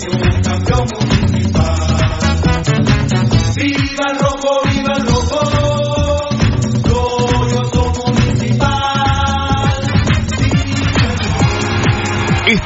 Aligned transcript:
Yo, 0.00 0.12
yo, 0.12 0.84
yo, 0.86 1.47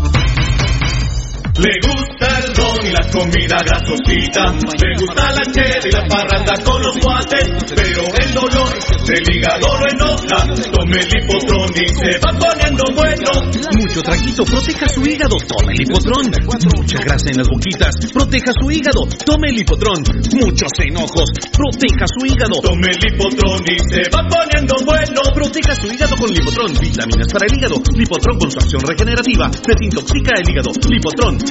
Le 1.61 1.77
gusta 1.77 2.25
el 2.41 2.55
ron 2.57 2.77
y 2.81 2.89
la 2.89 3.05
comida 3.13 3.57
grasosita. 3.61 4.49
Le 4.49 4.89
gusta 4.97 5.29
la 5.29 5.45
chela 5.45 5.85
y 5.85 5.91
la 5.91 6.01
parranda 6.09 6.53
con 6.65 6.81
los 6.81 6.97
guates. 6.97 7.53
Pero 7.77 8.01
el 8.01 8.33
dolor 8.33 8.73
del 9.05 9.23
hígado 9.29 9.69
lo 9.77 9.85
enoja. 9.85 10.41
Tome 10.73 10.97
el 10.97 11.11
hipotrón 11.21 11.69
y 11.77 11.85
se 11.85 12.17
va 12.17 12.33
poniendo 12.33 12.81
bueno. 12.97 13.29
Mucho 13.77 14.01
tranquilo, 14.01 14.43
proteja 14.43 14.89
su 14.89 15.05
hígado. 15.05 15.37
Tome 15.37 15.73
el 15.77 15.81
hipotrón. 15.85 16.25
Mucha 16.73 16.97
grasa 16.97 17.29
en 17.29 17.37
las 17.37 17.47
boquitas. 17.47 17.93
Proteja 18.11 18.51
su 18.57 18.71
hígado. 18.71 19.05
Tome 19.21 19.49
el 19.53 19.61
hipotrón. 19.61 20.01
Muchos 20.41 20.73
enojos. 20.81 21.29
Proteja 21.53 22.09
su 22.09 22.25
hígado. 22.25 22.57
Tome 22.57 22.89
el 22.89 23.05
hipotrón 23.05 23.61
y 23.69 23.77
se 23.85 24.01
va 24.09 24.25
poniendo 24.25 24.73
bueno. 24.81 25.21
Proteja 25.29 25.75
su 25.77 25.93
hígado 25.93 26.17
con 26.17 26.33
lipotrón. 26.33 26.73
Vitaminas 26.73 27.29
para 27.29 27.45
el 27.45 27.53
hígado. 27.53 27.77
Lipotrón 27.93 28.39
con 28.39 28.49
su 28.49 28.57
acción 28.57 28.81
regenerativa. 28.81 29.45
Desintoxica 29.61 30.33
el 30.41 30.49
hígado. 30.49 30.73
Lipotrón 30.89 31.50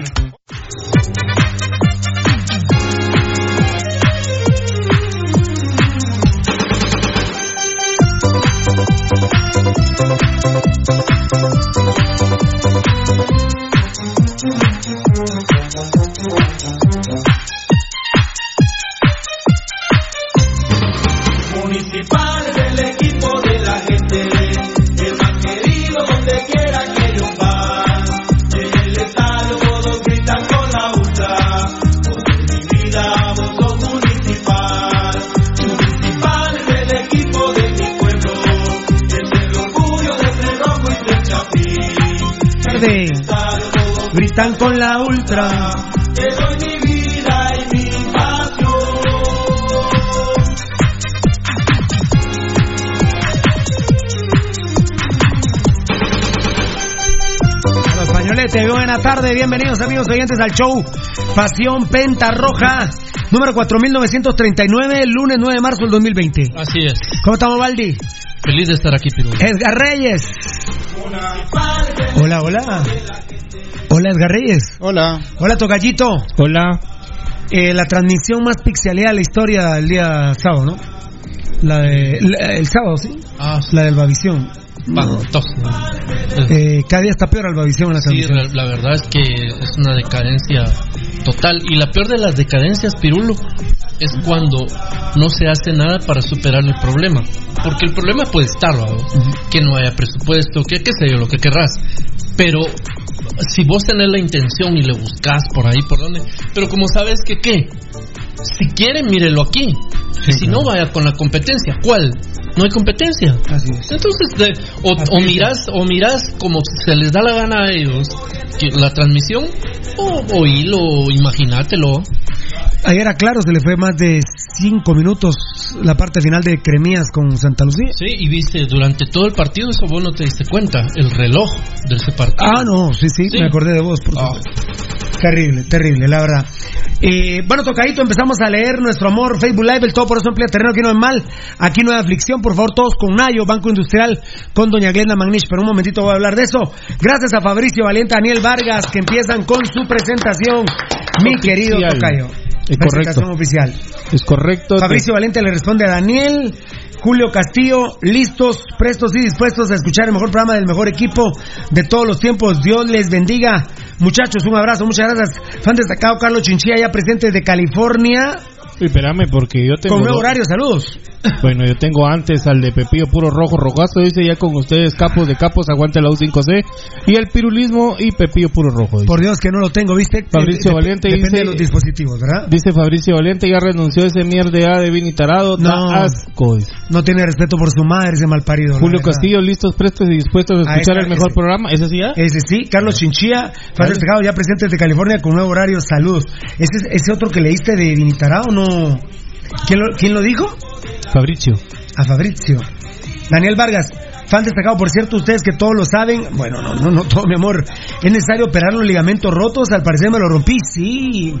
Con 44.61 44.77
la 44.77 44.99
ultra. 45.01 45.49
Te 46.13 46.21
doy 46.35 46.55
mi 46.59 46.85
vida 46.85 47.51
y 47.57 47.75
mi 47.75 47.89
pasión. 48.13 48.71
Los 57.95 58.03
españoletes, 58.03 58.71
buena 58.71 58.99
tarde, 58.99 59.33
bienvenidos 59.33 59.81
amigos 59.81 60.07
oyentes 60.07 60.39
al 60.39 60.51
show 60.51 60.85
Pasión 61.35 61.87
Penta 61.87 62.29
Roja, 62.29 62.87
número 63.31 63.55
4939, 63.55 65.05
lunes 65.07 65.37
9 65.39 65.55
de 65.55 65.61
marzo 65.61 65.81
del 65.81 65.89
2020. 65.89 66.49
Así 66.55 66.85
es. 66.85 66.99
¿Cómo 67.23 67.33
estamos, 67.33 67.57
Valdi? 67.57 67.97
Feliz 68.43 68.67
de 68.67 68.75
estar 68.75 68.93
aquí, 68.93 69.09
Piru. 69.09 69.31
Edgar 69.39 69.75
Reyes. 69.75 70.31
Hola, 71.03 72.41
hola. 72.43 72.83
Hola, 72.83 73.40
Edgar 74.09 74.29
Reyes. 74.31 74.63
Hola. 74.79 75.19
Hola, 75.39 75.55
Tocallito. 75.57 76.17
Hola. 76.37 76.79
Eh, 77.51 77.73
la 77.73 77.85
transmisión 77.85 78.43
más 78.43 78.57
pixeleada 78.63 79.09
de 79.09 79.15
la 79.15 79.21
historia 79.21 79.65
del 79.75 79.87
día 79.89 80.33
sábado, 80.35 80.65
¿no? 80.65 80.77
La 81.63 81.79
de. 81.79 82.19
la- 82.21 82.53
el 82.55 82.65
sábado, 82.65 82.97
¿sí? 82.97 83.19
Ah, 83.39 83.59
La 83.71 83.83
del 83.83 83.95
Babisión. 83.95 84.49
Espantoso. 84.87 85.47
Eh, 86.49 86.81
cada 86.89 87.01
día 87.03 87.11
está 87.11 87.27
peor 87.27 87.47
el 87.49 87.55
Babisión 87.55 87.89
en 87.89 87.95
la 87.95 88.01
Sí, 88.01 88.07
transmisión. 88.21 88.55
la, 88.55 88.63
la 88.63 88.69
verdad 88.69 88.93
es 88.95 89.01
que 89.03 89.21
es 89.21 89.77
una 89.77 89.95
decadencia 89.95 90.63
total. 91.23 91.59
Y 91.69 91.75
la 91.75 91.91
peor 91.91 92.07
de 92.07 92.17
las 92.17 92.35
decadencias, 92.35 92.95
Pirulo, 92.95 93.35
es 93.99 94.11
cuando 94.25 94.65
no 95.17 95.29
se 95.29 95.47
hace 95.47 95.71
nada 95.73 95.99
para 95.99 96.21
superar 96.21 96.63
el 96.63 96.73
problema. 96.81 97.21
Porque 97.63 97.85
el 97.85 97.93
problema 97.93 98.23
puede 98.23 98.47
estar, 98.47 98.73
¿va? 98.73 98.87
que 99.51 99.61
no 99.61 99.75
haya 99.75 99.91
presupuesto, 99.95 100.63
que 100.63 100.81
qué 100.81 100.91
sé 100.97 101.09
yo, 101.11 101.17
lo 101.17 101.27
que 101.27 101.37
querrás. 101.37 101.73
Pero 102.35 102.61
si 103.49 103.63
vos 103.63 103.83
tenés 103.83 104.07
la 104.09 104.19
intención 104.19 104.77
y 104.77 104.81
le 104.83 104.93
buscas 104.93 105.43
por 105.53 105.65
ahí, 105.67 105.81
por 105.87 105.99
donde. 105.99 106.21
Pero 106.53 106.67
como 106.69 106.87
sabes 106.87 107.19
que 107.25 107.35
qué, 107.41 107.67
si 108.57 108.67
quiere, 108.69 109.03
mírelo 109.03 109.41
aquí. 109.43 109.73
Y 110.27 110.33
si 110.33 110.47
no, 110.47 110.63
vaya 110.63 110.91
con 110.91 111.03
la 111.03 111.13
competencia. 111.13 111.77
¿Cuál? 111.83 112.11
No 112.57 112.63
hay 112.63 112.69
competencia. 112.69 113.35
Así 113.49 113.67
es. 113.71 113.91
Entonces, 113.91 114.27
de- 114.37 114.53
o, 114.83 114.93
Así 114.95 115.11
o 115.11 115.19
es. 115.19 115.25
miras, 115.25 115.67
o 115.73 115.83
miras 115.85 116.29
como 116.37 116.59
se 116.85 116.95
les 116.95 117.11
da 117.11 117.21
la 117.21 117.33
gana 117.33 117.63
a 117.65 117.71
ellos 117.71 118.07
que 118.59 118.67
la 118.79 118.91
transmisión, 118.91 119.45
o 119.97 120.23
oílo, 120.39 121.09
imagínatelo. 121.09 122.03
Ayer 122.83 123.07
a 123.07 123.13
Claro 123.15 123.41
se 123.41 123.51
le 123.51 123.59
fue 123.61 123.75
más 123.77 123.95
de 123.97 124.19
5 124.57 124.93
minutos 124.93 125.35
la 125.81 125.95
parte 125.95 126.21
final 126.21 126.41
de 126.41 126.57
Cremías 126.61 127.05
con 127.11 127.35
Santa 127.37 127.65
Lucía. 127.65 127.91
Sí, 127.93 128.05
y 128.07 128.29
viste, 128.29 128.65
durante 128.65 129.05
todo 129.05 129.25
el 129.27 129.33
partido, 129.33 129.69
eso 129.69 129.85
vos 129.89 130.03
no 130.03 130.11
te 130.11 130.23
diste 130.25 130.43
cuenta, 130.49 130.87
el 130.95 131.11
reloj 131.11 131.49
de 131.87 131.95
ese 131.95 132.11
partido. 132.11 132.51
Ah, 132.55 132.63
no, 132.63 132.93
sí, 132.93 133.07
sí, 133.09 133.29
Sí. 133.29 133.37
me 133.39 133.47
acordé 133.47 133.73
de 133.73 133.81
vos. 133.81 133.99
Por 134.01 134.13
supuesto. 134.15 134.51
Terrible, 135.21 135.63
terrible, 135.65 136.07
la 136.07 136.21
verdad. 136.21 136.45
Eh, 136.99 137.41
bueno, 137.47 137.63
tocadito, 137.63 138.01
empezamos 138.01 138.37
a 138.41 138.49
leer 138.49 138.79
nuestro 138.79 139.09
amor, 139.09 139.39
Facebook 139.39 139.65
Live, 139.65 139.85
el 139.87 139.93
todo 139.93 140.05
por 140.07 140.17
eso 140.17 140.29
emplea 140.29 140.47
terreno, 140.47 140.69
aquí 140.71 140.81
no 140.81 140.89
es 140.89 140.95
mal, 140.97 141.23
aquí 141.59 141.81
no 141.83 141.91
hay 141.91 141.99
aflicción, 141.99 142.41
por 142.41 142.55
favor, 142.55 142.71
todos 142.75 142.93
con 142.95 143.15
Nayo, 143.15 143.45
Banco 143.45 143.69
Industrial, 143.69 144.19
con 144.53 144.69
Doña 144.69 144.91
Glenda 144.91 145.15
Magnish, 145.15 145.47
pero 145.49 145.61
un 145.61 145.67
momentito 145.67 146.01
voy 146.01 146.11
a 146.11 146.15
hablar 146.15 146.35
de 146.35 146.43
eso. 146.43 146.59
Gracias 146.99 147.33
a 147.33 147.41
Fabricio 147.41 147.85
Valiente, 147.85 148.13
Daniel 148.15 148.39
Vargas, 148.41 148.85
que 148.87 148.99
empiezan 148.99 149.43
con 149.45 149.59
su 149.65 149.87
presentación, 149.87 150.65
mi 151.23 151.35
querido. 151.39 151.77
Tocayo. 151.77 152.27
Es 152.67 152.77
Presentación 152.77 153.25
correcto. 153.25 153.35
oficial. 153.35 153.73
Es 154.11 154.23
correcto. 154.23 154.77
Fabricio 154.77 155.13
Valente 155.13 155.41
le 155.41 155.51
responde 155.51 155.85
a 155.87 155.91
Daniel. 155.91 156.53
Julio 157.01 157.31
Castillo, 157.31 157.97
listos, 158.03 158.63
prestos 158.77 159.15
y 159.15 159.21
dispuestos 159.21 159.71
a 159.71 159.75
escuchar 159.75 160.05
el 160.05 160.13
mejor 160.13 160.29
programa 160.29 160.53
del 160.53 160.67
mejor 160.67 160.87
equipo 160.87 161.31
de 161.71 161.83
todos 161.83 162.05
los 162.05 162.19
tiempos. 162.19 162.61
Dios 162.61 162.87
les 162.87 163.09
bendiga. 163.09 163.67
Muchachos, 163.99 164.45
un 164.45 164.55
abrazo, 164.55 164.85
muchas 164.85 165.11
gracias. 165.11 165.63
Fan 165.63 165.75
destacado 165.75 166.17
Carlos 166.19 166.43
Chinchilla, 166.43 166.75
ya 166.77 166.89
presente 166.89 167.27
desde 167.27 167.41
California. 167.41 168.37
Espérame, 168.85 169.27
porque 169.31 169.65
yo 169.67 169.75
tengo. 169.75 169.95
Con 169.95 170.03
nuevo 170.03 170.19
horario, 170.19 170.43
saludos. 170.45 170.99
Bueno, 171.43 171.63
yo 171.67 171.75
tengo 171.75 172.07
antes 172.07 172.47
al 172.47 172.61
de 172.61 172.71
Pepillo 172.71 173.05
Puro 173.05 173.29
Rojo 173.29 173.55
Rojazo, 173.55 173.99
dice 174.03 174.25
ya 174.25 174.35
con 174.37 174.55
ustedes, 174.55 174.95
capos 174.95 175.27
de 175.27 175.35
capos, 175.35 175.67
aguante 175.69 176.01
la 176.01 176.09
U5C. 176.09 176.63
Y 177.05 177.15
el 177.15 177.27
pirulismo 177.27 177.95
y 177.99 178.11
Pepillo 178.11 178.49
Puro 178.49 178.71
Rojo. 178.71 178.97
dice. 178.97 179.05
Por 179.07 179.19
Dios 179.21 179.37
que 179.39 179.51
no 179.51 179.59
lo 179.59 179.69
tengo, 179.69 179.95
¿viste? 179.95 180.25
Fabricio 180.31 180.71
Eh, 180.71 180.73
de- 180.73 180.75
Valiente 180.81 181.07
Depende 181.09 181.27
dice- 181.29 181.37
de 181.37 181.45
los 181.45 181.57
dispositivos, 181.57 182.19
¿verdad? 182.19 182.47
Dice 182.49 182.71
Fabricio 182.71 183.13
Valiente, 183.15 183.47
ya 183.47 183.59
renunció 183.59 184.03
ese 184.05 184.23
mierda 184.23 184.79
de 184.79 184.89
Vini 184.89 185.13
Tarado. 185.13 185.57
No. 185.57 185.91
asco. 185.91 186.55
dice. 186.55 186.71
No 186.89 187.03
tiene 187.03 187.23
respeto 187.23 187.55
por 187.57 187.69
su 187.69 187.83
madre, 187.83 188.13
ese 188.13 188.25
malparido. 188.25 188.73
la 188.73 188.79
Julio. 188.79 188.99
Castillo, 189.01 189.41
listos, 189.41 189.75
prestos 189.75 190.07
y 190.09 190.15
dispuestos 190.15 190.57
a 190.57 190.71
Ah, 190.71 190.73
escuchar 190.75 190.97
ese- 190.97 191.03
el 191.05 191.09
mejor 191.09 191.27
ese. 191.29 191.35
programa. 191.35 191.69
¿Ese 191.71 191.87
sí 191.87 191.99
ya? 191.99 192.13
Ese 192.15 192.39
sí, 192.47 192.63
Carlos 192.69 192.95
Chinchilla, 192.95 193.51
fan 193.75 193.89
destacado 193.89 194.21
ya 194.23 194.33
presente 194.33 194.65
desde 194.65 194.77
California 194.77 195.19
con 195.21 195.33
nuevo 195.35 195.49
horario, 195.51 195.79
saludos. 195.81 196.25
¿Ese, 196.57 196.87
ese 196.89 197.11
otro 197.13 197.29
que 197.29 197.41
leíste 197.41 197.75
de 197.75 197.93
Vinitarao 197.95 198.45
no? 198.51 198.65
¿Quién 199.67 199.79
lo, 199.79 199.95
¿Quién 199.97 200.13
lo 200.13 200.21
dijo? 200.21 200.47
Fabricio. 201.11 201.53
a 201.97 202.03
Fabrizio. 202.03 202.57
Daniel 203.31 203.55
Vargas, 203.55 203.87
fan 204.27 204.43
destacado, 204.43 204.77
por 204.77 204.89
cierto, 204.89 205.17
ustedes 205.17 205.41
que 205.41 205.55
todos 205.57 205.73
lo 205.75 205.85
saben, 205.85 206.23
bueno, 206.33 206.61
no, 206.61 206.75
no, 206.75 206.91
no, 206.91 207.03
todo 207.05 207.23
mi 207.27 207.35
amor, 207.35 207.63
es 208.03 208.11
necesario 208.11 208.45
operar 208.45 208.73
los 208.73 208.83
ligamentos 208.85 209.33
rotos, 209.33 209.71
al 209.71 209.81
parecer 209.83 210.09
me 210.11 210.19
lo 210.19 210.27
rompí, 210.29 210.57
sí, 210.73 211.33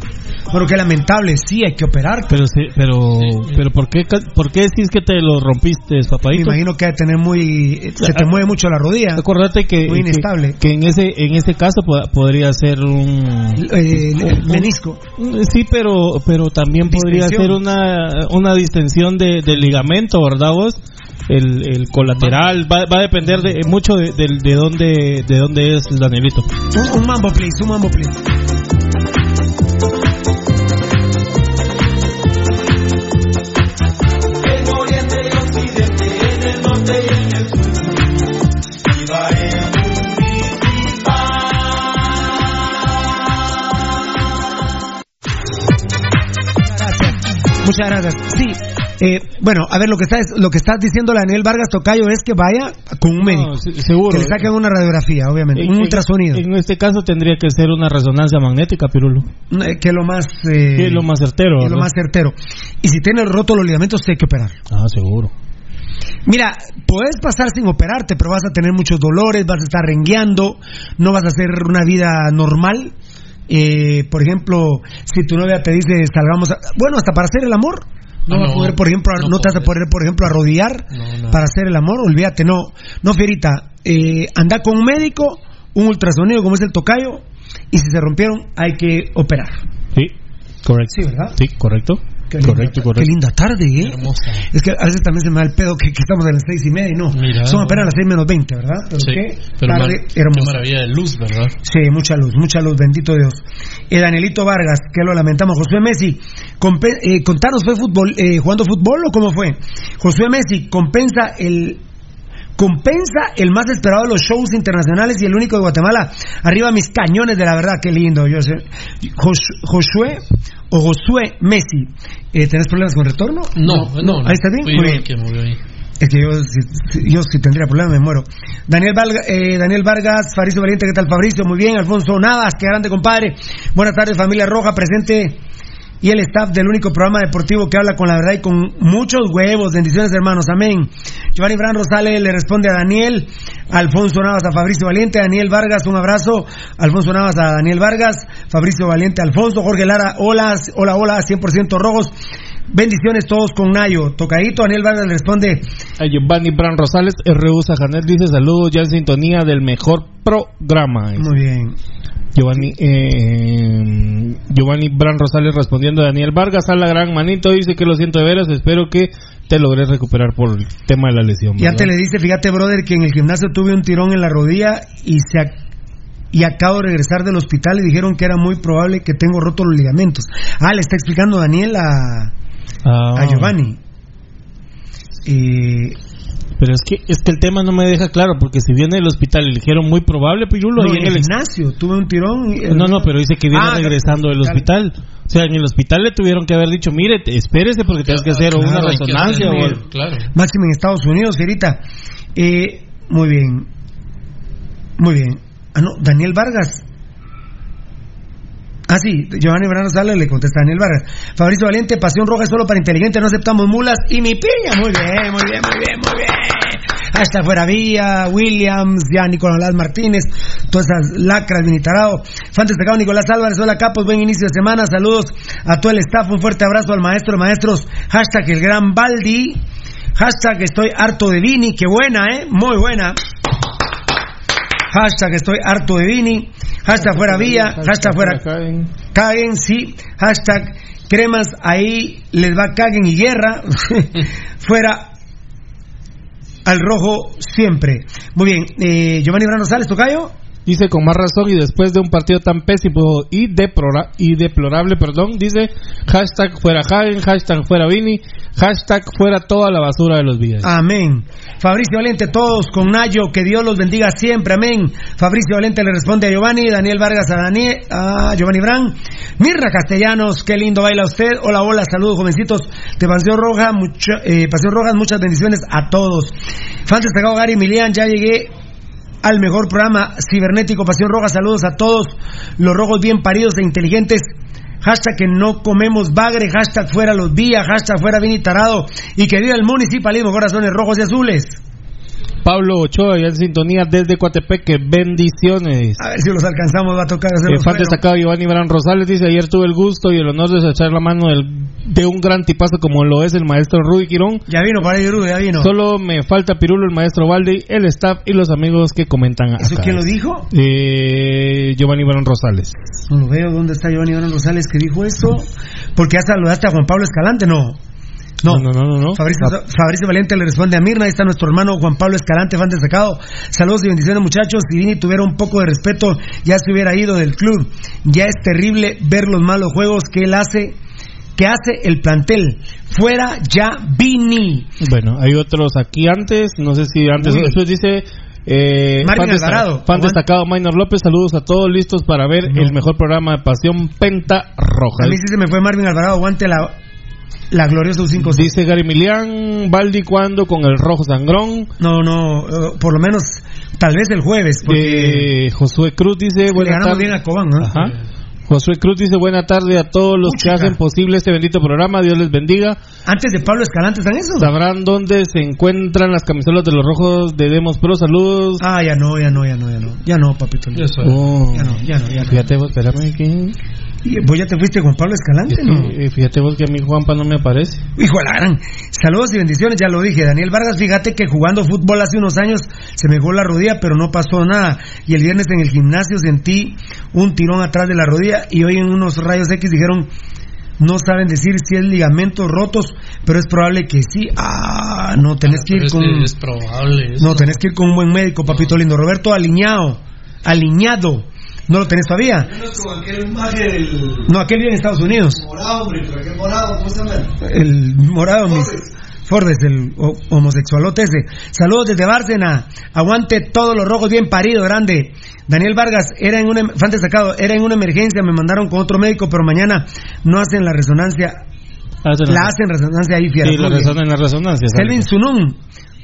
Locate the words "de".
19.17-19.41, 23.41-23.61, 23.95-24.11, 24.11-24.27, 24.41-24.55, 25.27-25.37, 100.81-100.87, 114.03-114.09, 115.55-115.61, 117.37-117.43, 168.19-168.25, 171.09-171.15, 176.77-176.83, 224.47-224.53, 231.29-231.39, 235.97-236.05, 251.91-252.01, 260.17-260.23, 272.99-273.07, 300.49-300.69, 301.85-302.05, 325.59-325.67, 343.37-343.43, 363.31-363.39, 366.65-366.73, 367.37-367.47, 378.17-378.25, 387.87-387.95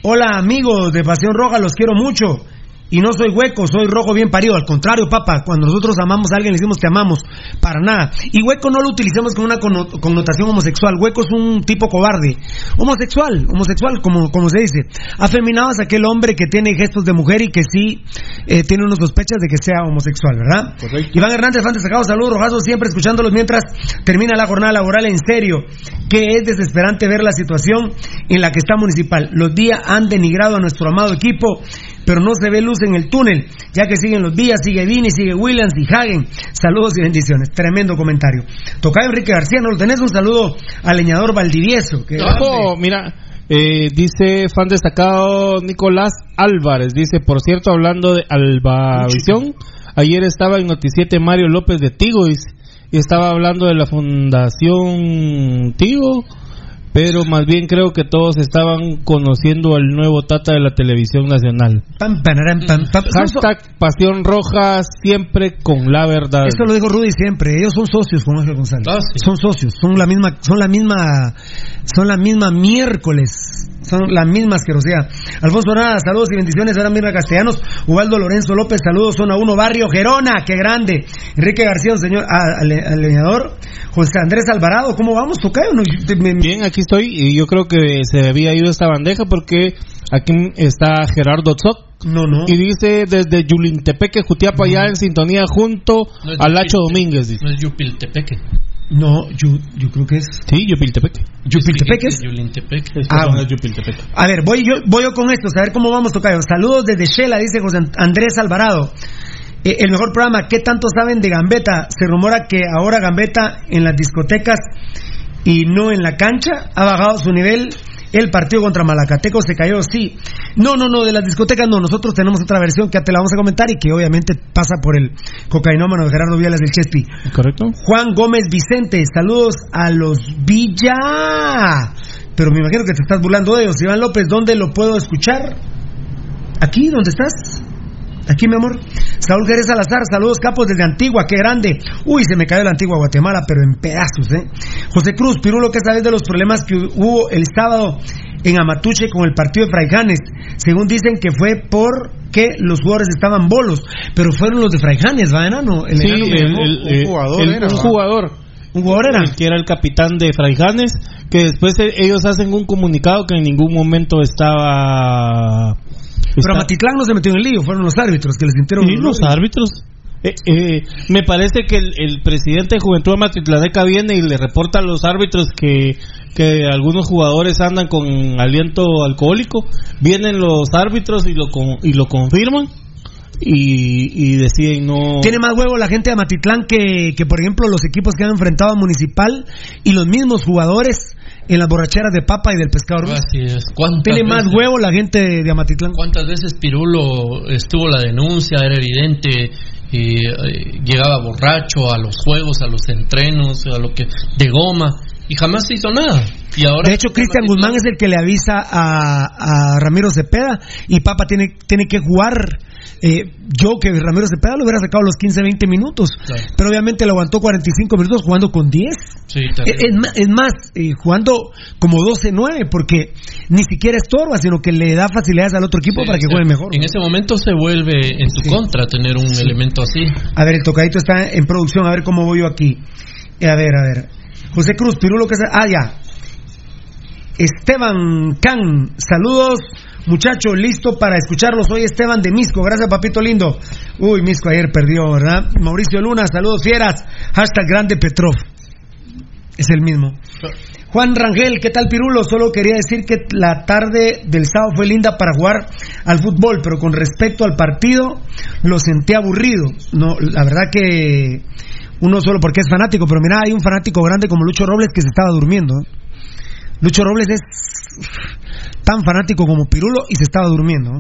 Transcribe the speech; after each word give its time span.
Hola 0.04 0.38
amigos 0.38 0.94
de 0.94 1.04
Pasión 1.04 1.34
Roja, 1.34 1.60
los 1.60 1.74
quiero 1.74 1.94
mucho. 1.96 2.46
Y 2.90 3.02
no 3.02 3.10
soy 3.12 3.30
hueco, 3.30 3.68
soy 3.68 3.86
rojo 3.88 4.14
bien 4.14 4.30
parido. 4.30 4.56
Al 4.56 4.64
contrario, 4.66 5.10
papá, 5.10 5.44
cuando 5.46 5.68
nosotros 5.68 5.96
amamos 6.02 6.32
a 6.32 6.38
alguien, 6.38 6.54
le 6.54 6.58
decimos 6.58 6.78
te 6.78 6.88
amamos. 6.88 7.20
Para 7.60 7.82
nada. 7.82 8.12
Y 8.32 8.42
hueco 8.44 8.70
no 8.70 8.82
lo 8.82 8.90
utilicemos 8.90 9.34
con 9.34 9.46
una 9.46 9.58
conno- 9.58 10.00
connotación 10.00 10.50
homosexual. 10.50 10.94
Hueco 11.00 11.22
es 11.22 11.28
un 11.32 11.62
tipo 11.64 11.88
cobarde. 11.90 12.38
Homosexual, 12.78 13.46
homosexual, 13.54 14.02
como, 14.02 14.30
como 14.32 14.50
se 14.50 14.62
dice. 14.62 14.80
Afeminado 15.18 15.72
es 15.72 15.80
aquel 15.82 16.06
hombre 16.06 16.36
que 16.36 16.46
tiene 16.50 16.76
gestos 16.76 17.04
de 17.04 17.14
mujer 17.14 17.42
y 17.42 17.50
que 17.50 17.62
sí 17.70 18.04
eh, 18.48 18.64
tiene 18.64 18.86
unas 18.86 19.00
sospechas 19.00 19.38
de 19.42 19.48
que 19.48 19.58
sea 19.62 19.84
homosexual, 19.86 20.38
¿verdad? 20.38 20.76
Iván 21.14 21.32
Hernández, 21.32 21.64
fan 21.64 21.74
destacado, 21.74 22.04
saludos, 22.04 22.34
rojazos, 22.34 22.64
siempre 22.64 22.88
escuchándolos 22.88 23.32
mientras 23.34 23.64
termina 24.06 24.36
la 24.38 24.46
jornada 24.48 24.72
laboral 24.74 25.06
en 25.06 25.18
serio. 25.18 25.58
Que 26.10 26.38
es 26.38 26.46
desesperante 26.46 27.08
ver 27.08 27.22
la 27.22 27.32
situación 27.34 27.92
en 28.30 28.42
la 28.42 28.52
que 28.52 28.60
está 28.60 28.76
Municipal. 28.78 29.30
Los 29.34 29.54
días 29.56 29.82
han 29.86 30.08
denigrado 30.08 30.56
a 30.56 30.60
nuestro 30.60 30.88
amado 30.90 31.14
equipo, 31.14 31.62
pero 32.08 32.22
no 32.22 32.32
se 32.34 32.50
ve 32.50 32.62
luz 32.62 32.78
en 32.88 32.96
el 32.96 33.10
túnel, 33.10 33.46
ya 33.74 33.84
que 33.88 33.98
siguen 33.98 34.24
los 34.24 34.34
días, 34.36 34.62
sigue 34.64 34.86
Vini, 34.86 35.12
sigue 35.12 35.36
Williams 35.36 35.74
y 35.78 35.94
Hagen. 35.94 36.26
Saludos 36.54 36.94
y 36.98 37.02
bendiciones. 37.04 37.52
Tremendo 37.52 37.96
comentario. 37.98 38.44
Tocayo 38.80 39.10
Enrique 39.10 39.34
García, 39.34 39.60
¿no 39.62 39.70
lo 39.72 39.78
tenés? 39.78 40.00
Un 40.00 40.08
saludo 40.10 40.56
al 40.84 40.96
leñador 40.98 41.36
Valdivieso. 41.36 42.06
que- 42.06 42.18
Ojo, 42.22 42.78
mira, 42.78 43.14
eh, 43.50 43.90
dice 43.94 44.48
fan 44.54 44.68
destacado 44.70 45.58
Nicolás 45.62 46.14
Álvarez, 46.38 46.94
dice, 46.94 47.20
por 47.20 47.42
cierto, 47.42 47.72
hablando 47.72 48.16
de 48.16 48.24
Albavisión, 48.30 49.54
ayer 49.96 50.24
estaba 50.24 50.58
en 50.58 50.68
Noticiete 50.68 51.20
Mario 51.20 51.50
López 51.50 51.80
de 51.80 51.90
Tigo 51.90 52.26
dice, 52.26 52.50
y 52.90 52.98
estaba 53.00 53.30
hablando 53.32 53.66
de 53.68 53.76
la 53.76 53.86
Fundación 53.86 55.74
Tigo, 55.78 56.24
pero 56.98 57.26
más 57.26 57.46
bien 57.46 57.68
creo 57.68 57.94
que 57.94 58.06
todos 58.06 58.38
estaban 58.38 59.04
conociendo 59.04 59.76
al 59.76 59.84
nuevo 59.84 60.24
Tata 60.24 60.54
de 60.54 60.60
la 60.60 60.74
televisión 60.74 61.26
nacional. 61.28 61.84
Pam, 62.00 62.24
panaram, 62.24 62.66
pam, 62.66 62.90
pam. 62.92 63.04
Hashtag 63.14 63.78
Pasión 63.78 64.24
Roja 64.24 64.82
siempre 65.04 65.60
con 65.62 65.92
la 65.92 66.08
verdad. 66.08 66.48
Eso 66.48 66.66
lo 66.66 66.74
dijo 66.74 66.90
Rudy 66.90 67.12
siempre. 67.12 67.52
Ellos 67.54 67.74
son 67.76 67.86
socios 67.86 68.24
con 68.24 68.40
Ángel 68.40 68.56
González. 68.56 68.88
Ah, 68.90 68.98
Son 69.24 69.38
socios. 69.38 69.76
Son 69.80 69.94
la 69.94 70.08
misma, 70.08 70.38
son 70.42 70.58
la 70.58 70.68
misma, 70.68 71.36
son 71.86 72.08
la 72.08 72.18
misma 72.18 72.50
miércoles. 72.50 73.57
Son 73.90 74.02
la 74.14 74.26
misma 74.26 74.56
asquerosidad. 74.58 75.10
Alfonso 75.42 75.74
Nada, 75.74 75.98
saludos 76.04 76.30
y 76.32 76.36
bendiciones. 76.36 76.78
Ahora 76.78 76.90
Mirna 76.90 77.12
Castellanos. 77.14 77.62
Ubaldo 77.88 78.20
Lorenzo 78.20 78.54
López, 78.56 78.80
saludos. 78.84 79.16
Zona 79.16 79.36
1, 79.38 79.56
Barrio 79.56 79.88
Gerona, 79.90 80.44
qué 80.46 80.56
grande. 80.56 81.06
Enrique 81.36 81.64
García, 81.64 81.94
un 81.94 82.00
señor, 82.00 82.26
ah, 82.30 82.62
al, 82.62 82.72
al 82.72 83.02
leñador. 83.02 83.54
José 83.92 84.20
Andrés 84.22 84.44
Alvarado, 84.52 84.96
¿cómo 84.96 85.14
vamos? 85.16 85.38
Tocayo? 85.40 85.72
No, 85.74 85.82
me- 86.22 86.34
Bien, 86.36 86.64
aquí 86.64 86.82
estoy 86.82 87.08
y 87.12 87.36
yo 87.36 87.48
creo 87.48 87.66
que 87.68 88.02
se 88.04 88.28
había 88.28 88.54
ido 88.54 88.70
esta 88.70 88.88
bandeja 88.88 89.26
porque 89.26 89.74
aquí 90.12 90.34
está 90.56 91.06
Gerardo 91.14 91.56
Tzok. 91.56 91.88
No, 92.06 92.28
no. 92.28 92.44
Y 92.48 92.56
dice 92.58 93.06
desde 93.10 93.44
Yulintepeque, 93.44 94.22
Jutiapa, 94.22 94.66
allá 94.66 94.86
en 94.86 94.96
sintonía 94.96 95.44
junto 95.50 96.04
No 96.26 96.32
a 96.38 96.48
Lacho 96.48 96.78
Domínguez. 96.78 97.28
Dice. 97.30 97.44
No 97.44 97.50
es 97.52 97.60
Yupiltepeque. 97.60 98.36
No, 98.90 99.30
yo, 99.32 99.58
yo 99.76 99.92
creo 99.92 100.06
que 100.08 100.18
es. 100.18 100.26
Sí, 100.48 100.66
Yupiltepeque. 100.66 101.22
¿Yupiltepeque 101.44 102.08
es? 102.08 102.22
Ah, 103.10 103.26
bueno. 103.28 103.42
A 104.16 104.28
ver, 104.28 104.44
voy 104.46 104.64
yo, 104.64 104.82
voy 104.86 105.04
yo 105.04 105.14
con 105.14 105.30
esto, 105.30 105.48
a 105.56 105.62
ver 105.62 105.74
cómo 105.74 105.92
vamos, 105.92 106.14
Tocayo. 106.14 106.40
Saludos 106.48 106.86
desde 106.86 107.06
Shela, 107.06 107.38
dice 107.38 107.60
José 107.60 107.80
Andrés 107.98 108.38
Alvarado. 108.38 108.94
Eh, 109.64 109.76
el 109.80 109.92
mejor 109.92 110.14
programa, 110.14 110.48
¿qué 110.48 110.60
tanto 110.60 110.88
saben 110.88 111.20
de 111.20 111.30
Gambetta? 111.30 111.88
Se 111.90 112.08
rumora 112.08 112.48
que 112.48 112.62
ahora 112.78 113.00
Gambetta 113.00 113.60
en 113.68 113.84
las 113.84 113.96
discotecas 113.96 114.60
y 115.44 115.66
no 115.66 115.92
en 115.92 116.02
la 116.02 116.16
cancha 116.16 116.70
ha 116.74 116.86
bajado 116.86 117.18
su 117.18 117.32
nivel. 117.32 117.70
El 118.12 118.30
partido 118.32 118.62
contra 118.62 118.84
Malacateco 118.84 119.42
se 119.42 119.56
cayó, 119.56 119.82
sí. 119.82 120.18
No, 120.56 120.76
no, 120.76 120.88
no, 120.88 121.04
de 121.04 121.12
las 121.12 121.24
discotecas 121.26 121.68
no. 121.70 121.80
Nosotros 121.80 122.14
tenemos 122.14 122.42
otra 122.42 122.60
versión 122.60 122.90
que 122.90 122.98
ya 122.98 123.04
te 123.04 123.12
la 123.12 123.20
vamos 123.20 123.34
a 123.34 123.38
comentar 123.38 123.70
y 123.70 123.78
que 123.78 123.92
obviamente 123.92 124.34
pasa 124.54 124.76
por 124.82 124.98
el 124.98 125.12
cocainómano 125.50 126.06
de 126.06 126.12
Gerardo 126.12 126.38
Viales 126.38 126.60
del 126.60 126.70
Chespi. 126.70 127.06
¿Correcto? 127.34 127.66
Juan 127.86 128.14
Gómez 128.16 128.46
Vicente, 128.50 129.04
saludos 129.14 129.56
a 129.72 129.92
los 129.92 130.18
Villa. 130.46 131.94
Pero 132.36 132.52
me 132.52 132.60
imagino 132.60 132.84
que 132.86 132.94
te 132.94 133.04
estás 133.04 133.22
burlando 133.22 133.56
de 133.56 133.64
ellos. 133.64 133.82
Iván 133.82 134.00
López, 134.00 134.28
¿dónde 134.28 134.56
lo 134.56 134.72
puedo 134.74 134.96
escuchar? 134.98 135.56
¿Aquí? 136.62 136.90
¿Dónde 136.90 137.10
estás? 137.10 137.62
Aquí, 138.30 138.48
mi 138.48 138.56
amor. 138.56 138.80
Saúl 139.20 139.48
Jerez 139.48 139.68
Salazar, 139.68 140.02
saludos 140.12 140.38
capos 140.40 140.68
desde 140.68 140.84
Antigua, 140.84 141.26
qué 141.28 141.38
grande. 141.38 141.78
Uy, 142.06 142.24
se 142.28 142.36
me 142.36 142.46
cayó 142.46 142.64
la 142.64 142.72
Antigua 142.72 142.98
Guatemala, 142.98 143.42
pero 143.48 143.62
en 143.64 143.80
pedazos, 143.80 144.28
¿eh? 144.34 144.48
José 144.94 145.14
Cruz, 145.14 145.38
Pirulo, 145.42 145.70
¿qué 145.72 145.80
sabes 145.84 146.04
de 146.04 146.12
los 146.12 146.24
problemas 146.24 146.64
que 146.64 146.76
hubo 146.76 147.30
el 147.30 147.44
sábado 147.56 148.00
en 148.44 148.60
Amatuche 148.62 149.10
con 149.10 149.26
el 149.28 149.34
partido 149.34 149.66
de 149.68 149.72
Fraijanes? 149.72 150.20
Según 150.58 150.88
dicen 150.88 151.16
que 151.22 151.30
fue 151.32 151.64
porque 151.70 152.56
los 152.60 152.82
jugadores 152.82 153.08
estaban 153.16 153.48
bolos, 153.48 153.82
pero 154.16 154.32
fueron 154.32 154.60
los 154.62 154.72
de 154.72 154.80
Fraijanes, 154.80 155.34
¿va, 155.34 155.48
enano? 155.48 155.86
El 155.88 155.98
Sí, 155.98 156.08
enano 156.08 156.26
el, 156.26 156.34
el- 156.34 156.88
eh, 156.88 157.02
el- 157.02 157.08
un 157.08 157.08
jugador. 157.08 158.32
Un 158.74 158.84
jugador 158.84 159.06
era. 159.10 159.24
El 159.24 159.36
que 159.36 159.46
era 159.46 159.56
el 159.56 159.66
capitán 159.66 160.18
de 160.20 160.32
Fraijanes, 160.34 160.92
que 161.32 161.40
después 161.46 161.80
eh, 161.80 161.94
ellos 161.98 162.26
hacen 162.26 162.54
un 162.54 162.66
comunicado 162.66 163.26
que 163.26 163.36
en 163.38 163.44
ningún 163.44 163.74
momento 163.74 164.22
estaba... 164.22 165.76
Pero 166.36 166.56
Matitlán 166.58 166.96
no 166.98 167.04
se 167.06 167.14
metió 167.14 167.32
en 167.32 167.38
el 167.38 167.44
lío, 167.44 167.62
fueron 167.64 167.84
los 167.84 167.98
árbitros 167.98 168.36
que 168.38 168.46
les 168.46 168.54
sintieron. 168.54 168.86
Sí, 168.88 168.96
los 168.98 169.18
árbitros. 169.22 169.70
Eh, 170.24 170.34
eh, 170.48 170.84
me 171.10 171.22
parece 171.24 171.62
que 171.68 171.78
el, 171.78 171.92
el 171.98 172.22
presidente 172.24 172.76
de 172.76 172.80
Juventud 172.82 173.12
de 173.14 173.18
Matitlaneca 173.20 173.84
viene 173.84 174.16
y 174.16 174.22
le 174.22 174.36
reporta 174.38 174.80
a 174.80 174.82
los 174.82 175.04
árbitros 175.06 175.48
que, 175.56 175.98
que 176.36 176.66
algunos 176.66 177.08
jugadores 177.08 177.62
andan 177.62 177.88
con 177.88 178.40
aliento 178.40 178.84
alcohólico. 179.06 179.66
Vienen 180.02 180.40
los 180.40 180.70
árbitros 180.74 181.28
y 181.28 181.34
lo, 181.34 181.50
con- 181.52 181.78
y 181.84 181.94
lo 181.94 182.08
confirman. 182.08 182.68
Y, 183.40 184.34
y 184.34 184.38
deciden 184.38 184.86
no... 184.88 185.22
Tiene 185.22 185.40
más 185.40 185.54
huevo 185.58 185.78
la 185.78 185.88
gente 185.88 186.10
de 186.10 186.14
Amatitlán 186.14 186.66
que, 186.68 187.14
que, 187.16 187.26
por 187.26 187.40
ejemplo, 187.40 187.68
los 187.70 187.84
equipos 187.86 188.14
que 188.16 188.24
han 188.24 188.32
enfrentado 188.32 188.72
a 188.72 188.76
Municipal 188.76 189.46
y 189.84 189.94
los 189.94 190.08
mismos 190.08 190.44
jugadores 190.44 191.16
en 191.48 191.60
las 191.60 191.68
borracheras 191.68 192.12
de 192.14 192.22
papa 192.22 192.52
y 192.54 192.58
del 192.58 192.70
pescador. 192.70 193.06
Así 193.12 193.40
es. 193.40 193.66
¿Cuántas 193.74 194.04
Tiene 194.04 194.24
más 194.24 194.48
huevo 194.54 194.78
la 194.78 194.92
gente 194.92 195.20
de, 195.20 195.44
de 195.44 195.52
Amatitlán. 195.52 195.94
¿Cuántas 195.94 196.28
veces 196.28 196.54
Pirulo 196.56 197.48
estuvo 197.50 197.88
la 197.88 198.02
denuncia? 198.02 198.58
Era 198.64 198.76
evidente. 198.76 199.52
y, 199.92 200.28
eh, 200.28 200.82
llegaba 200.84 201.24
borracho 201.24 201.94
a 201.94 201.98
los 201.98 202.18
juegos, 202.24 202.62
a 202.62 202.68
los 202.68 202.82
entrenos, 202.90 203.66
a 203.68 203.80
lo 203.80 203.94
que 203.94 204.06
de 204.38 204.50
goma 204.50 204.96
y 205.30 205.36
jamás 205.36 205.68
se 205.68 205.76
hizo 205.76 205.90
nada. 205.92 206.24
Y 206.56 206.66
ahora 206.66 206.90
De 206.90 206.96
hecho, 206.96 207.10
Cristian 207.10 207.46
Guzmán 207.46 207.76
es 207.76 207.84
el 207.86 207.98
que 207.98 208.08
le 208.08 208.18
avisa 208.18 208.56
a, 208.58 209.26
a 209.26 209.80
Ramiro 209.80 210.10
Cepeda 210.10 210.60
y 210.88 211.02
Papa 211.02 211.26
tiene, 211.28 211.56
tiene 211.68 211.86
que 211.88 212.00
jugar. 212.00 212.60
Eh, 213.02 213.32
yo 213.48 213.78
que 213.80 213.90
Ramiro 213.92 214.26
Cepeda 214.28 214.56
lo 214.58 214.64
hubiera 214.64 214.80
sacado 214.80 215.04
los 215.04 215.16
15, 215.18 215.42
20 215.42 215.68
minutos, 215.68 216.10
pero 216.58 216.70
obviamente 216.70 217.06
lo 217.06 217.14
aguantó 217.14 217.40
45 217.40 217.96
minutos 217.98 218.24
jugando 218.24 218.52
con 218.52 218.70
10. 218.70 218.96
Sí. 219.28 219.42
Es, 219.66 219.84
es 220.16 220.30
más, 220.30 220.54
eh, 220.76 220.94
jugando 220.98 221.52
como 221.80 221.98
12-9, 221.98 222.70
porque 222.70 223.14
ni 223.50 223.64
siquiera 223.64 223.98
estorba, 223.98 224.38
sino 224.38 224.60
que 224.62 224.72
le 224.72 224.96
da 224.96 225.08
facilidades 225.10 225.54
al 225.54 225.64
otro 225.64 225.80
equipo 225.80 226.02
Sí, 226.02 226.08
para 226.08 226.20
que 226.20 226.28
juegue 226.28 226.48
mejor. 226.48 226.76
En 226.76 226.84
ese 226.84 227.00
momento 227.00 227.38
se 227.38 227.52
vuelve 227.54 228.22
en 228.22 228.30
tu 228.30 228.50
contra 228.50 228.86
tener 228.88 229.16
un 229.18 229.34
elemento 229.34 229.84
así. 229.84 230.06
A 230.36 230.44
ver, 230.46 230.56
el 230.56 230.64
tocadito 230.64 230.98
está 230.98 231.30
en 231.32 231.46
producción, 231.46 231.86
a 231.86 231.92
ver 231.92 232.04
cómo 232.04 232.26
voy 232.26 232.40
yo 232.40 232.48
aquí. 232.48 232.78
Eh, 233.40 233.48
A 233.48 233.56
ver, 233.56 233.76
a 233.76 233.82
ver. 233.84 234.10
José 234.54 234.76
Cruz, 234.76 234.96
Pirulo, 234.96 235.28
que 235.28 235.36
se... 235.36 235.44
Ah, 235.52 235.68
ya. 235.68 236.00
Esteban 237.38 238.36
Can, 238.42 238.96
saludos. 238.98 239.60
Muchachos, 240.08 240.54
listo 240.56 240.98
para 240.98 241.18
escucharlos. 241.18 241.68
Soy 241.68 241.84
Esteban 241.84 242.22
de 242.22 242.32
Misco. 242.32 242.62
Gracias, 242.64 242.88
papito 242.88 243.20
lindo. 243.22 243.60
Uy, 244.00 244.22
Misco 244.22 244.50
ayer 244.50 244.72
perdió, 244.72 245.12
¿verdad? 245.12 245.52
Mauricio 245.60 246.00
Luna, 246.00 246.24
saludos 246.32 246.64
fieras. 246.64 247.04
Hashtag 247.34 247.68
Grande 247.68 247.98
Petrov. 247.98 248.34
Es 249.58 249.70
el 249.70 249.82
mismo. 249.82 250.14
Juan 250.94 251.14
Rangel, 251.14 251.60
¿qué 251.60 251.72
tal 251.72 251.88
Pirulo? 251.90 252.24
Solo 252.24 252.54
quería 252.54 252.76
decir 252.76 253.04
que 253.06 253.26
la 253.32 253.66
tarde 253.66 254.22
del 254.26 254.46
sábado 254.46 254.72
fue 254.78 254.88
linda 254.88 255.18
para 255.18 255.34
jugar 255.36 255.66
al 256.06 256.20
fútbol, 256.20 256.62
pero 256.64 256.80
con 256.80 256.94
respecto 256.94 257.44
al 257.44 257.58
partido 257.58 258.22
lo 258.64 258.80
sentí 258.80 259.14
aburrido. 259.14 259.66
No, 259.92 260.16
la 260.20 260.46
verdad 260.46 260.70
que 260.72 261.42
uno 262.00 262.22
solo 262.22 262.40
porque 262.40 262.62
es 262.62 262.70
fanático, 262.70 263.06
pero 263.08 263.20
mira, 263.22 263.42
hay 263.46 263.52
un 263.52 263.60
fanático 263.60 264.02
grande 264.04 264.30
como 264.30 264.46
Lucho 264.46 264.66
Robles 264.66 264.90
que 264.94 265.02
se 265.02 265.10
estaba 265.10 265.32
durmiendo. 265.32 265.74
¿eh? 265.74 265.90
Lucho 266.80 267.04
Robles 267.04 267.28
es 267.30 267.42
tan 268.88 269.04
fanático 269.04 269.46
como 269.46 269.66
Pirulo 269.66 270.06
y 270.08 270.16
se 270.16 270.24
estaba 270.24 270.48
durmiendo. 270.48 270.92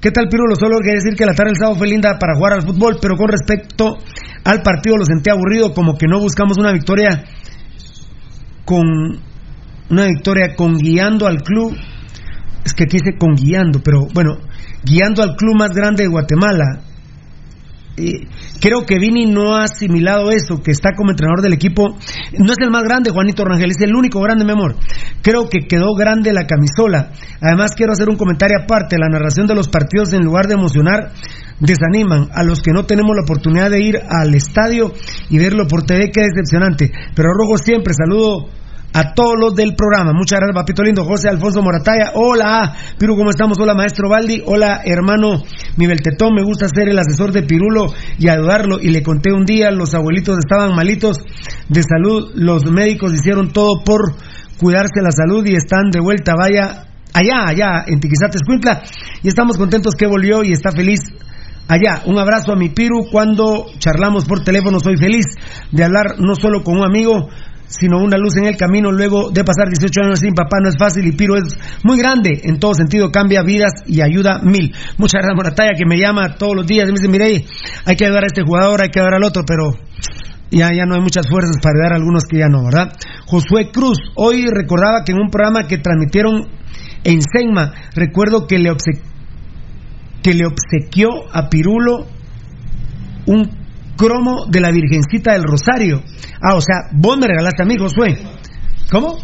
¿Qué 0.00 0.12
tal 0.12 0.28
Pirulo? 0.28 0.54
Solo 0.54 0.78
quería 0.78 1.00
decir 1.02 1.16
que 1.18 1.26
la 1.26 1.34
tarde 1.34 1.50
del 1.50 1.58
sábado 1.58 1.76
fue 1.76 1.88
linda 1.88 2.16
para 2.20 2.36
jugar 2.36 2.52
al 2.52 2.62
fútbol, 2.62 2.98
pero 3.02 3.16
con 3.16 3.28
respecto 3.28 3.98
al 4.44 4.62
partido 4.62 4.96
lo 4.96 5.04
sentí 5.04 5.28
aburrido, 5.28 5.74
como 5.74 5.98
que 5.98 6.06
no 6.06 6.20
buscamos 6.20 6.56
una 6.56 6.72
victoria 6.72 7.24
con 8.64 8.86
una 9.90 10.06
victoria 10.06 10.54
con 10.54 10.78
guiando 10.78 11.26
al 11.26 11.42
club. 11.42 11.76
Es 12.64 12.74
que 12.74 12.84
aquí 12.84 12.98
dice 12.98 13.18
con 13.18 13.34
guiando, 13.34 13.80
pero 13.82 14.06
bueno, 14.14 14.38
guiando 14.84 15.24
al 15.24 15.34
club 15.34 15.56
más 15.58 15.70
grande 15.72 16.04
de 16.04 16.08
Guatemala. 16.08 16.80
Creo 18.60 18.84
que 18.86 18.98
Vini 18.98 19.26
no 19.26 19.56
ha 19.56 19.64
asimilado 19.64 20.30
eso, 20.30 20.62
que 20.62 20.70
está 20.70 20.90
como 20.96 21.10
entrenador 21.10 21.42
del 21.42 21.52
equipo. 21.52 21.96
No 22.38 22.52
es 22.52 22.58
el 22.60 22.70
más 22.70 22.82
grande, 22.82 23.10
Juanito 23.10 23.44
Rangel, 23.44 23.70
es 23.70 23.80
el 23.80 23.94
único 23.94 24.20
grande, 24.20 24.44
mi 24.44 24.52
amor. 24.52 24.76
Creo 25.22 25.48
que 25.48 25.66
quedó 25.66 25.94
grande 25.94 26.32
la 26.32 26.46
camisola. 26.46 27.12
Además, 27.40 27.72
quiero 27.74 27.92
hacer 27.92 28.08
un 28.08 28.16
comentario 28.16 28.58
aparte. 28.62 28.98
La 28.98 29.08
narración 29.08 29.46
de 29.46 29.54
los 29.54 29.68
partidos, 29.68 30.12
en 30.12 30.24
lugar 30.24 30.46
de 30.46 30.54
emocionar, 30.54 31.12
desaniman. 31.60 32.28
A 32.32 32.42
los 32.42 32.60
que 32.60 32.72
no 32.72 32.84
tenemos 32.84 33.14
la 33.14 33.22
oportunidad 33.22 33.70
de 33.70 33.80
ir 33.80 34.00
al 34.08 34.34
estadio 34.34 34.92
y 35.28 35.38
verlo 35.38 35.66
por 35.66 35.84
TV, 35.84 36.10
qué 36.10 36.22
decepcionante. 36.22 36.90
Pero 37.14 37.30
Rojo 37.32 37.56
siempre, 37.58 37.94
saludo 37.94 38.48
a 38.92 39.14
todos 39.14 39.34
los 39.38 39.54
del 39.54 39.74
programa. 39.74 40.12
Muchas 40.12 40.40
gracias, 40.40 40.54
papito 40.54 40.82
lindo. 40.82 41.04
José 41.04 41.28
Alfonso 41.28 41.62
Morataya. 41.62 42.12
Hola, 42.14 42.74
Piru, 42.98 43.16
¿cómo 43.16 43.30
estamos? 43.30 43.58
Hola, 43.60 43.74
maestro 43.74 44.08
Baldi. 44.08 44.42
Hola, 44.44 44.80
hermano 44.84 45.42
mi 45.76 45.86
Beltetón. 45.86 46.34
Me 46.34 46.42
gusta 46.42 46.68
ser 46.68 46.88
el 46.88 46.98
asesor 46.98 47.32
de 47.32 47.42
Pirulo 47.42 47.86
y 48.18 48.28
ayudarlo. 48.28 48.78
Y 48.80 48.90
le 48.90 49.02
conté 49.02 49.32
un 49.32 49.44
día, 49.44 49.70
los 49.70 49.94
abuelitos 49.94 50.38
estaban 50.38 50.74
malitos 50.74 51.18
de 51.68 51.82
salud. 51.82 52.32
Los 52.34 52.70
médicos 52.70 53.14
hicieron 53.14 53.52
todo 53.52 53.82
por 53.84 54.14
cuidarse 54.58 55.00
la 55.02 55.12
salud 55.12 55.44
y 55.46 55.54
están 55.54 55.90
de 55.90 56.00
vuelta. 56.00 56.34
Vaya 56.36 56.86
allá, 57.12 57.46
allá, 57.46 57.84
en 57.86 58.00
Tiquizate, 58.00 58.38
Escuintla. 58.38 58.82
Y 59.22 59.28
estamos 59.28 59.56
contentos 59.56 59.94
que 59.94 60.06
volvió 60.06 60.42
y 60.42 60.52
está 60.52 60.72
feliz 60.72 61.00
allá. 61.68 62.02
Un 62.06 62.18
abrazo 62.18 62.52
a 62.52 62.56
mi 62.56 62.70
Piru. 62.70 63.06
Cuando 63.10 63.66
charlamos 63.78 64.24
por 64.24 64.42
teléfono, 64.42 64.80
soy 64.80 64.96
feliz 64.96 65.26
de 65.70 65.84
hablar 65.84 66.16
no 66.18 66.34
solo 66.34 66.62
con 66.62 66.78
un 66.78 66.84
amigo, 66.84 67.28
sino 67.70 68.02
una 68.02 68.18
luz 68.18 68.36
en 68.36 68.46
el 68.46 68.56
camino. 68.56 68.90
Luego 68.90 69.30
de 69.30 69.44
pasar 69.44 69.68
18 69.68 70.00
años 70.02 70.20
sin 70.20 70.34
papá, 70.34 70.58
no 70.60 70.68
es 70.68 70.76
fácil 70.76 71.06
y 71.06 71.12
Piru 71.12 71.36
es 71.36 71.56
muy 71.84 71.96
grande. 71.96 72.40
En 72.42 72.58
todo 72.58 72.74
sentido, 72.74 73.10
cambia 73.10 73.42
vidas 73.42 73.72
y 73.86 74.02
ayuda 74.02 74.40
mil. 74.42 74.74
Muchas 74.98 75.22
gracias, 75.22 75.36
Morataya, 75.36 75.72
que 75.78 75.86
me 75.86 75.96
llama 75.96 76.34
todos 76.36 76.56
los 76.56 76.66
días 76.66 76.88
y 76.88 76.92
me 76.92 76.98
dice: 76.98 77.08
Mire, 77.08 77.46
hay 77.86 77.96
que 77.96 78.04
ayudar 78.04 78.24
a 78.24 78.26
este 78.26 78.42
jugador, 78.42 78.82
hay 78.82 78.90
que 78.90 78.98
ayudar 78.98 79.14
al 79.14 79.24
otro, 79.24 79.44
pero. 79.46 79.72
Ya, 80.52 80.72
ya 80.74 80.84
no 80.84 80.96
hay 80.96 81.00
muchas 81.00 81.28
fuerzas 81.28 81.58
para 81.62 81.74
ayudar 81.76 81.92
a 81.92 81.96
algunos 81.98 82.24
que 82.24 82.38
ya 82.38 82.48
no, 82.48 82.64
¿verdad? 82.64 82.92
Josué 83.24 83.70
Cruz, 83.70 83.98
hoy 84.16 84.46
recordaba 84.50 85.04
que 85.04 85.12
en 85.12 85.20
un 85.20 85.30
programa 85.30 85.68
que 85.68 85.78
transmitieron 85.78 86.48
en 87.04 87.22
Senma, 87.22 87.72
recuerdo 87.94 88.48
que 88.48 88.58
le, 88.58 88.72
que 90.24 90.34
le 90.34 90.44
obsequió 90.46 91.08
a 91.32 91.48
Pirulo 91.48 92.08
un 93.26 93.59
cromo 94.00 94.46
de 94.48 94.60
la 94.60 94.70
Virgencita 94.70 95.32
del 95.32 95.42
Rosario. 95.44 96.02
Ah, 96.40 96.54
o 96.54 96.60
sea, 96.62 96.88
vos 96.92 97.18
me 97.18 97.26
regalaste 97.26 97.62
a 97.62 97.66
mí, 97.66 97.76
Josué. 97.76 98.18
¿Cómo? 98.90 99.18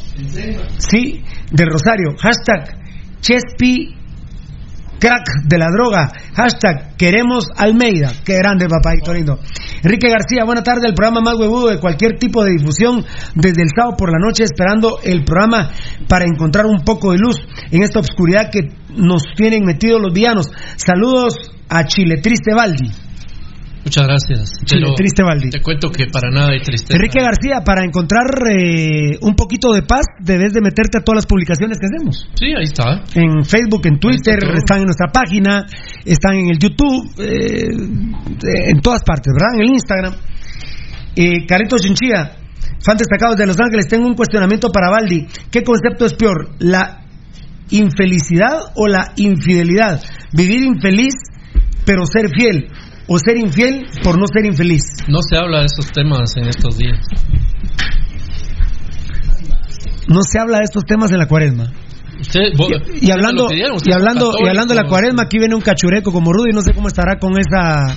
Sí, 0.76 1.24
del 1.50 1.68
Rosario. 1.68 2.14
Hashtag 2.20 2.76
Chespi 3.20 3.94
crack 5.00 5.44
de 5.48 5.58
la 5.58 5.70
droga. 5.70 6.12
Hashtag 6.34 6.96
queremos 6.96 7.48
Almeida. 7.56 8.12
Qué 8.24 8.36
grande, 8.36 8.68
papadito 8.68 9.14
lindo. 9.14 9.38
Enrique 9.82 10.08
García, 10.10 10.44
buena 10.44 10.62
tarde. 10.62 10.88
El 10.88 10.94
programa 10.94 11.20
más 11.22 11.38
huevudo 11.38 11.68
de 11.68 11.80
cualquier 11.80 12.18
tipo 12.18 12.44
de 12.44 12.52
difusión 12.52 13.04
desde 13.34 13.62
el 13.62 13.70
sábado 13.74 13.96
por 13.96 14.10
la 14.10 14.18
noche, 14.18 14.44
esperando 14.44 14.98
el 15.02 15.24
programa 15.24 15.70
para 16.06 16.26
encontrar 16.26 16.66
un 16.66 16.84
poco 16.84 17.12
de 17.12 17.18
luz 17.18 17.36
en 17.70 17.82
esta 17.82 18.00
oscuridad 18.00 18.50
que 18.50 18.60
nos 18.94 19.22
tienen 19.36 19.64
metidos 19.64 20.00
los 20.02 20.12
villanos. 20.12 20.50
Saludos 20.76 21.34
a 21.68 21.84
Chile 21.84 22.20
Triste 22.22 22.54
Baldi. 22.54 23.05
Muchas 23.86 24.04
gracias. 24.04 24.50
Chile, 24.64 24.82
Pero 24.82 24.94
triste 24.94 25.22
Baldi. 25.22 25.48
Te 25.48 25.62
cuento 25.62 25.90
que 25.92 26.06
para 26.10 26.28
nada 26.28 26.50
hay 26.50 26.60
tristeza. 26.60 26.96
Enrique 26.96 27.20
García, 27.22 27.62
para 27.64 27.84
encontrar 27.84 28.26
eh, 28.50 29.16
un 29.20 29.36
poquito 29.36 29.72
de 29.72 29.82
paz, 29.82 30.06
debes 30.18 30.52
de 30.52 30.60
meterte 30.60 30.98
a 30.98 31.02
todas 31.02 31.18
las 31.18 31.26
publicaciones 31.26 31.78
que 31.78 31.86
hacemos. 31.86 32.28
Sí, 32.34 32.46
ahí 32.46 32.64
está. 32.64 33.04
En 33.14 33.44
Facebook, 33.44 33.86
en 33.86 34.00
Twitter, 34.00 34.40
están 34.56 34.80
en 34.80 34.86
nuestra 34.86 35.06
página, 35.12 35.66
están 36.04 36.34
en 36.34 36.50
el 36.50 36.58
YouTube, 36.58 37.14
eh, 37.20 37.70
eh, 37.70 38.70
en 38.74 38.80
todas 38.80 39.04
partes, 39.04 39.32
¿verdad? 39.32 39.54
En 39.54 39.62
el 39.62 39.70
Instagram. 39.74 40.14
Eh, 41.14 41.46
Carito 41.46 41.78
Chinchilla, 41.78 42.32
fan 42.84 42.96
destacado 42.96 43.36
de 43.36 43.46
Los 43.46 43.60
Ángeles, 43.60 43.86
tengo 43.86 44.08
un 44.08 44.16
cuestionamiento 44.16 44.72
para 44.72 44.90
Baldi. 44.90 45.28
¿Qué 45.48 45.62
concepto 45.62 46.06
es 46.06 46.14
peor, 46.14 46.56
la 46.58 47.06
infelicidad 47.70 48.72
o 48.74 48.88
la 48.88 49.12
infidelidad? 49.14 50.02
Vivir 50.32 50.64
infeliz, 50.64 51.14
pero 51.84 52.02
ser 52.04 52.30
fiel. 52.36 52.68
O 53.08 53.18
ser 53.18 53.36
infiel 53.36 53.86
por 54.02 54.18
no 54.18 54.26
ser 54.26 54.46
infeliz. 54.46 54.82
No 55.08 55.20
se 55.22 55.36
habla 55.36 55.60
de 55.60 55.66
esos 55.66 55.92
temas 55.92 56.36
en 56.36 56.48
estos 56.48 56.76
días. 56.76 56.98
No 60.08 60.20
se 60.22 60.38
habla 60.38 60.58
de 60.58 60.64
estos 60.64 60.84
temas 60.84 61.10
en 61.12 61.18
la 61.18 61.26
cuaresma. 61.26 61.72
Usted, 62.20 62.40
vos- 62.56 62.70
Y 63.00 63.10
hablando, 63.10 63.48
pidieron, 63.48 63.76
ustedes 63.76 63.94
y 63.94 63.98
hablando, 63.98 64.32
y 64.42 64.48
hablando 64.48 64.74
de 64.74 64.82
la 64.82 64.88
cuaresma, 64.88 65.24
aquí 65.24 65.38
viene 65.38 65.54
un 65.54 65.60
cachureco 65.60 66.12
como 66.12 66.32
Rudy, 66.32 66.52
no 66.52 66.62
sé 66.62 66.72
cómo 66.72 66.88
estará 66.88 67.18
con 67.18 67.34
esa, 67.38 67.94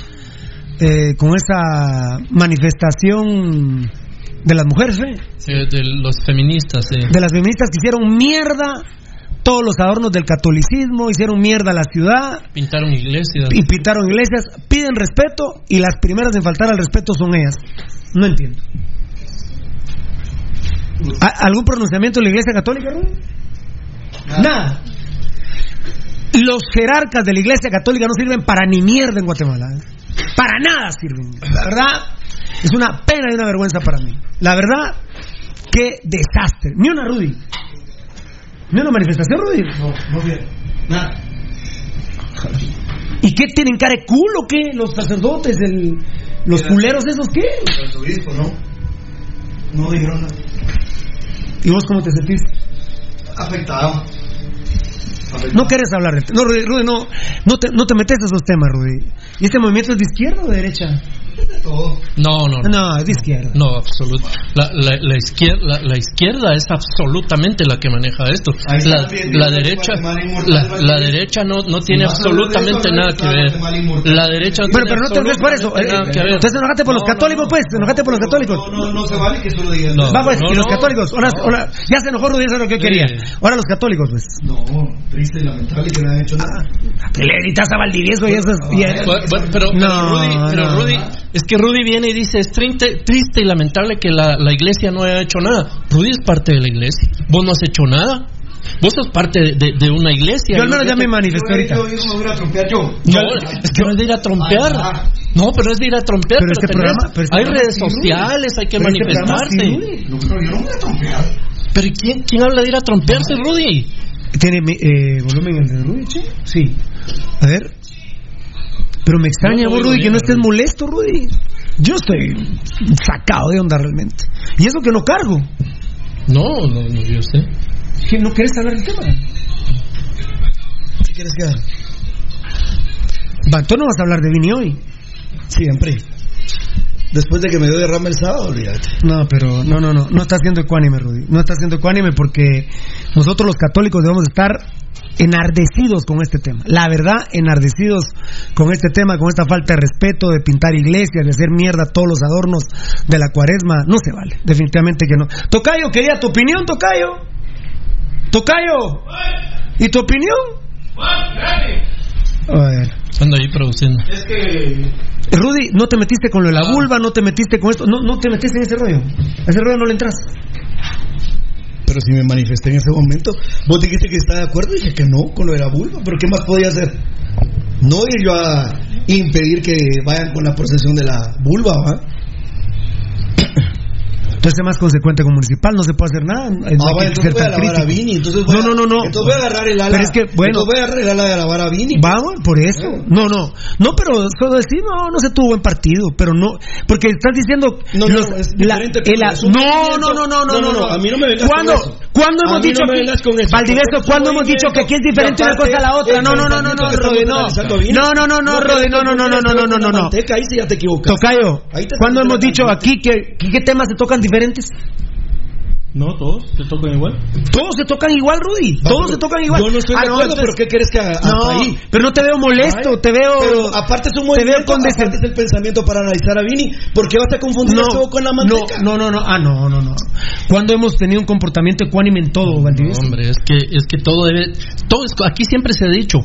eh, 0.79 1.15
con 1.17 1.35
esa 1.35 2.19
manifestación 2.29 3.89
de 4.43 4.55
las 4.55 4.65
mujeres, 4.65 4.99
¿eh? 4.99 5.15
De 5.69 5.83
los 5.83 6.15
feministas, 6.25 6.85
sí. 6.89 6.99
de 7.11 7.19
las 7.21 7.31
feministas 7.31 7.69
que 7.71 7.77
hicieron 7.77 8.17
mierda 8.17 8.83
todos 9.49 9.63
los 9.65 9.79
adornos 9.79 10.11
del 10.11 10.25
catolicismo, 10.25 11.09
hicieron 11.09 11.39
mierda 11.41 11.71
a 11.71 11.73
la 11.73 11.81
ciudad 11.91 12.39
Pintaron 12.53 12.93
iglesias. 12.93 13.49
y 13.51 13.63
pintaron 13.63 14.05
iglesias, 14.07 14.45
piden 14.67 14.93
respeto 14.95 15.63
y 15.67 15.79
las 15.79 15.95
primeras 15.99 16.35
en 16.35 16.43
faltar 16.43 16.69
al 16.69 16.77
respeto 16.77 17.13
son 17.17 17.33
ellas. 17.33 17.55
No 18.13 18.27
entiendo. 18.27 18.61
¿A- 21.21 21.45
¿Algún 21.47 21.63
pronunciamiento 21.65 22.19
de 22.19 22.25
la 22.25 22.29
iglesia 22.29 22.53
católica, 22.53 22.91
Rudy? 22.91 23.13
Nada. 24.43 24.81
Los 26.39 26.61
jerarcas 26.71 27.23
de 27.25 27.33
la 27.33 27.39
iglesia 27.39 27.71
católica 27.71 28.05
no 28.05 28.13
sirven 28.15 28.45
para 28.45 28.67
ni 28.67 28.81
mierda 28.83 29.19
en 29.19 29.25
Guatemala. 29.25 29.65
¿eh? 29.73 29.81
Para 30.37 30.59
nada 30.59 30.91
sirven. 30.91 31.31
La 31.51 31.63
verdad, 31.65 32.01
es 32.63 32.69
una 32.75 33.01
pena 33.03 33.27
y 33.31 33.33
una 33.33 33.45
vergüenza 33.47 33.79
para 33.79 33.97
mí. 33.97 34.15
La 34.41 34.53
verdad, 34.53 34.95
qué 35.71 35.95
desastre. 36.03 36.73
Ni 36.75 36.89
una 36.89 37.05
Rudy. 37.07 37.33
Ni 38.71 38.81
una 38.81 38.91
manifestación, 38.91 39.39
Rudy. 39.39 39.61
No, 39.79 39.93
no 40.11 40.21
bien. 40.21 40.39
Nada. 40.89 41.09
¿Y 43.21 43.33
qué 43.33 43.45
tienen 43.53 43.77
cara 43.77 43.95
de 43.95 44.05
culo 44.05 44.47
qué? 44.47 44.71
Los 44.73 44.95
sacerdotes, 44.95 45.57
el, 45.61 45.97
los 46.45 46.63
culeros 46.63 47.05
esos 47.05 47.27
qué? 47.33 47.41
El 47.41 47.97
obispo, 47.97 48.33
¿no? 48.33 48.51
No 49.73 49.91
dijeron 49.91 50.21
nada. 50.21 50.35
¿Y 51.63 51.69
vos 51.69 51.83
cómo 51.85 52.01
te 52.01 52.11
sentís? 52.11 52.41
Afectado. 53.37 54.03
No 55.53 55.65
querés 55.65 55.93
hablar 55.93 56.15
de 56.15 56.33
No, 56.33 56.43
Rudy, 56.43 56.65
Rudy, 56.65 56.83
no, 56.83 57.07
no, 57.45 57.57
te, 57.57 57.69
no 57.71 57.85
te 57.85 57.93
metes 57.93 58.17
a 58.21 58.25
esos 58.25 58.41
temas, 58.43 58.69
Rudy. 58.71 59.11
¿Y 59.39 59.45
este 59.45 59.59
movimiento 59.59 59.91
es 59.91 59.97
de 59.99 60.05
izquierda 60.09 60.43
o 60.43 60.49
de 60.49 60.57
derecha? 60.57 60.85
No, 62.17 62.47
no, 62.47 62.61
No, 62.63 62.97
es 62.97 63.05
de 63.05 63.11
izquierda. 63.11 63.51
No, 63.53 63.75
absoluto. 63.77 64.27
La, 64.55 64.69
la, 64.73 64.97
la 65.01 65.15
izquierda, 65.17 65.59
la, 65.61 65.81
la 65.81 65.97
izquierda 65.97 66.53
es 66.53 66.65
absolutamente 66.69 67.65
la 67.65 67.77
que 67.77 67.89
maneja 67.89 68.23
esto. 68.31 68.51
La, 68.67 69.07
la 69.31 69.49
derecha, 69.49 69.93
la, 70.79 70.99
derecha 70.99 71.43
no, 71.43 71.61
no 71.67 71.79
tiene 71.79 72.03
No, 72.03 72.09
absolutamente 72.09 72.89
no, 72.91 72.95
no, 72.95 73.01
nada 73.01 73.15
que 73.17 73.25
no, 73.25 73.93
ver. 73.93 74.05
La 74.05 74.27
derecha 74.27 74.63
no 74.63 74.69
Pero, 74.71 74.85
tiene 74.85 74.89
pero 74.89 75.01
no 75.01 75.09
te 75.09 75.19
enojes 75.19 75.37
por 75.37 75.53
eso. 75.53 75.77
eh. 75.77 76.31
Entonces 76.33 76.53
enojate 76.55 76.83
por 76.85 76.93
los 76.95 77.03
No, 77.03 77.07
no, 77.07 77.13
católicos, 77.13 77.43
no. 77.45 77.49
pues. 77.49 77.63
Enojate 77.73 78.03
por 78.03 78.13
los 78.13 78.19
católicos. 78.19 78.57
No, 78.71 78.77
no, 78.85 78.93
no 78.93 79.07
se 79.07 79.15
vale 79.15 79.41
que 79.41 79.51
solo 79.51 79.71
digan. 79.71 79.95
No. 79.95 80.11
Va, 80.11 80.23
pues, 80.23 80.39
no, 80.41 80.51
y 80.51 80.55
los 80.55 80.65
no. 80.65 80.71
católicos. 80.75 81.11
Ahora, 81.13 81.29
ahora- 81.41 81.71
ya 81.89 81.99
se 81.99 82.09
enojó 82.09 82.29
Rudy, 82.29 82.45
eso 82.45 82.55
es 82.55 82.61
lo 82.61 82.67
que 82.67 82.77
quería. 82.79 83.05
Ahora 83.41 83.55
los 83.55 83.65
católicos, 83.65 84.09
pues. 84.11 84.23
No, 84.43 84.55
triste 85.11 85.39
y 85.39 85.43
lamentable 85.43 85.89
que 85.91 86.01
no 86.01 86.11
han 86.11 86.21
hecho 86.21 86.35
nada. 86.37 86.63
Que 87.13 87.23
le 87.23 87.33
gritas 87.43 87.67
a 87.71 87.77
Valdivieso 87.77 88.27
y 88.27 88.33
eso 88.33 88.51
es. 88.51 88.57
bueno, 89.05 89.45
pero, 89.51 89.71
No, 89.73 90.09
no. 90.55 90.75
Rudy, 90.79 90.97
es 91.33 91.43
que 91.43 91.57
Rudy 91.57 91.83
viene 91.83 92.09
y 92.09 92.13
dice, 92.13 92.39
es 92.39 92.51
triste, 92.51 93.01
triste 93.05 93.41
y 93.41 93.45
lamentable 93.45 93.97
que 93.99 94.09
la, 94.09 94.37
la 94.37 94.51
iglesia 94.53 94.91
no 94.91 95.03
haya 95.03 95.21
hecho 95.21 95.39
nada. 95.39 95.69
Rudy 95.91 96.09
es 96.11 96.19
parte 96.25 96.53
de 96.53 96.61
la 96.61 96.67
iglesia. 96.67 97.07
Vos 97.29 97.43
no 97.45 97.51
has 97.51 97.61
hecho 97.63 97.83
nada. 97.83 98.27
Vos 98.81 98.93
sos 98.93 99.07
parte 99.09 99.39
de, 99.39 99.53
de- 99.53 99.73
de 99.79 99.89
una 99.91 100.11
iglesia. 100.11 100.57
Yo 100.57 100.63
al 100.63 100.69
menos 100.69 100.85
ya 100.85 100.95
me 100.95 101.03
te- 101.03 101.07
manifesté 101.07 101.51
ahorita. 101.53 101.75
Yo 101.75 101.83
me 101.85 102.23
voy 102.23 102.31
a 102.31 102.35
trompear 102.35 102.67
yo. 102.69 102.77
No, 102.81 103.21
es 103.63 103.71
que 103.71 103.81
no 103.83 103.91
es 103.91 103.97
de 103.97 104.03
ir 104.03 104.11
a 104.11 104.21
trompear. 104.21 104.71
No, 105.35 105.51
pero 105.55 105.71
es 105.71 105.77
de 105.79 105.85
ir 105.87 105.95
a 105.95 106.01
trompear. 106.01 106.39
Pero 106.41 106.51
este 106.51 106.67
tenés- 106.67 106.71
programa- 106.73 107.11
pero 107.13 107.23
este 107.23 107.37
hay 107.37 107.43
programa 107.45 107.61
redes 107.61 107.77
sociales, 107.79 108.53
hay 108.59 108.65
que 108.67 108.77
Pero 108.77 108.89
este 108.89 108.99
manifestarse. 108.99 109.65
No, 110.09 110.19
pero 110.19 110.41
yo 110.43 110.51
no 110.51 110.57
voy 110.59 110.73
a 110.75 110.79
trompear. 110.79 111.25
pero 111.73 111.87
¿y 111.87 111.91
¿quién, 111.93 112.23
¿quién 112.23 112.41
habla 112.43 112.61
de 112.61 112.67
ir 112.67 112.75
a 112.75 112.81
trompearse, 112.81 113.35
Rudy? 113.35 113.87
¿Tiene 114.39 114.57
eh, 114.57 115.21
volumen 115.23 115.55
el 115.57 115.67
de 115.67 115.83
Rudy, 115.83 116.05
che? 116.05 116.21
Sí. 116.43 116.75
A 117.41 117.47
ver. 117.47 117.71
Pero 119.09 119.17
me 119.17 119.29
extraña, 119.29 119.63
no 119.63 119.71
vos, 119.71 119.81
Rudy, 119.81 120.03
que 120.03 120.11
no 120.11 120.17
estés 120.17 120.37
molesto, 120.37 120.85
Rudy. 120.85 121.27
Yo 121.79 121.95
estoy 121.95 122.59
sacado 123.03 123.49
de 123.49 123.59
onda 123.59 123.75
realmente. 123.79 124.25
Y 124.59 124.67
eso 124.67 124.81
que 124.81 124.91
no 124.91 125.03
cargo. 125.03 125.41
No, 126.27 126.67
no, 126.67 126.83
no, 126.83 127.01
yo 127.01 127.19
sé. 127.23 127.39
Que 128.07 128.19
no 128.19 128.29
quieres 128.29 128.51
hablar 128.59 128.75
del 128.75 128.85
tema. 128.85 129.01
¿Qué 131.07 131.13
quieres 131.13 131.33
quedar? 131.35 131.55
Va, 133.51 133.63
tú 133.63 133.77
no 133.77 133.85
vas 133.85 133.97
a 133.97 134.03
hablar 134.03 134.21
de 134.21 134.29
Vini 134.29 134.51
hoy. 134.51 134.79
Siempre. 135.47 135.97
Después 137.11 137.41
de 137.41 137.49
que 137.49 137.59
me 137.59 137.67
dio 137.67 137.79
derrame 137.79 138.09
el 138.09 138.15
sábado, 138.15 138.49
olvídate. 138.49 138.87
No, 139.03 139.27
pero 139.27 139.63
no, 139.63 139.79
no, 139.79 139.93
no. 139.93 140.07
No 140.09 140.21
está 140.21 140.37
siendo 140.37 140.61
ecuánime, 140.61 140.99
Rudy. 140.99 141.25
No 141.27 141.39
está 141.39 141.55
siendo 141.55 141.77
ecuánime 141.77 142.11
porque 142.11 142.69
nosotros 143.15 143.47
los 143.47 143.55
católicos 143.55 144.03
debemos 144.03 144.23
estar 144.27 144.59
enardecidos 145.17 146.05
con 146.05 146.21
este 146.21 146.39
tema. 146.39 146.61
La 146.65 146.87
verdad, 146.87 147.27
enardecidos 147.31 148.05
con 148.53 148.71
este 148.71 148.89
tema, 148.93 149.17
con 149.17 149.29
esta 149.29 149.45
falta 149.45 149.73
de 149.73 149.81
respeto, 149.81 150.29
de 150.29 150.39
pintar 150.39 150.75
iglesias, 150.75 151.25
de 151.25 151.29
hacer 151.29 151.49
mierda 151.49 151.85
todos 151.91 152.07
los 152.07 152.19
adornos 152.21 152.63
de 153.07 153.17
la 153.17 153.29
cuaresma. 153.33 153.83
No 153.87 153.97
se 154.03 154.11
vale. 154.13 154.39
Definitivamente 154.43 155.05
que 155.07 155.15
no. 155.17 155.27
Tocayo, 155.49 155.91
quería 155.91 156.19
tu 156.19 156.27
opinión, 156.27 156.65
Tocayo. 156.65 157.25
Tocayo. 158.31 159.03
¿Y 159.79 159.89
tu 159.89 159.99
opinión? 159.99 160.37
A 162.47 162.67
ver. 162.69 162.91
Ando 163.19 163.37
ahí 163.37 163.49
produciendo. 163.49 164.03
Es 164.09 164.23
que. 164.23 164.91
Rudy, 165.31 165.69
no 165.73 165.87
te 165.87 165.97
metiste 165.97 166.29
con 166.29 166.43
lo 166.43 166.49
de 166.49 166.55
la 166.55 166.71
vulva, 166.73 166.97
no 166.97 167.11
te 167.11 167.21
metiste 167.21 167.59
con 167.59 167.71
esto, 167.71 167.85
no, 167.85 168.01
no 168.01 168.19
te 168.19 168.29
metiste 168.29 168.57
en 168.57 168.63
ese 168.63 168.75
rollo. 168.75 168.97
A 168.97 169.49
ese 169.49 169.59
rollo 169.59 169.77
no 169.77 169.85
le 169.85 169.91
entras. 169.91 170.15
Pero 171.85 171.99
si 172.01 172.11
me 172.13 172.23
manifesté 172.23 172.69
en 172.69 172.77
ese 172.77 172.91
momento, 172.91 173.31
vos 173.67 173.81
dijiste 173.81 174.09
que 174.09 174.17
estaba 174.17 174.39
de 174.39 174.45
acuerdo 174.45 174.73
y 174.75 174.79
dije 174.79 174.93
que 174.93 175.05
no 175.05 175.33
con 175.33 175.47
lo 175.47 175.53
de 175.53 175.59
la 175.59 175.69
vulva. 175.69 176.01
¿Pero 176.03 176.17
qué 176.19 176.27
más 176.27 176.41
podía 176.41 176.67
hacer? 176.67 176.91
No 177.81 177.97
ir 177.97 178.25
yo 178.25 178.33
a 178.33 178.79
impedir 179.07 179.61
que 179.61 179.75
vayan 180.05 180.33
con 180.33 180.43
la 180.43 180.53
procesión 180.53 180.95
de 180.95 181.03
la 181.03 181.35
vulva, 181.43 181.73
¿va? 181.73 182.01
Entonces 184.39 184.57
es 184.57 184.65
más 184.65 184.77
consecuente 184.77 185.21
con 185.21 185.33
municipal, 185.33 185.75
no 185.75 185.83
se 185.83 185.93
puede 185.93 186.15
hacer 186.15 186.23
nada. 186.23 186.47
Ah, 186.47 186.95
vaya, 186.95 187.11
entonces 187.11 187.33
voy 187.33 187.43
a 187.43 187.49
lavar 187.49 187.75
no, 188.47 188.61
no, 188.63 188.73
no, 188.73 188.85
no. 188.87 189.03
Entonces 189.03 189.21
voy 189.21 189.33
a 189.33 189.35
agarrar 189.35 189.67
el 189.67 189.81
ala. 189.81 189.91
Pero 189.91 190.03
es 190.03 190.11
que, 190.11 190.23
voy 190.33 190.47
a 190.47 190.83
agarrar 190.83 190.99
el 190.99 191.09
ala 191.09 191.23
de 191.27 191.35
lavar 191.35 191.59
a 191.59 191.69
Vini. 191.69 191.95
Vamos, 192.01 192.35
por 192.41 192.57
eso. 192.57 193.03
No, 193.05 193.27
no. 193.27 193.51
No, 193.79 193.95
pero 193.99 194.27
solo 194.39 194.55
decir, 194.55 194.79
no, 194.79 195.11
no 195.11 195.19
se 195.19 195.31
tuvo 195.31 195.47
buen 195.47 195.61
partido, 195.61 196.07
pero 196.15 196.31
no, 196.33 196.55
porque 196.87 197.09
estás 197.09 197.35
diciendo 197.35 197.79
no, 197.95 198.07
no, 198.07 198.15
es 198.15 198.55
la, 198.57 198.77
el, 198.77 198.91
no, 199.51 199.97
no, 199.97 200.13
no, 200.13 200.25
no, 200.25 200.45
no, 200.45 200.61
no, 200.61 200.71
no, 200.71 200.85
A 200.85 200.97
mí 200.97 201.09
no 201.09 201.17
me 201.17 201.27
vengas 201.27 201.45
¿Cuándo, 201.45 201.73
con 201.73 201.91
eso. 201.91 201.99
¿Cuándo 202.13 202.43
hemos 202.47 202.61
dicho 202.61 202.85
no 202.85 202.93
que 202.93 204.01
¿cuándo 204.05 204.29
hemos 204.29 204.47
dicho 204.47 204.67
que 204.71 204.79
aquí 204.79 204.93
es 204.93 205.01
diferente 205.03 205.43
una 205.43 205.55
cosa 205.57 205.77
a 205.77 205.81
la 205.81 205.95
otra? 205.97 206.21
No, 206.21 206.33
no, 206.33 206.47
no, 206.47 206.61
no, 206.61 206.73
no, 206.73 206.75
no. 206.75 206.87
No, 206.87 208.13
no, 208.15 208.25
no, 208.25 208.39
no, 208.39 208.59
no, 208.61 209.03
no, 209.03 209.15
no, 209.15 209.41
no, 209.41 209.67
no, 209.67 209.77
no, 209.77 209.91
no. 209.91 210.09
Ya 210.55 210.65
te 210.65 210.75
equivocas. 210.75 211.13
Tocayo, 211.19 211.63
¿cuándo 211.99 212.21
hemos 212.21 212.39
dicho 212.39 212.63
aquí 212.69 213.01
que 213.01 213.59
temas 213.65 213.89
se 213.89 213.95
tocan 213.95 214.21
diferentes? 214.29 214.65
No, 215.91 216.05
todos 216.17 216.43
se 216.55 216.63
tocan 216.65 216.93
igual. 216.93 217.17
Todos 217.51 217.75
se 217.75 217.83
tocan 217.83 218.11
igual, 218.11 218.37
Rudy. 218.39 218.77
Va, 218.85 218.89
Todos 218.91 219.09
se 219.09 219.17
tocan 219.17 219.43
igual. 219.43 219.59
Yo 219.63 219.71
no 219.71 219.79
estoy 219.79 219.95
Ah, 219.97 220.01
de 220.01 220.07
acuerdo, 220.13 220.33
entonces- 220.37 220.45
pero 220.45 220.55
¿qué 220.55 220.67
quieres 220.69 220.87
que 220.91 220.99
haga 220.99 221.19
No, 221.25 221.49
ahí? 221.49 221.77
pero 221.89 222.03
no 222.03 222.11
te 222.13 222.21
veo 222.21 222.37
molesto, 222.37 222.89
Ay, 222.93 223.01
te 223.01 223.11
veo. 223.11 223.33
Pero 223.41 223.75
aparte 223.75 224.09
es 224.13 224.15
un 224.21 224.21
te 224.21 224.27
movimiento, 224.29 224.71
aparte 224.77 225.17
es 225.17 225.23
el 225.23 225.33
pensamiento 225.33 225.83
para 225.83 226.01
analizar 226.01 226.37
a 226.37 226.43
Vini. 226.43 226.71
¿Por 226.93 227.09
qué 227.09 227.17
vas 227.17 227.33
a 227.33 227.39
confundir 227.39 227.73
No, 227.75 227.81
esto 227.81 228.07
con 228.07 228.23
la 228.23 228.31
manteca? 228.31 228.77
no, 228.83 228.99
no, 228.99 229.09
no, 229.09 229.17
no, 229.19 229.25
ah, 229.25 229.39
no, 229.39 229.67
no, 229.67 229.81
no. 229.81 229.95
¿Cuándo 230.47 230.73
hemos 230.75 230.95
tenido 230.95 231.21
un 231.21 231.25
comportamiento 231.25 231.85
ecuánime 231.85 232.19
en 232.19 232.31
todo, 232.31 232.61
Valdivieso? 232.61 233.01
Hombre, 233.01 233.27
es 233.31 233.37
que, 233.43 233.57
es 233.57 233.87
que 233.89 233.97
todo 233.97 234.27
debe. 234.27 234.53
Todo 234.87 235.05
es- 235.05 235.13
aquí 235.25 235.43
siempre 235.43 235.73
se 235.73 235.85
ha 235.85 235.89
dicho. 235.89 236.19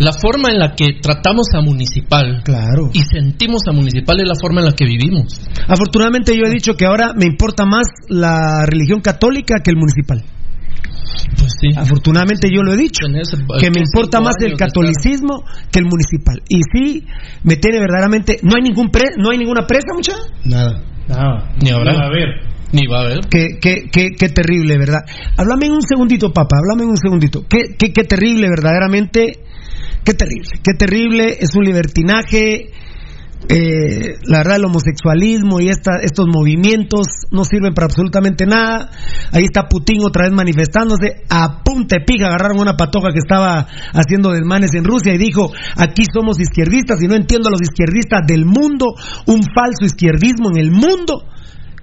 La 0.00 0.12
forma 0.14 0.48
en 0.50 0.58
la 0.58 0.74
que 0.74 0.98
tratamos 1.00 1.48
a 1.54 1.60
municipal 1.60 2.42
Claro. 2.42 2.88
y 2.94 3.00
sentimos 3.00 3.60
a 3.68 3.72
municipal 3.72 4.18
es 4.18 4.26
la 4.26 4.34
forma 4.34 4.60
en 4.60 4.66
la 4.68 4.72
que 4.72 4.86
vivimos. 4.86 5.40
Afortunadamente 5.68 6.34
yo 6.34 6.44
he 6.46 6.50
dicho 6.50 6.74
que 6.74 6.86
ahora 6.86 7.12
me 7.14 7.26
importa 7.26 7.66
más 7.66 7.84
la 8.08 8.64
religión 8.64 9.00
católica 9.02 9.56
que 9.62 9.70
el 9.70 9.76
municipal. 9.76 10.24
Pues 11.36 11.52
sí. 11.60 11.68
Afortunadamente 11.76 12.48
yo 12.50 12.62
lo 12.62 12.72
he 12.72 12.78
dicho. 12.78 13.04
Tenés, 13.06 13.28
Que 13.60 13.70
me 13.70 13.80
importa 13.80 14.22
más 14.22 14.36
el 14.40 14.56
catolicismo 14.56 15.44
que 15.70 15.80
el 15.80 15.84
municipal. 15.84 16.40
Y 16.48 16.60
sí, 16.72 17.06
me 17.44 17.56
tiene 17.56 17.78
verdaderamente... 17.78 18.38
¿No 18.42 18.56
hay 18.56 18.62
ningún 18.62 18.88
pre, 18.90 19.10
no 19.18 19.30
hay 19.30 19.36
ninguna 19.38 19.66
presa, 19.66 19.92
mucha? 19.94 20.14
Nada. 20.46 20.82
Nada. 21.08 21.52
Ni 21.62 21.68
habrá. 21.70 21.92
A 21.92 22.08
ver. 22.08 22.50
Ni 22.72 22.86
va 22.86 23.00
a 23.00 23.02
haber. 23.02 23.20
Qué, 23.28 23.58
qué, 23.60 23.90
qué, 23.92 24.10
qué 24.18 24.28
terrible, 24.28 24.78
¿verdad? 24.78 25.00
Háblame 25.36 25.66
en 25.66 25.72
un 25.72 25.82
segundito, 25.82 26.32
papá, 26.32 26.56
háblame 26.58 26.84
en 26.84 26.90
un 26.90 26.96
segundito. 26.96 27.44
Qué, 27.48 27.74
qué, 27.78 27.92
qué 27.92 28.04
terrible, 28.04 28.48
verdaderamente. 28.48 29.40
Qué 30.04 30.14
terrible, 30.14 30.50
qué 30.62 30.74
terrible. 30.74 31.36
Es 31.40 31.54
un 31.54 31.64
libertinaje. 31.64 32.70
Eh, 33.48 34.18
la 34.24 34.38
verdad, 34.38 34.56
el 34.56 34.66
homosexualismo 34.66 35.60
y 35.60 35.70
esta, 35.70 35.96
estos 36.02 36.26
movimientos 36.28 37.06
no 37.30 37.44
sirven 37.44 37.72
para 37.72 37.86
absolutamente 37.86 38.44
nada. 38.44 38.90
Ahí 39.32 39.44
está 39.44 39.66
Putin 39.66 40.04
otra 40.04 40.24
vez 40.24 40.32
manifestándose. 40.32 41.22
A 41.30 41.62
punta 41.64 41.96
de 41.98 42.04
pica 42.04 42.26
agarraron 42.26 42.60
una 42.60 42.76
patoja 42.76 43.12
que 43.12 43.18
estaba 43.18 43.66
haciendo 43.92 44.30
desmanes 44.32 44.74
en 44.74 44.84
Rusia 44.84 45.14
y 45.14 45.18
dijo: 45.18 45.50
Aquí 45.76 46.04
somos 46.12 46.38
izquierdistas 46.38 47.02
y 47.02 47.08
no 47.08 47.14
entiendo 47.14 47.48
a 47.48 47.52
los 47.52 47.62
izquierdistas 47.62 48.20
del 48.26 48.44
mundo. 48.44 48.86
Un 49.26 49.40
falso 49.54 49.84
izquierdismo 49.84 50.50
en 50.50 50.58
el 50.58 50.70
mundo 50.70 51.24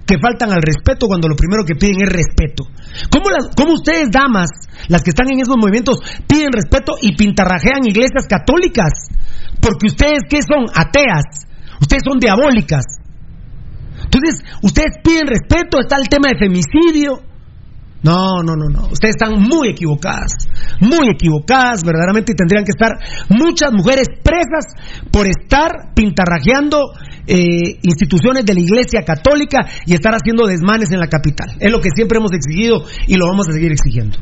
que 0.08 0.16
faltan 0.18 0.50
al 0.50 0.62
respeto 0.62 1.06
cuando 1.06 1.28
lo 1.28 1.36
primero 1.36 1.64
que 1.68 1.76
piden 1.76 2.00
es 2.00 2.08
respeto. 2.08 2.64
¿Cómo, 3.12 3.28
las, 3.28 3.52
cómo 3.54 3.74
ustedes, 3.74 4.08
damas, 4.10 4.48
las 4.88 5.02
que 5.02 5.10
están 5.10 5.28
en 5.30 5.40
esos 5.40 5.54
movimientos, 5.60 6.00
piden 6.26 6.50
respeto 6.50 6.94
y 7.02 7.14
pintarrajean 7.14 7.84
iglesias 7.84 8.24
católicas? 8.26 9.12
Porque 9.60 9.88
ustedes, 9.88 10.24
¿qué 10.30 10.40
son? 10.40 10.64
Ateas. 10.72 11.44
Ustedes 11.78 12.02
son 12.08 12.18
diabólicas. 12.18 12.84
Entonces, 14.02 14.40
ustedes 14.62 14.96
piden 15.04 15.28
respeto, 15.28 15.78
está 15.78 16.00
el 16.00 16.08
tema 16.08 16.30
de 16.32 16.38
femicidio. 16.38 17.20
No, 18.02 18.42
no, 18.42 18.56
no, 18.56 18.70
no. 18.72 18.88
Ustedes 18.88 19.16
están 19.20 19.42
muy 19.42 19.68
equivocadas. 19.68 20.32
Muy 20.80 21.10
equivocadas, 21.10 21.84
verdaderamente. 21.84 22.32
Y 22.32 22.36
tendrían 22.36 22.64
que 22.64 22.72
estar 22.72 22.96
muchas 23.28 23.72
mujeres 23.72 24.08
presas 24.22 24.72
por 25.12 25.26
estar 25.26 25.92
pintarrajeando 25.94 26.80
eh, 27.28 27.78
instituciones 27.82 28.44
de 28.44 28.54
la 28.54 28.60
Iglesia 28.60 29.02
Católica 29.04 29.66
y 29.86 29.94
estar 29.94 30.12
haciendo 30.14 30.46
desmanes 30.46 30.90
en 30.90 30.98
la 31.00 31.06
capital. 31.08 31.48
Es 31.60 31.70
lo 31.70 31.80
que 31.80 31.90
siempre 31.94 32.18
hemos 32.18 32.32
exigido 32.32 32.84
y 33.06 33.14
lo 33.16 33.26
vamos 33.26 33.48
a 33.48 33.52
seguir 33.52 33.70
exigiendo. 33.72 34.16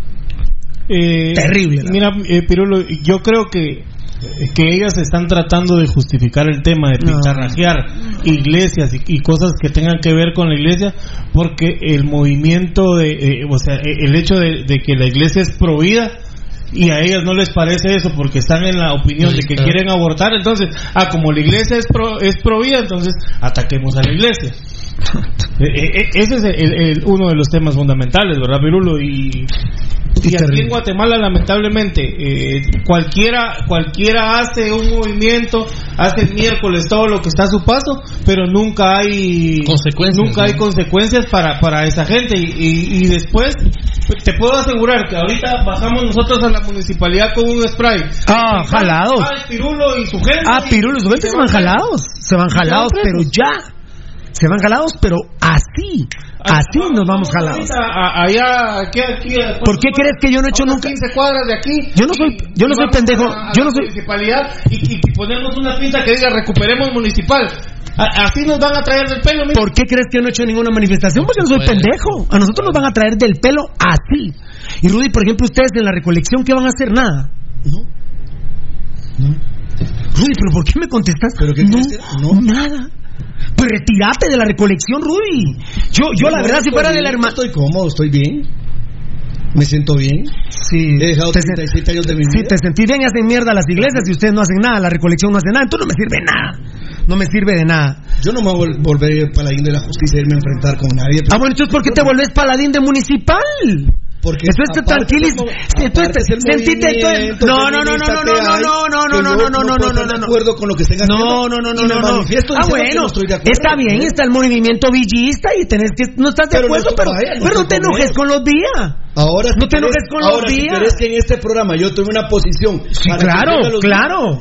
Eh, 0.89 1.33
Terrible, 1.35 1.83
la 1.83 1.91
Mira, 1.91 2.11
eh, 2.29 2.43
Pirulo, 2.43 2.81
yo 3.03 3.21
creo 3.21 3.47
que 3.51 3.85
que 4.55 4.75
ellas 4.75 4.97
están 4.97 5.27
tratando 5.27 5.77
de 5.77 5.87
justificar 5.87 6.47
el 6.49 6.63
tema 6.63 6.91
de 6.91 6.99
No. 7.05 7.13
pintarrajear 7.13 7.77
iglesias 8.25 8.95
y, 8.95 9.01
y 9.07 9.21
cosas 9.21 9.53
que 9.61 9.69
tengan 9.69 9.99
que 10.03 10.15
ver 10.15 10.33
con 10.35 10.49
la 10.49 10.55
iglesia 10.55 10.95
porque 11.35 11.77
el 11.83 12.05
movimiento 12.05 12.97
de 12.97 13.11
eh, 13.11 13.41
o 13.49 13.59
sea 13.59 13.75
eh, 13.77 14.07
el 14.07 14.15
hecho 14.15 14.37
de, 14.37 14.65
de 14.67 14.79
que 14.79 14.95
la 14.97 15.07
iglesia 15.07 15.43
es 15.43 15.53
prohibida 15.59 16.13
y 16.73 16.91
a 16.91 17.01
ellas 17.01 17.23
no 17.25 17.33
les 17.33 17.51
parece 17.51 17.95
eso 17.95 18.11
porque 18.17 18.39
están 18.41 18.65
en 18.65 18.79
la 18.79 18.93
opinión 18.93 19.33
de 19.35 19.41
que 19.47 19.55
quieren 19.55 19.89
abortar, 19.89 20.33
entonces, 20.35 20.69
ah, 20.95 21.09
como 21.11 21.33
la 21.33 21.41
iglesia 21.41 21.77
es 21.77 21.87
pro, 21.87 22.21
es 22.21 22.37
pro 22.43 22.61
vida, 22.61 22.79
entonces 22.81 23.15
ataquemos 23.41 23.97
a 23.97 24.03
la 24.03 24.13
iglesia. 24.13 24.53
Eh, 25.59 25.65
eh, 25.65 25.91
eh, 26.01 26.11
Ese 26.15 26.35
es 26.35 26.45
el- 26.45 26.75
el- 26.75 27.03
uno 27.07 27.29
de 27.31 27.35
los 27.35 27.49
temas 27.49 27.75
fundamentales, 27.75 28.37
¿verdad, 28.39 28.61
Pirulo? 28.61 29.01
Y, 29.01 29.47
y 30.23 30.37
aquí 30.37 30.61
en 30.61 30.69
Guatemala, 30.69 31.17
lamentablemente, 31.17 32.03
eh, 32.03 32.61
cualquiera, 32.87 33.55
cualquiera 33.67 34.39
hace 34.41 34.71
un 34.71 34.91
movimiento, 34.91 35.67
hace 35.97 36.27
el 36.27 36.35
miércoles 36.35 36.85
todo 36.91 37.07
lo 37.07 37.23
que 37.23 37.29
está 37.29 37.45
a 37.45 37.47
su 37.47 37.65
paso, 37.65 38.03
pero 38.27 38.47
nunca 38.47 38.99
hay 38.99 39.63
Consecuencias, 39.65 40.23
nunca 40.27 40.45
hay 40.45 40.53
¿no? 40.53 40.59
consecuencias 40.59 41.25
para, 41.31 41.59
para 41.59 41.85
esa 41.85 42.05
gente. 42.05 42.39
Y, 42.39 42.45
y- 42.59 43.05
y 43.05 43.07
después, 43.07 43.55
te 44.23 44.33
puedo 44.35 44.55
asegurar 44.55 45.09
que 45.09 45.17
ahorita 45.17 45.63
bajamos 45.65 46.05
nosotros 46.05 46.43
a 46.43 46.49
la 46.51 46.61
municipalidad 46.61 47.35
con 47.35 47.49
un 47.49 47.63
spray. 47.69 48.03
Ah, 48.29 48.63
jalados. 48.67 49.21
Ah, 49.21 49.45
Pirulo 49.49 49.99
y 49.99 50.07
su 50.07 50.19
gente. 50.19 50.45
Ah, 50.47 50.61
Pirulo 50.69 50.97
y 50.99 51.01
su 51.01 51.09
gente 51.11 51.29
se 51.29 51.37
van 51.37 51.49
jalados. 51.49 52.03
Se 52.21 52.37
van 52.37 52.49
jalados, 52.49 52.93
pero 53.03 53.19
ya. 53.31 53.73
Se 54.33 54.47
van 54.49 54.59
jalados, 54.61 54.93
pero 55.01 55.17
así. 55.41 56.07
Así 56.45 56.79
nos 56.95 57.05
vamos 57.09 57.29
jalados. 57.33 57.59
Ahorita, 57.59 57.75
a- 57.81 58.23
allá, 58.23 58.81
aquí, 58.87 59.01
aquí, 59.01 59.35
a- 59.43 59.59
¿Por 59.65 59.79
qué 59.81 59.89
crees 59.93 60.13
que 60.21 60.31
yo 60.31 60.41
no 60.41 60.47
he 60.47 60.51
hecho 60.51 60.63
a 60.63 60.67
nunca? 60.67 60.89
15 60.89 61.13
cuadras 61.15 61.47
de 61.49 61.55
aquí. 61.55 61.93
Yo 61.97 62.07
no 62.07 62.15
soy, 62.15 62.37
yo 62.55 62.69
no 62.69 62.75
soy 62.75 62.89
pendejo. 62.93 63.25
a- 63.25 63.49
a 63.49 63.53
Yo 63.57 63.65
no 63.65 63.71
soy. 63.71 63.87
municipalidad 63.87 64.51
y, 64.71 64.95
y 64.95 65.01
ponemos 65.17 65.57
una 65.57 65.77
pinta 65.79 66.05
que 66.05 66.13
diga 66.15 66.29
recuperemos 66.31 66.93
municipal. 66.93 67.49
Así 67.97 68.45
nos 68.47 68.59
van 68.59 68.77
a 68.77 68.83
traer 68.83 69.09
del 69.09 69.21
pelo. 69.23 69.43
mira. 69.47 69.55
¿Por 69.59 69.73
qué 69.73 69.83
crees 69.85 70.07
que 70.11 70.19
no 70.21 70.27
he 70.27 70.31
hecho 70.31 70.45
ninguna 70.45 70.71
manifestación? 70.71 71.25
Porque 71.25 71.41
no 71.43 71.47
soy 71.49 71.59
puede. 71.59 71.71
pendejo. 71.81 72.27
A 72.31 72.39
nosotros 72.39 72.67
nos 72.67 72.75
van 72.75 72.85
a 72.85 72.93
traer 72.93 73.17
del 73.17 73.37
pelo 73.41 73.63
así. 73.79 74.33
Y 74.83 74.89
Rudy, 74.89 75.09
por 75.11 75.23
ejemplo, 75.25 75.45
ustedes 75.47 75.71
en 75.75 75.85
la 75.85 75.93
recolección, 75.93 76.45
¿qué 76.45 76.53
van 76.53 76.65
a 76.67 76.69
hacer? 76.69 76.93
Nada. 76.93 77.31
Rudy, 79.19 80.33
¿pero 80.35 80.53
por 80.53 80.65
qué 80.65 80.79
me 80.81 80.89
contestas? 80.89 81.33
no, 82.21 82.41
nada. 82.41 82.89
Pues 83.57 83.69
retírate 83.71 84.29
de 84.31 84.37
la 84.37 84.45
recolección, 84.45 85.01
Rudy. 85.01 85.57
Yo, 85.93 86.05
yo 86.21 86.29
la 86.31 86.39
No, 86.39 86.43
verdad, 86.45 86.61
si 86.63 86.71
fuera 86.71 86.91
de 86.91 87.01
la 87.01 87.09
hermana... 87.11 87.29
Estoy 87.29 87.51
cómodo, 87.51 87.89
estoy 87.89 88.11
bien. 88.11 88.43
Me 89.55 89.65
siento 89.65 89.97
bien. 89.97 90.25
Sí. 90.51 90.97
He 91.01 91.07
dejado 91.17 91.33
37 91.33 91.91
años 91.93 92.07
de 92.07 92.15
mi 92.15 92.25
Sí, 92.25 92.39
vida. 92.39 92.49
te 92.49 92.57
sentí 92.59 92.85
bien, 92.85 93.05
hacen 93.05 93.25
mierda 93.27 93.55
las 93.55 93.65
iglesias 93.69 94.05
y 94.07 94.13
ustedes 94.13 94.35
no 94.35 94.43
hacen 94.43 94.59
nada, 94.63 94.81
la 94.81 94.91
recolección 94.91 95.33
no 95.33 95.39
hace 95.39 95.49
nada, 95.53 95.65
entonces 95.65 95.87
no 95.87 95.93
me 95.93 95.97
sirve 95.97 96.19
nada. 96.25 96.61
No 97.07 97.17
me 97.17 97.25
sirve 97.27 97.57
de 97.59 97.65
nada. 97.65 98.03
Yo 98.25 98.33
no 98.33 98.41
me 98.43 98.53
voy 98.53 98.69
a 98.75 98.83
volver 98.83 99.33
paladín 99.33 99.63
de 99.65 99.73
la 99.73 99.81
justicia 99.81 100.19
y 100.19 100.21
irme 100.23 100.35
a 100.35 100.39
enfrentar 100.39 100.77
con 100.79 100.91
nadie. 100.97 101.23
Ah, 101.31 101.39
bueno, 101.39 101.53
entonces 101.53 101.73
¿por 101.73 101.83
qué 101.83 101.91
te 101.91 102.03
volvés 102.03 102.31
paladín 102.35 102.73
de 102.73 102.81
municipal? 102.81 103.39
Porque 104.23 104.47
Entonces 104.51 104.75
te 104.75 104.81
aparte 104.81 105.07
tranquiliza. 105.07 105.37
como- 105.37 105.51
Si 105.55 105.87
tú 105.87 106.01
aparte 106.01 106.19
estás- 106.19 106.25
es 106.27 106.31
el 106.35 106.41
sentite 106.43 106.87
movimiento 107.05 107.47
No, 107.47 107.71
no, 107.71 107.85
no, 107.85 107.85
no, 107.85 107.95
no, 107.95 108.25
no, 108.25 108.25
no, 108.27 108.89
no, 108.91 109.07
no, 109.07 109.23
no, 109.23 109.23
no, 109.23 109.51
no, 109.51 109.61
no, 109.63 109.77
no, 109.79 110.03
no, 110.03 110.19
no. 110.19 110.25
acuerdo 110.27 110.57
con 110.57 110.69
lo 110.69 110.75
que 110.75 110.83
estén 110.83 110.99
haciendo. 111.01 111.25
No, 111.25 111.49
no, 111.49 111.59
no, 111.63 111.73
no, 111.75 111.87
no, 111.87 111.97
Ah, 112.59 112.67
bueno, 112.69 113.07
está 113.45 113.77
bien, 113.77 114.03
está 114.03 114.25
el 114.25 114.31
movimiento 114.31 114.91
villista 114.91 115.51
y 115.57 115.67
tenés 115.67 115.91
que 115.97 116.11
no 116.17 116.31
estás 116.31 116.51
de 116.51 116.59
acuerdo, 116.59 116.91
pero, 116.97 117.13
pero 117.41 117.55
no 117.55 117.67
te 117.69 117.77
enojes 117.77 118.11
con 118.13 118.27
los 118.27 118.43
días. 118.43 119.06
Ahora, 119.17 119.51
No 119.57 119.63
si 119.63 119.69
te 119.69 119.79
enojes 119.79 120.05
con 120.11 120.21
los 120.21 120.41
si 120.47 120.61
días. 120.61 120.79
querés 120.79 120.95
que 120.99 121.07
en 121.07 121.15
este 121.15 121.39
programa 121.39 121.75
yo 121.77 121.93
tome 121.95 122.09
una 122.11 122.29
posición. 122.29 122.83
Sí, 122.93 123.09
claro, 123.19 123.61
claro. 123.81 124.39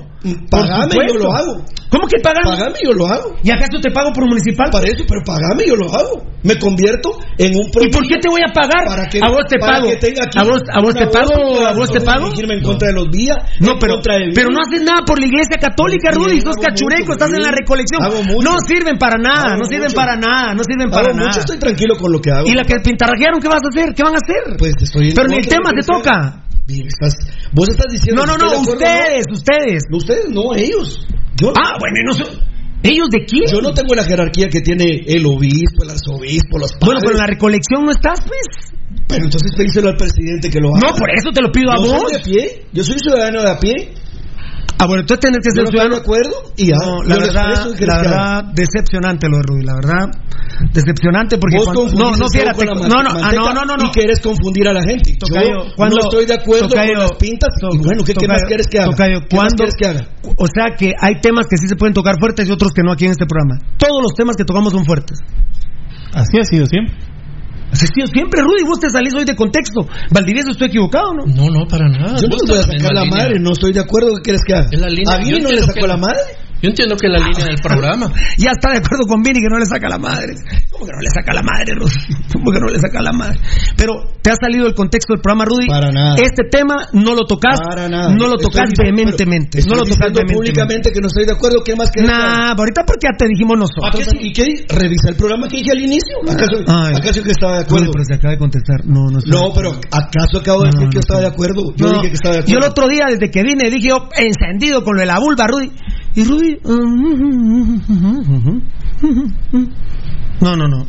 Pagame, 0.49 0.95
yo 1.07 1.13
lo 1.15 1.31
hago. 1.31 1.61
¿Cómo 1.89 2.07
que 2.07 2.17
pagame? 2.19 2.57
Pagame, 2.57 2.79
yo 2.83 2.91
lo 2.93 3.05
hago. 3.05 3.35
¿Y 3.43 3.51
acaso 3.51 3.77
te 3.79 3.91
pago 3.91 4.11
por 4.11 4.25
municipal? 4.27 4.69
Para 4.71 4.87
eso, 4.87 5.05
pero 5.07 5.21
pagame, 5.23 5.63
yo 5.67 5.75
lo 5.75 5.85
hago. 5.93 6.25
Me 6.41 6.57
convierto 6.57 7.17
en 7.37 7.53
un 7.55 7.69
¿Y 7.69 7.89
por 7.93 8.05
qué 8.05 8.17
te 8.17 8.29
voy 8.29 8.41
a 8.41 8.51
pagar? 8.51 8.85
Para 8.85 9.05
que, 9.05 9.17
a 9.21 9.29
vos 9.29 9.45
te 9.47 9.57
para 9.57 9.77
pago. 9.79 9.89
que 9.89 9.97
tenga 9.97 10.25
aquí 10.25 10.37
A 10.37 10.43
vos, 10.43 10.61
a 10.65 10.81
vos 10.81 10.93
te 10.93 11.07
pago, 11.07 11.65
a 11.65 11.73
vos 11.73 11.89
te 11.89 12.01
pago. 12.01 12.29
en 12.35 12.61
contra 12.61 12.89
de 12.89 12.93
los 12.93 13.09
días. 13.11 13.37
No, 13.61 13.73
en 13.73 13.79
pero, 13.79 14.01
pero 14.01 14.49
no 14.49 14.61
haces 14.61 14.81
nada 14.81 15.01
por 15.05 15.19
la 15.19 15.25
iglesia 15.25 15.57
católica, 15.61 16.11
Rudy. 16.11 16.41
Sos 16.41 16.57
cachureco, 16.57 17.13
estás 17.13 17.31
en 17.31 17.41
la 17.41 17.51
recolección. 17.51 18.01
Hago 18.01 18.21
mucho. 18.23 18.41
No 18.41 18.57
sirven 18.65 18.97
para 18.97 19.17
nada, 19.17 19.55
no 19.57 19.65
sirven 19.65 19.93
para 19.93 20.15
nada, 20.17 20.53
no 20.53 20.63
sirven 20.63 20.89
para 20.89 21.13
nada. 21.13 21.27
mucho, 21.27 21.39
estoy 21.39 21.57
tranquilo 21.57 21.95
con 21.97 22.11
lo 22.11 22.19
que 22.19 22.31
hago. 22.31 22.47
¿Y 22.47 22.53
la 22.53 22.63
que 22.63 22.75
pintarrajearon 22.83 23.39
qué 23.39 23.47
vas 23.47 23.61
a 23.63 23.69
hacer? 23.69 23.93
¿Qué 23.93 24.03
van 24.03 24.13
a 24.13 24.21
hacer? 24.21 24.57
Pues 24.73 24.89
estoy 24.89 25.13
Pero 25.13 25.27
ni 25.27 25.37
el 25.37 25.47
tema 25.47 25.71
te 25.71 25.85
toca. 25.85 26.41
Estás, 26.67 27.13
vos 27.53 27.69
estás 27.69 27.91
diciendo 27.91 28.25
No, 28.25 28.37
no, 28.37 28.37
no, 28.37 28.59
ustedes, 28.61 29.25
ustedes. 29.31 29.83
¿no? 29.89 29.97
Ustedes 29.97 30.25
no, 30.29 30.55
ellos. 30.55 31.05
Yo 31.39 31.47
no. 31.47 31.53
Ah, 31.57 31.77
bueno, 31.79 31.95
no 32.05 32.45
¿Ellos 32.81 33.09
de 33.09 33.25
quién? 33.25 33.45
Yo 33.51 33.61
no 33.61 33.73
tengo 33.73 33.95
la 33.95 34.03
jerarquía 34.03 34.47
que 34.47 34.61
tiene 34.61 35.01
el 35.07 35.25
obispo, 35.25 35.83
el 35.83 35.89
arzobispo, 35.89 36.59
los 36.59 36.73
padres. 36.73 36.85
Bueno, 36.85 36.99
pero 37.01 37.11
en 37.13 37.21
la 37.21 37.27
recolección 37.27 37.85
no 37.85 37.91
estás, 37.91 38.21
pues. 38.21 38.75
Pero 39.07 39.25
entonces 39.25 39.51
pedíselo 39.55 39.89
al 39.89 39.97
presidente 39.97 40.49
que 40.49 40.59
lo 40.59 40.69
haga. 40.69 40.89
No, 40.89 40.95
por 40.95 41.09
eso 41.09 41.31
te 41.33 41.41
lo 41.41 41.51
pido 41.51 41.71
a 41.71 41.77
Yo 41.77 41.81
vos. 41.81 42.01
soy 42.01 42.11
de 42.11 42.17
a 42.17 42.23
pie. 42.23 42.65
Yo 42.73 42.83
soy 42.83 42.99
ciudadano 42.99 43.41
de 43.41 43.49
a 43.49 43.59
pie. 43.59 43.93
Ah, 44.77 44.85
bueno, 44.87 45.01
entonces 45.01 45.21
tenés 45.23 45.39
que 45.39 45.51
ser 45.55 45.67
ciudadano. 45.67 45.95
de 45.95 46.01
acuerdo 46.01 46.35
y 46.57 46.67
ya. 46.67 46.75
No, 46.75 47.01
la 47.03 47.15
verdad, 47.15 47.65
la 47.79 47.95
verdad, 48.01 48.43
decepcionante 48.53 49.29
lo 49.29 49.37
de 49.37 49.43
Rudy, 49.47 49.63
la 49.63 49.75
verdad, 49.75 50.11
decepcionante 50.73 51.37
porque 51.37 51.55
Vos 51.57 51.65
cuando- 51.65 51.81
confundís 51.83 52.03
no, 52.03 52.17
no, 52.17 52.25
el 52.25 52.31
cebo 52.31 52.43
fíjate, 52.43 52.67
con 52.67 52.79
la 52.79 52.87
no, 52.87 53.03
no, 53.03 53.09
ah, 53.23 53.31
no, 53.31 53.53
no, 53.53 53.61
no, 53.65 53.75
no, 53.77 53.85
Y 53.87 53.89
quieres 53.91 54.19
confundir 54.19 54.67
a 54.67 54.73
la 54.73 54.83
gente. 54.83 55.15
Tocayo, 55.15 55.63
Yo 55.63 55.75
cuando- 55.75 55.95
no 55.95 56.01
estoy 56.03 56.25
de 56.25 56.33
acuerdo 56.35 56.67
Tocayo, 56.67 56.91
con 56.93 56.99
las 57.07 57.11
pintas. 57.13 57.49
y 57.71 57.77
bueno, 57.77 58.03
¿qué, 58.03 58.13
qué 58.13 58.27
más 58.27 58.37
Tocayo, 58.43 58.47
quieres 58.47 58.67
que 58.67 58.77
haga? 58.79 58.89
Tocayo, 58.91 59.19
¿Qué 59.29 59.35
más 59.35 59.39
¿cuándo- 59.39 59.55
quieres 59.63 59.75
que 59.79 59.85
haga? 59.87 60.01
O 60.37 60.47
sea 60.51 60.65
que 60.75 60.91
hay 60.99 61.13
temas 61.21 61.47
que 61.47 61.55
sí 61.57 61.67
se 61.67 61.75
pueden 61.77 61.93
tocar 61.93 62.15
fuertes 62.19 62.47
y 62.47 62.51
otros 62.51 62.71
que 62.75 62.83
no 62.83 62.91
aquí 62.91 63.05
en 63.05 63.11
este 63.11 63.25
programa. 63.25 63.55
Todos 63.77 64.01
los 64.03 64.13
temas 64.13 64.35
que 64.35 64.43
tocamos 64.43 64.73
son 64.73 64.83
fuertes. 64.83 65.19
Así 66.13 66.37
ha 66.39 66.43
sido 66.43 66.65
siempre. 66.65 66.95
Siempre, 67.73 68.41
Rudy, 68.41 68.63
vos 68.65 68.79
te 68.79 68.89
salís 68.89 69.13
hoy 69.13 69.25
de 69.25 69.35
contexto. 69.35 69.87
Valdivieso, 70.11 70.51
estoy 70.51 70.67
equivocado, 70.67 71.13
¿no? 71.13 71.25
No, 71.25 71.49
no, 71.49 71.67
para 71.67 71.87
nada. 71.89 72.15
Yo 72.21 72.27
no 72.27 72.37
te 72.37 72.51
voy 72.51 72.59
a 72.59 72.63
sacar 72.63 72.93
la 72.93 73.05
madre, 73.05 73.39
no 73.39 73.51
estoy 73.51 73.73
de 73.73 73.79
acuerdo. 73.81 74.15
¿Qué 74.17 74.21
quieres 74.23 74.41
que 74.45 74.53
haga? 74.53 74.67
Es 74.71 74.79
la 74.79 74.87
línea. 74.87 75.15
¿A 75.15 75.19
mí 75.19 75.29
no 75.41 75.51
le 75.51 75.59
sacó 75.61 75.81
que- 75.81 75.87
la 75.87 75.97
madre? 75.97 76.19
Yo 76.61 76.69
entiendo 76.69 76.95
que 76.95 77.07
la 77.07 77.19
línea 77.19 77.45
del 77.45 77.57
programa. 77.61 78.11
Ya 78.37 78.51
está 78.51 78.71
de 78.71 78.77
acuerdo 78.77 79.05
con 79.07 79.21
Vini 79.21 79.39
que 79.39 79.47
no 79.49 79.57
le 79.59 79.65
saca 79.65 79.87
la 79.87 79.97
madre. 79.97 80.33
¿Cómo 80.71 80.85
que 80.85 80.91
no 80.91 80.99
le 81.01 81.09
saca 81.09 81.33
la 81.33 81.41
madre, 81.41 81.73
Rudy? 81.75 81.93
¿Cómo 82.33 82.51
que 82.51 82.59
no 82.59 82.67
le 82.67 82.79
saca 82.79 83.01
la 83.01 83.11
madre? 83.13 83.39
Pero 83.77 83.93
te 84.21 84.31
ha 84.31 84.35
salido 84.35 84.67
el 84.67 84.73
contexto 84.73 85.13
del 85.13 85.21
programa, 85.21 85.45
Rudy. 85.45 85.67
Para 85.67 85.91
nada. 85.91 86.15
Este 86.15 86.43
tema 86.49 86.87
no 86.93 87.13
lo 87.15 87.25
tocas. 87.25 87.59
Para 87.61 87.87
nada. 87.87 88.09
No 88.13 88.27
lo 88.27 88.35
Estoy 88.35 88.51
tocas 88.51 88.69
diciendo- 88.69 88.95
vehementemente. 88.95 89.59
pero 89.61 89.69
No 89.69 89.75
lo 89.75 89.83
estoy 89.87 90.13
tocas 90.13 90.33
públicamente 90.33 90.91
que 90.91 90.99
no 91.01 91.07
estoy 91.07 91.25
de 91.25 91.31
acuerdo. 91.33 91.63
¿Qué 91.63 91.75
más 91.75 91.91
que? 91.91 92.01
Nah, 92.01 92.53
ahorita 92.57 92.83
porque 92.85 93.07
ya 93.11 93.17
te 93.17 93.27
dijimos 93.27 93.55
¿A 93.55 93.59
nosotros. 93.59 94.07
¿Y 94.19 94.33
qué? 94.33 94.65
Revisa 94.67 95.09
el 95.09 95.15
programa 95.15 95.47
que 95.47 95.57
dije 95.57 95.71
al 95.71 95.81
inicio. 95.81 96.17
¿Acaso, 96.27 96.57
Ay. 96.67 96.95
acaso 96.95 97.23
que 97.23 97.31
estaba 97.31 97.59
de 97.59 97.63
Rudy, 97.63 97.67
acuerdo? 97.67 97.91
pero 97.93 98.03
se 98.05 98.13
acaba 98.15 98.31
de 98.33 98.39
contestar. 98.39 98.85
No, 98.85 99.09
no, 99.11 99.19
estoy 99.19 99.31
No, 99.31 99.53
pero. 99.53 99.71
¿acaso 99.91 100.39
acabo 100.39 100.63
de 100.63 100.71
No, 100.71 100.71
decir 100.71 100.85
no, 100.85 100.89
que 100.91 100.95
no, 100.97 100.99
estaba 101.01 101.19
de 101.21 101.27
acuerdo? 101.27 101.61
Yo 101.75 101.85
No, 101.87 101.91
dije 101.99 102.07
que 102.09 102.15
estaba 102.15 102.35
de 102.35 102.39
acuerdo. 102.41 102.51
Yo 102.59 102.65
el 102.65 102.71
otro 102.71 102.87
día, 102.89 103.05
desde 103.09 103.29
que 103.31 103.43
vine, 103.43 103.69
dije 103.69 103.89
yo, 103.89 104.09
encendido 104.17 104.83
con 104.83 104.95
lo 104.95 105.01
de 105.01 105.05
la 105.07 105.19
vulva, 105.19 105.47
Rudy. 105.47 105.71
Y 106.15 106.23
Rudy. 106.23 106.44
No, 110.41 110.55
no, 110.55 110.67
no. 110.67 110.85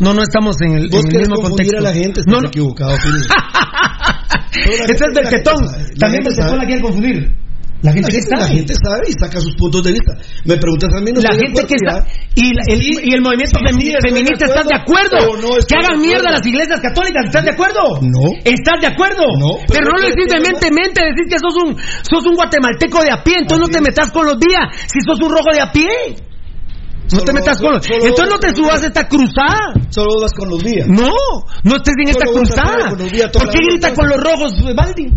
No, 0.00 0.14
no 0.14 0.22
estamos 0.22 0.60
en 0.60 0.74
el, 0.74 0.88
Vos 0.88 1.04
en 1.04 1.12
el 1.12 1.18
mismo 1.18 1.36
contexto. 1.36 1.78
a 1.78 1.80
la 1.80 1.92
gente, 1.92 2.20
no, 2.26 2.40
no. 2.40 2.48
equivocado. 2.48 2.92
Ese 2.92 4.92
es 4.92 5.14
del 5.14 5.28
tetón. 5.28 5.56
También 5.98 6.24
del 6.24 6.34
tetón 6.34 6.58
la 6.58 6.64
quieren 6.64 6.82
confundir. 6.82 7.34
La 7.80 7.92
gente 7.92 8.02
La 8.02 8.08
que 8.10 8.18
gente, 8.18 8.30
la 8.34 8.40
sabe. 8.42 8.54
gente 8.58 8.74
sabe 8.74 9.02
y 9.08 9.12
saca 9.14 9.38
sus 9.40 9.54
puntos 9.54 9.82
de 9.84 9.92
vista. 9.92 10.12
Me 10.44 10.56
preguntas 10.56 10.90
a 10.96 11.00
mí, 11.00 11.12
no 11.14 11.20
La 11.20 11.30
gente 11.30 11.62
que 11.62 11.74
está. 11.78 12.02
Y, 12.34 12.50
la- 12.52 12.66
el, 12.74 12.82
y 12.82 13.14
el 13.14 13.22
movimiento 13.22 13.54
Sí, 13.54 13.64
femi- 13.70 13.94
sí, 13.94 14.02
feminista, 14.02 14.44
¿estás 14.50 14.66
de 14.66 14.74
acuerdo? 14.74 15.18
no 15.38 15.48
que 15.62 15.74
hagan 15.78 16.00
mierda 16.02 16.30
las 16.32 16.44
iglesias 16.44 16.80
católicas, 16.80 17.22
¿estás 17.26 17.44
de 17.44 17.52
acuerdo? 17.52 18.02
No. 18.02 18.34
¿Estás 18.42 18.80
de 18.82 18.86
acuerdo? 18.88 19.22
No, 19.38 19.62
Pero, 19.62 19.70
pero 19.70 19.84
no 19.86 19.92
lo 19.94 20.02
¿por 20.02 20.10
decís 20.10 20.26
vehementemente, 20.26 20.98
decís 21.06 21.26
que 21.30 21.38
sos 21.38 21.54
un, 21.62 21.76
sos 22.02 22.26
un 22.26 22.34
guatemalteco 22.34 22.98
de 23.02 23.12
a 23.14 23.22
pie, 23.22 23.34
entonces 23.46 23.62
no 23.62 23.70
te 23.70 23.80
metas 23.80 24.10
con 24.10 24.26
los 24.26 24.40
días, 24.40 24.74
si 24.90 24.98
sos 25.06 25.20
un 25.22 25.30
rojo 25.30 25.50
de 25.54 25.60
a 25.62 25.70
pie. 25.70 25.86
No 27.14 27.20
te 27.22 27.32
metas 27.32 27.58
con 27.58 27.72
los. 27.72 27.86
solo- 27.86 28.04
Entonces 28.04 28.28
no 28.34 28.38
te 28.38 28.54
subas 28.54 28.82
a 28.82 28.86
esta 28.86 29.08
cruzada. 29.08 29.72
Solo 29.88 30.20
vas 30.20 30.32
con 30.34 30.50
los 30.50 30.62
días. 30.62 30.86
No, 30.88 31.10
no 31.64 31.76
estés 31.76 31.94
en 32.02 32.08
esta 32.10 32.26
Solo 32.26 32.38
cruzada. 32.42 32.90
¿Por 32.90 32.98
qué 33.48 33.58
la 33.58 33.66
grita 33.70 33.88
noche. 33.88 33.94
con 34.00 34.08
los 34.10 34.20
rojos, 34.22 34.74
Baldi? 34.74 35.08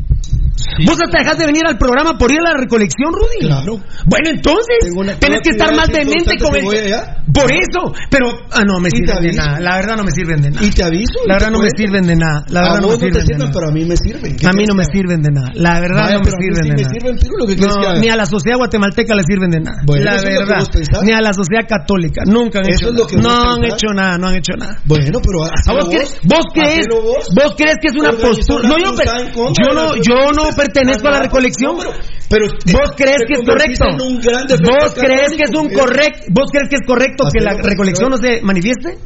¿Vos 0.86 0.98
hasta 1.02 1.20
dejas 1.20 1.38
de 1.38 1.46
venir 1.46 1.64
al 1.66 1.78
programa 1.78 2.18
por 2.18 2.32
ir 2.32 2.40
a 2.40 2.52
la 2.52 2.58
recolección, 2.58 3.12
Rudy? 3.14 3.48
Claro. 3.48 3.80
Bueno, 4.06 4.30
entonces, 4.30 4.78
tienes 5.20 5.42
que 5.44 5.52
estar 5.52 5.76
más 5.76 5.90
importante 5.90 6.38
con 6.38 6.56
el. 6.56 6.64
Por 7.34 7.52
eso, 7.52 7.94
pero. 8.10 8.28
Ah, 8.52 8.64
no, 8.66 8.80
me 8.80 8.90
sirven 8.90 9.24
de 9.24 9.32
nada. 9.34 9.60
La 9.60 9.78
verdad 9.78 9.96
no 9.98 10.04
me 10.04 10.12
sirven 10.12 10.42
de 10.42 10.52
nada. 10.52 10.66
Y 10.66 10.70
te 10.72 10.84
aviso. 10.84 11.20
La 11.26 11.36
verdad 11.36 11.52
no 11.52 11.60
me 11.60 11.70
sirven 11.76 12.06
de 12.06 12.16
nada. 12.16 12.44
La 12.50 12.62
verdad 12.62 12.82
no 12.82 12.88
me 12.90 12.96
sirven 12.96 13.26
de 13.26 13.38
nada. 13.38 13.52
pero 13.54 13.70
a 13.70 13.72
mí 13.72 13.86
me 13.86 13.96
sirven. 13.96 14.36
¿Qué 14.36 14.48
A 14.48 14.52
mí 14.52 14.64
no 14.68 14.76
me 14.76 14.84
sirven 14.86 15.22
de 15.22 15.30
nada. 15.32 15.50
La 15.56 15.80
verdad 15.80 16.14
no 16.14 16.20
me 16.20 16.32
sirven 16.32 16.76
de 16.76 16.84
nada. 16.84 18.00
ni 18.00 18.10
a 18.10 18.16
la 18.16 18.26
sociedad 18.26 18.58
guatemalteca 18.58 19.16
le 19.16 19.24
sirven 19.24 19.50
de 19.52 19.60
nada. 19.60 19.78
La 19.88 20.22
verdad. 20.22 20.68
Ni 21.04 21.12
a 21.12 21.22
la 21.22 21.34
sociedad 21.34 21.68
católica. 21.68 22.24
Nunca 22.26 22.60
han 22.60 22.70
hecho 22.70 22.92
nada. 22.92 23.08
No 23.22 23.52
han 23.54 23.64
hecho 23.66 23.88
nada, 23.94 24.18
no 24.18 24.28
han 24.28 24.36
hecho 24.36 24.54
nada. 24.58 24.78
Bueno, 24.86 25.20
pero 25.24 25.46
¿A 25.46 25.54
hacelo 25.56 25.86
vos, 26.24 26.46
crees, 27.56 27.76
que 27.82 27.88
es 27.88 27.96
una 27.96 28.12
postura? 28.12 28.68
No, 28.68 28.78
yo, 28.78 30.32
no, 30.32 30.41
no 30.44 30.52
feministas. 30.52 30.66
pertenezco 30.66 31.08
a 31.08 31.12
la 31.12 31.20
recolección. 31.22 31.76
no, 31.78 31.84
pero, 32.30 32.46
pero 32.66 32.80
¿Vos 32.80 32.92
crees 32.96 33.22
que 33.28 33.34
es 33.34 33.44
correcto? 33.46 33.86
¿Vos 33.96 34.94
crees 34.96 35.32
que 35.38 35.44
es 35.44 35.52
un 35.56 35.70
correcto? 35.74 36.24
¿Vos 36.32 36.48
crees 36.52 36.70
que 36.70 36.76
es 36.76 36.86
correcto 36.88 37.24
que 37.34 37.42
la 37.44 37.54
pues, 37.54 37.66
recolección 37.66 38.10
no 38.10 38.18
se 38.18 38.42
manifieste? 38.42 38.98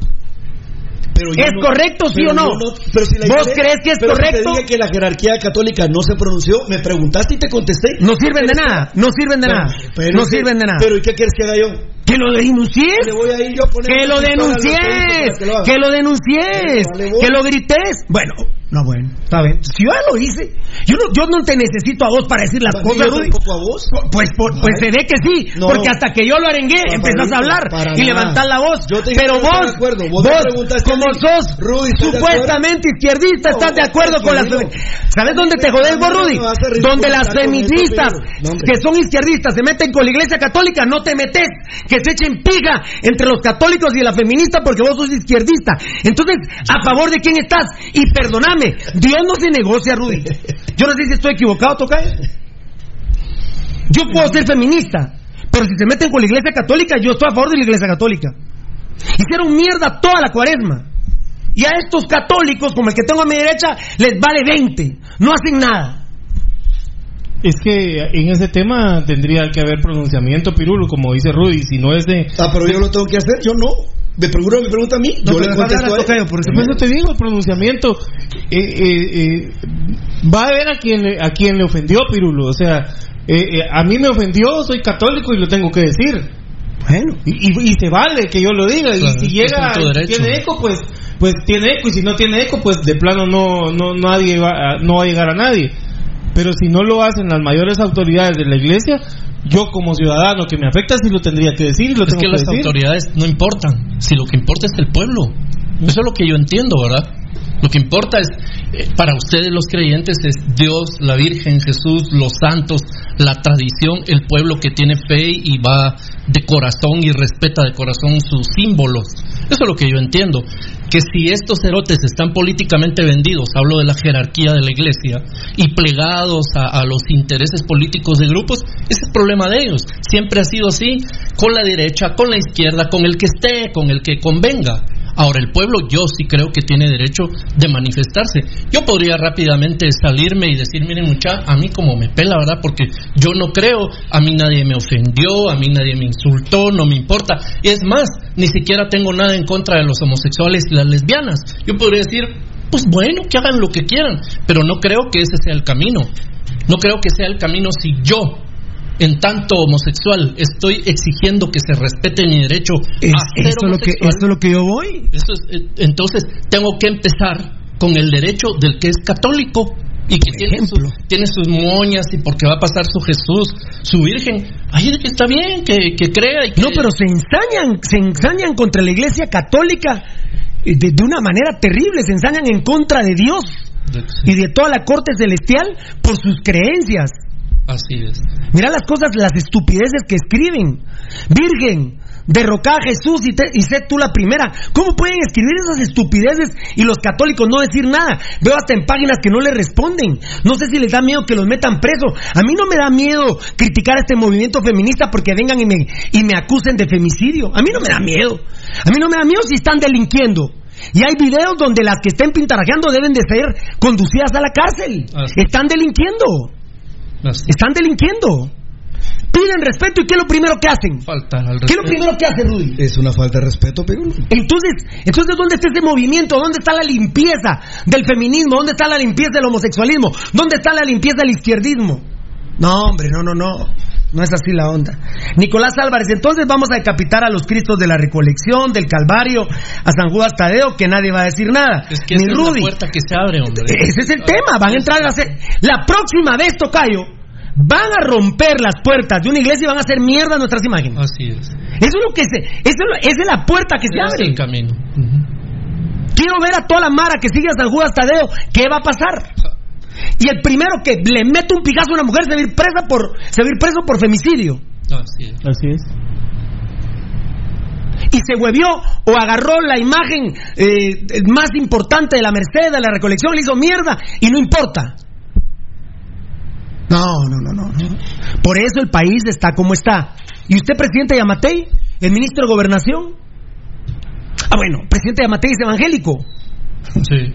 Pero 1.16 1.32
¿Es 1.32 1.48
no- 1.56 1.62
correcto, 1.64 2.10
sí 2.10 2.28
o 2.28 2.34
no? 2.34 2.44
yo 2.60 2.76
pero 2.92 3.06
si 3.06 3.16
la 3.18 3.26
¿Vos 3.28 3.48
iglesia- 3.48 3.56
crees 3.64 3.78
que 3.86 3.92
es 3.92 3.98
pero 4.02 4.16
si 4.16 4.22
correcto? 4.22 4.44
te 4.44 4.50
dije 4.52 4.66
que 4.68 4.78
la 4.78 4.88
jerarquía 4.92 5.34
católica 5.42 5.88
no 5.88 6.02
se 6.04 6.14
pronunció, 6.20 6.58
me 6.68 6.80
preguntaste 6.80 7.36
y 7.36 7.38
te 7.40 7.48
contesté. 7.48 7.88
No 8.02 8.16
sirven 8.20 8.44
de 8.46 8.52
nada, 8.54 8.92
no 8.96 9.08
sirven 9.16 9.40
de 9.40 9.48
Pero- 9.48 9.60
nada, 9.64 9.76
pero 9.96 10.12
no 10.12 10.24
que- 10.26 10.30
sirven 10.36 10.58
de 10.60 10.66
nada. 10.66 10.78
Pero 10.82 10.98
¿y 10.98 11.02
qué 11.02 11.14
quieres 11.16 11.32
que 11.38 11.44
haga 11.46 11.56
yo? 11.56 11.68
Que 12.06 12.18
lo 12.18 12.34
denuncies. 12.36 13.00
Le 13.06 13.14
voy 13.14 13.30
a 13.32 13.40
ir 13.42 13.56
yo 13.56 13.64
a 13.64 13.68
poner 13.68 13.88
Que 13.98 14.06
lo 14.06 14.20
denuncies. 14.20 15.40
que 15.40 15.46
lo. 15.46 15.64
Que 15.64 15.78
denuncies. 15.90 16.86
Que 17.22 17.30
lo 17.32 17.42
grites. 17.44 18.04
Bueno, 18.10 18.34
no, 18.76 18.84
bueno, 18.84 19.08
está 19.24 19.42
bien. 19.42 19.64
Si 19.64 19.84
yo 19.88 19.92
ya 19.96 20.04
lo 20.12 20.18
hice, 20.20 20.52
yo 20.86 20.96
no, 21.00 21.08
yo 21.16 21.24
no 21.32 21.40
te 21.48 21.56
necesito 21.56 22.04
a 22.04 22.10
vos 22.10 22.28
para 22.28 22.44
decir 22.44 22.60
las 22.62 22.76
¿Ni 22.76 22.84
cosas, 22.84 23.08
yo 23.08 23.16
tampoco 23.24 23.54
a 23.54 23.58
vos? 23.64 23.88
Pues, 24.12 24.30
por- 24.36 24.52
pues 24.60 24.76
se 24.80 24.92
ve 24.92 25.08
que 25.08 25.16
sí, 25.24 25.56
No. 25.58 25.68
porque 25.68 25.88
hasta 25.88 26.12
que 26.12 26.28
yo 26.28 26.36
lo 26.36 26.48
arengué, 26.48 26.76
Para 26.84 26.96
empezás 27.00 27.32
a 27.32 27.38
hablar 27.40 27.64
y 27.96 28.04
levantar 28.04 28.46
la 28.46 28.60
voz. 28.60 28.86
Yo 28.92 29.00
te 29.02 29.12
dije 29.12 29.22
Pero 29.24 29.40
no 29.40 29.48
vos, 29.48 29.72
acuerdo. 29.76 30.04
Vos 30.10 30.28
como 30.84 31.08
sos 31.16 31.56
Rudy, 31.58 31.92
¿estás 31.96 32.12
de 32.12 32.20
supuestamente 32.20 32.90
izquierdista, 32.92 33.50
No, 33.52 33.58
estás 33.58 33.76
de 33.76 33.82
acuerdo 33.88 34.18
con 34.22 34.36
las... 34.36 34.46
¿Sabes 35.16 35.36
dónde 35.36 35.56
te 35.56 35.72
jodés 35.72 35.96
vos, 35.98 36.10
no 36.12 36.20
Rudy? 36.24 36.38
Donde 36.82 37.08
las 37.10 37.30
feministas 37.32 38.12
no, 38.44 38.52
que 38.60 38.76
son 38.84 38.98
izquierdistas 39.00 39.56
se 39.56 39.64
meten 39.64 39.92
con 39.92 40.04
la 40.04 40.12
iglesia 40.12 40.38
católica, 40.38 40.86
no 40.86 41.02
te 41.02 41.16
metes, 41.16 41.48
que 41.88 42.04
se 42.04 42.12
echen 42.12 42.44
piga 42.44 42.84
entre 43.02 43.28
los 43.28 43.40
católicos 43.42 43.96
y 43.96 44.02
la 44.04 44.12
feminista 44.12 44.60
porque 44.64 44.82
vos 44.84 44.98
sos 44.98 45.12
izquierdista. 45.16 45.78
Entonces, 46.04 46.36
¿a 46.68 46.84
favor 46.84 47.10
de 47.10 47.18
quién 47.24 47.38
estás? 47.38 47.66
Y 47.94 48.04
Dios 48.94 49.22
no 49.28 49.36
se 49.36 49.50
negocia, 49.50 49.96
Rudy. 49.96 50.24
Yo 50.76 50.88
no 50.88 50.94
sé 50.94 51.06
si 51.08 51.14
estoy 51.14 51.34
equivocado, 51.34 51.78
Tocayo. 51.78 52.12
Yo 53.92 54.04
puedo 54.12 54.28
ser 54.30 54.46
feminista, 54.46 55.14
pero 55.52 55.66
si 55.66 55.76
se 55.78 55.86
meten 55.86 56.10
con 56.10 56.22
la 56.22 56.26
iglesia 56.26 56.52
católica, 56.54 56.96
yo 57.02 57.12
estoy 57.12 57.30
a 57.32 57.36
favor 57.36 57.50
de 57.52 57.58
la 57.58 57.64
iglesia 57.64 57.88
católica. 57.88 58.30
Hicieron 59.18 59.56
mierda 59.56 60.00
toda 60.02 60.22
la 60.22 60.32
cuaresma. 60.32 60.86
Y 61.54 61.64
a 61.64 61.70
estos 61.80 62.06
católicos, 62.06 62.74
como 62.74 62.90
el 62.90 62.96
que 62.96 63.04
tengo 63.04 63.22
a 63.22 63.26
mi 63.26 63.36
derecha, 63.36 63.78
les 63.98 64.20
vale 64.20 64.42
20. 64.46 64.98
No 65.20 65.32
hacen 65.32 65.60
nada. 65.60 66.06
Es 67.44 67.56
que 67.64 68.00
en 68.12 68.30
ese 68.30 68.48
tema 68.48 69.06
tendría 69.06 69.52
que 69.52 69.62
haber 69.62 69.80
pronunciamiento, 69.80 70.54
Pirulo, 70.54 70.88
como 70.88 71.14
dice 71.14 71.32
Rudy, 71.32 71.62
si 71.64 71.78
no 71.78 71.96
es 71.96 72.06
de... 72.06 72.28
Ah, 72.40 72.50
pero 72.52 72.68
yo 72.68 72.80
lo 72.80 72.90
tengo 72.90 73.06
que 73.06 73.18
hacer, 73.18 73.36
yo 73.46 73.54
no. 73.54 73.68
Me 74.18 74.30
pregunta, 74.30 74.58
me 74.62 74.70
pregunta 74.70 74.96
a 74.96 75.00
mí, 75.00 75.10
No, 75.26 75.34
yo 75.34 75.40
le 75.40 75.56
contesto 75.56 75.86
a. 75.94 75.98
Tocayo, 75.98 76.26
por 76.28 76.40
eso 76.40 76.76
te 76.78 76.88
digo, 76.88 77.12
el 77.12 77.18
pronunciamiento. 77.18 77.98
eh, 78.50 78.58
eh, 78.60 79.10
eh, 79.14 79.52
va 80.34 80.48
a 80.48 80.52
ver 80.52 80.68
a 80.70 80.78
quien, 80.80 81.02
le, 81.02 81.18
a 81.22 81.32
quien 81.32 81.58
le 81.58 81.64
ofendió, 81.66 82.00
Pirulo. 82.12 82.48
O 82.48 82.54
sea, 82.54 82.78
a 83.72 83.84
mí 83.84 83.98
me 84.00 84.08
ofendió, 84.08 84.64
soy 84.64 84.82
católico 84.82 85.34
y 85.34 85.40
lo 85.40 85.48
tengo 85.48 85.70
que 85.72 85.82
decir. 85.82 86.30
Bueno. 86.88 87.16
Y, 87.26 87.32
y- 87.32 87.72
y 87.72 87.74
se 87.80 87.90
vale 87.90 88.26
que 88.30 88.40
yo 88.42 88.52
lo 88.52 88.66
diga. 88.68 88.92
Claro, 88.92 89.16
y 89.16 89.20
si 89.20 89.28
llega, 89.28 89.72
tiene 90.06 90.36
eco, 90.38 90.58
pues 90.62 90.80
pues 91.20 91.34
tiene 91.46 91.74
eco. 91.80 91.90
Y 91.90 91.92
si 91.94 92.02
no 92.02 92.16
tiene 92.16 92.44
eco, 92.44 92.60
pues 92.62 92.78
de 92.86 92.96
plano 92.96 93.26
no, 93.26 93.72
no, 93.72 93.96
nadie 93.96 94.40
va 94.40 94.78
no 94.82 94.98
va 94.98 95.04
a 95.04 95.08
llegar 95.08 95.30
a 95.30 95.36
nadie. 95.36 95.72
Pero 96.36 96.52
si 96.54 96.68
no 96.70 96.84
lo 96.84 97.02
hacen 97.02 97.28
las 97.30 97.42
mayores 97.42 97.80
autoridades 97.80 98.38
de 98.38 98.46
la 98.46 98.56
iglesia, 98.58 99.02
yo 99.48 99.70
como 99.72 99.94
ciudadano 99.94 100.46
que 100.50 100.58
me 100.58 100.68
afecta 100.68 100.96
sí 101.02 101.10
lo 101.10 101.20
tendría 101.20 101.54
que 101.54 101.66
decir 101.66 101.92
y 101.92 101.96
lo 101.96 102.04
Es 102.04 102.10
tengo 102.10 102.22
que 102.22 102.28
que 102.28 102.32
las 102.32 102.42
decir. 102.42 102.58
autoridades 102.66 103.04
no 103.16 103.26
importan. 103.26 104.02
Si 104.02 104.16
lo 104.16 104.26
que 104.26 104.38
importa 104.38 104.66
es 104.66 104.78
el 104.80 104.88
pueblo. 104.92 105.22
Eso 105.82 106.02
es 106.02 106.06
lo 106.06 106.14
que 106.14 106.28
yo 106.28 106.36
entiendo, 106.36 106.76
¿verdad? 106.82 107.10
Lo 107.62 107.70
que 107.70 107.80
importa 107.80 108.20
es, 108.20 108.28
eh, 108.74 108.88
para 108.96 109.16
ustedes 109.16 109.50
los 109.52 109.66
creyentes, 109.68 110.18
es 110.24 110.36
Dios, 110.56 110.98
la 111.00 111.16
Virgen, 111.16 111.60
Jesús, 111.60 112.12
los 112.12 112.34
santos, 112.40 112.82
la 113.18 113.34
tradición, 113.36 114.04
el 114.08 114.26
pueblo 114.28 114.60
que 114.60 114.72
tiene 114.72 114.96
fe 114.96 115.32
y 115.32 115.58
va 115.58 115.96
de 116.28 116.46
corazón 116.46 117.02
y 117.02 117.12
respeta 117.12 117.64
de 117.64 117.74
corazón 117.74 118.20
sus 118.20 118.46
símbolos. 118.56 119.08
Eso 119.50 119.64
es 119.64 119.68
lo 119.68 119.76
que 119.76 119.90
yo 119.90 119.98
entiendo. 119.98 120.44
Que 120.90 121.00
si 121.02 121.30
estos 121.30 121.60
cerotes 121.62 121.98
están 122.04 122.34
políticamente 122.34 123.04
vendidos, 123.04 123.50
hablo 123.56 123.80
de 123.80 123.86
la 123.86 123.94
jerarquía 123.94 124.54
de 124.54 124.62
la 124.62 124.72
iglesia, 124.72 125.24
y 125.58 125.74
plegados 125.74 126.46
a, 126.56 126.68
a 126.68 126.86
los 126.86 127.04
intereses 127.10 127.64
políticos 127.64 128.20
de 128.20 128.28
grupos, 128.28 128.60
ese 128.90 129.02
es 129.02 129.08
el 129.08 129.12
problema 129.14 129.50
de 129.50 129.64
ellos. 129.64 129.82
Siempre 130.10 130.42
ha 130.42 130.46
sido 130.46 130.68
así, 130.68 130.98
con 131.38 131.54
la 131.54 131.64
derecha, 131.64 132.16
con 132.16 132.30
la 132.30 132.38
izquierda, 132.38 132.90
con 132.90 133.06
el 133.06 133.18
que 133.18 133.26
esté, 133.26 133.72
con 133.74 133.90
el 133.90 134.02
que 134.02 134.20
convenga. 134.20 134.84
Ahora, 135.16 135.40
el 135.40 135.52
pueblo 135.52 135.88
yo 135.90 136.02
sí 136.08 136.26
creo 136.28 136.52
que 136.52 136.62
tiene 136.62 136.90
derecho 136.90 137.24
de 137.56 137.68
manifestarse. 137.68 138.42
Yo 138.72 138.84
podría 138.86 139.18
rápidamente 139.18 139.88
salirme 139.92 140.48
y 140.48 140.56
decir, 140.56 140.86
miren 140.86 141.06
mucha, 141.06 141.42
a 141.46 141.56
mí 141.56 141.70
como 141.70 141.96
me 141.96 142.10
pela, 142.10 142.38
¿verdad? 142.38 142.60
Porque 142.62 142.86
yo 143.16 143.32
no 143.34 143.54
creo, 143.54 143.90
a 144.12 144.20
mí 144.20 144.36
nadie 144.36 144.66
me 144.66 144.76
ofendió, 144.76 145.50
a 145.50 145.56
mí 145.56 145.68
nadie 145.68 145.96
me 145.96 146.06
insultó, 146.06 146.72
no 146.72 146.86
me 146.86 146.96
importa. 146.96 147.38
Es 147.64 147.84
más, 147.84 148.10
ni 148.36 148.48
siquiera 148.48 148.90
tengo 148.90 149.14
nada 149.14 149.36
en 149.36 149.46
contra 149.46 149.78
de 149.78 149.86
los 149.86 150.02
homosexuales 150.02 150.64
y 150.70 150.76
las 150.76 150.86
lesbianas. 150.86 151.40
Yo 151.66 151.76
podría 151.78 152.02
decir, 152.04 152.24
pues 152.70 152.86
bueno, 152.90 153.22
que 153.30 153.38
hagan 153.38 153.60
lo 153.60 153.68
que 153.68 153.86
quieran, 153.86 154.20
pero 154.46 154.64
no 154.64 154.80
creo 154.80 155.10
que 155.12 155.22
ese 155.22 155.38
sea 155.44 155.54
el 155.54 155.64
camino. 155.64 156.02
No 156.68 156.78
creo 156.78 156.96
que 157.02 157.10
sea 157.10 157.28
el 157.28 157.38
camino 157.38 157.70
si 157.72 157.94
yo 158.04 158.46
en 159.00 159.20
tanto 159.20 159.56
homosexual 159.58 160.36
estoy 160.38 160.76
exigiendo 160.86 161.50
que 161.52 161.60
se 161.60 161.74
respete 161.80 162.26
mi 162.28 162.42
derecho 162.44 162.74
Es- 163.02 163.12
a 163.14 163.20
ser 163.36 163.48
esto, 163.48 163.66
es 163.68 163.72
lo 163.72 163.78
que, 163.78 163.92
esto 163.92 164.26
es 164.26 164.30
lo 164.30 164.40
que 164.40 164.52
yo 164.52 164.64
voy. 164.64 165.10
Es, 165.12 165.24
eh, 165.52 165.68
entonces 165.78 166.24
tengo 166.50 166.78
que 166.80 166.88
empezar 166.88 167.60
con 167.78 167.96
el 167.98 168.10
derecho 168.10 168.50
del 168.60 168.80
que 168.80 168.88
es 168.88 168.98
católico 169.06 169.76
y 170.08 170.20
que 170.20 170.32
tiene, 170.38 170.66
su- 170.68 170.78
tiene 171.08 171.26
sus 171.26 171.48
moñas 171.48 172.06
y 172.14 172.20
porque 172.20 172.46
va 172.48 172.56
a 172.56 172.60
pasar 172.60 172.86
su 172.86 173.00
Jesús, 173.02 173.50
su 173.82 174.04
Virgen. 174.04 174.46
Ahí 174.72 174.96
está 175.04 175.26
bien 175.28 175.64
que, 175.66 175.96
que 175.98 176.12
crea 176.12 176.46
y 176.46 176.52
que... 176.52 176.62
No, 176.62 176.68
pero 176.76 176.90
se 176.92 177.04
ensañan, 177.06 177.80
se 177.82 177.98
ensañan 177.98 178.54
contra 178.54 178.82
la 178.84 178.92
iglesia 178.92 179.26
católica 179.28 180.04
eh, 180.64 180.76
de, 180.78 180.92
de 180.92 181.04
una 181.04 181.20
manera 181.22 181.60
terrible, 181.60 182.02
se 182.06 182.14
ensañan 182.14 182.44
en 182.46 182.62
contra 182.62 183.02
de 183.04 183.14
Dios 183.16 183.44
y 184.24 184.36
de 184.36 184.50
toda 184.50 184.70
la 184.70 184.84
corte 184.86 185.12
celestial 185.18 185.76
por 186.02 186.16
sus 186.18 186.38
creencias. 186.44 187.10
Así 187.68 188.04
es. 188.04 188.22
Mira 188.54 188.70
las 188.70 188.84
cosas, 188.84 189.10
las 189.16 189.32
estupideces 189.36 190.04
que 190.08 190.16
escriben. 190.16 190.84
Virgen, 191.30 192.00
derroca 192.28 192.76
a 192.78 192.82
Jesús 192.84 193.22
y, 193.26 193.34
te- 193.34 193.50
y 193.54 193.62
sé 193.62 193.82
tú 193.90 193.98
la 193.98 194.12
primera. 194.14 194.52
¿Cómo 194.74 194.96
pueden 194.96 195.18
escribir 195.26 195.54
esas 195.66 195.82
estupideces 195.88 196.56
y 196.76 196.84
los 196.84 196.98
católicos 196.98 197.48
no 197.50 197.62
decir 197.62 197.86
nada? 197.86 198.20
Veo 198.42 198.56
hasta 198.56 198.74
en 198.74 198.86
páginas 198.86 199.18
que 199.22 199.30
no 199.30 199.40
le 199.40 199.52
responden. 199.52 200.20
No 200.44 200.54
sé 200.56 200.68
si 200.68 200.78
les 200.80 200.92
da 200.92 201.02
miedo 201.02 201.26
que 201.26 201.36
los 201.36 201.48
metan 201.48 201.80
preso. 201.80 202.08
A 202.36 202.42
mí 202.46 202.54
no 202.54 202.66
me 202.68 202.76
da 202.78 202.90
miedo 202.90 203.38
criticar 203.58 203.98
a 203.98 204.02
este 204.02 204.16
movimiento 204.16 204.62
feminista 204.62 205.10
porque 205.10 205.34
vengan 205.36 205.60
y 205.60 205.66
me, 205.66 205.88
y 206.12 206.24
me 206.24 206.38
acusen 206.38 206.78
de 206.78 206.88
femicidio. 206.88 207.48
A 207.56 207.62
mí 207.62 207.70
no 207.74 207.80
me 207.80 207.90
da 207.90 208.00
miedo. 208.00 208.40
A 208.86 208.90
mí 208.92 208.98
no 209.00 209.10
me 209.10 209.18
da 209.18 209.24
miedo 209.26 209.42
si 209.48 209.56
están 209.56 209.80
delinquiendo. 209.80 210.52
Y 210.94 211.00
hay 211.04 211.16
videos 211.18 211.54
donde 211.58 211.84
las 211.84 211.96
que 212.04 212.10
estén 212.10 212.32
pintarajeando 212.32 212.92
deben 212.92 213.14
de 213.14 213.22
ser 213.28 213.46
conducidas 213.80 214.32
a 214.36 214.42
la 214.42 214.52
cárcel. 214.54 215.06
Así. 215.16 215.34
Están 215.46 215.68
delinquiendo. 215.68 216.54
Están 217.24 217.74
delinquiendo. 217.74 218.52
Piden 219.32 219.60
respeto 219.62 220.02
y 220.02 220.06
¿qué 220.08 220.16
es 220.16 220.22
lo 220.22 220.28
primero 220.28 220.56
que 220.60 220.68
hacen? 220.68 221.02
Falta 221.02 221.38
al 221.40 221.60
¿Qué 221.60 221.74
es 221.74 221.76
lo 221.76 221.84
respeto. 221.84 221.84
primero 221.84 222.18
que 222.18 222.26
hace 222.26 222.44
Rudy? 222.48 222.76
Es 222.78 222.98
una 222.98 223.12
falta 223.12 223.40
de 223.40 223.46
respeto, 223.46 223.84
pero 223.86 224.02
Entonces, 224.02 224.88
entonces 225.06 225.36
¿dónde 225.36 225.56
está 225.56 225.68
ese 225.68 225.82
movimiento? 225.86 226.38
¿Dónde 226.38 226.58
está 226.60 226.74
la 226.74 226.84
limpieza 226.84 227.60
del 227.86 228.06
feminismo? 228.06 228.56
¿Dónde 228.56 228.72
está 228.72 228.88
la 228.88 228.98
limpieza 228.98 229.32
del 229.34 229.46
homosexualismo? 229.46 230.12
¿Dónde 230.32 230.56
está 230.56 230.74
la 230.74 230.84
limpieza 230.84 231.18
del 231.22 231.32
izquierdismo? 231.32 232.15
No, 232.60 232.86
hombre, 232.86 233.10
no, 233.12 233.24
no, 233.24 233.34
no. 233.34 233.74
No 234.14 234.24
es 234.24 234.32
así 234.32 234.54
la 234.54 234.70
onda. 234.70 234.98
Nicolás 235.36 235.74
Álvarez, 235.78 236.08
entonces 236.10 236.46
vamos 236.48 236.70
a 236.72 236.76
decapitar 236.76 237.26
a 237.26 237.30
los 237.30 237.44
cristos 237.44 237.78
de 237.78 237.88
la 237.88 237.98
recolección, 237.98 238.72
del 238.72 238.86
Calvario, 238.86 239.44
a 239.44 239.92
San 239.92 240.10
Judas 240.10 240.32
Tadeo, 240.38 240.78
que 240.78 240.88
nadie 240.88 241.12
va 241.12 241.22
a 241.22 241.26
decir 241.26 241.52
nada. 241.52 241.84
Es 241.90 242.00
que 242.00 242.16
Ni 242.16 242.24
esa 242.24 242.32
es 242.32 242.38
la 242.38 242.54
puerta 242.62 242.88
que 242.88 243.00
se 243.06 243.16
abre, 243.16 243.42
hombre. 243.42 243.64
Ese 243.68 244.02
es 244.02 244.10
el 244.10 244.24
tema, 244.24 244.58
van 244.58 244.72
a 244.72 244.74
entrar 244.74 245.04
a 245.04 245.10
hacer... 245.10 245.36
La 245.62 245.84
próxima 245.86 246.38
vez, 246.38 246.56
Tocayo, 246.56 247.04
van 247.58 247.92
a 247.92 248.08
romper 248.08 248.62
las 248.62 248.76
puertas 248.82 249.22
de 249.22 249.30
una 249.30 249.40
iglesia 249.40 249.66
y 249.66 249.68
van 249.68 249.78
a 249.78 249.82
hacer 249.82 250.00
mierda 250.00 250.38
nuestras 250.38 250.64
imágenes. 250.64 250.98
Así 251.00 251.32
es. 251.32 251.50
Eso 251.50 251.98
es 252.00 252.04
lo 252.08 252.14
que 252.14 252.24
se... 252.24 252.40
Eso 252.40 252.84
es, 253.02 253.18
es 253.20 253.28
la 253.28 253.44
puerta 253.46 253.76
que 253.82 253.88
se 253.92 254.00
es 254.00 254.14
abre. 254.14 254.28
el 254.28 254.36
camino. 254.36 254.72
Quiero 256.16 256.36
ver 256.40 256.56
a 256.56 256.66
toda 256.66 256.82
la 256.82 256.90
mara 256.90 257.20
que 257.20 257.28
sigue 257.28 257.50
a 257.50 257.62
San 257.62 257.70
Judas 257.70 257.92
Tadeo. 257.94 258.30
¿Qué 258.54 258.64
va 258.72 258.78
a 258.78 258.82
pasar? 258.82 259.36
Y 260.20 260.30
el 260.30 260.42
primero 260.42 260.82
que 260.84 261.02
le 261.04 261.24
mete 261.26 261.56
un 261.56 261.64
pijazo 261.64 261.92
a 261.92 261.94
una 261.96 262.04
mujer 262.04 262.24
se 262.24 262.36
va 262.36 262.42
a 262.42 262.44
ir 262.44 262.56
presa 262.56 262.88
por, 262.88 263.18
se 263.30 263.42
va 263.42 263.48
a 263.48 263.52
ir 263.52 263.60
preso 263.60 263.82
por 263.86 264.00
femicidio. 264.00 264.60
Así 264.86 265.30
es. 265.30 265.46
Así 265.46 265.68
es. 265.68 265.82
Y 268.12 268.20
se 268.26 268.40
huevió 268.40 268.68
o 269.06 269.12
agarró 269.18 269.62
la 269.62 269.80
imagen 269.80 270.34
eh, 270.58 271.24
más 271.28 271.50
importante 271.56 272.18
de 272.18 272.22
la 272.22 272.32
Merced, 272.32 272.72
de 272.72 272.80
la 272.80 272.92
recolección, 272.92 273.34
le 273.34 273.42
hizo 273.42 273.56
mierda 273.56 273.98
y 274.20 274.30
no 274.30 274.38
importa. 274.38 274.96
No, 276.90 277.06
no, 277.30 277.38
no, 277.42 277.52
no. 277.54 277.72
no. 277.72 277.98
Por 278.44 278.58
eso 278.58 278.80
el 278.82 278.90
país 278.90 279.24
está 279.28 279.54
como 279.54 279.74
está. 279.74 280.16
¿Y 280.48 280.56
usted, 280.56 280.76
presidente 280.78 281.18
Yamatei? 281.18 281.68
¿El 282.00 282.12
ministro 282.12 282.46
de 282.46 282.54
Gobernación? 282.54 283.16
Ah, 284.52 284.58
bueno, 284.58 284.88
presidente 284.90 285.24
Yamatei 285.24 285.52
es 285.52 285.58
evangélico. 285.60 286.26
Sí. 286.84 287.34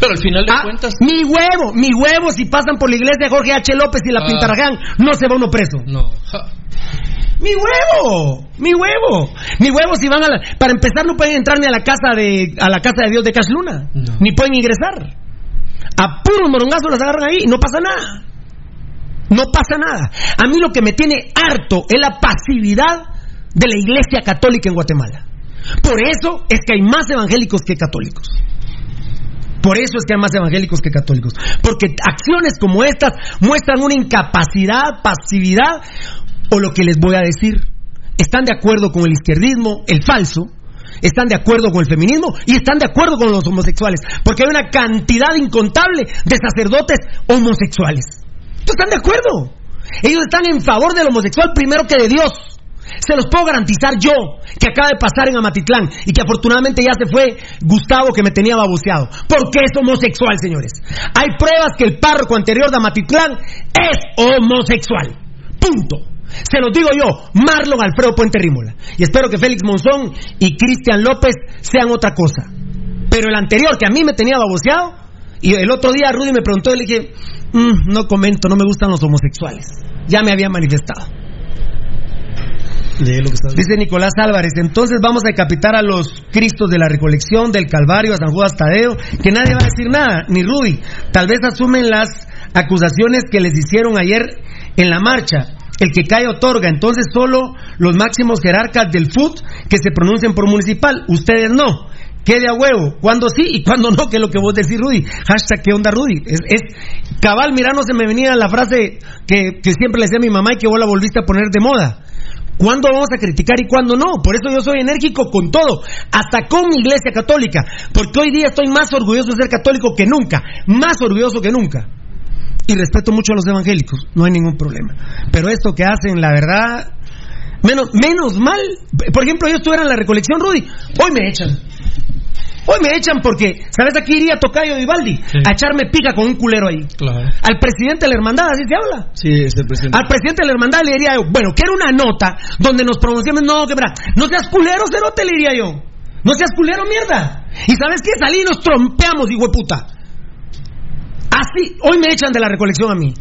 Pero 0.00 0.12
al 0.12 0.18
final 0.18 0.44
de 0.44 0.52
Ah, 0.52 0.62
cuentas. 0.64 0.94
Mi 1.00 1.24
huevo, 1.24 1.72
mi 1.74 1.88
huevo, 1.94 2.30
si 2.32 2.44
pasan 2.46 2.76
por 2.78 2.90
la 2.90 2.96
iglesia 2.96 3.26
de 3.26 3.28
Jorge 3.30 3.52
H. 3.52 3.74
López 3.74 4.00
y 4.04 4.12
la 4.12 4.20
Ah. 4.20 4.70
no 4.98 5.14
se 5.14 5.28
va 5.28 5.36
uno 5.36 5.48
preso. 5.48 5.78
No. 5.86 6.10
Ja. 6.30 6.50
Mi 7.40 7.50
huevo, 7.54 8.48
mi 8.58 8.72
huevo, 8.74 9.28
mi 9.58 9.70
huevo 9.70 9.96
si 9.96 10.08
van 10.08 10.22
a 10.24 10.28
la, 10.28 10.40
para 10.58 10.72
empezar 10.72 11.04
no 11.04 11.16
pueden 11.16 11.36
entrar 11.36 11.58
ni 11.58 11.66
a 11.66 11.70
la 11.70 11.82
casa 11.82 12.14
de 12.16 12.54
a 12.60 12.68
la 12.70 12.80
casa 12.80 13.02
de 13.04 13.10
Dios 13.10 13.24
de 13.24 13.32
Casluna, 13.32 13.90
ni 14.20 14.32
pueden 14.32 14.54
ingresar. 14.54 15.16
A 15.96 16.22
puros 16.22 16.48
morongazos 16.50 16.90
los 16.90 17.00
agarran 17.00 17.28
ahí, 17.30 17.44
no 17.46 17.58
pasa 17.58 17.78
nada. 17.80 18.24
No 19.30 19.44
pasa 19.52 19.78
nada. 19.78 20.10
A 20.42 20.48
mí 20.48 20.58
lo 20.60 20.70
que 20.70 20.82
me 20.82 20.92
tiene 20.92 21.32
harto 21.34 21.84
es 21.88 22.00
la 22.00 22.18
pasividad 22.20 23.04
de 23.54 23.66
la 23.68 23.78
Iglesia 23.78 24.20
Católica 24.24 24.68
en 24.68 24.74
Guatemala. 24.74 25.24
Por 25.82 26.00
eso 26.02 26.44
es 26.48 26.60
que 26.66 26.74
hay 26.74 26.82
más 26.82 27.08
evangélicos 27.10 27.62
que 27.62 27.76
católicos. 27.76 28.28
Por 29.64 29.78
eso 29.78 29.96
es 29.96 30.04
que 30.04 30.12
hay 30.12 30.20
más 30.20 30.34
evangélicos 30.34 30.82
que 30.82 30.90
católicos. 30.90 31.32
Porque 31.62 31.96
acciones 32.06 32.58
como 32.60 32.84
estas 32.84 33.14
muestran 33.40 33.80
una 33.80 33.94
incapacidad, 33.94 35.00
pasividad, 35.02 35.80
o 36.50 36.60
lo 36.60 36.74
que 36.74 36.84
les 36.84 37.00
voy 37.00 37.14
a 37.14 37.24
decir. 37.24 37.56
Están 38.18 38.44
de 38.44 38.54
acuerdo 38.54 38.92
con 38.92 39.06
el 39.06 39.12
izquierdismo, 39.12 39.82
el 39.88 40.04
falso, 40.04 40.52
están 41.00 41.26
de 41.28 41.34
acuerdo 41.34 41.72
con 41.72 41.80
el 41.80 41.88
feminismo 41.88 42.34
y 42.46 42.56
están 42.56 42.78
de 42.78 42.86
acuerdo 42.86 43.16
con 43.16 43.32
los 43.32 43.46
homosexuales. 43.46 44.00
Porque 44.22 44.44
hay 44.44 44.50
una 44.50 44.68
cantidad 44.68 45.34
incontable 45.34 46.04
de 46.24 46.36
sacerdotes 46.36 46.98
homosexuales. 47.26 48.04
están 48.60 48.90
de 48.90 48.96
acuerdo. 48.96 49.50
Ellos 50.02 50.24
están 50.28 50.44
en 50.46 50.60
favor 50.60 50.92
del 50.94 51.08
homosexual 51.08 51.52
primero 51.54 51.84
que 51.86 52.02
de 52.02 52.08
Dios. 52.08 52.60
Se 53.00 53.16
los 53.16 53.26
puedo 53.26 53.46
garantizar 53.46 53.94
yo, 53.98 54.12
que 54.58 54.68
acaba 54.68 54.88
de 54.88 54.98
pasar 54.98 55.28
en 55.28 55.36
Amatitlán 55.36 55.90
y 56.06 56.12
que 56.12 56.22
afortunadamente 56.22 56.82
ya 56.82 56.92
se 56.92 57.10
fue 57.10 57.36
Gustavo 57.62 58.12
que 58.12 58.22
me 58.22 58.30
tenía 58.30 58.56
baboseado. 58.56 59.08
Porque 59.28 59.64
es 59.64 59.72
homosexual, 59.76 60.36
señores. 60.40 60.72
Hay 61.14 61.36
pruebas 61.38 61.72
que 61.76 61.84
el 61.84 61.98
párroco 61.98 62.36
anterior 62.36 62.70
de 62.70 62.76
Amatitlán 62.76 63.38
es 63.72 63.98
homosexual. 64.16 65.18
Punto. 65.58 66.14
Se 66.26 66.58
los 66.60 66.72
digo 66.72 66.88
yo, 66.92 67.30
Marlon 67.34 67.82
Alfredo 67.82 68.14
Puente 68.14 68.38
Rímola. 68.38 68.74
Y 68.98 69.02
espero 69.02 69.28
que 69.28 69.38
Félix 69.38 69.62
Monzón 69.64 70.12
y 70.38 70.56
Cristian 70.56 71.02
López 71.02 71.34
sean 71.60 71.90
otra 71.90 72.14
cosa. 72.14 72.50
Pero 73.10 73.28
el 73.28 73.36
anterior, 73.36 73.76
que 73.78 73.86
a 73.86 73.90
mí 73.90 74.02
me 74.02 74.14
tenía 74.14 74.38
baboseado, 74.38 74.94
y 75.40 75.54
el 75.54 75.70
otro 75.70 75.92
día 75.92 76.10
Rudy 76.10 76.32
me 76.32 76.42
preguntó 76.42 76.74
y 76.74 76.78
le 76.78 76.84
dije, 76.86 77.12
mm, 77.52 77.92
no 77.92 78.06
comento, 78.08 78.48
no 78.48 78.56
me 78.56 78.64
gustan 78.64 78.90
los 78.90 79.02
homosexuales. 79.02 79.66
Ya 80.08 80.22
me 80.22 80.32
había 80.32 80.48
manifestado. 80.48 81.06
Dice 83.54 83.76
Nicolás 83.76 84.12
Álvarez, 84.16 84.52
entonces 84.56 84.98
vamos 85.02 85.22
a 85.24 85.28
decapitar 85.28 85.74
a 85.74 85.82
los 85.82 86.22
Cristos 86.30 86.70
de 86.70 86.78
la 86.78 86.88
Recolección, 86.88 87.50
del 87.50 87.66
Calvario, 87.66 88.14
a 88.14 88.16
San 88.16 88.30
Juan 88.30 88.56
Tadeo, 88.56 88.96
que 88.96 89.30
nadie 89.30 89.54
va 89.54 89.62
a 89.62 89.70
decir 89.70 89.90
nada, 89.90 90.22
ni 90.28 90.42
Rudy. 90.42 90.80
Tal 91.12 91.26
vez 91.26 91.38
asumen 91.42 91.88
las 91.88 92.08
acusaciones 92.54 93.24
que 93.30 93.40
les 93.40 93.58
hicieron 93.58 93.98
ayer 93.98 94.22
en 94.76 94.90
la 94.90 95.00
marcha. 95.00 95.56
El 95.80 95.90
que 95.90 96.04
cae 96.04 96.28
otorga, 96.28 96.68
entonces 96.68 97.06
solo 97.12 97.54
los 97.78 97.96
máximos 97.96 98.40
jerarcas 98.40 98.92
del 98.92 99.10
FUT 99.10 99.40
que 99.68 99.78
se 99.78 99.90
pronuncien 99.90 100.34
por 100.34 100.48
municipal, 100.48 101.04
ustedes 101.08 101.50
no. 101.50 101.88
Quede 102.24 102.48
a 102.48 102.54
huevo, 102.54 102.96
cuando 103.00 103.28
sí 103.28 103.42
y 103.44 103.64
cuando 103.64 103.90
no, 103.90 104.08
que 104.08 104.16
es 104.16 104.22
lo 104.22 104.30
que 104.30 104.38
vos 104.40 104.54
decís, 104.54 104.78
Rudy. 104.78 105.02
Hashtag, 105.02 105.62
¿qué 105.62 105.72
onda, 105.74 105.90
Rudy? 105.90 106.22
Es, 106.26 106.60
cabal, 107.20 107.52
mira, 107.52 107.70
no 107.74 107.82
se 107.82 107.92
me 107.92 108.06
venía 108.06 108.34
la 108.36 108.48
frase 108.48 108.98
que, 109.26 109.60
que 109.60 109.72
siempre 109.72 110.00
le 110.00 110.06
decía 110.06 110.18
a 110.18 110.24
mi 110.24 110.30
mamá 110.30 110.50
y 110.54 110.58
que 110.58 110.68
vos 110.68 110.78
la 110.78 110.86
volviste 110.86 111.18
a 111.20 111.26
poner 111.26 111.50
de 111.50 111.60
moda. 111.60 112.04
¿Cuándo 112.56 112.88
vamos 112.92 113.08
a 113.12 113.18
criticar 113.18 113.56
y 113.60 113.66
cuándo 113.66 113.96
no? 113.96 114.22
Por 114.22 114.36
eso 114.36 114.48
yo 114.50 114.60
soy 114.60 114.80
enérgico 114.80 115.30
con 115.30 115.50
todo, 115.50 115.82
hasta 116.10 116.46
con 116.48 116.68
mi 116.68 116.76
iglesia 116.78 117.10
católica, 117.12 117.64
porque 117.92 118.20
hoy 118.20 118.30
día 118.30 118.46
estoy 118.48 118.68
más 118.68 118.92
orgulloso 118.92 119.30
de 119.32 119.42
ser 119.42 119.50
católico 119.50 119.94
que 119.94 120.06
nunca, 120.06 120.42
más 120.66 121.00
orgulloso 121.02 121.40
que 121.40 121.50
nunca. 121.50 121.88
Y 122.66 122.74
respeto 122.74 123.12
mucho 123.12 123.32
a 123.32 123.36
los 123.36 123.46
evangélicos, 123.46 124.06
no 124.14 124.24
hay 124.24 124.30
ningún 124.30 124.56
problema. 124.56 124.94
Pero 125.30 125.48
esto 125.48 125.74
que 125.74 125.84
hacen, 125.84 126.20
la 126.20 126.30
verdad, 126.30 126.94
menos, 127.62 127.90
menos 127.92 128.38
mal, 128.38 128.60
por 129.12 129.24
ejemplo, 129.24 129.48
yo 129.48 129.56
estuviera 129.56 129.82
en 129.82 129.88
la 129.88 129.96
recolección, 129.96 130.40
Rudy, 130.40 130.66
hoy 131.02 131.10
me 131.12 131.28
echan. 131.28 131.58
Hoy 132.66 132.78
me 132.82 132.96
echan 132.96 133.20
porque, 133.22 133.66
¿sabes? 133.70 133.94
Aquí 133.96 134.16
iría 134.16 134.36
Tocayo 134.40 134.76
Vivaldi 134.76 135.20
a 135.44 135.52
echarme 135.52 135.90
pica 135.92 136.14
con 136.14 136.26
un 136.26 136.34
culero 136.36 136.68
ahí. 136.68 136.80
Al 137.42 137.58
presidente 137.58 138.06
de 138.06 138.08
la 138.08 138.14
hermandad, 138.14 138.46
así 138.50 138.64
se 138.66 138.74
habla. 138.74 139.10
Sí, 139.12 139.44
es 139.44 139.56
el 139.56 139.66
presidente. 139.66 139.98
Al 139.98 140.06
presidente 140.08 140.42
de 140.42 140.46
la 140.46 140.52
hermandad 140.52 140.80
le 140.84 140.92
diría 140.92 141.14
yo, 141.16 141.24
bueno, 141.28 141.52
quiero 141.54 141.74
una 141.74 141.92
nota 141.92 142.36
donde 142.58 142.84
nos 142.84 142.98
pronunciamos, 142.98 143.42
no, 143.42 143.66
que 143.66 143.74
no 144.16 144.26
seas 144.28 144.48
culero, 144.48 144.84
cerote, 144.90 145.24
le 145.24 145.30
diría 145.36 145.52
yo. 145.56 145.82
No 146.24 146.32
seas 146.32 146.50
culero, 146.56 146.84
mierda. 146.88 147.44
Y 147.66 147.76
¿sabes 147.76 148.00
qué? 148.00 148.12
Salí 148.18 148.40
y 148.40 148.44
nos 148.44 148.60
trompeamos, 148.60 149.30
hijo 149.30 149.46
de 149.46 149.52
puta. 149.52 149.86
Así, 151.30 151.76
hoy 151.82 151.98
me 151.98 152.08
echan 152.12 152.32
de 152.32 152.40
la 152.40 152.48
recolección 152.48 152.90
a 152.90 152.94
mí. 152.94 153.12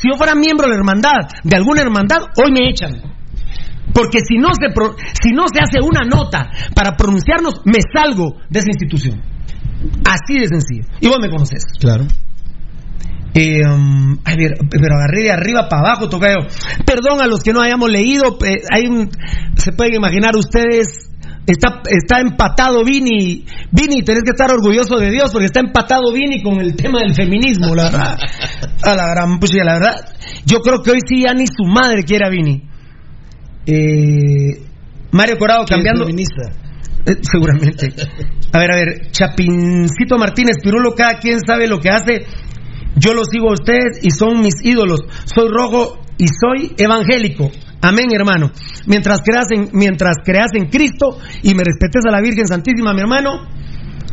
Si 0.00 0.10
yo 0.10 0.16
fuera 0.16 0.34
miembro 0.34 0.66
de 0.66 0.74
la 0.74 0.78
hermandad, 0.78 1.20
de 1.44 1.56
alguna 1.56 1.82
hermandad, 1.82 2.18
hoy 2.36 2.50
me 2.50 2.68
echan. 2.68 3.13
Porque 3.94 4.18
si 4.26 4.36
no 4.36 4.48
se, 4.52 4.66
si 5.22 5.30
no 5.32 5.44
se 5.46 5.60
hace 5.60 5.78
una 5.80 6.02
nota 6.04 6.50
para 6.74 6.96
pronunciarnos, 6.96 7.62
me 7.64 7.78
salgo 7.94 8.36
de 8.50 8.58
esa 8.58 8.68
institución. 8.68 9.22
Así 10.04 10.38
de 10.38 10.48
sencillo. 10.48 10.84
Y 11.00 11.06
vos 11.06 11.18
me 11.20 11.30
conoces. 11.30 11.62
Claro. 11.78 12.06
Eh, 13.34 13.66
um, 13.66 14.18
a 14.24 14.36
ver, 14.36 14.52
pero 14.70 14.96
agarré 14.96 15.22
de 15.22 15.32
arriba 15.32 15.68
para 15.68 15.90
abajo, 15.90 16.08
tocayo. 16.08 16.46
Perdón 16.84 17.20
a 17.20 17.26
los 17.26 17.40
que 17.40 17.52
no 17.52 17.60
hayamos 17.60 17.90
leído. 17.90 18.38
Eh, 18.44 18.62
hay 18.72 18.86
un, 18.88 19.10
se 19.56 19.72
pueden 19.72 19.94
imaginar 19.94 20.36
ustedes. 20.36 21.10
Está, 21.46 21.82
está 21.86 22.20
empatado 22.20 22.84
Vini. 22.84 23.44
Vini, 23.70 24.02
tenés 24.02 24.22
que 24.22 24.30
estar 24.30 24.50
orgulloso 24.50 24.96
de 24.96 25.10
Dios 25.10 25.30
porque 25.30 25.46
está 25.46 25.60
empatado 25.60 26.12
Vini 26.12 26.42
con 26.42 26.58
el 26.58 26.74
tema 26.74 27.00
del 27.00 27.14
feminismo, 27.14 27.74
la 27.74 27.84
verdad. 27.84 28.18
A 28.82 28.94
la 28.94 29.08
gran 29.08 29.38
la 29.38 29.74
verdad. 29.74 29.96
Yo 30.46 30.60
creo 30.60 30.82
que 30.82 30.92
hoy 30.92 31.00
sí 31.06 31.22
ya 31.26 31.34
ni 31.34 31.46
su 31.46 31.64
madre 31.64 32.02
quiere 32.04 32.26
a 32.26 32.30
Vini. 32.30 32.73
Eh, 33.66 34.62
Mario 35.12 35.38
Corado 35.38 35.64
cambiando. 35.64 36.06
Eh, 36.08 37.16
seguramente. 37.22 37.92
A 38.52 38.58
ver, 38.58 38.70
a 38.72 38.76
ver. 38.76 39.10
Chapincito 39.10 40.18
Martínez, 40.18 40.56
Pirulo, 40.62 40.94
cada 40.94 41.18
quien 41.18 41.40
sabe 41.46 41.68
lo 41.68 41.78
que 41.78 41.90
hace. 41.90 42.26
Yo 42.96 43.12
lo 43.12 43.24
sigo 43.24 43.50
a 43.50 43.54
ustedes 43.54 44.00
y 44.02 44.10
son 44.10 44.40
mis 44.40 44.54
ídolos. 44.64 45.00
Soy 45.24 45.48
rojo 45.48 45.98
y 46.16 46.26
soy 46.28 46.74
evangélico. 46.78 47.50
Amén, 47.82 48.06
hermano. 48.12 48.50
Mientras 48.86 49.20
creas 49.22 49.46
en, 49.50 49.68
mientras 49.72 50.16
creas 50.24 50.50
en 50.54 50.68
Cristo 50.68 51.18
y 51.42 51.54
me 51.54 51.64
respetes 51.64 52.04
a 52.06 52.10
la 52.10 52.20
Virgen 52.20 52.46
Santísima, 52.46 52.94
mi 52.94 53.00
hermano, 53.00 53.46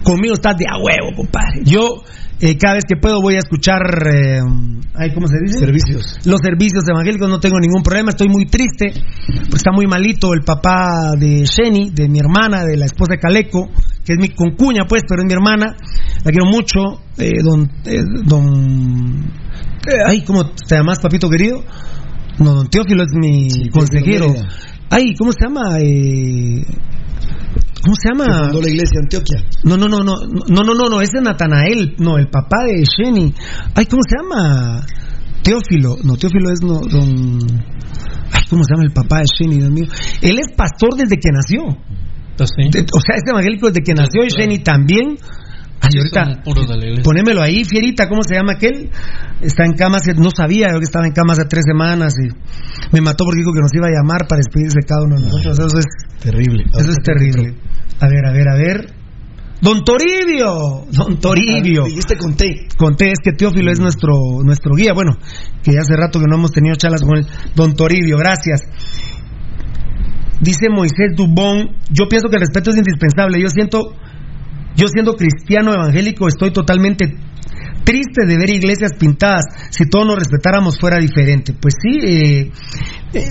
conmigo 0.04 0.34
estás 0.34 0.58
de 0.58 0.66
a 0.66 0.78
huevo, 0.78 1.16
compadre. 1.16 1.62
Yo 1.64 2.04
eh, 2.42 2.58
cada 2.58 2.74
vez 2.74 2.86
que 2.86 2.96
puedo 3.00 3.22
voy 3.22 3.36
a 3.36 3.38
escuchar, 3.38 3.82
eh, 4.12 4.42
¿cómo 5.14 5.28
se 5.28 5.38
dice? 5.46 5.60
Servicios. 5.60 6.18
Los 6.26 6.42
servicios 6.42 6.84
evangélicos, 6.90 7.30
no 7.30 7.40
tengo 7.40 7.60
ningún 7.60 7.84
problema, 7.84 8.10
estoy 8.10 8.30
muy 8.30 8.46
triste, 8.46 8.92
pues 9.28 9.56
está 9.58 9.72
muy 9.72 9.86
malito 9.86 10.34
el 10.34 10.42
papá 10.42 11.12
de 11.18 11.46
Jenny, 11.46 11.92
de 11.92 12.10
mi 12.10 12.18
hermana, 12.20 12.66
de 12.66 12.78
la 12.78 12.86
esposa 12.86 13.14
de 13.14 13.20
Caleco, 13.20 13.70
que 14.04 14.14
es 14.14 14.20
mi 14.20 14.30
concuña, 14.30 14.86
pues, 14.90 15.04
pero 15.08 15.22
es 15.22 15.28
mi 15.28 15.34
hermana, 15.34 15.76
la 16.24 16.32
quiero 16.32 16.46
mucho, 16.48 17.04
eh, 17.18 17.44
don, 17.44 17.70
don, 18.26 19.32
ay, 20.08 20.24
¿cómo 20.24 20.46
te 20.46 20.76
llamas, 20.76 21.00
papito 21.00 21.30
querido? 21.30 21.64
No, 22.40 22.56
don 22.56 22.68
Teófilo 22.70 23.04
es 23.04 23.12
mi 23.14 23.70
consejero. 23.70 24.34
Ay, 24.90 25.14
¿cómo 25.16 25.32
se 25.32 25.46
llama? 25.46 25.80
Eh, 25.80 26.66
¿Cómo 27.84 27.96
se 27.96 28.10
llama? 28.10 28.52
la 28.52 28.70
iglesia 28.70 29.00
Antioquia. 29.02 29.44
No, 29.64 29.76
no, 29.76 29.88
no, 29.88 30.00
no, 30.00 30.14
no, 30.26 30.64
no, 30.64 30.74
no, 30.74 30.90
no, 30.90 31.02
ese 31.02 31.18
es 31.18 31.24
Natanael, 31.24 31.96
no, 31.98 32.18
el 32.18 32.30
papá 32.30 32.58
de 32.66 32.84
Jenny. 32.86 33.34
Ay, 33.76 33.86
¿cómo 33.86 34.02
se 34.08 34.18
llama? 34.18 34.86
Teófilo, 35.42 35.98
no, 36.04 36.16
Teófilo 36.16 36.52
es 36.52 36.62
no, 36.62 36.80
don. 36.82 37.40
Ay, 38.32 38.42
¿cómo 38.50 38.64
se 38.64 38.74
llama 38.74 38.86
el 38.86 38.94
papá 38.94 39.20
de 39.20 39.26
Jenny, 39.36 39.58
Dios 39.58 39.72
mío? 39.72 39.86
Él 40.22 40.38
es 40.38 40.48
pastor 40.56 40.96
desde 40.96 41.18
que 41.18 41.32
nació. 41.32 41.62
¿Ah, 42.40 42.44
o 42.44 43.02
sea, 43.02 43.16
es 43.18 43.24
evangélico 43.30 43.68
desde 43.68 43.82
que 43.84 43.94
nació 43.94 44.24
y 44.26 44.30
Jenny 44.30 44.60
también. 44.60 45.18
Ay, 45.82 45.98
ahorita, 45.98 46.44
ponémelo 47.04 47.42
ahí, 47.42 47.64
fierita, 47.64 48.08
¿cómo 48.08 48.22
se 48.24 48.36
llama 48.36 48.54
aquel? 48.54 48.92
Está 49.42 49.66
en 49.66 49.74
cama, 49.74 49.98
no 50.18 50.30
sabía 50.30 50.68
yo 50.72 50.78
que 50.78 50.86
estaba 50.86 51.08
en 51.08 51.14
cama 51.14 51.34
hace 51.34 51.46
tres 51.46 51.64
semanas 51.66 52.14
y 52.22 52.30
me 52.94 53.02
mató 53.02 53.26
porque 53.26 53.40
dijo 53.40 53.52
que 53.52 53.62
nos 53.62 53.74
iba 53.74 53.88
a 53.88 53.90
llamar 53.90 54.28
para 54.28 54.42
despedirse 54.46 54.78
de 54.80 54.86
cada 54.86 55.02
uno 55.06 55.16
de 55.16 55.24
nosotros. 55.24 55.58
Eso 55.58 55.80
es 55.80 55.86
terrible. 56.22 56.66
Eso 56.78 56.92
es 56.92 56.98
terrible. 57.04 57.56
A 58.02 58.08
ver, 58.08 58.26
a 58.26 58.32
ver, 58.34 58.50
a 58.50 58.56
ver. 58.56 58.94
Don 59.62 59.84
Toribio, 59.84 60.88
Don 60.92 61.20
Toribio. 61.20 61.84
Dijiste 61.86 62.18
conté. 62.18 62.68
Conté, 62.76 63.12
es 63.12 63.20
que 63.24 63.32
Teófilo 63.32 63.72
es 63.72 63.80
nuestro, 63.80 64.42
nuestro 64.44 64.74
guía. 64.76 64.94
Bueno, 64.94 65.12
que 65.62 65.74
ya 65.74 65.82
hace 65.82 65.96
rato 65.96 66.20
que 66.20 66.26
no 66.28 66.36
hemos 66.36 66.52
tenido 66.52 66.76
charlas 66.76 67.04
con 67.04 67.18
él. 67.18 67.28
Don 67.56 67.76
Toribio, 67.76 68.18
gracias. 68.18 68.62
Dice 70.42 70.70
Moisés 70.72 71.14
Dubón, 71.16 71.78
yo 71.92 72.08
pienso 72.10 72.28
que 72.30 72.38
el 72.38 72.42
respeto 72.42 72.72
es 72.72 72.78
indispensable. 72.78 73.40
Yo 73.40 73.50
siento, 73.50 73.94
yo 74.76 74.88
siendo 74.88 75.14
cristiano 75.14 75.72
evangélico, 75.72 76.28
estoy 76.28 76.52
totalmente 76.52 77.16
triste 77.84 78.26
de 78.28 78.38
ver 78.38 78.50
iglesias 78.50 78.92
pintadas. 79.00 79.44
Si 79.70 79.90
todos 79.90 80.06
nos 80.06 80.16
respetáramos 80.18 80.80
fuera 80.80 80.98
diferente. 81.00 81.54
Pues 81.60 81.76
sí, 81.82 82.00
eh, 82.02 82.52
eh, 83.14 83.28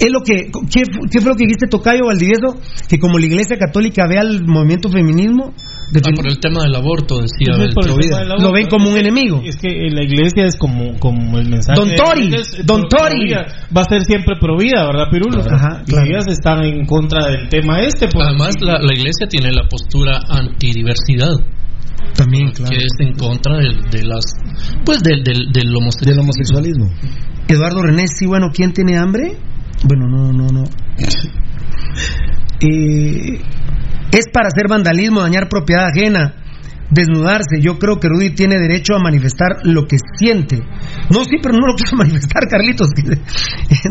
es 0.00 0.10
lo 0.10 0.20
que 0.20 0.50
¿qué, 0.72 1.20
fue 1.20 1.28
lo 1.30 1.36
que 1.36 1.44
dijiste 1.44 1.66
Tocayo 1.68 2.06
Valdivieso? 2.06 2.56
Que 2.88 2.98
como 2.98 3.18
la 3.18 3.26
iglesia 3.26 3.58
católica 3.58 4.06
ve 4.08 4.18
al 4.18 4.46
movimiento 4.46 4.88
feminismo, 4.88 5.52
Ah, 5.94 6.10
por 6.16 6.26
el 6.26 6.40
tema 6.40 6.64
del 6.64 6.74
aborto, 6.74 7.20
decía. 7.20 7.54
Sí, 7.54 7.62
el 7.62 7.72
por 7.72 7.84
el 7.86 7.92
Provida. 7.92 8.08
tema 8.08 8.18
del 8.22 8.30
aborto. 8.32 8.46
Lo 8.48 8.52
ven 8.52 8.66
como 8.66 8.90
un 8.90 8.96
enemigo. 8.98 9.40
Es 9.44 9.56
que 9.56 9.68
la 9.68 10.02
iglesia 10.02 10.46
es 10.46 10.56
como, 10.56 10.98
como 10.98 11.38
el 11.38 11.48
mensaje. 11.48 11.78
Don 11.78 11.94
Tori, 11.94 12.34
Es- 12.34 12.66
Don 12.66 12.80
pro- 12.88 12.98
Tori. 13.04 13.32
Va 13.34 13.82
a 13.82 13.84
ser 13.84 14.02
siempre 14.04 14.34
provida, 14.40 14.84
¿verdad, 14.84 15.04
Pirulo? 15.12 15.42
Ajá, 15.48 15.84
claro. 15.86 16.06
ellas 16.08 16.26
están 16.26 16.64
en 16.64 16.86
contra 16.86 17.28
del 17.28 17.48
tema 17.48 17.78
este. 17.82 18.08
pues. 18.08 18.26
Además, 18.26 18.56
la, 18.60 18.80
la 18.80 18.92
iglesia 18.94 19.28
tiene 19.28 19.52
la 19.52 19.68
postura 19.68 20.18
antidiversidad. 20.28 21.34
También, 22.16 22.50
claro. 22.52 22.70
Que 22.70 22.76
es 22.84 22.92
en 23.00 23.14
contra 23.14 23.56
del- 23.58 23.90
de, 23.90 24.02
las. 24.04 24.24
Pues 24.84 25.02
del, 25.02 25.22
del, 25.22 25.52
del 25.52 25.74
homosexualismo. 25.76 26.22
homosexualismo. 26.22 26.90
Eduardo 27.48 27.82
René, 27.82 28.06
sí, 28.08 28.26
bueno, 28.26 28.48
¿quién 28.52 28.72
tiene 28.72 28.96
hambre? 28.98 29.36
Bueno, 29.84 30.06
no, 30.08 30.32
no, 30.32 30.46
no. 30.48 30.64
Eh, 32.60 33.40
es 34.12 34.24
para 34.32 34.48
hacer 34.48 34.66
vandalismo, 34.68 35.20
dañar 35.20 35.48
propiedad 35.48 35.86
ajena, 35.88 36.34
desnudarse. 36.90 37.60
Yo 37.60 37.78
creo 37.78 37.98
que 37.98 38.08
Rudy 38.08 38.30
tiene 38.34 38.58
derecho 38.58 38.94
a 38.94 38.98
manifestar 38.98 39.58
lo 39.64 39.86
que 39.86 39.96
siente. 40.18 40.62
No, 41.10 41.24
sí, 41.24 41.36
pero 41.42 41.56
no 41.58 41.66
lo 41.66 41.74
quiero 41.74 41.96
manifestar, 41.96 42.48
Carlitos. 42.48 42.88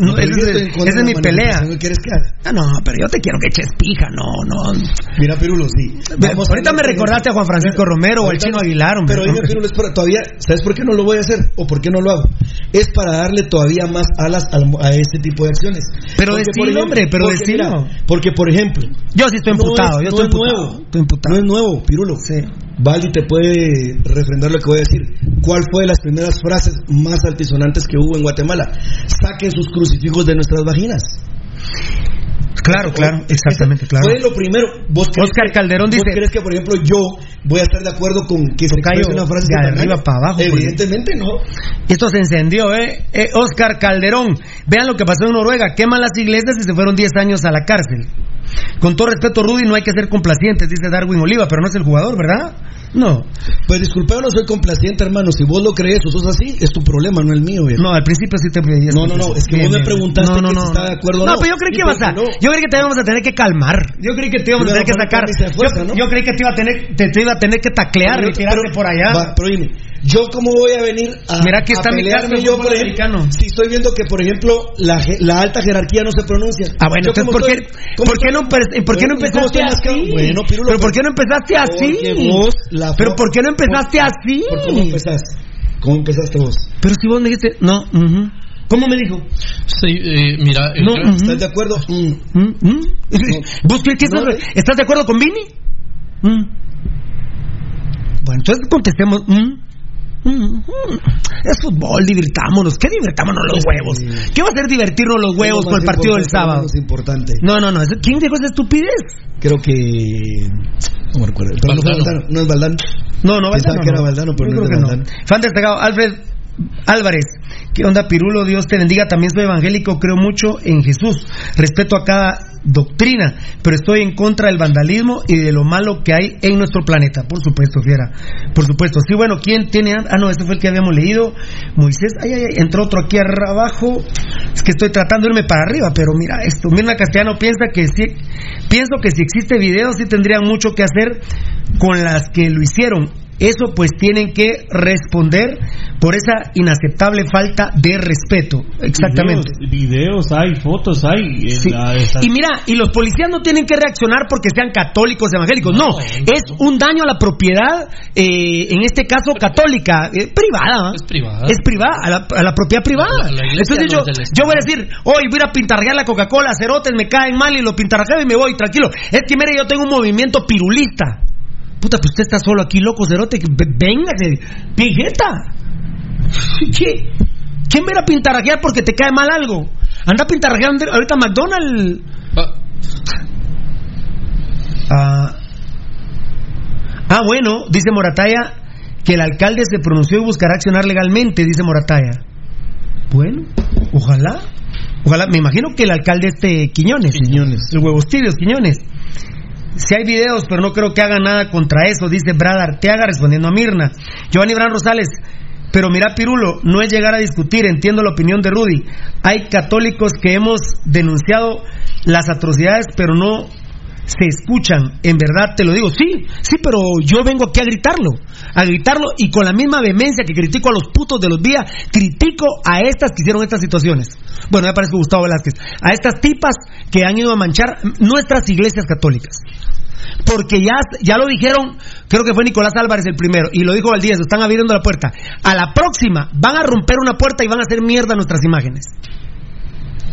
No, 0.00 0.16
esa 0.18 0.40
es, 0.50 0.76
esa 0.76 1.02
mi 1.02 1.14
pelea. 1.14 1.60
manifestación 1.60 1.70
que 1.70 1.78
quieres 1.78 1.98
que 1.98 2.10
haga. 2.12 2.30
Ah, 2.44 2.52
no, 2.52 2.62
pero 2.84 2.96
yo 3.00 3.08
te 3.08 3.18
quiero 3.20 3.38
que 3.40 3.48
eches 3.48 3.68
pija, 3.78 4.06
no, 4.10 4.24
no. 4.46 4.78
Mira, 5.18 5.36
Pirulo, 5.36 5.66
sí. 5.68 5.98
Vamos 6.18 6.48
a 6.48 6.52
Ahorita 6.52 6.72
me 6.72 6.82
recordaste 6.82 7.30
a 7.30 7.32
Juan 7.32 7.46
Francisco 7.46 7.84
Romero 7.84 8.24
o 8.24 8.30
al 8.30 8.38
Chino 8.38 8.58
no. 8.58 8.62
Aguilar, 8.62 8.98
hombre. 8.98 9.16
Pero 9.16 9.32
dime, 9.32 9.46
Pirulo, 9.46 9.66
es 9.66 9.72
para- 9.72 9.92
todavía, 9.94 10.20
¿sabes 10.38 10.62
por 10.62 10.74
qué 10.74 10.82
no 10.84 10.92
lo 10.94 11.04
voy 11.04 11.16
a 11.18 11.20
hacer? 11.20 11.50
¿O 11.56 11.66
por 11.66 11.80
qué 11.80 11.90
no 11.90 12.00
lo 12.00 12.10
hago? 12.10 12.24
Es 12.72 12.88
para 12.94 13.12
darle 13.18 13.42
todavía 13.44 13.86
más 13.86 14.06
alas 14.18 14.44
al- 14.52 14.70
a, 14.80 14.90
este 14.90 15.18
tipo 15.20 15.44
de 15.44 15.50
acciones. 15.50 15.84
Pero 16.16 16.32
Porque, 16.32 16.50
ejemplo- 16.50 16.82
hombre, 16.82 17.06
pero 17.10 17.24
porque, 17.24 17.38
decilo. 17.40 17.64
mira, 17.64 18.00
porque, 18.06 18.32
por 18.32 18.50
ejemplo... 18.50 18.82
Yo 19.14 19.28
sí 19.28 19.36
estoy 19.36 19.54
no 19.54 19.62
es- 19.64 20.04
yo 20.04 20.10
no 20.10 20.22
estoy 20.22 20.26
es 20.26 20.34
nuevo. 20.34 20.80
Estoy 20.84 21.00
emputado. 21.00 21.34
No 21.34 21.36
es 21.40 21.44
nuevo, 21.44 21.82
Pirulo. 21.84 22.16
Sí. 22.16 22.34
Valdi 22.78 23.10
te 23.10 23.22
puede 23.22 23.96
refrendar 24.04 24.50
lo 24.50 24.58
que 24.58 24.66
voy 24.66 24.78
a 24.78 24.84
decir. 24.84 25.02
¿Cuál 25.42 25.62
fue 25.72 25.82
de 25.84 25.88
las 25.88 26.00
primeras 26.00 26.40
frases 26.40 26.74
más 26.88 27.20
altisonantes 27.24 27.86
que 27.86 27.96
hubo 27.96 28.16
en 28.16 28.22
Guatemala? 28.22 28.70
Saquen 29.06 29.50
sus 29.50 29.66
crucifijos 29.68 30.26
de 30.26 30.34
nuestras 30.34 30.62
vaginas. 30.64 31.02
Claro, 32.62 32.90
claro, 32.92 33.18
exactamente, 33.28 33.86
claro. 33.86 34.04
Fue 34.10 34.18
lo 34.18 34.34
primero. 34.34 34.66
¿Vos 34.88 35.06
Oscar 35.22 35.52
Calderón 35.54 35.86
¿vos 35.88 35.94
dice- 36.02 36.10
crees 36.16 36.30
que, 36.32 36.40
por 36.40 36.52
ejemplo, 36.52 36.74
yo 36.82 36.98
voy 37.44 37.60
a 37.60 37.62
estar 37.62 37.80
de 37.80 37.90
acuerdo 37.90 38.26
con 38.26 38.42
que 38.58 38.66
se 38.68 38.74
exprese 38.74 39.12
una 39.12 39.24
frase 39.26 39.46
de 39.48 39.68
arriba 39.68 40.02
para 40.02 40.18
abajo, 40.18 40.40
porque- 40.50 40.64
Evidentemente 40.64 41.14
no. 41.14 41.26
Esto 41.88 42.08
se 42.08 42.18
encendió, 42.18 42.74
¿eh? 42.74 43.04
Eh, 43.12 43.28
Oscar 43.34 43.78
Calderón. 43.78 44.34
Vean 44.66 44.88
lo 44.88 44.94
que 44.96 45.04
pasó 45.04 45.26
en 45.26 45.32
Noruega. 45.32 45.74
Queman 45.76 46.00
las 46.00 46.10
iglesias 46.18 46.56
y 46.58 46.64
se 46.64 46.74
fueron 46.74 46.96
10 46.96 47.12
años 47.16 47.44
a 47.44 47.52
la 47.52 47.64
cárcel. 47.64 48.08
Con 48.80 48.96
todo 48.96 49.08
respeto, 49.08 49.42
Rudy, 49.42 49.64
no 49.64 49.74
hay 49.74 49.82
que 49.82 49.92
ser 49.92 50.08
complacientes, 50.08 50.68
dice 50.68 50.90
Darwin 50.90 51.20
Oliva, 51.20 51.46
pero 51.48 51.60
no 51.62 51.68
es 51.68 51.74
el 51.74 51.82
jugador, 51.82 52.16
¿verdad? 52.16 52.52
No. 52.94 53.26
Pues 53.66 53.80
disculpa, 53.80 54.14
yo 54.14 54.20
no 54.22 54.30
soy 54.30 54.46
complaciente, 54.46 55.04
hermano. 55.04 55.30
Si 55.30 55.44
vos 55.44 55.62
lo 55.62 55.72
crees 55.72 55.98
o 56.06 56.10
sos 56.10 56.26
así, 56.28 56.56
es 56.60 56.70
tu 56.70 56.80
problema, 56.82 57.20
no 57.22 57.34
el 57.34 57.42
mío, 57.42 57.64
viejo. 57.66 57.82
No, 57.82 57.92
al 57.92 58.02
principio 58.02 58.38
sí 58.38 58.48
te 58.50 58.62
pedí 58.62 58.86
No, 58.94 59.06
no, 59.06 59.16
no, 59.16 59.34
es 59.36 59.44
que 59.46 59.56
vos 59.60 59.70
me 59.70 59.84
preguntaste 59.84 60.32
no, 60.32 60.40
no, 60.40 60.48
que 60.48 60.54
no, 60.54 60.60
si 60.62 60.66
estaba 60.68 60.86
de 60.86 60.94
acuerdo 60.94 61.22
o 61.22 61.26
no. 61.26 61.32
no. 61.34 61.38
pero 61.38 61.54
yo 61.54 61.58
creí 61.58 61.72
que 61.72 61.82
ibas 61.82 61.98
pues 61.98 62.08
a. 62.08 62.12
no. 62.12 62.22
Yo 62.40 62.48
creí 62.50 62.62
que 62.62 62.70
te 62.70 62.76
íbamos 62.78 62.96
a 62.98 63.04
tener 63.04 63.22
que 63.22 63.34
calmar. 63.34 63.76
Yo 64.00 64.14
creí 64.16 64.30
que 64.30 64.38
te 64.42 64.50
íbamos 64.52 64.68
a 64.70 64.72
tener 64.72 64.86
que 64.86 64.94
sacar. 64.96 65.24
fuerza, 65.54 65.84
yo, 65.84 65.94
yo 65.94 66.08
creí 66.08 66.22
que 66.24 66.32
te 66.32 66.42
iba 66.42 66.50
a 66.50 66.54
tener, 66.54 66.96
te, 66.96 67.10
te 67.10 67.20
iba 67.20 67.32
a 67.32 67.38
tener 67.38 67.60
que 67.60 67.70
taclear 67.70 68.16
Pero 68.16 68.28
y 68.28 68.32
yo- 68.32 68.38
tirarte 68.38 68.60
pero- 68.64 68.74
por 68.74 68.86
allá. 68.86 69.12
Va, 69.12 69.34
pero 69.36 69.48
dime, 69.48 69.70
yo 70.04 70.26
cómo 70.32 70.50
voy 70.52 70.72
a 70.72 70.82
venir 70.82 71.10
a, 71.28 71.38
Mira, 71.44 71.58
aquí 71.58 71.72
está 71.72 71.90
a 71.90 71.92
mi 71.96 72.02
pelearme 72.02 72.30
caso 72.30 72.42
de 72.42 72.46
yo, 72.46 72.56
por 72.56 72.72
ejemplo, 72.72 73.04
americano. 73.04 73.32
si 73.38 73.46
estoy 73.46 73.68
viendo 73.68 73.92
que, 73.94 74.04
por 74.08 74.20
ejemplo, 74.22 74.72
la, 74.78 75.00
la 75.20 75.40
alta 75.40 75.62
jerarquía 75.62 76.02
no 76.04 76.10
se 76.12 76.22
pronuncia. 76.26 76.66
Ah, 76.80 76.88
bueno, 76.88 77.08
entonces, 77.08 77.24
¿por 77.32 77.42
estoy- 77.42 77.66
cómo 77.96 78.06
¿por 78.10 78.18
qué 78.18 78.32
no, 78.32 78.48
¿por 78.48 78.96
qué 78.98 79.06
no 79.06 79.14
Bueno, 79.16 79.26
¿y 79.26 79.30
cómo 79.32 79.46
empezaste 79.46 79.62
así? 79.62 80.10
Bueno, 80.12 80.40
Pirulo, 80.48 80.68
¿Pero 80.68 80.80
por 80.80 80.92
qué 80.92 81.00
no 81.02 81.08
empezaste 81.10 81.56
así? 81.56 81.96
porque 82.08 82.28
vos 82.30 82.54
la 82.70 82.94
¿Pero 82.96 83.16
por 83.16 83.30
qué 83.30 83.40
no 83.42 83.48
empezaste 83.50 84.00
así? 84.00 84.44
¿Por 84.48 84.62
cómo 84.66 84.78
empezaste? 84.82 85.30
¿Cómo 85.80 85.96
empezaste 85.96 86.38
vos? 86.38 86.54
Pero 86.80 86.94
si 87.00 87.06
vos 87.08 87.20
me 87.20 87.28
dijiste, 87.28 87.56
no, 87.60 87.82
ujú. 87.92 88.30
¿cómo 88.68 88.86
me 88.88 88.96
dijo? 88.96 89.20
Sí, 89.66 89.88
eh, 89.90 90.36
mira, 90.38 90.72
el 90.74 90.84
No, 90.84 90.94
gran- 90.94 91.08
ujú. 91.14 91.16
¿Estás 91.24 91.38
de 91.38 91.44
acuerdo? 91.46 91.76
Mm. 91.88 92.12
¿Mm? 92.32 92.54
¿Mm? 92.60 92.80
¿Vos 93.68 93.82
crees 93.82 93.98
que 93.98 94.06
No, 94.08 94.20
eso- 94.22 94.30
eh. 94.30 94.38
estás 94.54 94.76
de 94.76 94.82
acuerdo 94.82 95.04
con 95.06 95.18
Vini? 95.18 95.42
¿Mm? 96.22 96.44
Bueno, 98.24 98.40
entonces 98.40 98.66
contestemos. 98.68 99.22
Es 100.26 101.58
fútbol, 101.62 102.04
divirtámonos. 102.04 102.76
¿Qué 102.78 102.88
divirtámonos 102.90 103.42
los 103.54 103.64
huevos? 103.64 103.98
¿Qué 104.34 104.42
va 104.42 104.48
a 104.48 104.56
ser 104.56 104.66
divertirnos 104.66 105.16
los 105.20 105.36
huevos 105.36 105.64
con 105.64 105.80
el 105.80 105.86
partido 105.86 106.16
del 106.16 106.28
sábado? 106.28 106.66
importante. 106.74 107.32
No, 107.42 107.60
no, 107.60 107.70
no. 107.70 107.80
¿Quién 108.02 108.18
dijo 108.18 108.34
esa 108.34 108.46
estupidez? 108.46 109.00
Creo 109.40 109.58
que. 109.58 110.50
No 111.14 111.20
me 111.20 111.26
recuerdo. 111.26 111.54
Pero 111.60 111.74
no, 111.74 111.82
fue 111.82 111.92
Valdano. 111.92 112.20
No 112.28 112.40
es 112.40 112.48
Valdano. 112.48 112.76
No, 113.22 113.40
no, 113.40 113.50
Pensaba 113.50 113.76
Valdano, 113.76 113.80
que 113.82 113.88
era 113.88 113.98
no. 113.98 114.02
Valdano, 114.02 114.32
pero 114.36 114.50
no 114.50 114.62
es 114.62 114.68
que 114.68 114.76
Valdano. 114.76 115.04
Fan 115.26 115.40
destacado, 115.40 115.78
Alfred 115.78 116.12
Álvarez. 116.86 117.24
¿Qué 117.74 117.84
onda, 117.84 118.08
Pirulo? 118.08 118.44
Dios 118.44 118.66
te 118.66 118.78
bendiga. 118.78 119.06
También 119.08 119.30
soy 119.30 119.44
evangélico, 119.44 119.98
creo 119.98 120.16
mucho 120.16 120.58
en 120.62 120.82
Jesús. 120.82 121.26
Respeto 121.56 121.96
a 121.96 122.04
cada 122.04 122.38
doctrina, 122.64 123.36
pero 123.62 123.76
estoy 123.76 124.02
en 124.02 124.14
contra 124.14 124.48
del 124.48 124.58
vandalismo 124.58 125.22
y 125.28 125.36
de 125.36 125.52
lo 125.52 125.62
malo 125.62 126.02
que 126.02 126.12
hay 126.12 126.36
en 126.42 126.58
nuestro 126.58 126.82
planeta. 126.84 127.22
Por 127.28 127.40
supuesto, 127.40 127.80
fiera. 127.82 128.10
Por 128.54 128.64
supuesto. 128.64 129.00
Sí, 129.06 129.14
bueno, 129.14 129.38
¿quién 129.42 129.70
tiene? 129.70 129.92
Ah, 129.92 130.16
no, 130.18 130.30
este 130.30 130.44
fue 130.44 130.54
el 130.54 130.60
que 130.60 130.68
habíamos 130.68 130.94
leído. 130.94 131.32
Moisés. 131.76 132.12
Ay, 132.20 132.32
ay. 132.32 132.42
Entró 132.56 132.84
otro 132.84 133.00
aquí 133.04 133.18
abajo. 133.18 134.02
Es 134.52 134.62
que 134.62 134.72
estoy 134.72 134.90
tratando 134.90 135.26
de 135.26 135.34
irme 135.34 135.46
para 135.46 135.62
arriba, 135.62 135.92
pero 135.94 136.12
mira 136.18 136.42
esto. 136.42 136.68
Mirna 136.70 136.96
Castellano 136.96 137.38
piensa 137.38 137.66
que 137.72 137.86
sí. 137.86 138.16
Pienso 138.68 138.96
que 139.00 139.10
si 139.10 139.22
existe 139.22 139.58
video, 139.58 139.92
sí 139.92 140.06
tendrían 140.06 140.44
mucho 140.44 140.74
que 140.74 140.82
hacer 140.82 141.20
con 141.78 142.02
las 142.02 142.30
que 142.30 142.50
lo 142.50 142.62
hicieron. 142.62 143.25
Eso 143.38 143.74
pues 143.74 143.90
tienen 143.98 144.32
que 144.32 144.64
responder 144.70 145.58
por 146.00 146.14
esa 146.14 146.52
inaceptable 146.54 147.24
falta 147.30 147.70
de 147.74 147.98
respeto. 147.98 148.62
Exactamente. 148.80 149.50
Videos, 149.70 150.26
videos 150.26 150.32
hay, 150.32 150.54
fotos 150.56 151.04
hay. 151.04 151.50
Sí. 151.50 151.70
esa- 151.96 152.20
Y 152.24 152.30
mira, 152.30 152.48
y 152.66 152.74
los 152.76 152.90
policías 152.90 153.28
no 153.30 153.40
tienen 153.40 153.66
que 153.66 153.76
reaccionar 153.76 154.26
porque 154.28 154.48
sean 154.54 154.70
católicos 154.72 155.30
evangélicos, 155.34 155.74
no, 155.76 155.98
es 156.00 156.42
un 156.58 156.78
daño 156.78 157.02
a 157.04 157.06
la 157.06 157.18
propiedad, 157.18 157.88
eh, 158.14 158.68
en 158.70 158.82
este 158.82 159.04
caso 159.06 159.32
católica, 159.38 160.10
eh, 160.12 160.32
privada. 160.32 160.92
Es 160.94 161.02
privada. 161.02 161.46
Es 161.48 161.58
privada, 161.64 161.96
a 162.02 162.10
la, 162.10 162.26
a 162.36 162.42
la 162.42 162.54
propiedad 162.54 162.82
privada. 162.82 163.10
La- 163.24 163.30
la 163.32 163.46
iglesia 163.46 163.76
Entonces 163.80 163.92
no 163.92 164.04
yo, 164.04 164.04
yo 164.34 164.44
voy 164.44 164.54
a 164.56 164.64
decir, 164.64 164.88
hoy 165.04 165.22
voy 165.30 165.40
a 165.46 165.52
pintarrear 165.52 165.94
la 165.94 166.04
Coca-Cola, 166.04 166.50
cerotes 166.58 166.92
me 166.96 167.08
caen 167.08 167.36
mal 167.36 167.54
y 167.56 167.62
lo 167.62 167.74
pintarrajeo 167.74 168.20
y 168.22 168.26
me 168.26 168.36
voy, 168.36 168.56
tranquilo. 168.56 168.88
Es 169.10 169.20
que 169.26 169.34
mire, 169.36 169.56
yo 169.56 169.66
tengo 169.66 169.84
un 169.84 169.90
movimiento 169.90 170.44
pirulista. 170.46 171.22
Puta, 171.86 171.98
pues 171.98 172.10
usted 172.10 172.22
está 172.22 172.40
solo 172.40 172.62
aquí, 172.62 172.80
loco, 172.80 173.06
cerote, 173.06 173.38
véngase, 173.38 174.40
pijeta. 174.74 175.52
¿Qué? 176.76 177.12
¿Quién 177.70 177.84
va 177.84 178.00
a 178.00 178.04
pintarrajear 178.04 178.60
porque 178.60 178.82
te 178.82 178.92
cae 178.92 179.12
mal 179.12 179.28
algo? 179.30 179.70
Anda 180.04 180.24
a 180.24 180.26
pintarrajear 180.26 180.72
ahorita 180.92 181.14
a 181.14 181.16
McDonald's. 181.16 182.00
Ah, 184.90 185.36
ah, 187.08 187.20
bueno, 187.24 187.66
dice 187.70 187.92
Morataya 187.92 188.54
que 189.04 189.14
el 189.14 189.20
alcalde 189.20 189.62
se 189.70 189.78
pronunció 189.78 190.18
y 190.18 190.24
buscará 190.24 190.54
accionar 190.54 190.86
legalmente, 190.86 191.44
dice 191.44 191.62
Morataya. 191.62 192.20
Bueno, 193.12 193.42
ojalá. 193.92 194.40
Ojalá, 195.04 195.28
me 195.28 195.38
imagino 195.38 195.68
que 195.76 195.84
el 195.84 195.92
alcalde 195.92 196.32
este 196.34 196.68
Quiñones. 196.72 197.12
Quiñones. 197.12 197.72
El 197.72 197.78
huevos 197.78 198.08
tibios, 198.08 198.34
Quiñones. 198.34 198.80
Si 199.76 199.94
hay 199.94 200.04
videos, 200.04 200.44
pero 200.48 200.62
no 200.62 200.72
creo 200.72 200.94
que 200.94 201.02
haga 201.02 201.18
nada 201.18 201.50
contra 201.50 201.88
eso, 201.88 202.08
dice 202.08 202.32
Brad 202.36 202.60
Arteaga 202.60 203.06
respondiendo 203.06 203.48
a 203.48 203.52
Mirna. 203.52 203.92
Giovanni 204.30 204.54
Bran 204.54 204.70
Rosales, 204.70 205.08
pero 205.72 205.90
mira 205.90 206.14
Pirulo, 206.14 206.60
no 206.62 206.80
es 206.80 206.90
llegar 206.90 207.14
a 207.14 207.18
discutir, 207.18 207.66
entiendo 207.66 208.02
la 208.02 208.12
opinión 208.12 208.40
de 208.40 208.50
Rudy. 208.50 208.84
Hay 209.22 209.48
católicos 209.48 210.12
que 210.20 210.32
hemos 210.32 210.60
denunciado 210.84 211.62
las 212.04 212.28
atrocidades, 212.30 212.86
pero 212.96 213.14
no 213.14 213.48
se 214.06 214.26
escuchan, 214.26 215.00
en 215.02 215.18
verdad 215.18 215.54
te 215.56 215.64
lo 215.64 215.72
digo, 215.72 215.90
sí, 215.90 216.26
sí, 216.40 216.56
pero 216.62 216.78
yo 217.04 217.24
vengo 217.24 217.46
aquí 217.48 217.60
a 217.60 217.64
gritarlo, 217.64 218.10
a 218.54 218.64
gritarlo 218.64 219.08
y 219.18 219.30
con 219.30 219.44
la 219.44 219.52
misma 219.52 219.80
vehemencia 219.80 220.24
que 220.24 220.32
critico 220.32 220.68
a 220.70 220.72
los 220.72 220.88
putos 220.94 221.20
de 221.20 221.28
los 221.28 221.42
días, 221.42 221.64
critico 221.90 222.46
a 222.64 222.80
estas 222.80 223.10
que 223.10 223.22
hicieron 223.22 223.42
estas 223.42 223.60
situaciones. 223.60 224.16
Bueno, 224.50 224.68
me 224.68 224.74
parece 224.74 224.96
Gustavo 224.96 225.24
Velázquez, 225.24 225.54
a 225.82 225.90
estas 225.92 226.20
tipas 226.20 226.54
que 226.90 227.04
han 227.04 227.18
ido 227.18 227.32
a 227.32 227.36
manchar 227.36 227.78
nuestras 227.98 228.48
iglesias 228.48 228.86
católicas. 228.86 229.38
Porque 230.24 230.60
ya, 230.60 230.80
ya 231.02 231.18
lo 231.18 231.26
dijeron, 231.26 231.76
creo 232.08 232.24
que 232.24 232.32
fue 232.32 232.44
Nicolás 232.44 232.72
Álvarez 232.76 233.06
el 233.06 233.16
primero, 233.16 233.48
y 233.52 233.64
lo 233.64 233.74
dijo 233.74 233.90
Valdíez, 233.90 234.18
están 234.20 234.40
abriendo 234.40 234.72
la 234.72 234.80
puerta. 234.80 235.12
A 235.42 235.54
la 235.54 235.72
próxima 235.74 236.30
van 236.32 236.56
a 236.56 236.62
romper 236.62 236.96
una 237.00 237.18
puerta 237.18 237.44
y 237.44 237.48
van 237.48 237.58
a 237.58 237.62
hacer 237.68 237.82
mierda 237.82 238.14
nuestras 238.14 238.40
imágenes. 238.44 238.86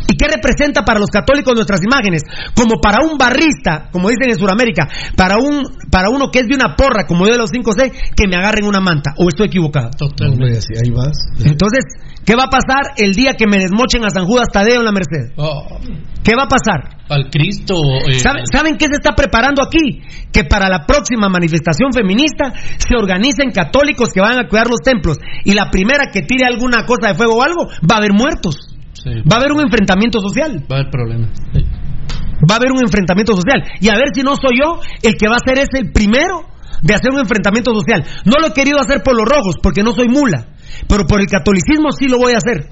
¿Y 0.07 0.15
qué 0.17 0.27
representa 0.27 0.83
para 0.83 0.99
los 0.99 1.09
católicos 1.09 1.53
nuestras 1.55 1.81
imágenes? 1.83 2.23
Como 2.55 2.81
para 2.81 3.05
un 3.05 3.17
barrista, 3.17 3.89
como 3.91 4.09
dicen 4.09 4.29
en 4.29 4.37
Sudamérica, 4.37 4.87
para 5.15 5.37
un 5.37 5.63
para 5.89 6.09
uno 6.09 6.29
que 6.31 6.39
es 6.39 6.47
de 6.47 6.55
una 6.55 6.75
porra, 6.75 7.05
como 7.05 7.25
yo 7.25 7.33
de 7.33 7.37
los 7.37 7.51
5C, 7.51 8.15
que 8.15 8.27
me 8.27 8.35
agarren 8.35 8.65
una 8.65 8.79
manta. 8.79 9.11
¿O 9.17 9.27
estoy 9.29 9.47
equivocado? 9.47 9.89
Totalmente. 9.97 10.59
ahí 10.83 10.91
vas. 10.91 11.13
Entonces, 11.43 11.83
¿qué 12.25 12.35
va 12.35 12.45
a 12.45 12.49
pasar 12.49 12.93
el 12.97 13.13
día 13.13 13.33
que 13.33 13.47
me 13.47 13.59
desmochen 13.59 14.03
a 14.05 14.09
San 14.09 14.25
Judas 14.25 14.47
Tadeo 14.51 14.79
en 14.79 14.85
la 14.85 14.91
Merced? 14.91 15.33
Oh, 15.37 15.77
¿Qué 16.23 16.35
va 16.35 16.43
a 16.43 16.47
pasar? 16.47 17.03
al 17.09 17.29
Cristo. 17.29 17.75
eh, 18.07 18.13
¿Saben, 18.15 18.45
¿Saben 18.51 18.77
qué 18.77 18.85
se 18.85 18.95
está 18.95 19.13
preparando 19.13 19.61
aquí? 19.61 20.01
Que 20.31 20.45
para 20.45 20.69
la 20.69 20.85
próxima 20.85 21.29
manifestación 21.29 21.91
feminista 21.93 22.53
se 22.77 22.95
organicen 22.97 23.51
católicos 23.51 24.09
que 24.13 24.21
van 24.21 24.39
a 24.39 24.47
cuidar 24.47 24.67
los 24.67 24.79
templos 24.79 25.17
y 25.43 25.53
la 25.53 25.69
primera 25.69 26.09
que 26.11 26.21
tire 26.21 26.45
alguna 26.45 26.85
cosa 26.85 27.09
de 27.09 27.15
fuego 27.15 27.35
o 27.35 27.43
algo, 27.43 27.67
va 27.89 27.95
a 27.95 27.97
haber 27.97 28.13
muertos. 28.13 28.72
Sí, 28.93 29.09
Va 29.29 29.37
a 29.37 29.39
haber 29.39 29.51
un 29.51 29.61
enfrentamiento 29.61 30.19
social. 30.19 30.65
va 30.71 30.77
a 30.77 30.79
haber 30.79 30.91
problemas. 30.91 31.29
Sí. 31.53 31.65
Va 32.49 32.55
a 32.55 32.57
haber 32.57 32.71
un 32.71 32.81
enfrentamiento 32.83 33.35
social. 33.35 33.63
Y 33.79 33.89
a 33.89 33.95
ver 33.95 34.09
si 34.13 34.21
no 34.21 34.35
soy 34.35 34.59
yo 34.61 34.79
el 35.01 35.15
que 35.15 35.27
va 35.27 35.35
a 35.35 35.45
ser 35.45 35.57
ese 35.57 35.79
el 35.79 35.91
primero 35.91 36.45
de 36.81 36.93
hacer 36.93 37.11
un 37.11 37.19
enfrentamiento 37.19 37.73
social. 37.73 38.03
No 38.25 38.33
lo 38.41 38.47
he 38.47 38.53
querido 38.53 38.79
hacer 38.79 39.01
por 39.01 39.15
los 39.15 39.25
rojos, 39.25 39.55
porque 39.61 39.83
no 39.83 39.93
soy 39.93 40.09
mula. 40.09 40.47
Pero 40.87 41.05
por 41.05 41.21
el 41.21 41.27
catolicismo 41.27 41.91
sí 41.91 42.07
lo 42.07 42.17
voy 42.17 42.33
a 42.33 42.37
hacer. 42.37 42.69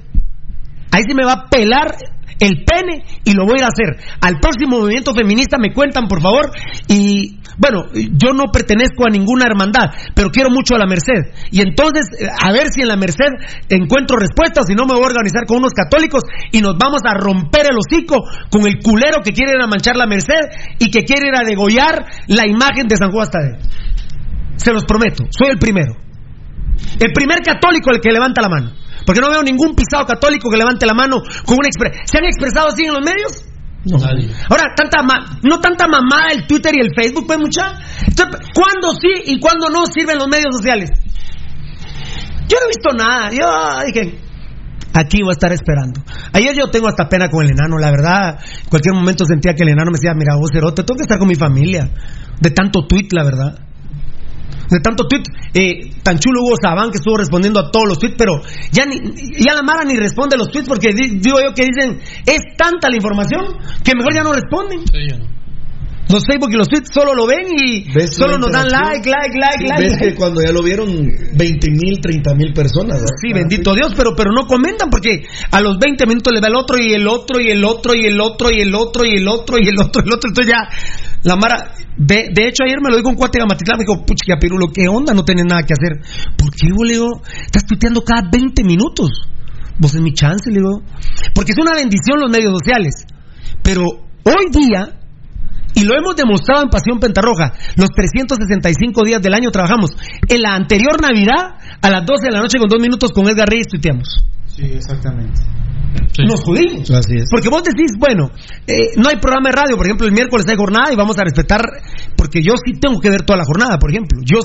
Ahí 0.92 1.04
sí 1.08 1.16
me 1.16 1.26
va 1.26 1.34
a 1.34 1.50
pelar 1.50 1.96
el 2.40 2.64
pene 2.64 3.04
y 3.24 3.34
lo 3.34 3.46
voy 3.46 3.62
a 3.62 3.68
hacer. 3.68 3.98
Al 4.22 4.40
próximo 4.40 4.80
movimiento 4.80 5.14
feminista 5.14 5.58
me 5.58 5.74
cuentan, 5.74 6.08
por 6.08 6.22
favor. 6.22 6.52
Y 6.88 7.40
bueno, 7.58 7.86
yo 7.94 8.34
no 8.34 8.46
pertenezco 8.52 9.06
a 9.06 9.10
ninguna 9.10 9.46
hermandad, 9.46 9.92
pero 10.16 10.30
quiero 10.30 10.50
mucho 10.50 10.76
a 10.76 10.80
la 10.80 10.86
Merced. 10.86 11.34
Y 11.52 11.62
entonces, 11.62 12.08
eh, 12.20 12.26
a 12.26 12.52
ver 12.52 12.70
si 12.74 12.82
en 12.82 12.88
la 12.88 12.96
Merced 12.96 13.32
encuentro 13.70 14.18
respuestas, 14.18 14.66
si 14.68 14.74
no 14.74 14.86
me 14.86 14.94
voy 14.94 15.04
a 15.04 15.08
organizar 15.08 15.46
con 15.46 15.58
unos 15.58 15.74
católicos 15.74 16.24
y 16.52 16.62
nos 16.62 16.78
vamos 16.78 17.02
a 17.06 17.14
romper 17.14 17.68
el 17.70 17.78
hocico 17.78 18.24
con 18.50 18.66
el 18.66 18.80
culero 18.82 19.22
que 19.24 19.34
quiere 19.34 19.52
ir 19.52 19.62
a 19.62 19.68
manchar 19.68 19.96
la 19.96 20.08
Merced 20.08 20.78
y 20.80 20.90
que 20.90 21.04
quiere 21.04 21.28
ir 21.28 21.36
a 21.36 21.44
degollar 21.44 22.06
la 22.28 22.48
imagen 22.48 22.88
de 22.88 22.98
San 22.98 23.12
Juan 23.12 23.30
Tadeo. 23.30 23.58
Se 24.56 24.74
los 24.74 24.86
prometo, 24.86 25.26
soy 25.30 25.52
el 25.52 25.60
primero. 25.60 25.96
El 27.00 27.12
primer 27.14 27.40
católico 27.42 27.92
el 27.92 28.00
que 28.00 28.12
levanta 28.12 28.42
la 28.42 28.50
mano. 28.50 28.81
Porque 29.06 29.22
no 29.22 29.30
veo 29.30 29.44
ningún 29.44 29.76
pisado 29.76 30.06
católico 30.06 30.50
que 30.50 30.58
levante 30.58 30.86
la 30.86 30.94
mano 30.94 31.18
con 31.46 31.58
una 31.58 31.68
expresión. 31.68 32.06
¿Se 32.06 32.18
han 32.18 32.26
expresado 32.26 32.68
así 32.70 32.84
en 32.86 32.94
los 32.94 33.04
medios? 33.06 33.46
Nadie. 33.84 34.30
Ahora, 34.50 34.66
tanta 34.76 35.02
ma- 35.02 35.40
no 35.42 35.60
tanta 35.60 35.88
mamada 35.88 36.32
el 36.34 36.46
Twitter 36.46 36.72
y 36.76 36.82
el 36.86 36.94
Facebook, 36.96 37.26
pues 37.26 37.40
mucha. 37.40 37.74
Entonces, 38.08 38.40
¿Cuándo 38.54 38.94
sí 38.94 39.10
y 39.26 39.40
cuándo 39.40 39.70
no 39.70 39.86
sirven 39.88 40.18
los 40.20 40.28
medios 40.28 40.56
sociales? 40.56 40.92
Yo 42.48 42.58
no 42.60 42.66
he 42.66 42.68
visto 42.68 42.92
nada. 42.96 43.30
Yo 43.32 43.86
dije, 43.88 44.20
aquí 44.94 45.22
voy 45.24 45.32
a 45.32 45.34
estar 45.34 45.52
esperando. 45.52 46.02
Ayer 46.34 46.56
yo 46.56 46.70
tengo 46.70 46.88
hasta 46.88 47.08
pena 47.10 47.30
con 47.30 47.44
el 47.46 47.52
enano, 47.52 47.78
la 47.80 47.90
verdad. 47.92 48.40
En 48.64 48.70
cualquier 48.70 48.94
momento 48.94 49.26
sentía 49.26 49.54
que 49.56 49.64
el 49.64 49.70
enano 49.70 49.90
me 49.92 49.98
decía, 49.98 50.14
mira 50.14 50.36
vos, 50.36 50.52
cerote, 50.54 50.84
tengo 50.84 50.98
que 50.98 51.04
estar 51.04 51.18
con 51.18 51.28
mi 51.28 51.36
familia. 51.36 51.90
De 52.40 52.52
tanto 52.52 52.86
tweet, 52.88 53.08
la 53.12 53.24
verdad. 53.24 53.60
De 54.72 54.80
tanto 54.80 55.04
tweet, 55.08 55.24
eh, 55.54 55.92
tan 56.02 56.18
chulo 56.18 56.42
Hugo 56.42 56.56
Sabán 56.62 56.90
que 56.92 56.98
estuvo 56.98 57.18
respondiendo 57.18 57.60
a 57.60 57.70
todos 57.72 57.88
los 57.90 58.00
tweets, 58.00 58.16
pero 58.18 58.42
ya 58.72 58.86
ni, 58.86 58.96
ya 59.44 59.54
la 59.54 59.62
Mara 59.62 59.84
ni 59.84 59.98
responde 59.98 60.36
a 60.36 60.40
los 60.40 60.50
tweets 60.50 60.68
porque 60.70 60.94
di- 60.94 61.20
digo 61.20 61.38
yo 61.46 61.54
que 61.54 61.66
dicen, 61.66 62.00
es 62.26 62.40
tanta 62.58 62.90
la 62.90 62.96
información 62.96 63.46
que 63.84 63.94
mejor 63.96 64.14
ya 64.16 64.24
no 64.24 64.32
responden. 64.34 64.80
Sí, 64.88 65.08
ya 65.10 65.18
no. 65.18 65.32
Los 66.10 66.26
Facebook 66.26 66.50
y 66.52 66.58
los 66.58 66.68
tweets 66.68 66.90
solo 66.94 67.14
lo 67.14 67.26
ven 67.26 67.48
y 67.56 67.90
¿Ves 67.94 68.16
solo 68.18 68.38
nos 68.38 68.52
dan 68.52 68.68
like, 68.68 69.10
like, 69.10 69.38
like, 69.40 69.60
Sí, 69.60 69.68
like. 69.68 69.82
ves 69.84 69.98
que 69.98 70.16
cuando 70.16 70.42
ya 70.46 70.52
lo 70.52 70.62
vieron 70.62 70.90
20 71.38 71.72
mil, 71.72 72.02
30 72.02 72.34
mil 72.36 72.52
personas. 72.54 73.00
¿verdad? 73.00 73.16
Sí, 73.22 73.32
bendito 73.34 73.74
Dios, 73.76 73.94
pero, 73.96 74.14
pero 74.16 74.32
no 74.34 74.46
comentan 74.46 74.90
porque 74.90 75.24
a 75.52 75.62
los 75.62 75.78
20 75.80 76.06
minutos 76.08 76.34
le 76.34 76.42
va 76.42 76.48
el 76.48 76.56
otro 76.56 76.78
y 76.78 76.92
el 76.94 77.08
otro 77.08 77.40
y 77.40 77.50
el 77.52 77.64
otro 77.64 77.94
y 77.96 78.06
el 78.08 78.20
otro 78.20 78.50
y 78.52 78.62
el 78.62 78.74
otro 78.76 79.06
y 79.06 79.16
el 79.16 79.28
otro 79.28 79.58
y 79.58 79.68
el 79.70 79.80
otro 79.80 80.02
y 80.04 80.08
el 80.08 80.14
otro. 80.14 80.30
Entonces 80.30 80.48
ya 80.52 80.68
la 81.24 81.36
Mara, 81.36 81.74
de, 81.98 82.30
de 82.34 82.48
hecho 82.48 82.64
ayer 82.64 82.80
me 82.82 82.90
lo 82.90 82.98
dijo 82.98 83.10
un 83.10 83.16
cuate 83.16 83.40
de 83.40 83.46
me 83.46 83.86
dijo, 83.86 84.06
puchica 84.06 84.38
Pirulo, 84.40 84.68
¿qué 84.74 84.88
onda? 84.88 85.14
No 85.14 85.24
tenés 85.24 85.46
nada 85.46 85.62
que 85.64 85.74
hacer. 85.74 86.02
¿Por 86.36 86.50
qué, 86.52 86.68
digo? 86.68 87.22
Estás 87.46 87.66
tuiteando 87.66 88.02
cada 88.02 88.30
20 88.32 88.64
minutos. 88.64 89.10
Vos 89.78 89.94
es 89.94 90.02
mi 90.02 90.14
chance, 90.14 90.50
le 90.50 90.58
digo. 90.58 90.82
Porque 91.34 91.52
es 91.52 91.58
una 91.62 91.76
bendición 91.76 92.20
los 92.20 92.32
medios 92.32 92.54
sociales. 92.54 93.06
Pero 93.62 93.84
hoy 93.86 94.46
día, 94.52 94.98
y 95.76 95.84
lo 95.84 95.96
hemos 95.96 96.16
demostrado 96.16 96.64
en 96.64 96.70
Pasión 96.70 97.00
Pentarroja, 97.00 97.54
los 97.76 97.90
365 97.96 99.06
días 99.06 99.22
del 99.22 99.34
año 99.34 99.52
trabajamos. 99.52 99.92
En 100.28 100.42
la 100.42 100.56
anterior 100.56 101.00
Navidad, 101.02 101.56
a 101.82 101.90
las 101.90 102.06
12 102.06 102.26
de 102.26 102.32
la 102.32 102.42
noche 102.42 102.58
con 102.58 102.68
dos 102.68 102.82
minutos 102.82 103.12
con 103.12 103.28
Edgar 103.28 103.48
Reyes 103.48 103.68
tuiteamos. 103.68 104.26
Sí, 104.56 104.64
exactamente. 104.66 105.42
Sí. 106.14 106.24
Nos 106.24 106.44
jodimos. 106.44 106.90
Así 106.92 107.16
es. 107.16 107.30
Porque 107.30 107.50
vos 107.50 107.64
decís, 107.64 107.92
bueno, 107.98 108.32
eh, 108.68 108.96
no 108.98 109.10
hay 109.10 109.18
programa 109.18 109.50
de 109.50 109.56
radio, 109.56 109.78
por 109.78 109.86
ejemplo, 109.86 110.08
el 110.08 110.14
miércoles 110.14 110.46
hay 110.48 110.56
jornada 110.56 110.92
y 110.92 110.96
vamos 110.96 111.18
a 111.18 111.24
respetar, 111.24 111.62
porque 112.16 112.42
yo 112.42 112.54
sí 112.64 112.80
tengo 112.80 113.00
que 113.00 113.10
ver 113.10 113.24
toda 113.24 113.38
la 113.38 113.46
jornada, 113.46 113.78
por 113.78 113.92
ejemplo. 113.92 114.20
Yo, 114.24 114.40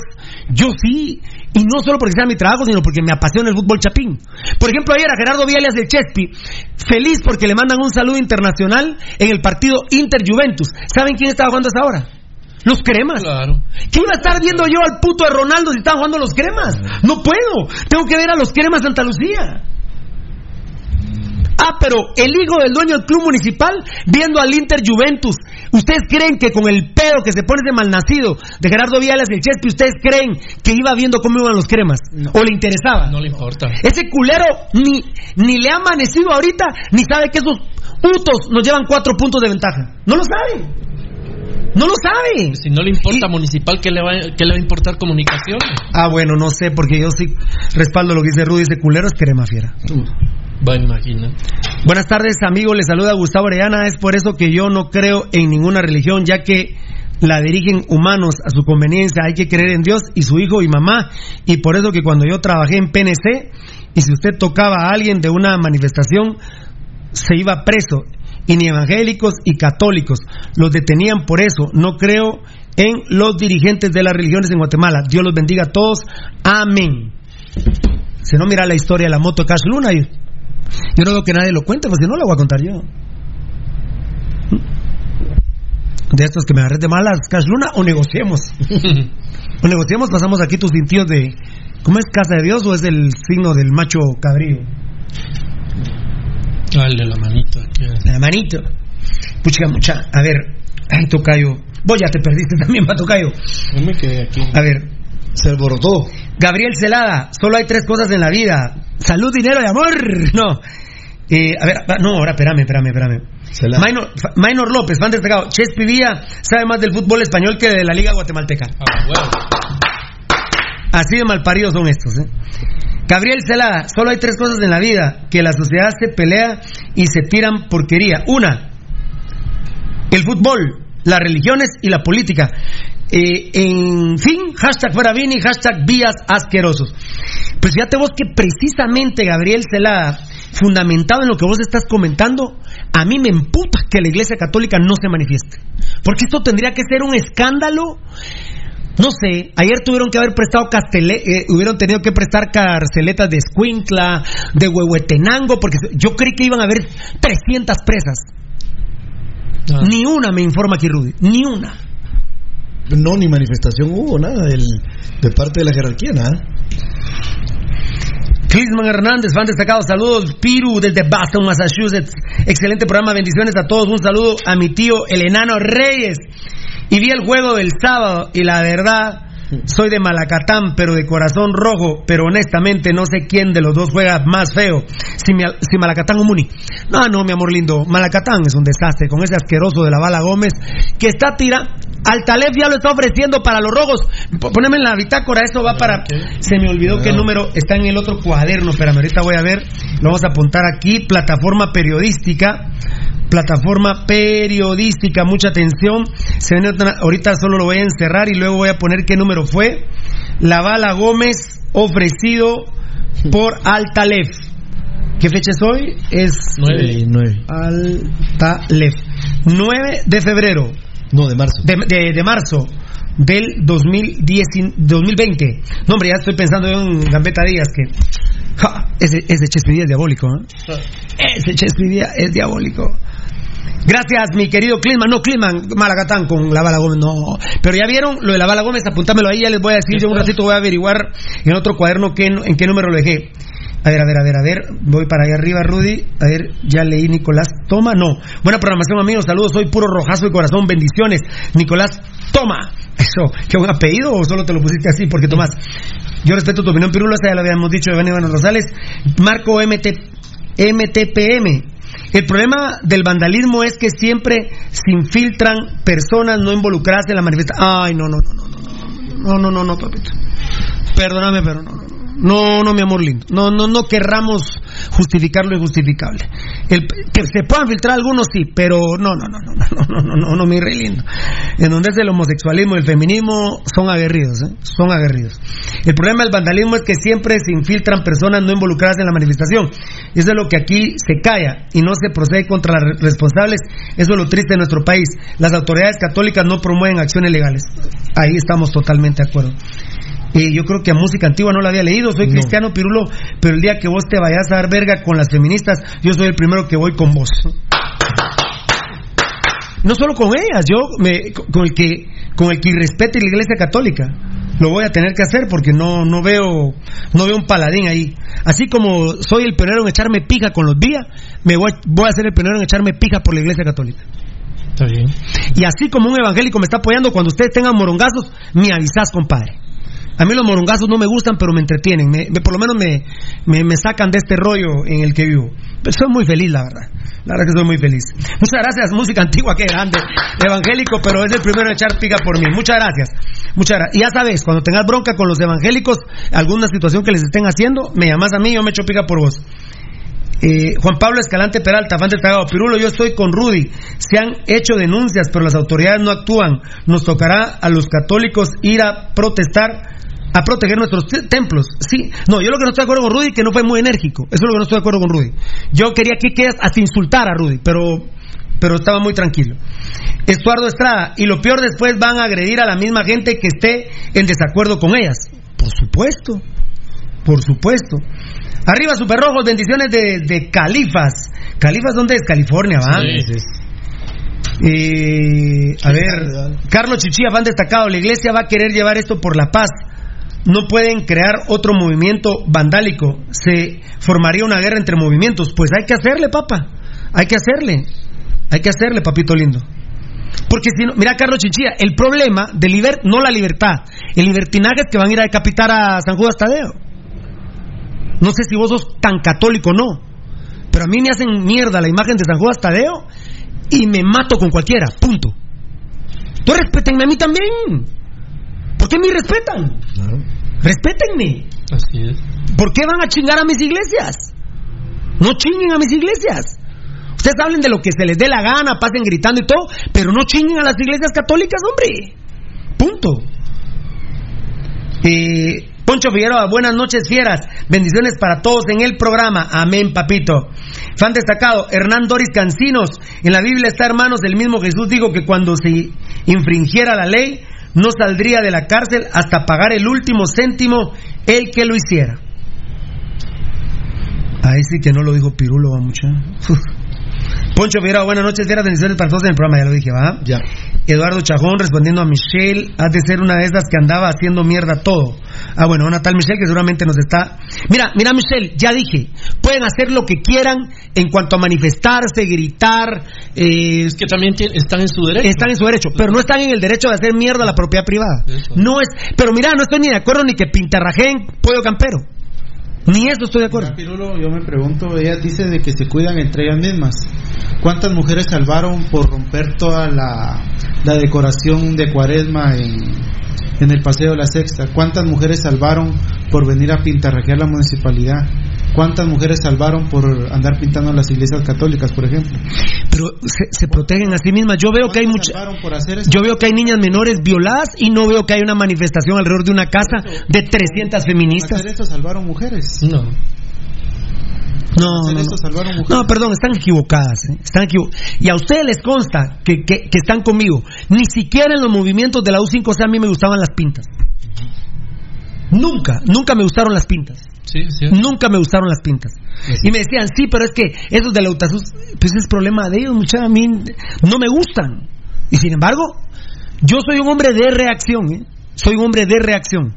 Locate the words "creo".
54.88-55.24, 71.96-72.40, 300.64-300.82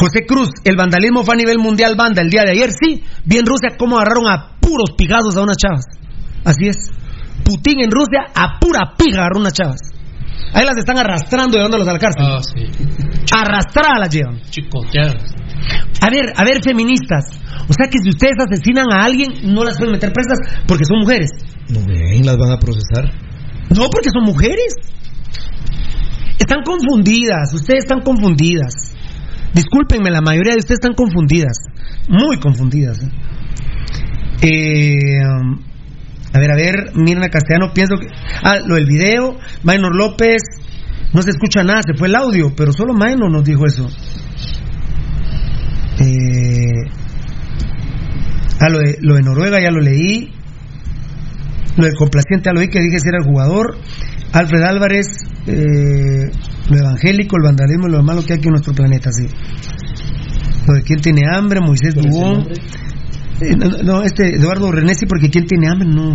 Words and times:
José 0.00 0.24
Cruz, 0.26 0.48
el 0.64 0.76
vandalismo 0.76 1.24
fue 1.24 1.34
a 1.34 1.36
nivel 1.36 1.58
mundial 1.58 1.94
banda 1.94 2.22
el 2.22 2.30
día 2.30 2.44
de 2.44 2.52
ayer, 2.52 2.70
sí. 2.72 3.04
Vi 3.26 3.36
en 3.36 3.44
Rusia 3.44 3.76
cómo 3.78 3.98
agarraron 3.98 4.26
a 4.28 4.56
puros 4.58 4.96
pigazos 4.96 5.36
a 5.36 5.42
unas 5.42 5.58
chavas. 5.58 5.84
Así 6.42 6.68
es. 6.68 6.90
Putin 7.44 7.80
en 7.84 7.90
Rusia 7.90 8.32
a 8.34 8.58
pura 8.58 8.94
piga 8.96 9.20
agarró 9.20 9.40
unas 9.40 9.52
chavas. 9.52 9.80
Ahí 10.54 10.64
las 10.64 10.78
están 10.78 10.96
arrastrando 10.96 11.52
y 11.52 11.56
llevándolas 11.58 11.86
a 11.86 11.92
la 11.92 11.98
cárcel. 11.98 12.24
Ah, 12.24 12.40
sí. 12.42 12.64
Arrastradas 13.30 14.00
las 14.00 14.10
llevan. 14.10 14.40
Chicoteadas. 14.48 15.34
A 16.00 16.08
ver, 16.08 16.32
a 16.34 16.44
ver, 16.44 16.62
feministas. 16.62 17.28
O 17.68 17.72
sea 17.74 17.86
que 17.90 17.98
si 18.02 18.08
ustedes 18.08 18.36
asesinan 18.40 18.86
a 18.90 19.04
alguien, 19.04 19.52
no 19.52 19.64
las 19.64 19.76
pueden 19.76 19.92
meter 19.92 20.12
presas 20.12 20.38
porque 20.66 20.84
son 20.88 21.00
mujeres. 21.00 21.30
No 21.68 21.80
las 22.24 22.36
van 22.38 22.52
a 22.52 22.58
procesar. 22.58 23.04
No, 23.68 23.90
porque 23.90 24.08
son 24.10 24.24
mujeres. 24.24 24.74
Están 26.38 26.62
confundidas, 26.64 27.52
ustedes 27.52 27.84
están 27.84 28.00
confundidas. 28.00 28.96
Discúlpenme, 29.54 30.10
la 30.10 30.20
mayoría 30.20 30.52
de 30.52 30.60
ustedes 30.60 30.78
están 30.80 30.94
confundidas. 30.94 31.56
Muy 32.08 32.38
confundidas. 32.38 33.02
¿eh? 33.02 33.10
Eh, 34.42 35.26
um, 35.26 35.60
a 36.32 36.38
ver, 36.38 36.50
a 36.52 36.56
ver, 36.56 36.92
Mirna 36.94 37.28
Castellano, 37.28 37.72
pienso 37.74 37.96
que. 37.96 38.06
Ah, 38.42 38.58
lo 38.64 38.76
del 38.76 38.86
video, 38.86 39.36
Maynor 39.64 39.96
López, 39.96 40.42
no 41.12 41.22
se 41.22 41.30
escucha 41.30 41.64
nada, 41.64 41.82
se 41.82 41.94
fue 41.94 42.08
el 42.08 42.14
audio, 42.14 42.54
pero 42.56 42.72
solo 42.72 42.94
Maynor 42.94 43.30
nos 43.30 43.44
dijo 43.44 43.66
eso. 43.66 43.88
Eh, 45.98 46.90
ah, 48.60 48.68
lo 48.70 48.78
de, 48.78 48.98
lo 49.00 49.16
de 49.16 49.22
Noruega 49.22 49.60
ya 49.60 49.70
lo 49.70 49.80
leí. 49.80 50.32
Lo 51.76 51.84
del 51.86 51.94
complaciente 51.94 52.46
ya 52.46 52.52
lo 52.52 52.60
vi 52.60 52.68
que 52.68 52.80
dije 52.80 52.98
si 52.98 53.08
era 53.08 53.18
el 53.18 53.24
jugador. 53.24 53.76
Alfred 54.32 54.62
Álvarez, 54.62 55.06
eh, 55.46 56.30
lo 56.68 56.78
evangélico, 56.78 57.36
el 57.36 57.42
vandalismo 57.44 57.88
y 57.88 57.90
lo 57.92 58.02
malo 58.02 58.22
que 58.24 58.32
hay 58.34 58.38
aquí 58.38 58.48
en 58.48 58.52
nuestro 58.52 58.72
planeta, 58.74 59.10
sí. 59.12 59.26
Lo 60.66 60.74
de 60.74 60.82
quién 60.82 61.00
tiene 61.00 61.22
hambre, 61.32 61.60
Moisés 61.60 61.94
Dubón. 61.94 62.46
Eh, 63.40 63.56
no, 63.56 63.68
no, 63.82 64.02
este 64.02 64.36
Eduardo 64.36 64.70
Renesi, 64.70 65.06
porque 65.06 65.30
quién 65.30 65.46
tiene 65.46 65.68
hambre, 65.68 65.88
no. 65.88 66.14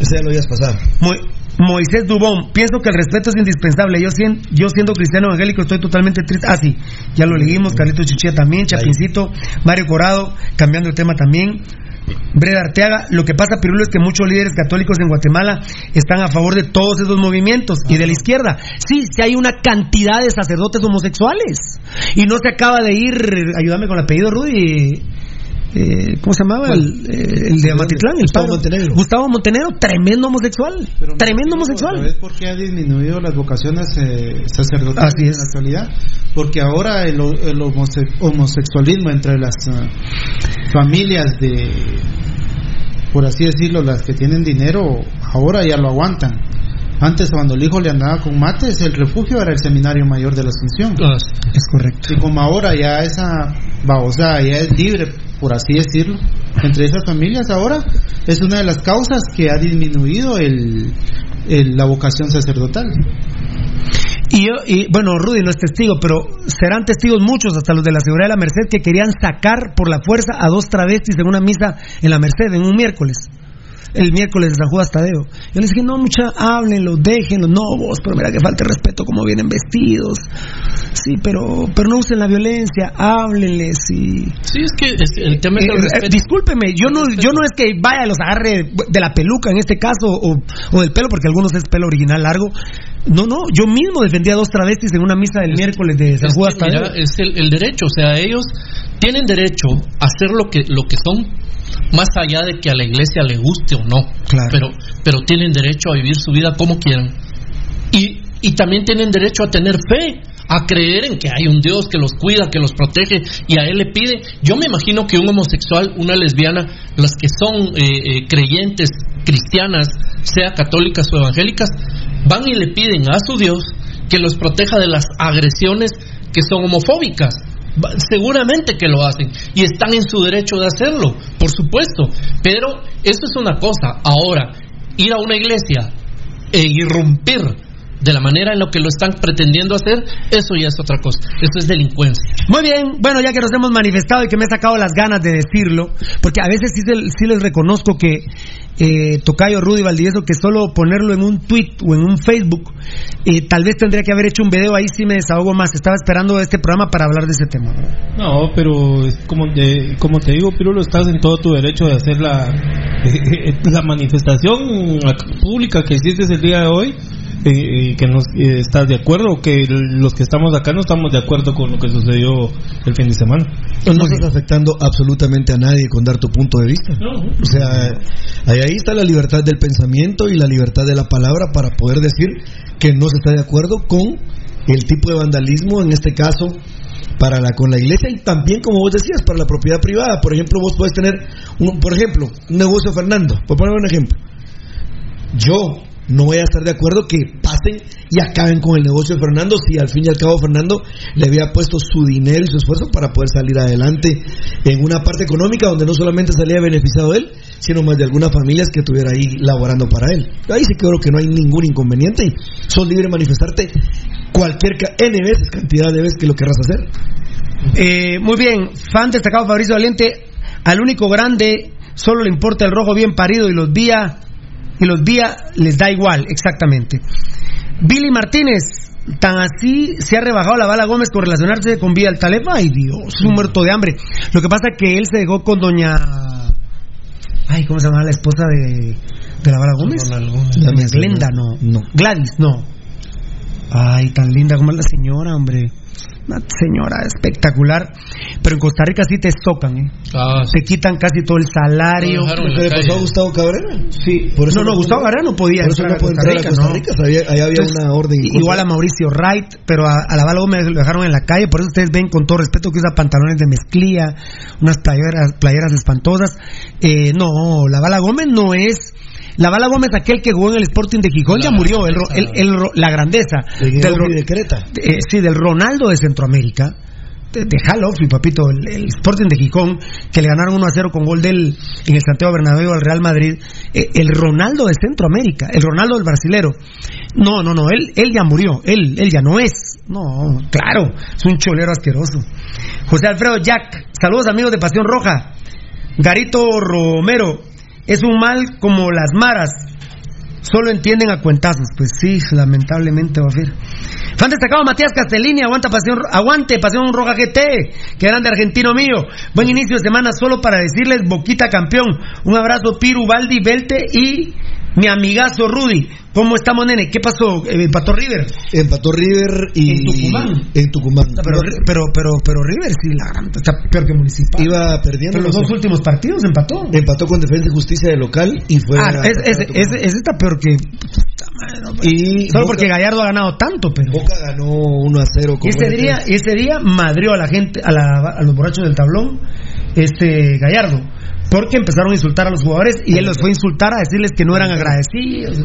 Ese 0.00 0.16
ya 0.16 0.22
lo 0.22 0.28
habías 0.30 0.46
pasado. 0.46 0.76
Mo- 1.00 1.12
Moisés 1.58 2.06
Dubón, 2.06 2.50
pienso 2.52 2.80
que 2.82 2.90
el 2.90 2.96
respeto 2.96 3.30
es 3.30 3.36
indispensable. 3.36 3.98
Yo, 4.02 4.10
sien- 4.10 4.42
yo 4.52 4.68
siendo 4.68 4.92
cristiano 4.92 5.28
evangélico 5.28 5.62
estoy 5.62 5.80
totalmente 5.80 6.22
triste. 6.22 6.46
Ah, 6.50 6.56
sí, 6.60 6.76
ya 7.14 7.24
lo 7.24 7.36
leímos. 7.36 7.72
Carlito 7.72 8.02
Chichilla 8.04 8.34
también, 8.34 8.66
Chapincito, 8.66 9.30
Mario 9.64 9.86
Corado, 9.86 10.34
cambiando 10.56 10.90
de 10.90 10.94
tema 10.94 11.14
también. 11.14 11.62
Breda 12.34 12.60
Arteaga, 12.66 13.06
lo 13.10 13.24
que 13.24 13.34
pasa, 13.34 13.60
Pirulo, 13.60 13.82
es 13.82 13.88
que 13.88 13.98
muchos 13.98 14.28
líderes 14.28 14.52
católicos 14.54 14.98
en 15.00 15.08
Guatemala 15.08 15.60
están 15.94 16.20
a 16.20 16.28
favor 16.28 16.54
de 16.54 16.64
todos 16.64 17.00
esos 17.00 17.18
movimientos 17.18 17.78
y 17.88 17.96
de 17.96 18.06
la 18.06 18.12
izquierda. 18.12 18.58
Sí, 18.86 19.06
sí 19.10 19.22
hay 19.22 19.34
una 19.34 19.60
cantidad 19.62 20.20
de 20.20 20.30
sacerdotes 20.30 20.82
homosexuales. 20.84 21.80
Y 22.14 22.26
no 22.26 22.36
se 22.38 22.48
acaba 22.48 22.82
de 22.82 22.92
ir, 22.92 23.14
ayúdame 23.58 23.88
con 23.88 23.98
el 23.98 24.04
apellido, 24.04 24.30
Rudy. 24.30 25.02
Eh, 25.78 26.16
¿Cómo 26.22 26.32
se 26.32 26.42
llamaba? 26.44 26.68
El, 26.74 27.04
eh, 27.08 27.48
el 27.50 27.60
de 27.60 27.70
Amatitlán, 27.72 28.14
el 28.16 28.22
Gustavo 28.22 28.46
padre. 28.46 28.56
Montenegro. 28.56 28.94
Gustavo 28.94 29.28
Montenegro, 29.28 29.68
tremendo 29.78 30.28
homosexual. 30.28 30.88
tremendo 31.18 31.54
homosexual. 31.56 31.96
¿Sabes 31.98 32.14
por 32.14 32.32
qué 32.34 32.48
ha 32.48 32.54
disminuido 32.56 33.20
las 33.20 33.34
vocaciones 33.34 33.86
eh, 33.98 34.42
sacerdotales 34.46 35.14
Así 35.14 35.26
es. 35.28 35.36
en 35.36 35.38
la 35.38 35.44
actualidad? 35.44 35.88
Porque 36.34 36.60
ahora 36.60 37.02
el, 37.04 37.14
el 37.20 37.58
homose- 37.60 38.08
homosexualismo 38.20 39.10
entre 39.10 39.38
las 39.38 39.54
ah, 39.70 39.86
familias 40.72 41.26
de, 41.40 41.70
por 43.12 43.24
así 43.24 43.44
decirlo, 43.44 43.82
las 43.82 44.02
que 44.02 44.12
tienen 44.14 44.42
dinero, 44.42 44.82
ahora 45.32 45.64
ya 45.66 45.76
lo 45.76 45.88
aguantan. 45.90 46.32
Antes, 46.98 47.30
cuando 47.30 47.54
el 47.54 47.62
hijo 47.62 47.78
le 47.78 47.90
andaba 47.90 48.18
con 48.22 48.38
mates, 48.38 48.80
el 48.80 48.92
refugio 48.92 49.40
era 49.42 49.52
el 49.52 49.58
seminario 49.58 50.06
mayor 50.06 50.34
de 50.34 50.42
la 50.42 50.48
Asunción. 50.48 50.94
Ah, 51.02 51.16
Es 51.52 51.64
correcto. 51.70 52.14
Y 52.14 52.18
como 52.18 52.40
ahora 52.40 52.74
ya 52.74 53.00
esa 53.00 53.54
babosa 53.84 54.40
ya 54.40 54.58
es 54.60 54.70
libre, 54.78 55.12
por 55.40 55.52
así 55.54 55.74
decirlo, 55.74 56.18
entre 56.62 56.84
esas 56.84 57.04
familias 57.04 57.50
ahora 57.50 57.78
es 58.26 58.40
una 58.40 58.58
de 58.58 58.64
las 58.64 58.78
causas 58.78 59.20
que 59.34 59.50
ha 59.50 59.58
disminuido 59.58 60.38
el, 60.38 60.92
la 61.48 61.84
vocación 61.84 62.30
sacerdotal. 62.30 62.86
Y, 64.30 64.48
y 64.66 64.86
bueno, 64.90 65.12
Rudy 65.18 65.40
no 65.42 65.50
es 65.50 65.56
testigo, 65.56 65.94
pero 66.00 66.26
serán 66.46 66.84
testigos 66.84 67.22
muchos, 67.22 67.56
hasta 67.56 67.74
los 67.74 67.84
de 67.84 67.92
la 67.92 68.00
Seguridad 68.00 68.26
de 68.26 68.34
la 68.34 68.36
Merced, 68.36 68.68
que 68.68 68.80
querían 68.80 69.12
sacar 69.12 69.74
por 69.76 69.88
la 69.88 70.00
fuerza 70.02 70.32
a 70.38 70.48
dos 70.48 70.68
travestis 70.68 71.16
en 71.18 71.28
una 71.28 71.40
misa 71.40 71.76
en 72.02 72.10
la 72.10 72.18
Merced, 72.18 72.52
en 72.52 72.62
un 72.62 72.74
miércoles. 72.76 73.28
El 73.96 74.12
miércoles 74.12 74.50
de 74.50 74.54
San 74.56 74.68
Judas 74.68 74.90
Tadeo. 74.90 75.24
Yo 75.54 75.60
les 75.60 75.70
dije, 75.70 75.82
no, 75.84 75.96
mucha, 75.98 76.28
háblenlo, 76.36 76.96
déjenlo. 76.96 77.48
No, 77.48 77.76
vos, 77.78 77.98
pero 78.02 78.16
mira 78.16 78.30
que 78.30 78.40
falta 78.40 78.64
de 78.64 78.68
respeto 78.74 79.04
como 79.04 79.24
vienen 79.24 79.48
vestidos. 79.48 80.18
Sí, 80.92 81.14
pero, 81.22 81.66
pero 81.74 81.88
no 81.88 81.98
usen 81.98 82.18
la 82.18 82.26
violencia, 82.26 82.92
háblenles 82.96 83.78
y... 83.90 84.24
Sí, 84.42 84.60
es 84.64 84.72
que 84.76 84.94
es- 84.94 85.16
el 85.16 85.40
tema 85.40 85.58
es 85.60 85.64
el 85.66 85.70
Eh, 85.70 85.80
respeto. 85.82 86.06
eh, 86.06 86.08
discúlpeme, 86.10 86.74
yo 86.74 86.88
no, 86.90 87.02
yo 87.18 87.30
no 87.32 87.42
es 87.44 87.50
que 87.56 87.72
vaya 87.80 88.06
los 88.06 88.18
agarre 88.20 88.70
de 88.88 89.00
la 89.00 89.12
peluca 89.14 89.50
en 89.50 89.58
este 89.58 89.78
caso 89.78 90.06
o, 90.08 90.36
o 90.72 90.80
del 90.80 90.92
pelo, 90.92 91.08
porque 91.08 91.28
algunos 91.28 91.52
es 91.54 91.62
pelo 91.70 91.86
original 91.86 92.22
largo. 92.22 92.50
No, 93.06 93.24
no, 93.26 93.44
yo 93.54 93.66
mismo 93.66 94.02
defendía 94.02 94.32
a 94.34 94.36
dos 94.36 94.48
travestis 94.50 94.92
en 94.92 95.00
una 95.02 95.14
misa 95.14 95.40
del 95.40 95.52
miércoles 95.56 95.96
de 95.96 96.18
San 96.18 96.30
Judas 96.30 96.56
Tadeo. 96.58 96.80
mira, 96.90 96.96
es 96.96 97.10
el, 97.18 97.38
el 97.38 97.50
derecho, 97.50 97.86
o 97.86 97.90
sea, 97.90 98.14
ellos 98.18 98.42
tienen 98.98 99.24
derecho 99.26 99.68
a 100.00 100.06
hacer 100.06 100.30
lo 100.36 100.50
que 100.50 100.60
lo 100.66 100.82
que 100.88 100.96
son, 101.04 101.24
más 101.92 102.08
allá 102.16 102.42
de 102.42 102.58
que 102.60 102.70
a 102.70 102.74
la 102.74 102.84
iglesia 102.84 103.22
le 103.22 103.36
guste 103.36 103.74
o 103.74 103.84
no. 103.84 104.10
Claro. 104.28 104.48
Pero, 104.50 104.70
pero 105.04 105.20
tienen 105.20 105.52
derecho 105.52 105.90
a 105.90 105.94
vivir 105.94 106.16
su 106.16 106.32
vida 106.32 106.54
como 106.56 106.78
quieran. 106.78 107.14
Y, 107.92 108.20
y 108.42 108.52
también 108.52 108.84
tienen 108.84 109.10
derecho 109.10 109.44
a 109.44 109.50
tener 109.50 109.76
fe, 109.88 110.20
a 110.48 110.66
creer 110.66 111.06
en 111.06 111.18
que 111.18 111.28
hay 111.28 111.46
un 111.48 111.60
Dios 111.60 111.88
que 111.88 111.98
los 111.98 112.12
cuida, 112.12 112.48
que 112.50 112.58
los 112.58 112.72
protege 112.72 113.22
y 113.46 113.58
a 113.58 113.64
Él 113.64 113.78
le 113.78 113.86
pide. 113.86 114.22
Yo 114.42 114.56
me 114.56 114.66
imagino 114.66 115.06
que 115.06 115.18
un 115.18 115.28
homosexual, 115.28 115.94
una 115.96 116.16
lesbiana, 116.16 116.66
las 116.96 117.12
que 117.16 117.28
son 117.28 117.76
eh, 117.76 117.80
eh, 117.80 118.26
creyentes, 118.28 118.90
cristianas, 119.24 119.88
sea 120.22 120.54
católicas 120.54 121.06
o 121.12 121.18
evangélicas, 121.18 121.68
van 122.28 122.46
y 122.46 122.54
le 122.54 122.68
piden 122.68 123.08
a 123.10 123.18
su 123.24 123.36
Dios 123.36 123.64
que 124.08 124.18
los 124.18 124.36
proteja 124.36 124.78
de 124.78 124.86
las 124.86 125.04
agresiones 125.18 125.90
que 126.32 126.42
son 126.48 126.64
homofóbicas. 126.64 127.34
Seguramente 128.08 128.76
que 128.78 128.88
lo 128.88 129.04
hacen 129.04 129.30
y 129.54 129.62
están 129.64 129.92
en 129.92 130.02
su 130.02 130.22
derecho 130.22 130.56
de 130.56 130.66
hacerlo, 130.66 131.14
por 131.38 131.50
supuesto. 131.50 132.08
Pero 132.42 132.82
eso 133.02 133.20
es 133.24 133.36
una 133.36 133.56
cosa. 133.56 134.00
Ahora, 134.02 134.52
ir 134.96 135.12
a 135.12 135.18
una 135.18 135.36
iglesia 135.36 135.92
e 136.52 136.62
irrumpir 136.66 137.65
de 138.00 138.12
la 138.12 138.20
manera 138.20 138.52
en 138.52 138.58
la 138.58 138.68
que 138.70 138.78
lo 138.80 138.88
están 138.88 139.12
pretendiendo 139.20 139.74
hacer, 139.74 140.04
eso 140.30 140.54
ya 140.58 140.68
es 140.68 140.78
otra 140.78 140.98
cosa. 140.98 141.18
Eso 141.40 141.58
es 141.58 141.66
delincuencia. 141.68 142.22
Muy 142.48 142.62
bien, 142.62 142.98
bueno, 143.00 143.20
ya 143.20 143.32
que 143.32 143.40
nos 143.40 143.50
hemos 143.52 143.70
manifestado 143.70 144.24
y 144.24 144.28
que 144.28 144.36
me 144.36 144.44
he 144.44 144.48
sacado 144.50 144.76
las 144.76 144.92
ganas 144.92 145.20
de 145.22 145.32
decirlo, 145.40 145.90
porque 146.20 146.40
a 146.40 146.46
veces 146.48 146.72
sí, 146.74 146.82
se- 146.84 147.10
sí 147.10 147.26
les 147.26 147.42
reconozco 147.42 147.96
que 147.98 148.24
eh, 148.78 149.18
Tocayo 149.24 149.60
Rudy 149.62 149.80
Valdivieso, 149.82 150.20
que 150.26 150.34
solo 150.34 150.74
ponerlo 150.74 151.14
en 151.14 151.22
un 151.22 151.38
tweet 151.40 151.70
o 151.86 151.94
en 151.94 152.02
un 152.02 152.18
Facebook, 152.18 152.74
eh, 153.24 153.40
tal 153.48 153.64
vez 153.64 153.76
tendría 153.78 154.02
que 154.02 154.12
haber 154.12 154.26
hecho 154.26 154.42
un 154.42 154.50
video, 154.50 154.74
ahí 154.74 154.84
sí 154.94 155.06
me 155.06 155.14
desahogo 155.14 155.54
más. 155.54 155.70
Estaba 155.74 155.96
esperando 155.96 156.38
este 156.40 156.58
programa 156.58 156.90
para 156.90 157.06
hablar 157.06 157.24
de 157.24 157.32
ese 157.32 157.46
tema. 157.46 157.72
No, 158.18 158.50
pero 158.54 159.06
es 159.06 159.16
como, 159.26 159.50
te- 159.54 159.96
como 159.98 160.18
te 160.18 160.32
digo, 160.32 160.50
Pirulo, 160.52 160.82
estás 160.82 161.08
en 161.08 161.18
todo 161.20 161.38
tu 161.38 161.52
derecho 161.54 161.86
de 161.86 161.94
hacer 161.94 162.20
la, 162.20 162.52
la 163.64 163.80
manifestación 163.82 164.98
pública 165.40 165.82
que 165.82 165.94
hiciste 165.94 166.24
el 166.34 166.40
día 166.42 166.60
de 166.60 166.66
hoy. 166.66 166.94
Eh, 167.44 167.94
que 167.96 168.06
nos 168.06 168.24
eh, 168.34 168.60
estás 168.60 168.88
de 168.88 168.96
acuerdo 168.96 169.26
o 169.30 169.40
que 169.40 169.64
los 169.68 170.14
que 170.14 170.22
estamos 170.22 170.54
acá 170.54 170.72
no 170.72 170.80
estamos 170.80 171.12
de 171.12 171.18
acuerdo 171.18 171.54
con 171.54 171.70
lo 171.70 171.78
que 171.78 171.88
sucedió 171.88 172.50
el 172.84 172.94
fin 172.94 173.08
de 173.08 173.14
semana. 173.14 173.44
No 173.86 174.04
estás 174.06 174.30
afectando 174.30 174.76
absolutamente 174.80 175.52
a 175.52 175.56
nadie 175.56 175.88
con 175.88 176.04
dar 176.04 176.18
tu 176.18 176.28
punto 176.28 176.58
de 176.58 176.66
vista. 176.66 176.92
O 176.94 177.44
sea, 177.44 177.92
ahí, 178.46 178.60
ahí 178.60 178.76
está 178.76 178.94
la 178.94 179.04
libertad 179.04 179.44
del 179.44 179.58
pensamiento 179.58 180.28
y 180.28 180.36
la 180.36 180.46
libertad 180.46 180.84
de 180.86 180.96
la 180.96 181.04
palabra 181.04 181.46
para 181.52 181.70
poder 181.70 181.98
decir 182.00 182.28
que 182.78 182.92
no 182.92 183.08
se 183.08 183.18
está 183.18 183.32
de 183.32 183.40
acuerdo 183.40 183.84
con 183.86 184.18
el 184.68 184.84
tipo 184.84 185.10
de 185.10 185.16
vandalismo, 185.16 185.82
en 185.82 185.92
este 185.92 186.12
caso, 186.14 186.48
para 187.18 187.40
la 187.40 187.50
con 187.52 187.70
la 187.70 187.78
iglesia 187.78 188.10
y 188.10 188.18
también, 188.20 188.60
como 188.60 188.80
vos 188.80 188.92
decías, 188.92 189.22
para 189.22 189.38
la 189.38 189.46
propiedad 189.46 189.80
privada. 189.80 190.20
Por 190.20 190.34
ejemplo, 190.34 190.60
vos 190.60 190.74
puedes 190.76 190.92
tener, 190.92 191.14
un, 191.60 191.78
por 191.80 191.94
ejemplo, 191.94 192.28
un 192.50 192.56
negocio 192.56 192.92
Fernando, 192.92 193.36
por 193.46 193.56
poner 193.56 193.74
un 193.74 193.86
ejemplo. 193.86 194.18
Yo 195.36 195.82
no 196.08 196.24
voy 196.24 196.38
a 196.38 196.42
estar 196.42 196.62
de 196.62 196.70
acuerdo 196.70 197.06
que 197.08 197.18
pasen 197.42 197.82
y 198.10 198.20
acaben 198.20 198.60
con 198.60 198.78
el 198.78 198.84
negocio 198.84 199.16
de 199.16 199.20
Fernando 199.20 199.56
si 199.58 199.78
al 199.78 199.88
fin 199.88 200.04
y 200.06 200.08
al 200.08 200.16
cabo 200.16 200.38
Fernando 200.38 200.82
le 201.14 201.26
había 201.26 201.52
puesto 201.52 201.78
su 201.78 202.04
dinero 202.04 202.44
y 202.44 202.50
su 202.50 202.58
esfuerzo 202.58 202.86
para 202.92 203.12
poder 203.12 203.28
salir 203.28 203.58
adelante 203.58 204.22
en 204.64 204.84
una 204.84 205.02
parte 205.02 205.24
económica 205.24 205.66
donde 205.66 205.86
no 205.86 205.94
solamente 205.94 206.32
salía 206.32 206.60
beneficiado 206.60 207.14
él, 207.14 207.32
sino 207.58 207.82
más 207.82 207.96
de 207.96 208.04
algunas 208.04 208.30
familias 208.32 208.68
que 208.72 208.80
estuviera 208.80 209.10
ahí 209.10 209.36
laborando 209.40 209.88
para 209.88 210.12
él. 210.12 210.30
Ahí 210.48 210.62
sí 210.62 210.74
creo 210.78 210.98
que 211.02 211.10
no 211.10 211.18
hay 211.18 211.26
ningún 211.26 211.64
inconveniente 211.66 212.24
y 212.24 212.34
sos 212.68 212.86
libre 212.86 213.04
de 213.04 213.10
manifestarte 213.10 213.70
cualquier 214.32 214.76
N 214.98 215.18
veces, 215.22 215.50
cantidad 215.50 215.92
de 215.92 216.02
veces 216.02 216.18
que 216.18 216.26
lo 216.26 216.34
querrás 216.34 216.56
hacer. 216.60 216.88
Eh, 217.74 218.18
muy 218.20 218.36
bien, 218.36 218.70
fan 218.92 219.10
destacado 219.10 219.46
Fabricio 219.46 219.74
Valiente, 219.74 220.26
al 220.64 220.80
único 220.80 221.08
grande 221.08 221.72
solo 221.94 222.22
le 222.22 222.30
importa 222.30 222.66
el 222.66 222.70
rojo 222.70 222.94
bien 222.94 223.14
parido 223.14 223.48
y 223.48 223.54
los 223.54 223.72
días 223.72 224.25
y 224.78 224.84
los 224.84 225.04
días 225.04 225.36
les 225.54 225.78
da 225.78 225.90
igual, 225.90 226.26
exactamente. 226.28 227.00
Billy 227.80 228.10
Martínez, 228.10 228.62
tan 229.20 229.38
así 229.38 229.96
se 229.98 230.16
ha 230.16 230.20
rebajado 230.20 230.56
la 230.56 230.66
bala 230.66 230.86
Gómez 230.86 231.10
con 231.10 231.22
relacionarse 231.22 231.78
con 231.78 231.94
Vía 231.94 232.08
al 232.08 232.18
Taleb. 232.18 232.42
Ay 232.50 232.70
Dios, 232.70 233.20
un 233.24 233.34
muerto 233.34 233.62
de 233.62 233.70
hambre. 233.72 233.96
Lo 234.32 234.40
que 234.40 234.48
pasa 234.48 234.68
es 234.72 234.78
que 234.78 234.98
él 234.98 235.04
se 235.10 235.18
dejó 235.18 235.42
con 235.42 235.60
doña 235.60 235.96
Ay, 237.48 237.64
¿cómo 237.64 237.78
se 237.78 237.86
llama 237.86 238.02
la 238.02 238.10
esposa 238.10 238.44
de, 238.48 238.96
de 239.42 239.50
la 239.50 239.58
bala 239.58 239.72
Gómez? 239.76 240.02
Doña 240.08 240.86
Glenda, 240.90 241.28
no. 241.32 241.56
No. 241.60 241.80
Gladys, 241.94 242.32
no. 242.38 242.75
Ay, 243.70 244.10
tan 244.10 244.28
linda 244.30 244.56
como 244.56 244.70
es 244.70 244.76
la 244.76 244.82
señora, 244.82 245.34
hombre. 245.34 245.70
Una 246.28 246.38
señora 246.40 247.06
espectacular. 247.06 247.92
Pero 248.42 248.56
en 248.56 248.60
Costa 248.60 248.84
Rica 248.84 249.04
sí 249.08 249.18
te 249.18 249.28
estocan, 249.28 249.78
¿eh? 249.78 249.92
Te 250.52 250.62
quitan 250.62 250.96
casi 250.96 251.22
todo 251.24 251.38
el 251.38 251.46
salario. 251.46 252.26
La 252.26 252.34
¿Le 252.34 252.70
pasó 252.70 252.94
a 252.94 253.00
Gustavo 253.00 253.32
Cabrera? 253.32 253.86
Sí. 253.90 254.32
Por 254.36 254.48
eso 254.48 254.60
no, 254.60 254.64
no, 254.64 254.70
no 254.72 254.76
Gustavo 254.78 255.02
Cabrera 255.02 255.22
no 255.22 255.36
podía 255.36 255.62
por 255.62 255.72
eso 255.72 255.82
entrar 255.82 256.00
no 256.00 256.06
puede 256.06 256.14
entrar 256.14 256.38
a 256.38 256.48
Costa 256.48 256.72
Rica, 256.72 256.92
había 257.28 257.62
una 257.62 257.92
orden 257.92 258.18
en 258.20 258.36
Igual 258.36 258.58
a 258.58 258.64
Mauricio 258.64 259.08
Wright, 259.08 259.54
pero 259.66 259.86
a, 259.86 259.94
a 260.08 260.16
la 260.16 260.24
bala 260.24 260.40
Gómez 260.40 260.66
lo 260.66 260.78
dejaron 260.78 261.04
en 261.04 261.12
la 261.12 261.20
calle. 261.20 261.46
Por 261.48 261.60
eso 261.60 261.68
ustedes 261.68 261.90
ven 261.92 262.08
con 262.08 262.26
todo 262.26 262.38
respeto 262.38 262.70
que 262.70 262.78
usa 262.78 262.94
pantalones 262.94 263.36
de 263.36 263.46
mezclilla, 263.46 264.14
unas 264.60 264.78
playeras, 264.78 265.34
playeras 265.38 265.72
espantosas. 265.72 266.36
Eh, 266.80 267.12
no, 267.16 267.68
la 267.68 267.80
bala 267.80 267.98
Gómez 267.98 268.26
no 268.26 268.52
es. 268.52 268.94
La 269.38 269.50
Bala 269.50 269.68
Gómez, 269.68 269.90
aquel 269.94 270.22
que 270.22 270.32
jugó 270.32 270.50
en 270.50 270.56
el 270.58 270.62
Sporting 270.62 271.00
de 271.00 271.10
Gijón, 271.10 271.40
ya 271.40 271.50
murió. 271.50 271.86
El, 271.86 271.94
ro- 271.94 272.08
el- 272.14 272.30
el 272.34 272.54
ro- 272.56 272.70
la 272.74 272.90
grandeza. 272.90 273.38
De 273.60 273.68
y 273.68 274.14
de 274.14 274.24
Creta. 274.24 274.58
eh, 274.82 274.98
sí, 275.08 275.20
del 275.20 275.34
Ronaldo 275.34 275.88
de 275.88 275.96
Centroamérica. 275.96 276.70
De, 277.32 277.44
de 277.44 277.56
Halofi, 277.68 278.06
papito, 278.06 278.44
el, 278.48 278.66
el 278.72 278.84
Sporting 278.86 279.26
de 279.28 279.36
Gijón, 279.36 279.78
que 280.12 280.22
le 280.22 280.28
ganaron 280.28 280.54
1 280.54 280.64
a 280.64 280.70
0 280.72 280.88
con 280.90 281.04
gol 281.04 281.20
del, 281.20 281.54
en 281.86 281.94
el 281.94 282.00
Santiago 282.00 282.32
Bernabéu 282.32 282.70
al 282.72 282.80
Real 282.80 283.00
Madrid. 283.02 283.34
Eh, 283.74 283.90
el 283.94 284.08
Ronaldo 284.14 284.64
de 284.66 284.72
Centroamérica, 284.80 285.48
el 285.52 285.60
Ronaldo 285.60 285.96
del 285.96 286.04
brasilero. 286.04 286.52
No, 287.16 287.42
no, 287.42 287.52
no, 287.52 287.68
él, 287.68 287.92
él 287.96 288.12
ya 288.14 288.22
murió, 288.24 288.62
él, 288.64 288.94
él 288.98 289.10
ya 289.10 289.20
no 289.20 289.38
es. 289.38 289.74
No, 289.88 290.38
claro, 290.50 290.94
es 291.14 291.24
un 291.26 291.36
cholero 291.36 291.72
asqueroso. 291.72 292.20
José 292.86 293.08
Alfredo 293.08 293.36
Jack, 293.38 293.86
saludos 294.00 294.28
amigos 294.28 294.52
de 294.52 294.58
Pasión 294.58 294.84
Roja. 294.86 295.32
Garito 295.98 296.46
Romero, 296.60 297.40
es 297.86 298.02
un 298.02 298.18
mal 298.18 298.58
como 298.58 298.90
las 298.90 299.10
maras. 299.14 299.50
Solo 300.42 300.70
entienden 300.70 301.10
a 301.10 301.20
cuentazos. 301.20 301.66
Pues 301.76 301.90
sí, 301.98 302.18
lamentablemente 302.32 303.20
ser. 303.30 303.52
Fan 304.16 304.30
destacado 304.30 304.64
Matías 304.64 304.92
Castellini, 304.94 305.42
aguanta 305.42 305.68
pasión, 305.68 305.98
aguante 306.10 306.58
Pasión 306.58 306.92
Roja 306.92 307.14
GT, 307.14 307.98
que 307.98 308.06
grande 308.06 308.30
argentino 308.30 308.72
mío. 308.72 309.04
Buen 309.34 309.50
inicio 309.50 309.76
de 309.76 309.82
semana 309.82 310.10
solo 310.18 310.40
para 310.40 310.60
decirles 310.60 311.02
Boquita 311.06 311.48
campeón. 311.48 311.98
Un 312.24 312.36
abrazo 312.36 312.78
Piru, 312.78 313.06
Baldi, 313.06 313.40
Belte 313.44 313.86
y 313.92 314.34
mi 314.76 314.88
amigazo 314.88 315.48
Rudy. 315.48 315.88
¿Cómo 316.12 316.34
estamos, 316.36 316.64
nene? 316.66 316.88
¿Qué 316.90 316.98
pasó? 317.00 317.44
Eh, 317.46 317.64
¿Empató 317.64 317.92
River? 317.92 318.26
Empató 318.52 318.90
River 318.92 319.50
y. 319.54 319.70
En 319.70 319.84
Tucumán. 319.84 320.42
En 320.54 320.70
Tucumán. 320.70 321.06
Pero, 321.22 321.40
pero, 321.66 321.80
pero, 321.92 322.10
pero 322.24 322.40
River 322.42 322.70
sí, 322.72 322.88
la 322.96 323.10
gran, 323.12 323.30
está 323.34 323.52
peor 323.70 323.84
que 323.86 323.94
Municipal. 323.94 324.42
Iba 324.42 324.80
perdiendo. 324.80 325.18
Pero 325.18 325.24
los 325.26 325.34
dos 325.36 325.50
últimos 325.50 325.80
partidos 325.82 326.24
empató. 326.24 326.64
Empató 326.72 327.06
con 327.06 327.20
Defensa 327.20 327.48
y 327.50 327.54
Justicia 327.54 327.90
de 327.90 327.96
local 327.96 328.32
y 328.48 328.58
fue. 328.60 328.78
Ah, 328.78 328.88
a- 329.02 329.06
es, 329.06 329.18
es, 329.24 329.38
es, 329.54 329.68
ese 329.72 329.96
está 329.98 330.16
peor 330.16 330.38
que. 330.40 330.56
Y 331.82 332.28
Solo 332.30 332.44
Boca- 332.44 332.46
porque 332.54 332.68
Gallardo 332.68 333.02
ha 333.02 333.06
ganado 333.06 333.36
tanto, 333.36 333.70
pero. 333.74 333.92
Boca 333.92 334.14
ganó 334.18 334.46
1 334.50 335.00
a 335.00 335.04
0 335.06 335.34
con 335.38 335.48
Y 335.48 335.50
ese 335.50 335.76
día, 335.76 335.98
ese 336.06 336.32
día 336.34 336.58
madrió 336.60 337.12
a 337.12 337.16
la 337.18 337.28
gente, 337.28 337.60
a, 337.62 337.72
la- 337.72 338.14
a 338.18 338.22
los 338.22 338.34
borrachos 338.34 338.64
del 338.64 338.74
tablón, 338.74 339.20
este 339.74 340.38
Gallardo. 340.38 340.80
Porque 341.30 341.56
empezaron 341.56 341.90
a 341.90 341.94
insultar 341.94 342.26
a 342.28 342.30
los 342.30 342.42
jugadores 342.42 342.76
y 342.86 342.96
él 342.98 343.04
los 343.04 343.18
fue 343.18 343.30
a 343.30 343.32
insultar 343.32 343.72
a 343.74 343.78
decirles 343.80 344.12
que 344.16 344.24
no 344.24 344.36
eran 344.36 344.50
agradecidos. 344.52 345.38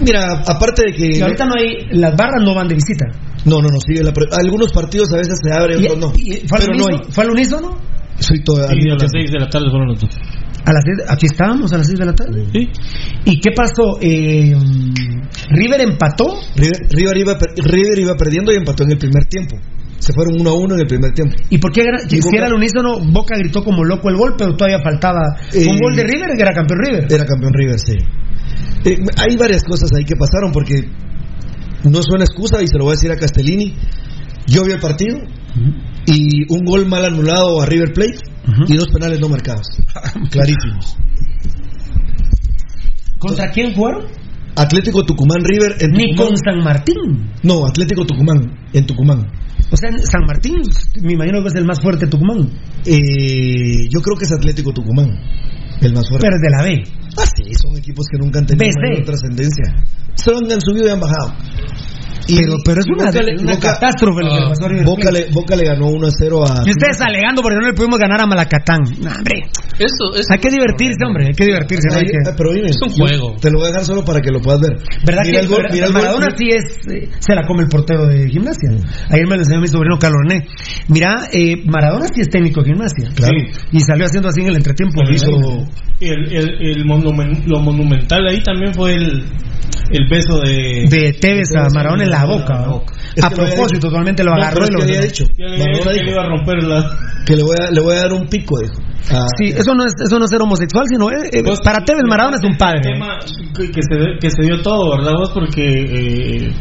Mira, 0.00 0.42
aparte 0.46 0.82
de 0.86 0.92
que. 0.94 1.18
Y 1.18 1.20
ahorita 1.20 1.44
no 1.44 1.52
hay, 1.58 1.88
las 1.98 2.16
barras 2.16 2.42
no 2.42 2.54
van 2.54 2.68
de 2.68 2.74
visita. 2.74 3.06
No, 3.44 3.60
no, 3.60 3.68
no, 3.68 3.78
sigue 3.86 4.02
la 4.02 4.12
Algunos 4.38 4.72
partidos 4.72 5.08
a 5.12 5.18
veces 5.18 5.38
se 5.42 5.52
abren, 5.52 5.78
otros 5.84 5.98
no. 5.98 6.12
y- 6.16 6.46
¿Fue 6.48 6.58
al 6.58 6.64
Pero 6.66 6.78
no 6.78 6.86
hay. 6.88 6.94
unísono? 6.94 7.12
¿Fue 7.12 7.24
al 7.24 7.30
unísono? 7.30 7.78
Soy 8.18 8.42
todo, 8.42 8.62
al 8.62 8.68
Sí, 8.70 8.88
a 8.88 8.94
las 8.94 8.98
tiempo. 8.98 9.06
6 9.12 9.30
de 9.32 9.38
la 9.40 9.48
tarde 9.48 9.66
fueron 9.70 9.88
los 9.88 10.00
dos. 10.00 10.10
A 10.64 10.72
las 10.72 10.82
seis- 10.84 11.06
aquí 11.08 11.26
estábamos 11.26 11.72
a 11.72 11.78
las 11.78 11.86
6 11.86 11.98
de 11.98 12.06
la 12.06 12.14
tarde. 12.14 12.44
¿Y 13.24 13.40
qué 13.40 13.50
pasó? 13.54 13.98
Eh, 14.00 14.56
River 15.50 15.80
empató. 15.82 16.24
River, 16.56 16.80
River 16.90 17.16
iba, 17.18 17.38
per- 17.38 17.52
River 17.62 17.98
iba 17.98 18.14
perdiendo 18.14 18.52
y 18.52 18.56
empató 18.56 18.82
en 18.84 18.92
el 18.92 18.98
primer 18.98 19.26
tiempo. 19.26 19.56
Se 19.98 20.12
fueron 20.12 20.34
1 20.40 20.50
a 20.50 20.54
1 20.54 20.74
en 20.74 20.80
el 20.80 20.86
primer 20.86 21.12
tiempo. 21.12 21.34
¿Y 21.50 21.58
por 21.58 21.72
qué 21.72 21.82
si 22.08 22.20
Boca- 22.20 22.36
era 22.36 22.46
al 22.46 22.54
unísono, 22.54 22.98
Boca 23.12 23.36
gritó 23.38 23.64
como 23.64 23.82
loco 23.84 24.08
el 24.10 24.16
gol, 24.16 24.34
pero 24.36 24.54
todavía 24.54 24.80
faltaba 24.82 25.20
Eh, 25.52 25.66
un 25.68 25.78
gol 25.78 25.96
de 25.96 26.04
River 26.04 26.30
que 26.36 26.42
era 26.42 26.52
campeón 26.52 26.78
River? 26.84 27.06
Era 27.12 27.24
campeón 27.24 27.52
River, 27.54 27.78
sí. 27.78 27.94
Eh, 28.84 28.98
hay 29.16 29.36
varias 29.36 29.64
cosas 29.64 29.90
ahí 29.96 30.04
que 30.04 30.14
pasaron 30.16 30.52
porque 30.52 30.82
no 31.84 31.98
es 31.98 32.06
una 32.14 32.24
excusa 32.24 32.62
y 32.62 32.66
se 32.68 32.76
lo 32.78 32.84
voy 32.84 32.92
a 32.92 32.96
decir 32.96 33.10
a 33.10 33.16
Castellini. 33.16 33.74
Yo 34.46 34.64
vi 34.64 34.72
el 34.72 34.80
partido 34.80 35.18
y 36.06 36.42
un 36.52 36.64
gol 36.64 36.86
mal 36.86 37.04
anulado 37.04 37.60
a 37.62 37.66
River 37.66 37.92
Plate 37.92 38.18
y 38.68 38.76
dos 38.76 38.88
penales 38.88 39.18
no 39.18 39.28
marcados. 39.28 39.66
Clarísimos. 40.30 40.96
¿Contra 43.18 43.50
quién 43.50 43.74
fueron? 43.74 44.04
Atlético 44.54 45.04
Tucumán 45.04 45.42
River 45.44 45.76
en 45.80 45.90
Ni 45.92 46.10
Tucumán. 46.12 46.28
con 46.28 46.36
San 46.38 46.64
Martín. 46.64 47.30
No, 47.42 47.66
Atlético 47.66 48.04
Tucumán 48.06 48.56
en 48.72 48.86
Tucumán. 48.86 49.26
O 49.70 49.76
sea, 49.76 49.90
San 49.98 50.24
Martín, 50.26 50.62
me 51.02 51.14
imagino 51.14 51.42
que 51.42 51.48
es 51.48 51.54
el 51.56 51.64
más 51.64 51.80
fuerte 51.80 52.06
Tucumán. 52.06 52.48
Eh, 52.84 53.88
yo 53.90 54.00
creo 54.00 54.16
que 54.16 54.24
es 54.24 54.32
Atlético 54.32 54.72
Tucumán 54.72 55.10
el 55.80 55.92
más 55.92 56.08
fuerte. 56.08 56.26
Pero 56.26 56.36
es 56.36 56.42
de 56.42 56.50
la 56.50 56.62
B. 56.62 56.82
Ah, 57.18 57.26
sí, 57.26 57.52
son 57.54 57.76
equipos 57.76 58.06
que 58.10 58.18
nunca 58.18 58.38
han 58.38 58.46
tenido 58.46 59.04
trascendencia. 59.04 59.74
Solo 60.14 60.38
han 60.38 60.60
subido 60.60 60.88
y 60.88 60.90
han 60.90 61.00
bajado. 61.00 61.34
Pero, 62.26 62.56
pero 62.64 62.80
es 62.80 62.86
una, 62.86 63.10
una 63.42 63.58
catástrofe 63.58 64.22
lo 64.22 64.30
que 64.30 64.40
le 64.40 64.48
pasó 64.48 64.64
a 64.64 64.68
River 64.68 64.84
Boca 64.86 65.10
le, 65.10 65.26
Boca 65.32 65.56
le 65.56 65.64
ganó 65.64 65.86
1 65.88 66.06
a 66.06 66.10
0 66.10 66.44
a. 66.46 66.62
Y 66.66 66.70
ustedes 66.70 67.00
alegando 67.00 67.42
porque 67.42 67.56
no 67.60 67.66
le 67.66 67.72
pudimos 67.74 67.98
ganar 67.98 68.20
a 68.20 68.26
Malacatán. 68.26 68.80
No, 69.00 69.10
hombre. 69.12 69.46
Eso, 69.78 70.14
eso 70.16 70.28
Hay 70.32 70.38
que 70.40 70.48
divertirse, 70.50 71.04
hombre. 71.06 71.26
Hay 71.26 71.32
que 71.34 71.44
divertirse. 71.44 71.88
no 71.90 71.96
hay 71.96 72.04
Ay, 72.06 72.10
que- 72.10 72.32
pero 72.36 72.52
dime, 72.52 72.68
Es 72.70 72.78
un 72.82 72.90
juego. 72.90 73.34
Te 73.40 73.50
lo 73.50 73.58
voy 73.58 73.66
a 73.66 73.70
dejar 73.70 73.84
solo 73.84 74.04
para 74.04 74.20
que 74.20 74.30
lo 74.30 74.40
puedas 74.40 74.60
ver. 74.60 74.78
¿Verdad 75.04 75.22
Mira 75.24 75.38
que 75.40 75.44
el 75.44 75.48
gol- 75.48 75.56
verdad- 75.62 75.74
mira 75.74 75.86
el 75.86 75.92
gol- 75.92 76.02
Maradona 76.02 76.26
sí 76.36 76.46
es, 76.48 76.64
eh, 76.88 77.08
se 77.18 77.34
la 77.34 77.46
come 77.46 77.62
el 77.64 77.68
portero 77.68 78.06
de 78.06 78.28
gimnasia? 78.30 78.70
Ayer 79.10 79.26
me 79.28 79.36
lo 79.36 79.42
enseñó 79.42 79.60
mi 79.60 79.68
sobrino 79.68 79.98
Carlos 79.98 80.20
René. 80.26 80.46
Mira, 80.88 81.28
eh, 81.32 81.62
Maradona 81.66 82.06
sí 82.08 82.20
es 82.22 82.28
técnico 82.30 82.62
de 82.62 82.72
gimnasia. 82.72 83.10
Claro. 83.14 83.32
Y 83.72 83.80
salió 83.80 84.06
haciendo 84.06 84.28
así 84.28 84.40
en 84.40 84.48
el 84.48 84.56
entretiempo. 84.56 85.02
Lo 85.02 85.14
hizo 85.14 85.30
El, 86.00 86.32
el, 86.32 86.48
el 86.78 86.84
monumen- 86.86 87.42
lo 87.46 87.60
monumental 87.60 88.26
ahí 88.28 88.42
también 88.42 88.72
fue 88.74 88.94
el, 88.94 89.24
el 89.90 90.08
beso 90.10 90.40
de... 90.40 90.86
de 90.88 91.12
Tevez 91.20 91.48
a 91.56 91.68
Maradona 91.74 92.04
en 92.06 92.10
la 92.10 92.24
boca. 92.24 92.54
¿no? 92.66 92.82
Es 93.14 93.22
A 93.24 93.28
que 93.28 93.36
lo 93.36 93.42
había 93.42 93.54
propósito, 93.54 93.88
totalmente 93.88 94.24
lo 94.24 94.30
No, 94.30 94.36
agarró 94.42 94.60
pero 94.60 94.66
y 94.66 94.72
lo 94.72 94.78
que 94.78 94.84
había 94.84 95.00
dicho. 95.02 95.24
Le 95.36 96.10
iba 96.10 96.22
a 96.22 96.28
romper 96.28 96.62
la... 96.62 96.90
que 97.26 97.36
le 97.36 97.42
voy 97.42 97.56
a, 97.60 97.70
le 97.70 97.80
voy 97.80 97.94
a 97.94 97.98
dar 98.02 98.12
un 98.12 98.26
pico, 98.28 98.58
dijo. 98.60 98.74
Ah, 99.10 99.26
Sí, 99.38 99.48
eso 99.56 99.74
no 99.74 99.84
es, 99.84 99.92
eso 100.04 100.18
no 100.18 100.24
es 100.24 100.30
ser 100.30 100.40
homosexual, 100.42 100.84
sino 100.88 101.10
eh, 101.10 101.30
eh, 101.32 101.42
para 101.62 101.84
Tevez 101.84 102.02
Maradona 102.08 102.36
es 102.36 102.44
un 102.44 102.56
padre. 102.56 102.80
tema 102.82 103.18
que, 103.54 103.70
que 103.70 103.80
se, 103.82 104.18
que 104.20 104.30
se 104.30 104.42
dio 104.42 104.60
todo, 104.62 104.96
¿verdad 104.96 105.12
vos? 105.14 105.30
Porque 105.32 105.62
eh, 105.64 106.52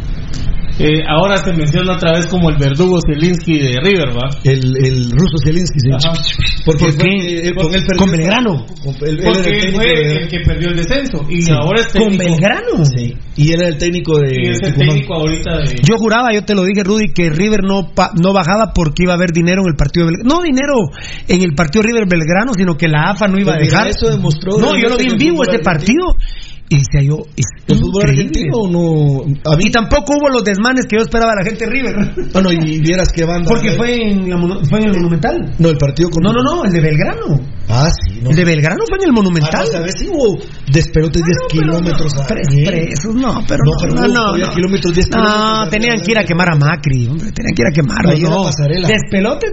eh, 0.80 1.02
ahora 1.08 1.38
se 1.38 1.54
menciona 1.54 1.96
otra 1.96 2.14
vez 2.14 2.28
como 2.28 2.50
el 2.50 2.58
verdugo 2.58 3.00
Zielinski 3.06 3.60
de 3.60 3.80
River, 3.82 4.10
¿va? 4.10 4.30
el, 4.44 4.60
el 4.86 5.12
ruso. 5.12 5.38
Porque 6.66 6.86
¿Por 6.86 6.94
fue 6.94 7.04
qué? 7.04 7.18
que, 7.18 7.48
eh, 7.50 7.54
con 7.54 7.74
él 7.74 7.84
perdió- 7.86 7.98
Con 8.00 8.12
Belgrano. 8.12 8.66
él- 8.86 9.20
él 9.20 9.20
Porque 9.24 9.50
él 9.50 9.74
fue 9.74 9.86
de- 9.86 10.16
el 10.24 10.28
que 10.28 10.40
perdió 10.42 10.70
el 10.70 10.76
descenso 10.76 11.26
y 11.30 11.42
Sí. 11.44 11.52
ahora 11.52 11.82
es 11.82 11.88
Con. 11.94 12.18
Belgrano. 12.18 12.86
Sí. 12.86 13.16
Y 13.38 13.52
él 13.52 13.60
era 13.62 13.70
el 13.70 13.78
técnico 13.78 14.18
de. 14.20 14.34
Y 14.36 14.50
es 14.50 14.60
el 14.64 14.74
técnico 14.76 15.14
ahorita 15.16 15.58
de... 15.58 15.76
Yo 15.88 15.98
juraba, 15.98 16.34
yo 16.34 16.44
te 16.44 16.56
lo 16.56 16.64
dije, 16.64 16.84
Rudy, 16.84 17.10
que 17.14 17.30
River 17.30 17.64
no 17.64 17.92
pa- 17.94 18.12
no 18.22 18.34
bajaba 18.34 18.74
porque 18.74 19.04
iba 19.04 19.14
a 19.14 19.16
haber 19.16 19.32
dinero 19.32 19.62
en 19.62 19.68
el 19.70 19.76
partido 19.76 20.06
de 20.06 20.12
Belgrano. 20.14 20.36
No 20.36 20.42
dinero 20.44 20.74
en 21.28 21.42
el 21.42 21.54
partido 21.56 21.84
River 21.84 22.06
Belgrano, 22.10 22.54
sino 22.54 22.76
que 22.76 22.88
la 22.88 23.12
AFA 23.12 23.28
no 23.28 23.40
iba 23.40 23.54
a 23.54 23.58
Pues 23.58 23.70
dejar. 23.70 23.88
eso 23.90 24.10
demostró 24.10 24.58
no, 24.58 24.76
yo 24.78 24.90
lo 24.90 24.98
vi 24.98 25.06
en 25.12 25.18
vivo 25.18 25.44
ese 25.44 25.60
partido. 25.60 26.16
Y 26.76 26.80
decía 26.80 27.02
yo, 27.02 27.24
es 27.36 27.46
El 27.68 27.80
fútbol 27.80 28.10
argentino 28.10 28.68
no. 28.70 29.22
A 29.52 29.56
mí. 29.56 29.66
Y 29.66 29.72
tampoco 29.72 30.14
hubo 30.18 30.30
los 30.30 30.44
desmanes 30.44 30.86
que 30.88 30.98
yo 30.98 31.04
esperaba 31.04 31.34
la 31.36 31.46
gente 31.46 31.66
River. 31.66 31.96
Bueno, 32.34 32.52
y 32.52 32.80
vieras 32.82 33.12
que 33.14 33.24
banda. 33.24 33.50
Porque 33.50 33.72
fue 33.72 33.96
en, 33.96 34.30
la 34.30 34.38
fue 34.70 34.80
en 34.80 34.86
el 34.86 34.94
Monumental. 34.94 35.56
No, 35.58 35.70
el 35.70 35.78
partido 35.78 36.10
con. 36.10 36.24
No, 36.24 36.34
no, 36.34 36.44
no, 36.44 36.66
el 36.66 36.72
de 36.72 36.82
Belgrano. 36.82 37.40
Ah, 37.68 37.90
sí, 37.90 38.20
no. 38.22 38.30
El 38.30 38.36
de 38.36 38.46
Belgrano 38.46 38.84
fue 38.88 38.98
en 39.00 39.04
el 39.06 39.10
Ah, 39.10 39.14
Monumental. 39.14 39.66
no, 39.66 39.72
¿sabes? 39.72 39.94
Sí 39.98 40.08
hubo 40.12 40.38
despelotes 40.72 41.22
10 41.24 41.38
kilómetros. 41.50 42.14
a- 42.18 42.28
Pero 42.28 42.42
Sí. 42.50 42.62
expresos, 42.62 43.16
no, 43.16 43.44
pero 43.48 43.64
No, 43.66 43.72
no, 43.72 43.78
pero 43.82 43.94
no, 43.96 44.08
no, 44.08 44.38
no. 44.38 44.54
kilómetros, 44.54 44.94
10 44.94 45.10
No, 45.10 45.18
kilómetros 45.24 45.70
tenían 45.72 46.00
que 46.02 46.12
ir 46.12 46.18
a 46.20 46.24
quemar 46.24 46.52
a 46.52 46.56
Macri, 46.56 47.08
hombre, 47.08 47.32
tenían 47.32 47.54
que 47.56 47.62
ir 47.64 47.68
a 47.68 47.72
quemarlo, 47.74 48.30
no. 48.30 48.44
pasarela. 48.44 48.88
Despelote, 48.88 49.48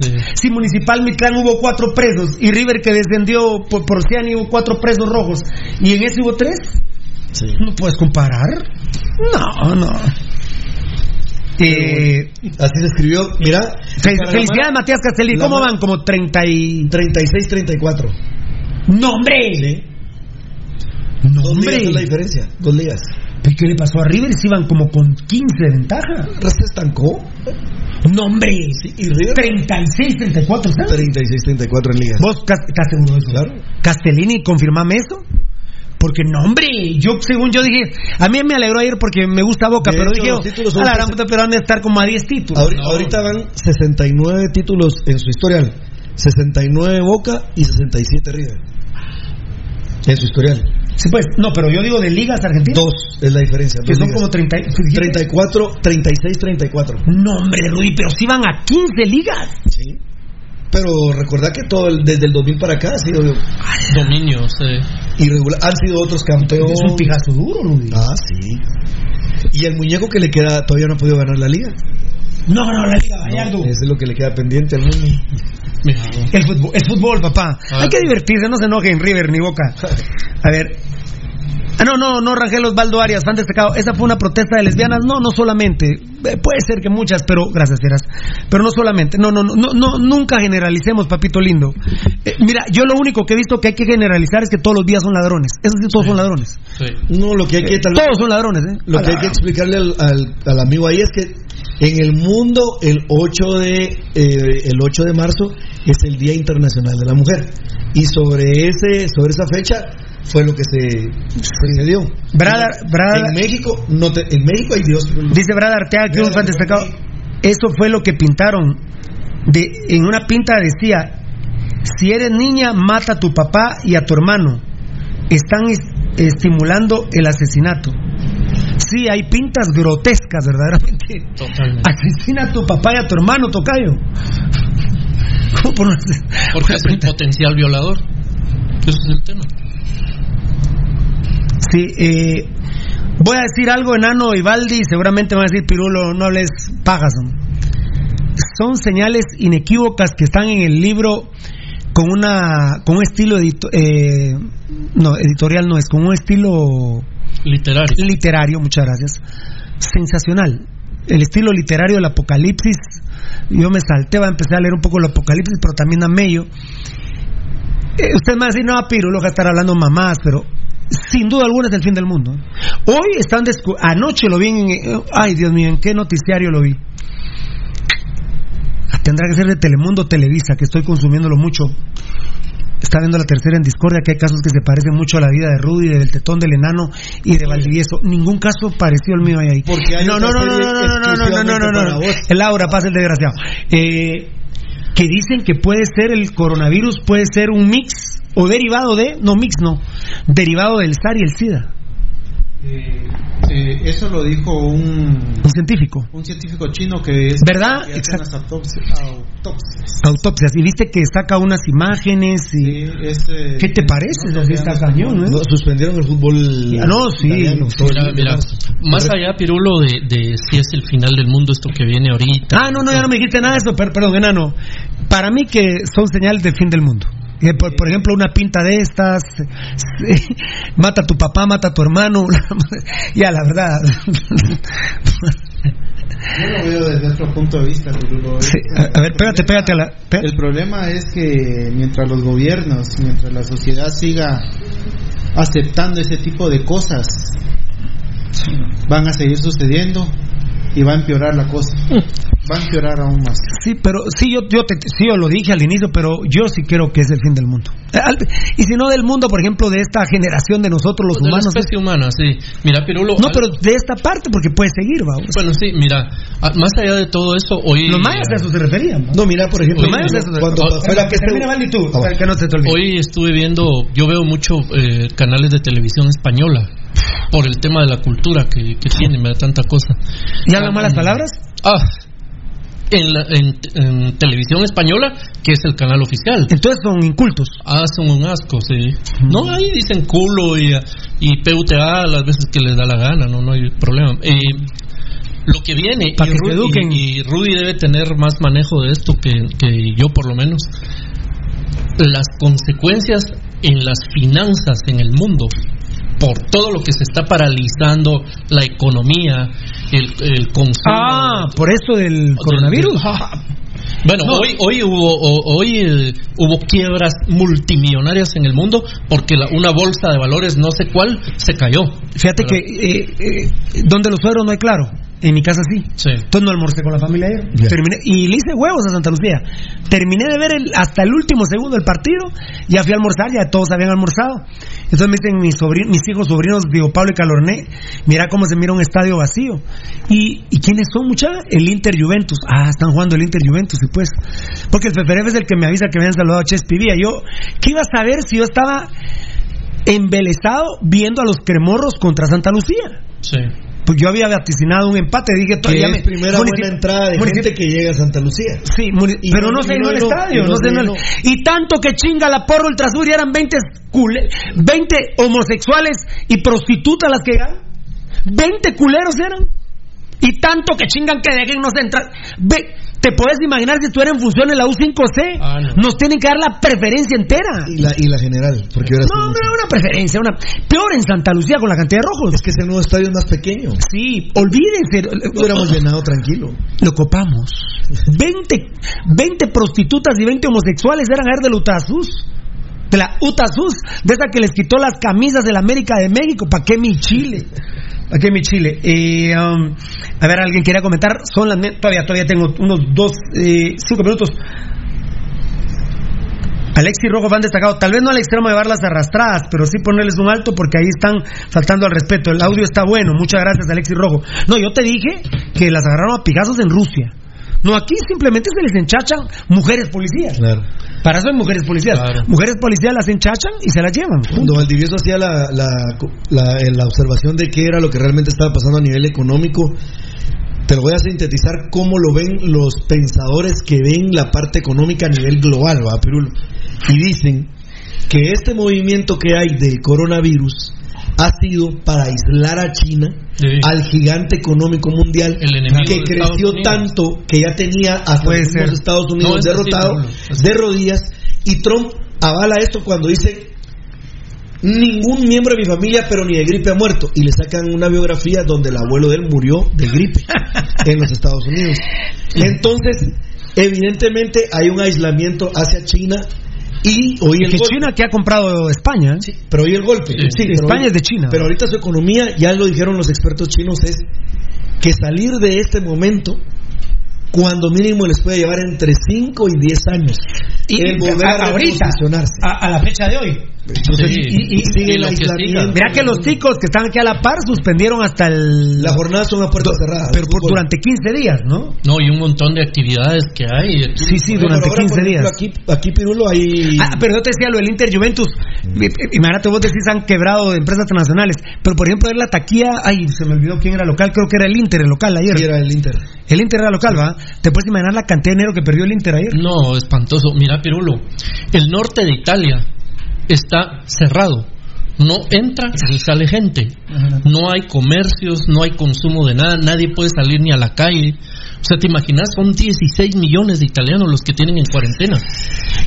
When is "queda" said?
70.30-70.64, 74.14-74.34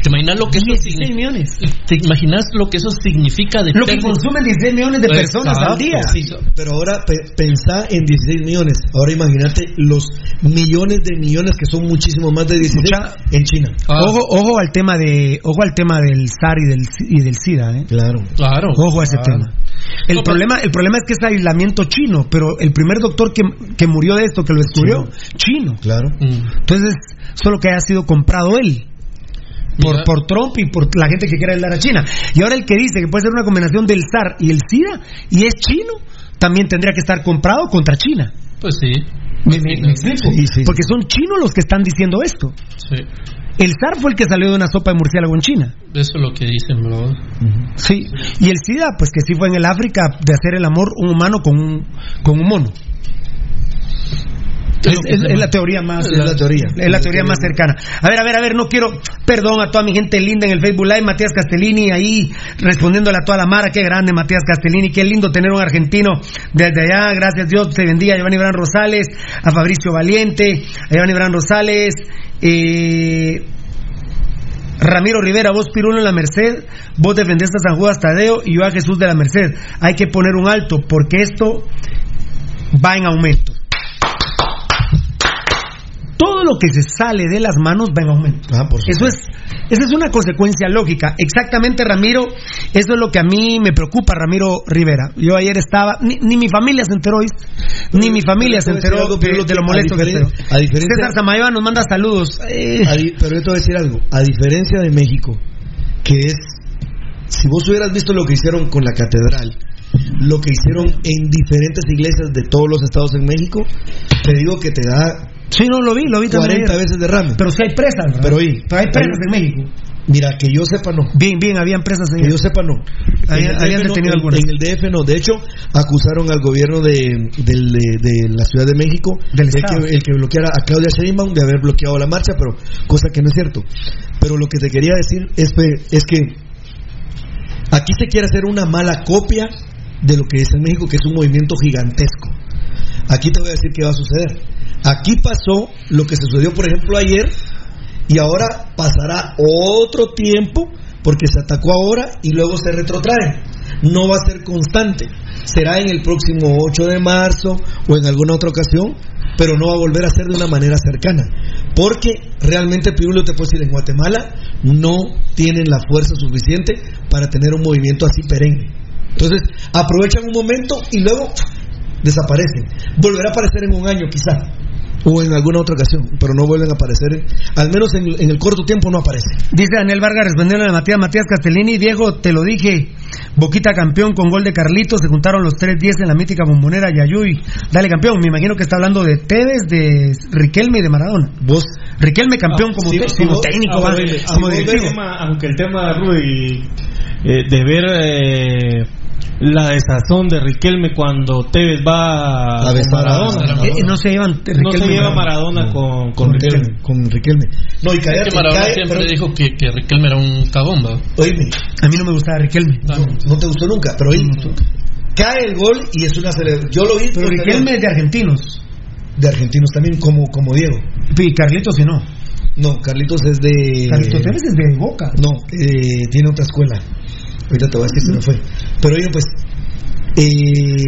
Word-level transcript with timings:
¿Te 0.01 0.07
imaginas 0.09 0.39
lo 0.39 0.47
que 0.47 0.57
eso 0.59 0.65
16 0.67 0.95
signi- 0.95 1.15
millones. 1.15 1.49
¿Te 1.85 1.95
imaginas 2.01 2.45
lo 2.53 2.69
que 2.69 2.77
eso 2.77 2.89
significa 3.03 3.61
de 3.61 3.73
Lo 3.73 3.85
que 3.85 3.97
consumen 3.99 4.43
16 4.43 4.73
millones 4.73 5.01
de 5.01 5.07
personas 5.09 5.57
al 5.57 5.73
Exacto. 5.75 5.83
día. 5.83 5.99
Sí, 6.13 6.21
pero 6.55 6.71
ahora 6.75 7.03
pe- 7.05 7.27
pensá 7.35 7.87
en 7.89 8.05
16 8.05 8.41
millones. 8.45 8.77
Ahora 8.93 9.11
imagínate 9.11 9.65
los 9.77 10.07
millones 10.41 10.99
de 11.03 11.17
millones 11.19 11.51
que 11.59 11.65
son 11.65 11.83
muchísimo 11.87 12.31
más 12.31 12.47
de 12.47 12.55
16 12.59 12.91
Mucha- 12.91 13.13
en 13.31 13.43
China. 13.43 13.69
Ah. 13.89 13.99
Ojo, 14.05 14.19
ojo 14.29 14.57
al 14.59 14.71
tema 14.71 14.97
de, 14.97 15.39
ojo 15.43 15.61
al 15.61 15.73
tema 15.75 15.99
del 15.99 16.25
SAR 16.29 16.55
y 16.57 16.69
del, 16.69 16.87
y 17.09 17.21
del 17.21 17.35
SIDA, 17.35 17.77
¿eh? 17.77 17.83
Claro. 17.87 18.19
Claro. 18.35 18.69
Ojo 18.77 18.94
a 19.01 19.03
ese 19.03 19.17
tema. 19.23 19.45
El 20.07 20.17
No, 20.17 20.23
problema, 20.23 20.59
el 20.59 20.71
problema 20.71 20.97
es 20.97 21.03
que 21.07 21.13
es 21.13 21.19
aislamiento 21.23 21.83
chino, 21.85 22.25
pero 22.29 22.59
el 22.59 22.71
primer 22.71 22.97
doctor 22.99 23.33
que, 23.33 23.41
que 23.77 23.87
murió 23.87 24.15
de 24.15 24.25
esto, 24.25 24.43
que 24.43 24.53
lo 24.53 24.61
descubrió, 24.61 25.09
chino. 25.37 25.73
Claro. 25.81 26.09
Mm. 26.19 26.59
Entonces, 26.59 26.95
solo 27.35 27.59
que 27.59 27.69
haya 27.69 27.79
sido 27.79 28.05
comprado 28.05 28.57
él. 28.57 28.85
Por, 29.77 30.05
por 30.05 30.25
Trump 30.25 30.53
y 30.57 30.69
por 30.71 30.87
la 30.97 31.07
gente 31.09 31.27
que 31.27 31.35
quiere 31.35 31.53
ayudar 31.55 31.73
a 31.73 31.77
China. 31.79 32.05
Y 32.33 32.41
ahora 32.41 32.55
el 32.55 32.63
que 32.63 32.75
dice 32.75 33.01
que 33.01 33.09
puede 33.09 33.23
ser 33.23 33.31
una 33.33 33.43
combinación 33.43 33.85
del 33.85 33.99
SAR 34.09 34.37
y 34.39 34.49
el 34.49 34.59
SIDA 34.65 35.01
y 35.29 35.45
es 35.45 35.53
chino, 35.55 35.99
también 36.39 36.69
tendría 36.69 36.93
que 36.93 37.01
estar 37.01 37.21
comprado 37.23 37.67
contra 37.67 37.97
China. 37.97 38.31
Pues 38.61 38.75
sí. 38.79 38.89
¿Me, 39.43 39.57
me- 39.59 39.81
me 39.81 39.91
explico? 39.91 40.31
Sí, 40.31 40.47
sí. 40.47 40.63
Porque 40.65 40.81
son 40.87 41.01
chinos 41.07 41.39
los 41.41 41.51
que 41.51 41.59
están 41.59 41.83
diciendo 41.83 42.19
esto. 42.23 42.53
Sí. 42.77 43.03
El 43.57 43.71
SAR 43.79 43.99
fue 44.01 44.11
el 44.11 44.17
que 44.17 44.25
salió 44.25 44.49
de 44.49 44.55
una 44.55 44.67
sopa 44.67 44.91
de 44.91 44.97
murciélago 44.97 45.33
en 45.35 45.41
China. 45.41 45.75
Eso 45.93 46.11
es 46.15 46.21
lo 46.21 46.33
que 46.33 46.45
dicen, 46.45 46.83
bro. 46.83 47.13
Sí. 47.75 48.07
Y 48.39 48.49
el 48.49 48.57
SIDA, 48.57 48.95
pues 48.97 49.11
que 49.11 49.21
sí 49.21 49.33
fue 49.35 49.47
en 49.47 49.55
el 49.55 49.65
África 49.65 50.01
de 50.19 50.33
hacer 50.33 50.55
el 50.57 50.65
amor 50.65 50.89
un 50.97 51.09
humano 51.09 51.41
con 51.41 51.57
un, 51.57 51.87
con 52.21 52.39
un 52.39 52.47
mono. 52.47 52.71
Es, 54.85 54.99
es- 55.05 55.23
es 55.31 55.39
la 55.39 55.49
teoría 55.49 55.81
más 55.81 56.05
Es 56.05 56.17
la 56.17 56.35
teoría. 56.35 56.65
es 56.77 56.89
la 56.91 56.99
teoría 56.99 57.23
más 57.23 57.37
cercana. 57.41 57.75
A 58.01 58.09
ver, 58.09 58.19
a 58.19 58.23
ver, 58.23 58.35
a 58.35 58.41
ver, 58.41 58.55
no 58.55 58.67
quiero 58.67 58.87
perdón 59.25 59.59
a 59.61 59.71
toda 59.71 59.83
mi 59.83 59.93
gente 59.93 60.19
linda 60.19 60.45
en 60.47 60.53
el 60.53 60.61
Facebook 60.61 60.85
Live, 60.85 61.01
Matías 61.01 61.33
Castellini 61.33 61.91
ahí 61.91 62.31
respondiéndole 62.59 63.17
a 63.21 63.25
toda 63.25 63.37
la 63.39 63.45
mara, 63.45 63.69
qué 63.69 63.81
grande 63.83 64.13
Matías 64.13 64.43
Castellini, 64.45 64.89
qué 64.91 65.03
lindo 65.03 65.31
tener 65.31 65.51
un 65.51 65.61
argentino 65.61 66.11
desde 66.53 66.81
allá, 66.81 67.13
gracias 67.13 67.49
Dios, 67.49 67.73
te 67.73 67.85
bendiga 67.85 68.13
a 68.13 68.17
Giovanni 68.17 68.37
Bran 68.37 68.53
Rosales, 68.53 69.07
a 69.43 69.51
Fabricio 69.51 69.91
Valiente, 69.91 70.63
a 70.89 70.93
Giovanni 70.93 71.13
Bran 71.13 71.33
Rosales, 71.33 71.93
eh, 72.41 73.45
Ramiro 74.79 75.21
Rivera, 75.21 75.51
vos 75.51 75.69
Pirulo 75.73 75.97
en 75.97 76.03
la 76.03 76.11
Merced, 76.11 76.65
vos 76.97 77.15
defendés 77.15 77.49
a 77.55 77.59
San 77.69 77.77
Judas 77.79 77.99
Tadeo 77.99 78.41
y 78.45 78.55
yo 78.57 78.65
a 78.65 78.71
Jesús 78.71 78.99
de 78.99 79.07
la 79.07 79.15
Merced. 79.15 79.55
Hay 79.79 79.93
que 79.95 80.07
poner 80.07 80.35
un 80.35 80.47
alto 80.47 80.81
porque 80.87 81.21
esto 81.21 81.63
va 82.83 82.95
en 82.97 83.05
aumento. 83.05 83.53
Lo 86.45 86.59
que 86.59 86.67
se 86.71 86.83
sale 86.83 87.25
de 87.27 87.39
las 87.39 87.55
manos 87.57 87.89
va 87.89 88.03
en 88.03 88.09
aumento. 88.09 88.49
Ah, 88.53 88.67
por 88.69 88.79
Eso 88.87 89.07
es, 89.07 89.15
esa 89.69 89.83
es 89.85 89.91
una 89.93 90.11
consecuencia 90.11 90.69
lógica. 90.69 91.15
Exactamente, 91.17 91.83
Ramiro, 91.83 92.27
eso 92.73 92.93
es 92.93 92.99
lo 92.99 93.09
que 93.09 93.17
a 93.19 93.23
mí 93.23 93.59
me 93.59 93.73
preocupa, 93.73 94.13
Ramiro 94.13 94.61
Rivera. 94.67 95.09
Yo 95.15 95.35
ayer 95.35 95.57
estaba, 95.57 95.97
ni, 96.01 96.17
ni 96.21 96.37
mi 96.37 96.47
familia 96.49 96.83
se 96.85 96.93
enteró, 96.93 97.17
¿oíste? 97.17 97.45
ni 97.93 98.11
mi 98.11 98.21
familia 98.21 98.61
se 98.61 98.73
pero 98.73 98.77
enteró 98.77 99.01
algo, 99.03 99.15
de, 99.17 99.25
Pirulo, 99.25 99.43
de 99.43 99.55
lo 99.55 99.63
molesto 99.63 99.95
que 99.95 100.03
estoy. 100.03 100.21
a 100.51 100.57
diferencia- 100.57 100.95
César 100.95 101.13
Samayoa 101.15 101.49
nos 101.49 101.63
manda 101.63 101.81
saludos. 101.89 102.39
Eh, 102.47 102.83
A 102.87 102.91
pero 103.19 103.35
yo 103.37 103.41
te 103.41 103.45
voy 103.49 103.55
a 103.55 103.59
decir 103.59 103.75
algo. 103.77 103.99
A 104.11 104.21
diferencia 104.21 104.79
de 104.81 104.91
México, 104.91 105.35
que 106.03 106.19
es. 106.27 106.35
Si 107.27 107.47
vos 107.47 107.67
hubieras 107.67 107.91
visto 107.91 108.13
lo 108.13 108.23
que 108.23 108.33
hicieron 108.33 108.69
con 108.69 108.83
la 108.83 108.91
catedral, 108.93 109.57
lo 110.21 110.39
que 110.39 110.51
hicieron 110.51 110.85
en 111.03 111.29
diferentes 111.31 111.83
iglesias 111.89 112.31
de 112.33 112.43
todos 112.43 112.65
los 112.69 112.83
estados 112.83 113.15
en 113.15 113.25
México, 113.25 113.65
te 114.23 114.33
digo 114.33 114.59
que 114.59 114.69
te 114.69 114.87
da 114.87 115.31
Sí, 115.49 115.67
no, 115.69 115.79
lo 115.81 115.93
vi, 115.93 116.03
lo 116.09 116.19
vi 116.19 116.27
también. 116.27 116.65
40 116.65 116.73
ayer. 116.73 116.83
veces 116.85 116.97
derrame. 116.99 117.35
Pero 117.37 117.49
sí 117.51 117.57
hay 117.63 117.75
presas, 117.75 118.05
¿verdad? 118.07 118.21
Pero 118.23 118.35
oí, 118.37 118.63
Pero 118.67 118.81
hay 118.81 118.87
presas 118.91 119.17
en 119.25 119.31
México. 119.31 119.61
Mira, 120.07 120.37
que 120.37 120.47
yo 120.53 120.61
sepa 120.65 120.91
no. 120.91 121.01
Bien, 121.17 121.39
bien, 121.39 121.57
habían 121.57 121.81
presas 121.81 122.09
en 122.13 122.21
Que 122.25 122.29
yo 122.29 122.37
sepa 122.37 122.61
no. 122.61 122.73
Habían- 123.27 123.57
DF 123.57 123.87
no, 123.87 123.93
detenido 123.95 124.13
en- 124.13 124.19
algunas. 124.19 124.39
En 124.39 124.49
el 124.51 124.57
DF 124.59 124.91
no. 124.91 125.03
De 125.03 125.15
hecho, 125.17 125.33
acusaron 125.73 126.29
al 126.31 126.39
gobierno 126.41 126.79
de, 126.79 126.93
de- 127.37 127.97
de 128.01 128.29
la 128.29 128.45
Ciudad 128.45 128.67
de 128.67 128.75
México 128.75 129.17
Del 129.33 129.49
de 129.49 129.61
que, 129.61 129.95
el 129.95 130.03
que 130.03 130.13
bloqueara 130.13 130.49
a 130.53 130.63
Claudia 130.63 130.89
Sheinbaum 130.95 131.33
de 131.33 131.41
haber 131.41 131.59
bloqueado 131.59 131.97
la 131.97 132.05
marcha, 132.05 132.33
pero 132.37 132.55
cosa 132.85 133.07
que 133.11 133.21
no 133.21 133.29
es 133.29 133.33
cierto. 133.33 133.63
Pero 134.19 134.37
lo 134.37 134.45
que 134.45 134.59
te 134.59 134.69
quería 134.69 134.93
decir 134.95 135.25
es, 135.37 135.53
es 135.91 136.03
que 136.05 136.19
aquí 137.71 137.93
se 137.99 138.05
quiere 138.07 138.27
hacer 138.27 138.45
una 138.45 138.65
mala 138.65 139.03
copia 139.03 139.47
de 140.01 140.17
lo 140.17 140.23
que 140.25 140.41
es 140.43 140.49
en 140.53 140.61
México, 140.61 140.85
que 140.87 140.97
es 140.97 141.05
un 141.05 141.13
movimiento 141.15 141.55
gigantesco. 141.63 142.29
Aquí 143.09 143.31
te 143.31 143.39
voy 143.39 143.49
a 143.49 143.53
decir 143.53 143.71
qué 143.73 143.83
va 143.83 143.89
a 143.89 143.93
suceder. 143.93 144.37
Aquí 144.85 145.15
pasó 145.17 145.69
lo 145.89 146.05
que 146.05 146.15
sucedió, 146.15 146.53
por 146.53 146.65
ejemplo, 146.67 146.97
ayer, 146.97 147.29
y 148.07 148.19
ahora 148.19 148.73
pasará 148.77 149.33
otro 149.37 150.13
tiempo 150.13 150.69
porque 151.03 151.25
se 151.27 151.39
atacó 151.39 151.73
ahora 151.73 152.11
y 152.21 152.31
luego 152.31 152.55
se 152.57 152.71
retrotrae. 152.71 153.43
No 153.81 154.07
va 154.07 154.17
a 154.17 154.29
ser 154.29 154.43
constante. 154.43 155.05
Será 155.43 155.79
en 155.79 155.89
el 155.89 156.01
próximo 156.01 156.57
8 156.69 156.85
de 156.85 156.99
marzo 156.99 157.55
o 157.87 157.97
en 157.97 158.05
alguna 158.05 158.35
otra 158.35 158.49
ocasión, 158.49 158.95
pero 159.37 159.57
no 159.57 159.67
va 159.67 159.73
a 159.73 159.79
volver 159.79 160.05
a 160.05 160.09
ser 160.09 160.25
de 160.25 160.35
una 160.35 160.47
manera 160.47 160.75
cercana. 160.77 161.23
Porque 161.75 162.09
realmente, 162.39 162.93
Pirulo, 162.93 163.23
te 163.23 163.33
puedo 163.33 163.49
en 163.59 163.69
Guatemala 163.69 164.33
no 164.63 164.95
tienen 165.35 165.65
la 165.67 165.79
fuerza 165.87 166.15
suficiente 166.15 166.73
para 167.09 167.27
tener 167.27 167.53
un 167.53 167.61
movimiento 167.61 168.05
así 168.05 168.21
perenne. 168.27 168.71
Entonces, 169.11 169.41
aprovechan 169.73 170.25
un 170.25 170.33
momento 170.33 170.81
y 170.91 171.01
luego 171.01 171.31
desaparecen. 172.03 172.63
Volverá 172.97 173.29
a 173.29 173.31
aparecer 173.31 173.63
en 173.63 173.73
un 173.73 173.87
año 173.87 174.07
quizá, 174.09 174.37
o 175.05 175.21
en 175.23 175.31
alguna 175.33 175.61
otra 175.61 175.75
ocasión, 175.75 176.09
pero 176.19 176.33
no 176.33 176.45
vuelven 176.47 176.69
a 176.71 176.73
aparecer, 176.73 177.23
al 177.55 177.69
menos 177.71 177.93
en, 177.93 178.07
en 178.19 178.29
el 178.31 178.37
corto 178.39 178.63
tiempo 178.65 178.89
no 178.91 178.97
aparece. 178.99 179.29
Dice 179.51 179.69
Daniel 179.77 180.01
Vargas 180.01 180.25
respondiendo 180.25 180.65
a 180.67 180.71
Matías 180.71 180.97
Matías 180.99 181.25
Castellini, 181.29 181.77
Diego, 181.77 182.15
te 182.15 182.33
lo 182.33 182.41
dije, 182.43 182.89
Boquita 183.37 183.71
campeón 183.73 184.13
con 184.13 184.29
gol 184.29 184.43
de 184.43 184.51
Carlitos, 184.53 184.99
se 185.01 185.07
juntaron 185.07 185.43
los 185.43 185.53
3-10 185.55 186.01
en 186.01 186.07
la 186.07 186.15
mítica 186.15 186.43
bombonera 186.47 186.89
Yayuy. 186.89 187.39
Dale 187.71 187.87
campeón, 187.89 188.17
me 188.19 188.29
imagino 188.29 188.55
que 188.55 188.63
está 188.63 188.77
hablando 188.77 189.03
de 189.03 189.17
Tevez, 189.17 189.61
de 189.69 190.11
Riquelme 190.31 190.79
y 190.79 190.81
de 190.81 190.89
Maradona. 190.89 191.29
Vos, 191.41 191.63
Riquelme 191.99 192.37
campeón 192.37 192.73
como, 192.73 192.89
sí, 192.91 192.99
te- 192.99 193.09
sí, 193.09 193.17
como 193.23 193.31
vos- 193.33 193.41
técnico, 193.41 193.73
ah, 193.77 193.79
va, 193.81 193.95
como 194.27 194.47
aunque 194.47 194.57
el 194.59 194.65
directivo. 194.65 194.89
tema- 194.89 195.15
aunque 195.19 195.47
el 195.47 195.55
tema 195.55 195.93
Rudy 195.99 196.63
eh, 197.25 197.43
de 197.49 197.63
ver 197.63 197.83
eh, 197.89 198.85
la 199.39 199.69
desazón 199.71 200.27
de 200.29 200.39
Riquelme 200.39 200.93
cuando 200.93 201.43
Tevez 201.51 201.81
va 201.85 202.61
A 202.61 202.65
con 202.65 202.73
besar 202.75 203.07
a- 203.07 203.19
Maradona. 203.19 203.63
Eh, 203.65 203.83
no 203.85 203.97
se 203.97 204.09
llevan 204.09 204.31
no 204.31 204.37
Riquelme 204.71 204.85
se 204.85 204.91
y 204.91 204.95
lleva 204.95 205.09
Maradona. 205.13 205.61
Maradona 205.61 205.73
con, 205.73 206.11
con 206.11 206.13
con 206.13 206.33
Riquelme. 206.33 206.59
Riquelme, 206.63 206.81
con 206.81 207.11
Riquelme. 207.11 207.45
No, 207.83 207.93
y 207.93 207.97
Es 207.97 208.05
cállate, 208.05 208.29
que 208.29 208.35
Maradona 208.35 208.61
cae, 208.65 208.73
siempre 208.73 208.97
pero- 208.97 209.09
dijo 209.09 209.33
que, 209.33 209.49
que 209.55 209.71
Riquelme 209.71 210.07
era 210.07 210.17
un 210.17 210.45
cagón, 210.49 210.85
¿va? 210.85 210.91
oíme, 211.17 211.49
A 211.81 211.87
mí 211.87 211.95
no 211.97 212.05
me 212.05 212.11
gustaba 212.13 212.37
Riquelme. 212.39 212.79
no, 212.87 212.95
no 213.27 213.37
te 213.37 213.45
gustó 213.47 213.67
nunca, 213.67 213.93
pero 213.97 214.11
oíme, 214.11 214.31
cae 215.15 215.45
el 215.47 215.55
gol 215.55 215.79
y 215.93 216.05
es 216.05 216.17
una 216.17 216.31
celebración. 216.31 216.71
Yo 216.71 216.83
lo 216.85 216.95
vi 216.99 217.09
Pero. 217.13 217.27
Riquelme 217.29 217.75
es 217.75 217.81
de 217.81 217.87
argentinos. 217.87 218.61
de 219.17 219.27
argentinos 219.29 219.69
también, 219.73 219.97
como, 219.99 220.25
como 220.27 220.53
Diego. 220.53 220.77
Y 221.17 221.33
Carlitos 221.33 221.75
si 221.75 221.83
no. 221.83 222.01
No, 222.57 222.79
Carlitos 222.81 223.21
es 223.25 223.37
de. 223.39 223.87
Carlitos 223.89 224.21
Tevez 224.21 224.41
es 224.43 224.53
de 224.55 224.77
Boca. 224.77 225.11
No, 225.21 225.31
eh, 225.51 226.07
tiene 226.09 226.29
otra 226.29 226.43
escuela. 226.45 226.79
Ahorita 227.49 227.69
te 227.69 227.77
voy 227.77 227.85
a 227.85 227.89
decir 227.93 228.01
si 228.03 228.11
no 228.13 228.21
fue. 228.21 228.35
Pero 228.81 228.95
oye, 228.95 229.07
pues. 229.11 229.25
Eh, 230.17 230.23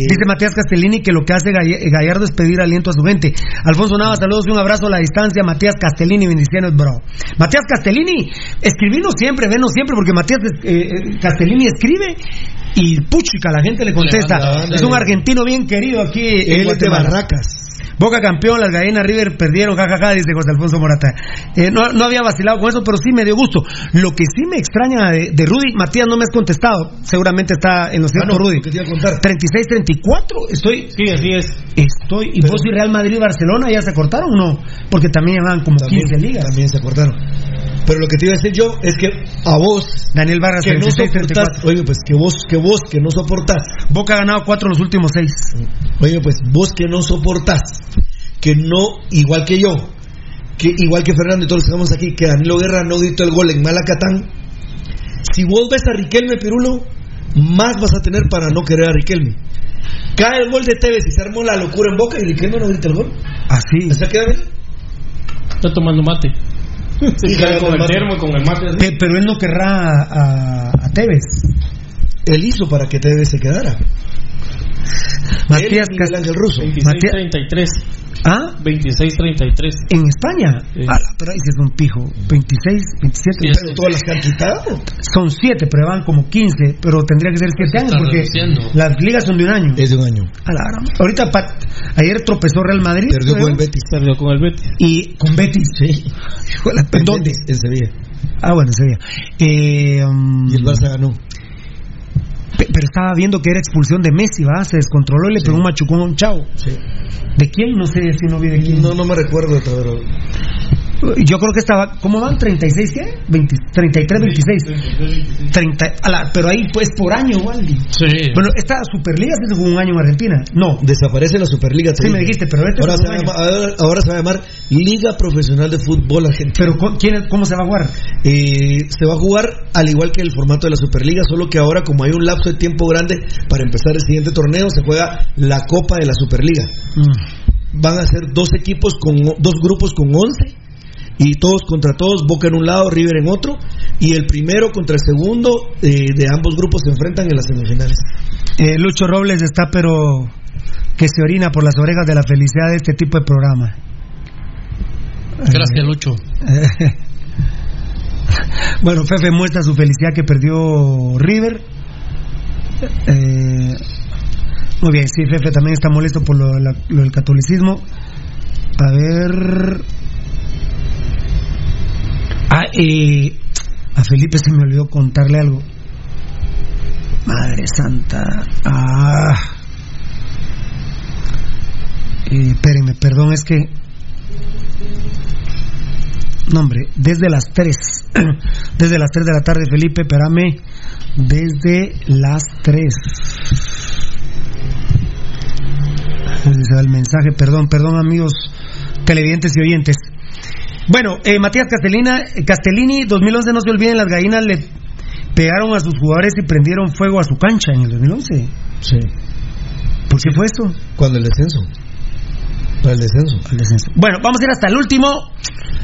Dice 0.07 0.23
Matías 0.25 0.53
Castellini 0.55 1.01
que 1.01 1.11
lo 1.11 1.25
que 1.25 1.33
hace 1.33 1.51
Gall- 1.51 1.91
Gallardo 1.91 2.23
es 2.23 2.31
pedir 2.31 2.61
aliento 2.61 2.91
a 2.91 2.93
su 2.93 3.03
gente. 3.03 3.33
Alfonso 3.65 3.97
Nava, 3.97 4.15
saludos 4.15 4.45
y 4.47 4.51
un 4.51 4.57
abrazo 4.57 4.87
a 4.87 4.89
la 4.89 4.99
distancia. 4.99 5.43
Matías 5.43 5.75
Castellini, 5.77 6.27
bendiciones, 6.27 6.71
bro. 6.73 7.01
Matías 7.37 7.63
Castellini, 7.67 8.31
escribinos 8.61 9.13
siempre, 9.17 9.49
venos 9.49 9.71
siempre, 9.73 9.95
porque 9.95 10.13
Matías 10.13 10.39
eh, 10.63 10.87
eh, 10.87 11.19
Castellini 11.21 11.65
escribe 11.67 12.15
y 12.75 13.01
puchica, 13.01 13.51
la 13.51 13.61
gente 13.61 13.83
le 13.83 13.93
contesta. 13.93 14.39
manda, 14.39 14.75
es 14.75 14.81
un 14.81 14.93
argentino 14.93 15.43
bien 15.43 15.67
querido 15.67 16.01
aquí 16.01 16.21
en 16.25 16.61
él 16.61 16.67
es 16.69 16.79
de. 16.79 16.87
Barracas. 16.89 17.66
Boca 17.99 18.21
campeón, 18.21 18.59
las 18.59 18.69
gallinas 18.71 19.03
River 19.05 19.37
perdieron, 19.37 19.75
jajaja, 19.75 20.11
dice 20.11 20.31
José 20.33 20.51
Alfonso 20.53 20.79
Morata. 20.79 21.13
Eh, 21.55 21.71
no, 21.71 21.91
no 21.93 22.05
había 22.05 22.21
vacilado 22.21 22.59
con 22.59 22.69
eso, 22.69 22.83
pero 22.83 22.97
sí 22.97 23.09
me 23.11 23.25
dio 23.25 23.35
gusto. 23.35 23.63
Lo 23.93 24.11
que 24.11 24.23
sí 24.25 24.45
me 24.49 24.57
extraña 24.57 25.09
de, 25.11 25.31
de 25.33 25.45
Rudy, 25.45 25.73
Matías 25.75 26.05
no 26.07 26.15
me 26.17 26.23
has 26.23 26.29
contestado, 26.31 26.91
seguramente 27.03 27.53
está 27.55 27.91
en 27.93 28.01
lo 28.03 28.07
cierto, 28.07 28.29
Ah, 28.29 28.33
no, 28.33 28.37
Rudy. 28.37 28.57
lo 28.57 28.61
que 28.61 28.69
te 28.71 28.77
iba 28.77 28.85
a 28.85 28.89
contar. 28.89 29.13
36-34, 29.21 30.51
estoy... 30.51 30.89
Sí, 30.91 31.03
así 31.11 31.29
es. 31.33 31.45
Estoy, 31.75 32.31
¿y 32.33 32.41
vos 32.41 32.61
y 32.65 32.71
Real 32.71 32.91
Madrid 32.91 33.15
y 33.17 33.19
Barcelona 33.19 33.67
ya 33.71 33.81
se 33.81 33.93
cortaron 33.93 34.29
o 34.31 34.35
no? 34.53 34.59
Porque 34.89 35.09
también 35.09 35.39
llevan 35.39 35.63
como 35.63 35.77
También, 35.77 36.03
15 36.07 36.19
ligas. 36.27 36.45
también 36.45 36.69
se 36.69 36.77
acordaron. 36.77 37.15
Pero 37.85 37.99
lo 37.99 38.07
que 38.07 38.17
te 38.17 38.25
iba 38.25 38.33
a 38.33 38.37
decir 38.37 38.51
yo 38.51 38.77
es 38.83 38.95
que 38.97 39.07
a 39.45 39.57
vos, 39.57 40.11
Daniel 40.13 40.39
Vargas, 40.41 40.65
que 40.65 40.73
no 40.73 40.79
36, 40.81 41.09
soportás, 41.09 41.61
34. 41.61 41.69
oye, 41.69 41.83
pues 41.83 41.97
que 42.05 42.13
vos, 42.15 42.33
que 42.49 42.57
vos, 42.57 42.81
que 42.91 42.99
no 42.99 43.09
soportás, 43.09 43.63
Boca 43.89 44.15
ha 44.15 44.17
ganado 44.17 44.43
4 44.45 44.69
los 44.69 44.79
últimos 44.81 45.11
6. 45.13 45.31
oye, 46.01 46.19
pues 46.21 46.35
vos 46.51 46.73
que 46.73 46.83
no 46.89 47.01
soportás, 47.01 47.61
que 48.41 48.55
no, 48.55 48.99
igual 49.11 49.45
que 49.45 49.59
yo, 49.59 49.73
que 50.57 50.73
igual 50.77 51.03
que 51.03 51.13
Fernando 51.13 51.45
y 51.45 51.47
todos 51.47 51.61
los 51.61 51.65
que 51.65 51.69
estamos 51.71 51.91
aquí, 51.91 52.15
que 52.15 52.27
Danilo 52.27 52.57
Guerra 52.57 52.83
no 52.83 52.97
gritó 52.97 53.23
el 53.23 53.31
gol 53.31 53.51
en 53.51 53.61
Malacatán, 53.61 54.29
si 55.33 55.43
vos 55.43 55.67
ves 55.69 55.81
a 55.87 55.93
Riquelme 55.97 56.37
Pirulo, 56.37 56.83
más 57.35 57.75
vas 57.81 57.91
a 57.99 58.01
tener 58.01 58.23
para 58.29 58.47
no 58.49 58.61
querer 58.63 58.89
a 58.89 58.93
Riquelme. 58.93 59.35
Cae 60.15 60.41
el 60.43 60.51
gol 60.51 60.63
de 60.65 60.75
Tevez 60.75 61.03
y 61.07 61.11
se 61.11 61.21
armó 61.21 61.43
la 61.43 61.55
locura 61.57 61.91
en 61.91 61.97
Boca 61.97 62.17
y 62.19 62.25
Riquelme 62.25 62.57
no 62.59 62.67
grita 62.67 62.87
el 62.87 62.95
gol. 62.95 63.11
Así. 63.49 63.89
O 63.89 63.93
sea, 63.93 64.07
queda 64.07 64.23
bien. 64.25 64.41
Está 65.55 65.71
tomando 65.73 66.01
mate. 66.01 66.29
Se 66.99 67.27
Sí, 67.29 67.37
queda 67.37 67.59
con 67.59 67.73
el 67.73 67.79
mate. 67.79 67.93
termo 67.93 68.15
y 68.15 68.17
con 68.17 68.29
el 68.35 68.43
mate. 68.45 68.65
así. 68.69 68.95
Pero 68.99 69.17
él 69.19 69.25
no 69.25 69.37
querrá 69.37 70.03
a, 70.03 70.69
a 70.69 70.89
Tevez. 70.89 71.23
Él 72.25 72.43
hizo 72.45 72.67
para 72.67 72.87
que 72.87 72.99
Tevez 72.99 73.29
se 73.29 73.37
quedara. 73.39 73.77
Matías 75.49 75.87
Él 75.89 75.95
y 75.95 75.97
Miguel 75.97 75.97
Cas- 75.97 76.19
Ángel 76.19 76.35
Russo. 76.35 76.61
Matías- 76.61 77.13
26-33. 77.13 77.69
¿Ah? 78.25 78.55
26-33. 78.63 79.75
En 79.91 80.03
España. 80.07 80.59
Sí. 80.73 80.81
Ala, 80.81 81.07
pero 81.17 81.31
ahí 81.31 81.37
sí 81.37 81.49
es 81.53 81.57
un 81.59 81.69
pijo. 81.71 82.01
26, 82.27 82.83
27. 83.01 83.37
Pero 83.61 83.75
todas 83.75 83.91
las 83.93 84.03
que 84.03 84.11
han 84.11 84.21
quitado. 84.21 84.61
Son 85.13 85.29
7, 85.31 85.67
pero 85.69 85.87
van 85.87 86.03
como 86.03 86.27
15. 86.27 86.75
Pero 86.81 87.03
tendría 87.03 87.31
que 87.31 87.37
ser 87.37 87.49
7 87.55 87.77
años 87.77 87.93
porque 87.97 88.17
reduciendo. 88.25 88.61
las 88.73 88.95
ligas 89.01 89.23
son 89.25 89.37
de 89.37 89.43
un 89.45 89.49
año. 89.51 89.73
Es 89.77 89.89
de 89.91 89.97
un 89.97 90.03
año. 90.05 90.23
A 90.45 90.51
la 90.51 90.61
Ahorita, 90.99 91.29
pa- 91.31 91.55
ayer 91.95 92.21
tropezó 92.25 92.63
Real 92.63 92.81
Madrid. 92.81 93.09
Perdió 93.11 93.37
con 93.37 93.51
el 93.51 93.55
Betis. 93.57 93.83
Perdió 93.89 94.15
con 94.15 94.31
el 94.33 94.41
Betis. 94.41 94.71
Y 94.79 95.13
con 95.15 95.35
Betis. 95.35 95.67
Sí. 95.77 96.03
¿En 96.93 97.05
dónde? 97.05 97.31
En 97.47 97.55
Sevilla. 97.55 97.91
Ah, 98.41 98.53
bueno, 98.53 98.69
en 98.69 98.73
Sevilla. 98.73 98.97
Eh, 99.39 100.03
um, 100.05 100.47
Y 100.49 100.55
el 100.55 100.63
Barça 100.63 100.89
ganó. 100.89 101.13
Pe- 102.57 102.67
pero 102.73 102.85
estaba 102.85 103.13
viendo 103.15 103.41
que 103.41 103.51
era 103.51 103.59
expulsión 103.59 104.01
de 104.01 104.11
Messi, 104.11 104.43
¿va? 104.43 104.63
Se 104.63 104.77
descontroló 104.77 105.29
y 105.29 105.33
le 105.35 105.39
Sí. 105.39 105.45
pegó 105.45 105.57
un 105.57 105.63
machucón 105.63 105.99
a 106.01 106.03
un 106.03 106.15
chavo. 106.15 106.45
Sí. 106.55 106.71
¿De 107.37 107.49
quién? 107.51 107.75
No 107.77 107.85
sé 107.85 108.01
si 108.13 108.25
no 108.27 108.39
vi 108.39 108.49
de 108.49 108.59
quién. 108.59 108.81
No, 108.81 108.93
no 108.93 109.05
me 109.05 109.15
recuerdo, 109.15 109.59
pero. 109.63 109.99
Yo 111.25 111.37
creo 111.39 111.51
que 111.53 111.59
estaba. 111.59 111.97
¿Cómo 112.01 112.19
van? 112.21 112.37
¿36 112.37 112.93
qué? 112.93 113.19
20 113.29 113.55
33, 113.73 114.21
26. 114.21 115.51
30, 115.51 115.85
a 116.01 116.09
la- 116.09 116.31
pero 116.33 116.49
ahí 116.49 116.67
pues 116.73 116.89
por 116.97 117.13
año, 117.13 117.37
Waldi. 117.39 117.77
Sí. 117.89 118.05
Bueno, 118.33 118.49
esta 118.55 118.75
Superliga 118.91 119.33
se 119.47 119.55
jugó 119.55 119.69
un 119.69 119.77
año 119.79 119.93
en 119.93 119.99
Argentina. 119.99 120.43
No. 120.53 120.79
Desaparece 120.81 121.37
la 121.39 121.45
Superliga. 121.45 121.93
Sí, 121.95 122.09
me 122.09 122.19
dijiste, 122.19 122.47
pero 122.47 122.63
este 122.67 122.81
ahora 122.81 122.93
es 122.95 122.99
se, 123.01 123.07
va 123.07 123.13
a 123.13 123.17
año. 123.17 123.25
llamar, 123.27 123.53
ahora, 123.53 123.75
ahora 123.79 124.01
se 124.01 124.07
va 124.09 124.13
a 124.13 124.17
llamar 124.17 124.41
Liga 124.69 125.17
Profesional 125.17 125.69
de 125.71 125.79
Fútbol 125.79 126.25
Argentina. 126.25 126.53
Pero 126.57 126.77
¿con- 126.77 126.95
¿quién, 126.97 127.15
es- 127.15 127.27
¿cómo 127.29 127.45
se 127.45 127.55
va 127.55 127.63
a 127.63 127.65
jugar? 127.67 127.87
Eh, 128.23 128.79
se 128.89 129.05
va 129.05 129.13
a 129.13 129.17
jugar 129.17 129.45
al 129.73 129.89
igual 129.89 130.11
que 130.11 130.21
el 130.21 130.31
formato 130.31 130.67
de 130.67 130.71
la 130.71 130.77
Superliga, 130.77 131.21
solo 131.29 131.47
que 131.49 131.57
ahora, 131.59 131.83
como 131.83 132.03
hay 132.03 132.11
un 132.11 132.25
lapso 132.25 132.49
de 132.51 132.57
tiempo 132.57 132.87
grande 132.87 133.17
para 133.49 133.63
empezar 133.63 133.93
el 133.93 134.01
siguiente 134.01 134.31
torneo, 134.31 134.69
se 134.69 134.81
juega 134.83 135.27
la 135.35 135.61
Copa 135.67 135.97
de 135.99 136.05
la 136.07 136.13
Superliga. 136.13 136.65
Van 137.73 137.97
a 137.99 138.01
ser 138.07 138.31
dos 138.33 138.49
equipos 138.59 138.95
con 138.99 139.15
dos 139.17 139.53
grupos 139.61 139.93
con 139.93 140.07
11 140.09 140.55
y 141.19 141.33
todos 141.35 141.61
contra 141.67 141.93
todos, 141.97 142.25
Boca 142.27 142.47
en 142.47 142.55
un 142.55 142.65
lado, 142.65 142.89
River 142.89 143.17
en 143.17 143.27
otro, 143.27 143.57
y 143.99 144.13
el 144.13 144.25
primero 144.27 144.71
contra 144.71 144.95
el 144.95 145.01
segundo 145.01 145.49
eh, 145.81 146.13
de 146.15 146.27
ambos 146.31 146.55
grupos 146.55 146.81
se 146.83 146.91
enfrentan 146.91 147.25
en 147.29 147.35
las 147.35 147.45
semifinales. 147.45 147.97
Eh, 148.59 148.77
Lucho 148.77 149.07
Robles 149.07 149.41
está, 149.41 149.69
pero 149.71 150.27
que 150.95 151.07
se 151.07 151.21
orina 151.21 151.51
por 151.51 151.63
las 151.63 151.75
orejas 151.79 152.05
de 152.07 152.15
la 152.15 152.23
felicidad 152.23 152.69
de 152.69 152.75
este 152.77 152.93
tipo 152.93 153.19
de 153.19 153.25
programa. 153.25 153.75
Gracias, 155.39 155.85
Lucho. 155.85 156.15
bueno, 158.81 159.03
Fefe 159.05 159.31
muestra 159.31 159.61
su 159.61 159.73
felicidad 159.75 160.13
que 160.13 160.23
perdió 160.23 161.17
River. 161.17 161.61
Eh, 163.07 163.75
muy 164.81 164.91
bien, 164.91 165.07
sí, 165.07 165.23
Fefe 165.29 165.51
también 165.51 165.73
está 165.73 165.89
molesto 165.89 166.21
por 166.23 166.37
lo, 166.37 166.59
la- 166.59 166.75
lo 166.89 167.01
del 167.01 167.11
catolicismo. 167.11 167.81
A 168.79 168.91
ver. 168.91 169.81
Ah, 172.49 172.63
eh, 172.73 173.37
a 173.95 174.03
Felipe 174.03 174.37
se 174.37 174.51
me 174.51 174.63
olvidó 174.63 174.87
contarle 174.87 175.39
algo. 175.39 175.61
Madre 177.25 177.65
Santa. 177.67 178.43
Ah. 178.65 179.35
Eh, 182.31 182.51
espérenme, 182.51 182.93
perdón, 182.95 183.33
es 183.33 183.43
que. 183.43 183.69
No, 186.53 186.61
hombre, 186.61 186.87
desde 186.95 187.29
las 187.29 187.45
3. 187.53 187.75
desde 188.77 188.97
las 188.97 189.11
3 189.11 189.25
de 189.25 189.33
la 189.33 189.41
tarde, 189.41 189.63
Felipe, 189.69 190.03
espérame. 190.03 190.61
Desde 191.17 191.95
las 192.07 192.43
3. 192.63 192.83
Se 196.43 196.75
va 196.75 196.79
el 196.79 196.89
mensaje, 196.89 197.31
perdón, 197.37 197.67
perdón, 197.67 197.97
amigos 197.97 198.31
televidentes 199.05 199.51
y 199.55 199.61
oyentes. 199.61 199.97
Bueno, 200.89 201.17
eh, 201.25 201.39
Matías 201.39 201.67
Castellina, 201.69 202.23
Castellini, 202.45 203.05
2011, 203.05 203.51
no 203.53 203.59
se 203.61 203.69
olviden, 203.71 203.97
las 203.97 204.07
gallinas 204.07 204.45
le 204.45 204.63
pegaron 205.35 205.73
a 205.75 205.79
sus 205.79 205.93
jugadores 205.99 206.33
y 206.41 206.45
prendieron 206.45 206.91
fuego 206.93 207.19
a 207.19 207.23
su 207.23 207.35
cancha 207.35 207.71
en 207.73 207.81
el 207.81 207.89
2011. 207.91 208.47
Sí. 208.79 208.97
¿Por 210.09 210.21
qué 210.21 210.31
fue 210.33 210.45
esto? 210.45 210.71
Cuando 210.95 211.17
el 211.17 211.25
descenso. 211.25 211.59
Para 212.81 212.93
el 212.93 212.99
descenso. 212.99 213.35
Al 213.51 213.57
descenso. 213.57 213.91
Bueno, 213.95 214.19
vamos 214.23 214.37
a 214.39 214.43
ir 214.45 214.49
hasta 214.51 214.67
el 214.67 214.77
último. 214.77 215.07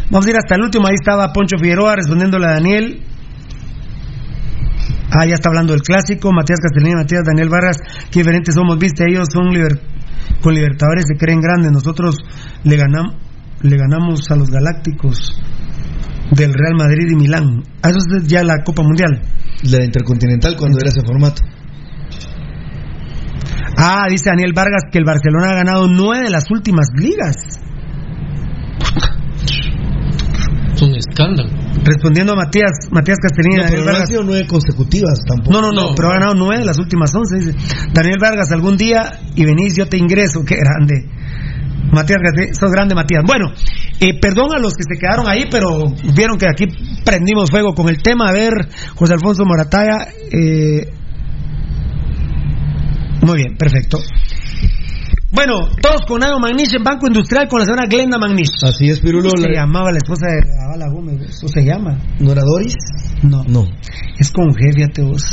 Vamos 0.09 0.25
a 0.25 0.29
ir 0.29 0.37
hasta 0.37 0.55
el 0.55 0.61
último. 0.61 0.87
Ahí 0.87 0.93
estaba 0.95 1.33
Poncho 1.33 1.57
Figueroa 1.57 1.95
respondiéndole 1.97 2.45
a 2.45 2.51
Daniel. 2.53 3.01
Ah, 5.11 5.25
ya 5.25 5.35
está 5.35 5.49
hablando 5.49 5.73
del 5.73 5.81
clásico. 5.81 6.31
Matías 6.31 6.59
Castellini, 6.59 6.95
Matías 6.95 7.23
Daniel 7.25 7.49
Vargas. 7.49 7.77
Qué 8.09 8.19
diferentes 8.21 8.55
somos, 8.55 8.79
viste. 8.79 9.03
Ellos 9.07 9.27
son 9.31 9.49
liber- 9.53 9.79
con 10.41 10.53
Libertadores, 10.55 11.05
se 11.07 11.17
creen 11.17 11.41
grandes. 11.41 11.71
Nosotros 11.71 12.15
le, 12.63 12.77
ganam- 12.77 13.13
le 13.63 13.77
ganamos 13.77 14.29
a 14.29 14.35
los 14.35 14.49
Galácticos 14.49 15.41
del 16.31 16.53
Real 16.53 16.75
Madrid 16.77 17.07
y 17.11 17.15
Milán. 17.15 17.63
Ah, 17.81 17.89
eso 17.89 17.99
es 18.17 18.27
ya 18.27 18.43
la 18.43 18.63
Copa 18.63 18.83
Mundial. 18.83 19.21
La 19.63 19.83
Intercontinental 19.83 20.55
cuando 20.57 20.77
era 20.79 20.89
ese 20.89 21.01
formato. 21.05 21.41
Ah, 23.77 24.05
dice 24.09 24.29
Daniel 24.29 24.53
Vargas 24.55 24.83
que 24.91 24.99
el 24.99 25.05
Barcelona 25.05 25.51
ha 25.51 25.55
ganado 25.55 25.87
nueve 25.87 26.23
de 26.25 26.29
las 26.29 26.49
últimas 26.51 26.87
ligas. 26.95 27.35
Es 30.75 30.81
un 30.81 30.95
escándalo. 30.95 31.49
Respondiendo 31.83 32.33
a 32.33 32.35
Matías, 32.35 32.71
Matías 32.91 33.17
Castellini, 33.21 33.57
No, 33.57 33.63
Daniel 33.63 33.81
pero 33.81 33.83
no 33.83 33.89
han 33.89 33.93
Vargas. 33.93 34.09
sido 34.09 34.23
nueve 34.23 34.47
consecutivas 34.47 35.19
tampoco. 35.27 35.51
No, 35.51 35.61
no, 35.61 35.71
no, 35.71 35.95
pero 35.95 36.09
ha 36.09 36.13
ganado 36.13 36.33
nueve 36.35 36.59
de 36.59 36.65
las 36.65 36.79
últimas 36.79 37.13
once. 37.15 37.37
Dice. 37.37 37.55
Daniel 37.93 38.17
Vargas, 38.19 38.51
algún 38.51 38.77
día 38.77 39.19
y 39.35 39.45
venís, 39.45 39.75
yo 39.75 39.87
te 39.87 39.97
ingreso. 39.97 40.43
Qué 40.45 40.55
grande. 40.55 41.09
Matías, 41.93 42.19
Gate- 42.21 42.53
sos 42.53 42.71
grande, 42.71 42.95
Matías. 42.95 43.23
Bueno, 43.25 43.51
eh, 43.99 44.19
perdón 44.19 44.53
a 44.55 44.59
los 44.59 44.73
que 44.73 44.83
se 44.83 44.99
quedaron 44.99 45.27
ahí, 45.27 45.45
pero 45.49 45.85
vieron 46.15 46.37
que 46.37 46.47
aquí 46.47 46.65
prendimos 47.05 47.49
fuego 47.51 47.73
con 47.73 47.87
el 47.89 48.01
tema. 48.01 48.29
A 48.29 48.31
ver, 48.33 48.51
José 48.95 49.13
Alfonso 49.13 49.45
Morataya. 49.45 50.07
eh, 50.31 50.87
Muy 53.21 53.37
bien, 53.37 53.55
perfecto. 53.57 53.99
Bueno, 55.31 55.61
todos 55.81 56.01
con 56.07 56.19
Nayo 56.19 56.37
Magnish 56.39 56.75
en 56.75 56.83
Banco 56.83 57.07
Industrial 57.07 57.47
con 57.47 57.59
la 57.59 57.65
señora 57.65 57.85
Glenda 57.87 58.17
Magnish. 58.19 58.51
Así 58.63 58.89
es, 58.89 58.99
Pirulo. 58.99 59.29
¿Cómo 59.29 59.41
se 59.41 59.49
la- 59.49 59.61
llamaba 59.61 59.91
la 59.91 59.97
esposa 59.97 60.27
de 60.27 60.41
Abala 60.63 60.89
Gómez? 60.89 61.21
¿Eso 61.29 61.47
se 61.47 61.63
llama? 61.63 61.97
¿No 62.19 62.31
era 62.33 62.41
Doris? 62.43 62.75
No. 63.23 63.43
No. 63.47 63.65
Es 64.19 64.29
con 64.31 64.49
G, 64.53 64.73
fíjate 64.75 65.01
vos. 65.01 65.23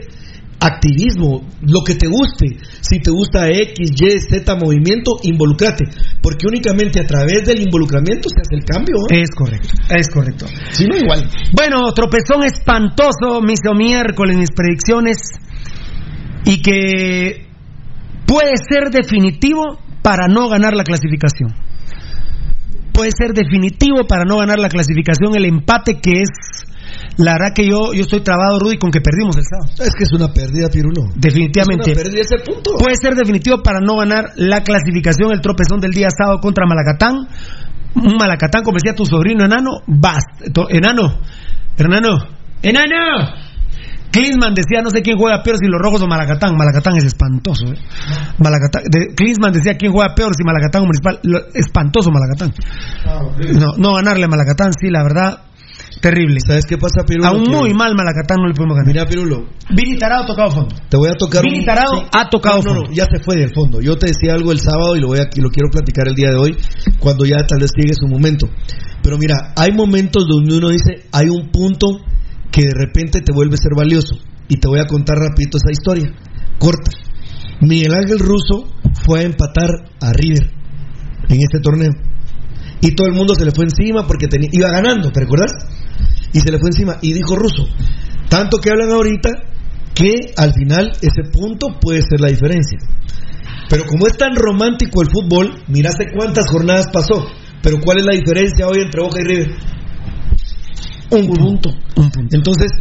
activismo, 0.60 1.48
lo 1.62 1.84
que 1.84 1.96
te 1.96 2.08
guste. 2.08 2.58
Si 2.82 3.00
te 3.00 3.12
gusta 3.12 3.48
X, 3.50 3.92
Y, 3.96 4.20
Z 4.20 4.56
movimiento, 4.56 5.18
involucrate. 5.24 5.86
Porque 6.22 6.48
únicamente 6.48 7.00
a 7.00 7.08
través 7.08 7.46
del 7.46 7.62
involucramiento 7.62 8.30
se 8.30 8.42
hace 8.42 8.56
el 8.56 8.66
cambio. 8.66 8.96
¿eh? 9.10 9.22
Es 9.22 9.32
correcto, 9.32 9.70
es 9.90 10.10
correcto. 10.10 10.46
Si 10.72 10.86
no, 10.86 10.98
igual. 10.98 11.30
Bueno, 11.54 11.92
tropezón 11.94 12.44
espantoso, 12.44 13.42
mis 13.42 13.60
miércoles, 13.76 14.38
mis 14.38 14.52
predicciones. 14.52 15.18
Y 16.46 16.62
que 16.62 17.48
puede 18.26 18.54
ser 18.70 18.90
definitivo 18.92 19.80
para 20.02 20.28
no 20.28 20.50
ganar 20.50 20.74
la 20.76 20.84
clasificación. 20.84 21.54
Puede 22.94 23.12
ser 23.12 23.34
definitivo 23.34 24.08
para 24.08 24.26
no 24.26 24.38
ganar 24.38 24.60
la 24.60 24.70
clasificación 24.70 25.36
el 25.36 25.46
empate 25.46 26.00
que 26.02 26.22
es. 26.22 26.30
La 27.20 27.34
verdad 27.34 27.54
que 27.54 27.68
yo, 27.68 27.94
yo 27.94 28.02
estoy 28.02 28.22
trabado, 28.22 28.60
Rudy, 28.60 28.78
con 28.78 28.92
que 28.92 29.02
perdimos 29.02 29.36
el 29.38 29.44
sábado. 29.44 29.72
Es 29.84 29.94
que 29.96 30.04
es 30.06 30.12
una 30.14 30.32
pérdida, 30.32 30.70
Pirulo. 30.70 31.04
Definitivamente. 31.16 31.92
Es 31.92 31.98
una 31.98 32.04
pérdida 32.04 32.22
ese 32.22 32.38
punto. 32.46 32.78
Puede 32.80 32.96
ser 32.96 33.14
definitivo 33.16 33.62
para 33.62 33.80
no 33.82 33.98
ganar 33.98 34.32
la 34.38 34.64
clasificación 34.64 35.32
el 35.34 35.42
tropezón 35.42 35.80
del 35.82 35.92
día 35.92 36.08
sábado 36.10 36.40
contra 36.40 36.66
Malacatán. 36.66 37.28
Un 37.96 38.16
Malacatán, 38.18 38.64
como 38.64 38.78
decía 38.78 38.96
tu 38.96 39.06
sobrino 39.06 39.44
enano, 39.46 39.82
bast, 39.88 40.26
enano, 40.70 41.20
enano, 41.78 42.18
enano. 42.62 43.34
Klinsman 44.12 44.56
decía, 44.56 44.82
no 44.82 44.90
sé 44.90 45.02
quién 45.04 45.18
juega 45.18 45.44
peor 45.44 45.58
si 45.60 45.68
los 45.68 45.80
rojos 45.80 46.02
o 46.02 46.08
Malacatán. 46.08 46.56
Malacatán 46.58 46.96
es 46.98 47.04
espantoso. 47.04 47.66
¿eh? 47.66 47.78
Malacatán, 48.40 48.84
de- 48.90 49.14
Klinsman 49.14 49.54
decía 49.54 49.76
quién 49.78 49.92
juega 49.92 50.16
peor 50.16 50.32
si 50.36 50.44
Malacatán 50.44 50.82
o 50.82 50.86
Municipal. 50.86 51.20
Lo- 51.24 51.42
espantoso 51.54 52.10
Malacatán. 52.12 52.54
No, 53.60 53.74
no 53.78 53.94
ganarle 53.96 54.26
a 54.26 54.28
Malacatán, 54.28 54.72
sí, 54.74 54.90
la 54.90 55.04
verdad, 55.04 55.42
terrible. 56.02 56.38
¿Sabes 56.46 56.66
qué 56.66 56.78
pasa, 56.78 57.04
Pirulo? 57.06 57.28
A 57.28 57.32
un 57.32 57.44
Que- 57.44 57.52
muy 57.52 57.74
mal 57.74 57.96
Malacatán 57.96 58.38
no 58.42 58.48
le 58.48 58.54
podemos 58.54 58.78
ganar. 58.78 58.88
Mira, 58.88 59.06
Pirulo, 59.06 59.50
Vini 59.70 59.98
Tarado 59.98 60.24
ha 60.24 60.28
tocado 60.28 60.52
fondo. 60.52 60.76
te 60.90 60.98
voy 60.98 61.10
a 61.10 61.14
tocar 61.16 61.44
Vini 61.44 61.60
un- 61.60 61.66
Tarado 61.66 61.92
sí. 61.96 62.06
ha 62.12 62.30
tocado 62.30 62.58
No, 62.58 62.64
no, 62.64 62.70
fondo. 62.76 62.90
no, 62.90 62.96
ya 62.96 63.06
se 63.06 63.24
fue 63.24 63.36
del 63.38 63.54
fondo. 63.54 63.82
Yo 63.82 63.98
te 63.98 64.08
decía 64.08 64.34
algo 64.34 64.52
el 64.52 64.60
sábado 64.60 64.96
y 64.96 65.00
lo 65.02 65.08
voy 65.08 65.20
a, 65.20 65.30
y 65.36 65.42
lo 65.42 65.50
quiero 65.50 65.70
platicar 65.72 66.08
el 66.08 66.16
día 66.16 66.30
de 66.30 66.38
hoy, 66.38 66.58
cuando 67.00 67.26
ya 67.26 67.38
tal 67.48 67.60
vez 67.60 67.72
llegue 67.76 67.94
su 67.94 68.08
momento. 68.08 68.48
Pero 69.04 69.18
mira, 69.18 69.54
hay 69.56 69.72
momentos 69.72 70.26
donde 70.28 70.58
uno 70.58 70.70
dice, 70.70 71.06
hay 71.12 71.28
un 71.30 71.50
punto 71.52 71.88
que 72.52 72.64
de 72.64 72.74
repente 72.74 73.22
te 73.22 73.32
vuelve 73.34 73.56
a 73.56 73.58
ser 73.58 73.72
valioso. 73.76 74.16
Y 74.48 74.58
te 74.60 74.68
voy 74.68 74.80
a 74.80 74.86
contar 74.88 75.18
rapidito 75.18 75.58
esa 75.58 75.72
historia, 75.72 76.12
corta. 76.58 76.92
Miguel 77.62 77.94
Ángel 77.94 78.20
Russo 78.20 78.68
fue 79.06 79.20
a 79.20 79.24
empatar 79.24 79.70
a 80.02 80.12
River 80.14 80.50
en 81.30 81.38
este 81.40 81.60
torneo. 81.62 81.92
Y 82.82 82.96
todo 82.96 83.08
el 83.08 83.14
mundo 83.14 83.36
se 83.36 83.46
le 83.46 83.52
fue 83.52 83.66
encima 83.66 84.08
porque 84.08 84.28
tenía- 84.28 84.50
iba 84.52 84.70
ganando, 84.70 85.12
¿te 85.12 85.20
recuerdas? 85.22 85.52
Y 86.34 86.40
se 86.40 86.52
le 86.52 86.60
fue 86.60 86.70
encima. 86.70 86.98
Y 87.02 87.14
dijo 87.14 87.36
Russo, 87.36 87.66
tanto 88.30 88.58
que 88.58 88.70
hablan 88.70 88.92
ahorita 88.92 89.30
que 89.94 90.16
al 90.38 90.54
final 90.54 90.92
ese 91.02 91.30
punto 91.32 91.78
puede 91.82 92.02
ser 92.02 92.22
la 92.22 92.30
diferencia. 92.30 92.80
Pero 93.70 93.86
como 93.86 94.08
es 94.08 94.18
tan 94.18 94.36
romántico 94.36 95.02
el 95.02 95.10
fútbol, 95.10 95.62
mira 95.68 95.90
hace 95.90 96.06
cuántas 96.16 96.46
jornadas 96.50 96.88
pasó. 96.92 97.26
Pero 97.62 97.78
¿cuál 97.84 98.00
es 98.00 98.06
la 98.06 98.14
diferencia 98.14 98.68
hoy 98.68 98.82
entre 98.82 99.02
Boca 99.02 99.20
y 99.20 99.24
River? 99.26 99.52
Un 101.12 101.28
punto. 101.36 101.70
Entonces, 102.32 102.72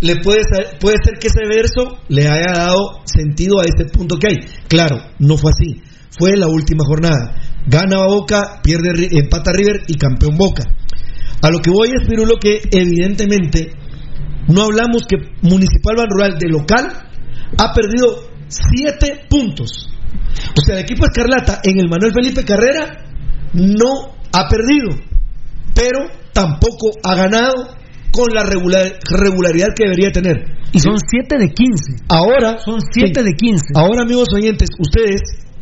le 0.00 0.16
puede, 0.16 0.40
puede 0.80 0.96
ser 1.04 1.18
que 1.18 1.28
ese 1.28 1.46
verso 1.48 1.98
le 2.08 2.26
haya 2.28 2.52
dado 2.54 3.00
sentido 3.04 3.60
a 3.60 3.64
ese 3.64 3.88
punto 3.90 4.16
que 4.18 4.28
hay. 4.28 4.36
Claro, 4.68 4.96
no 5.18 5.36
fue 5.36 5.50
así. 5.52 5.82
Fue 6.18 6.36
la 6.36 6.48
última 6.48 6.84
jornada. 6.84 7.34
Gana 7.66 8.06
Boca, 8.06 8.60
pierde, 8.62 9.08
empata 9.12 9.52
River 9.52 9.82
y 9.88 9.94
campeón 9.96 10.36
Boca. 10.36 10.64
A 11.42 11.50
lo 11.50 11.58
que 11.60 11.70
voy 11.70 11.88
es, 11.88 12.08
Pirulo, 12.08 12.36
que 12.40 12.60
evidentemente 12.70 13.72
no 14.48 14.62
hablamos 14.62 15.02
que 15.06 15.16
Municipal 15.42 15.96
Ban 15.96 16.08
Rural 16.10 16.38
de 16.38 16.48
local 16.48 16.86
ha 17.58 17.72
perdido 17.74 18.28
siete 18.48 19.26
puntos. 19.28 19.90
O 20.56 20.60
sea, 20.64 20.76
el 20.76 20.82
equipo 20.82 21.04
Escarlata 21.04 21.60
en 21.62 21.78
el 21.78 21.88
Manuel 21.88 22.12
Felipe 22.12 22.44
Carrera 22.44 23.04
no 23.52 24.14
ha 24.32 24.48
perdido, 24.48 24.96
pero 25.74 26.08
tampoco 26.32 26.90
ha 27.04 27.14
ganado 27.14 27.52
con 28.10 28.28
la 28.34 28.42
regular- 28.42 28.98
regularidad 29.10 29.68
que 29.76 29.84
debería 29.84 30.10
tener. 30.10 30.36
Y 30.72 30.80
son 30.80 30.96
7 30.98 31.38
de 31.38 31.50
15. 31.52 32.04
Ahora 32.08 32.58
Son 32.58 32.80
7 32.80 33.20
sí. 33.20 33.26
de 33.26 33.32
15. 33.34 33.64
Ahora, 33.74 34.02
amigos 34.02 34.28
oyentes, 34.34 34.68
ustedes 34.78 35.20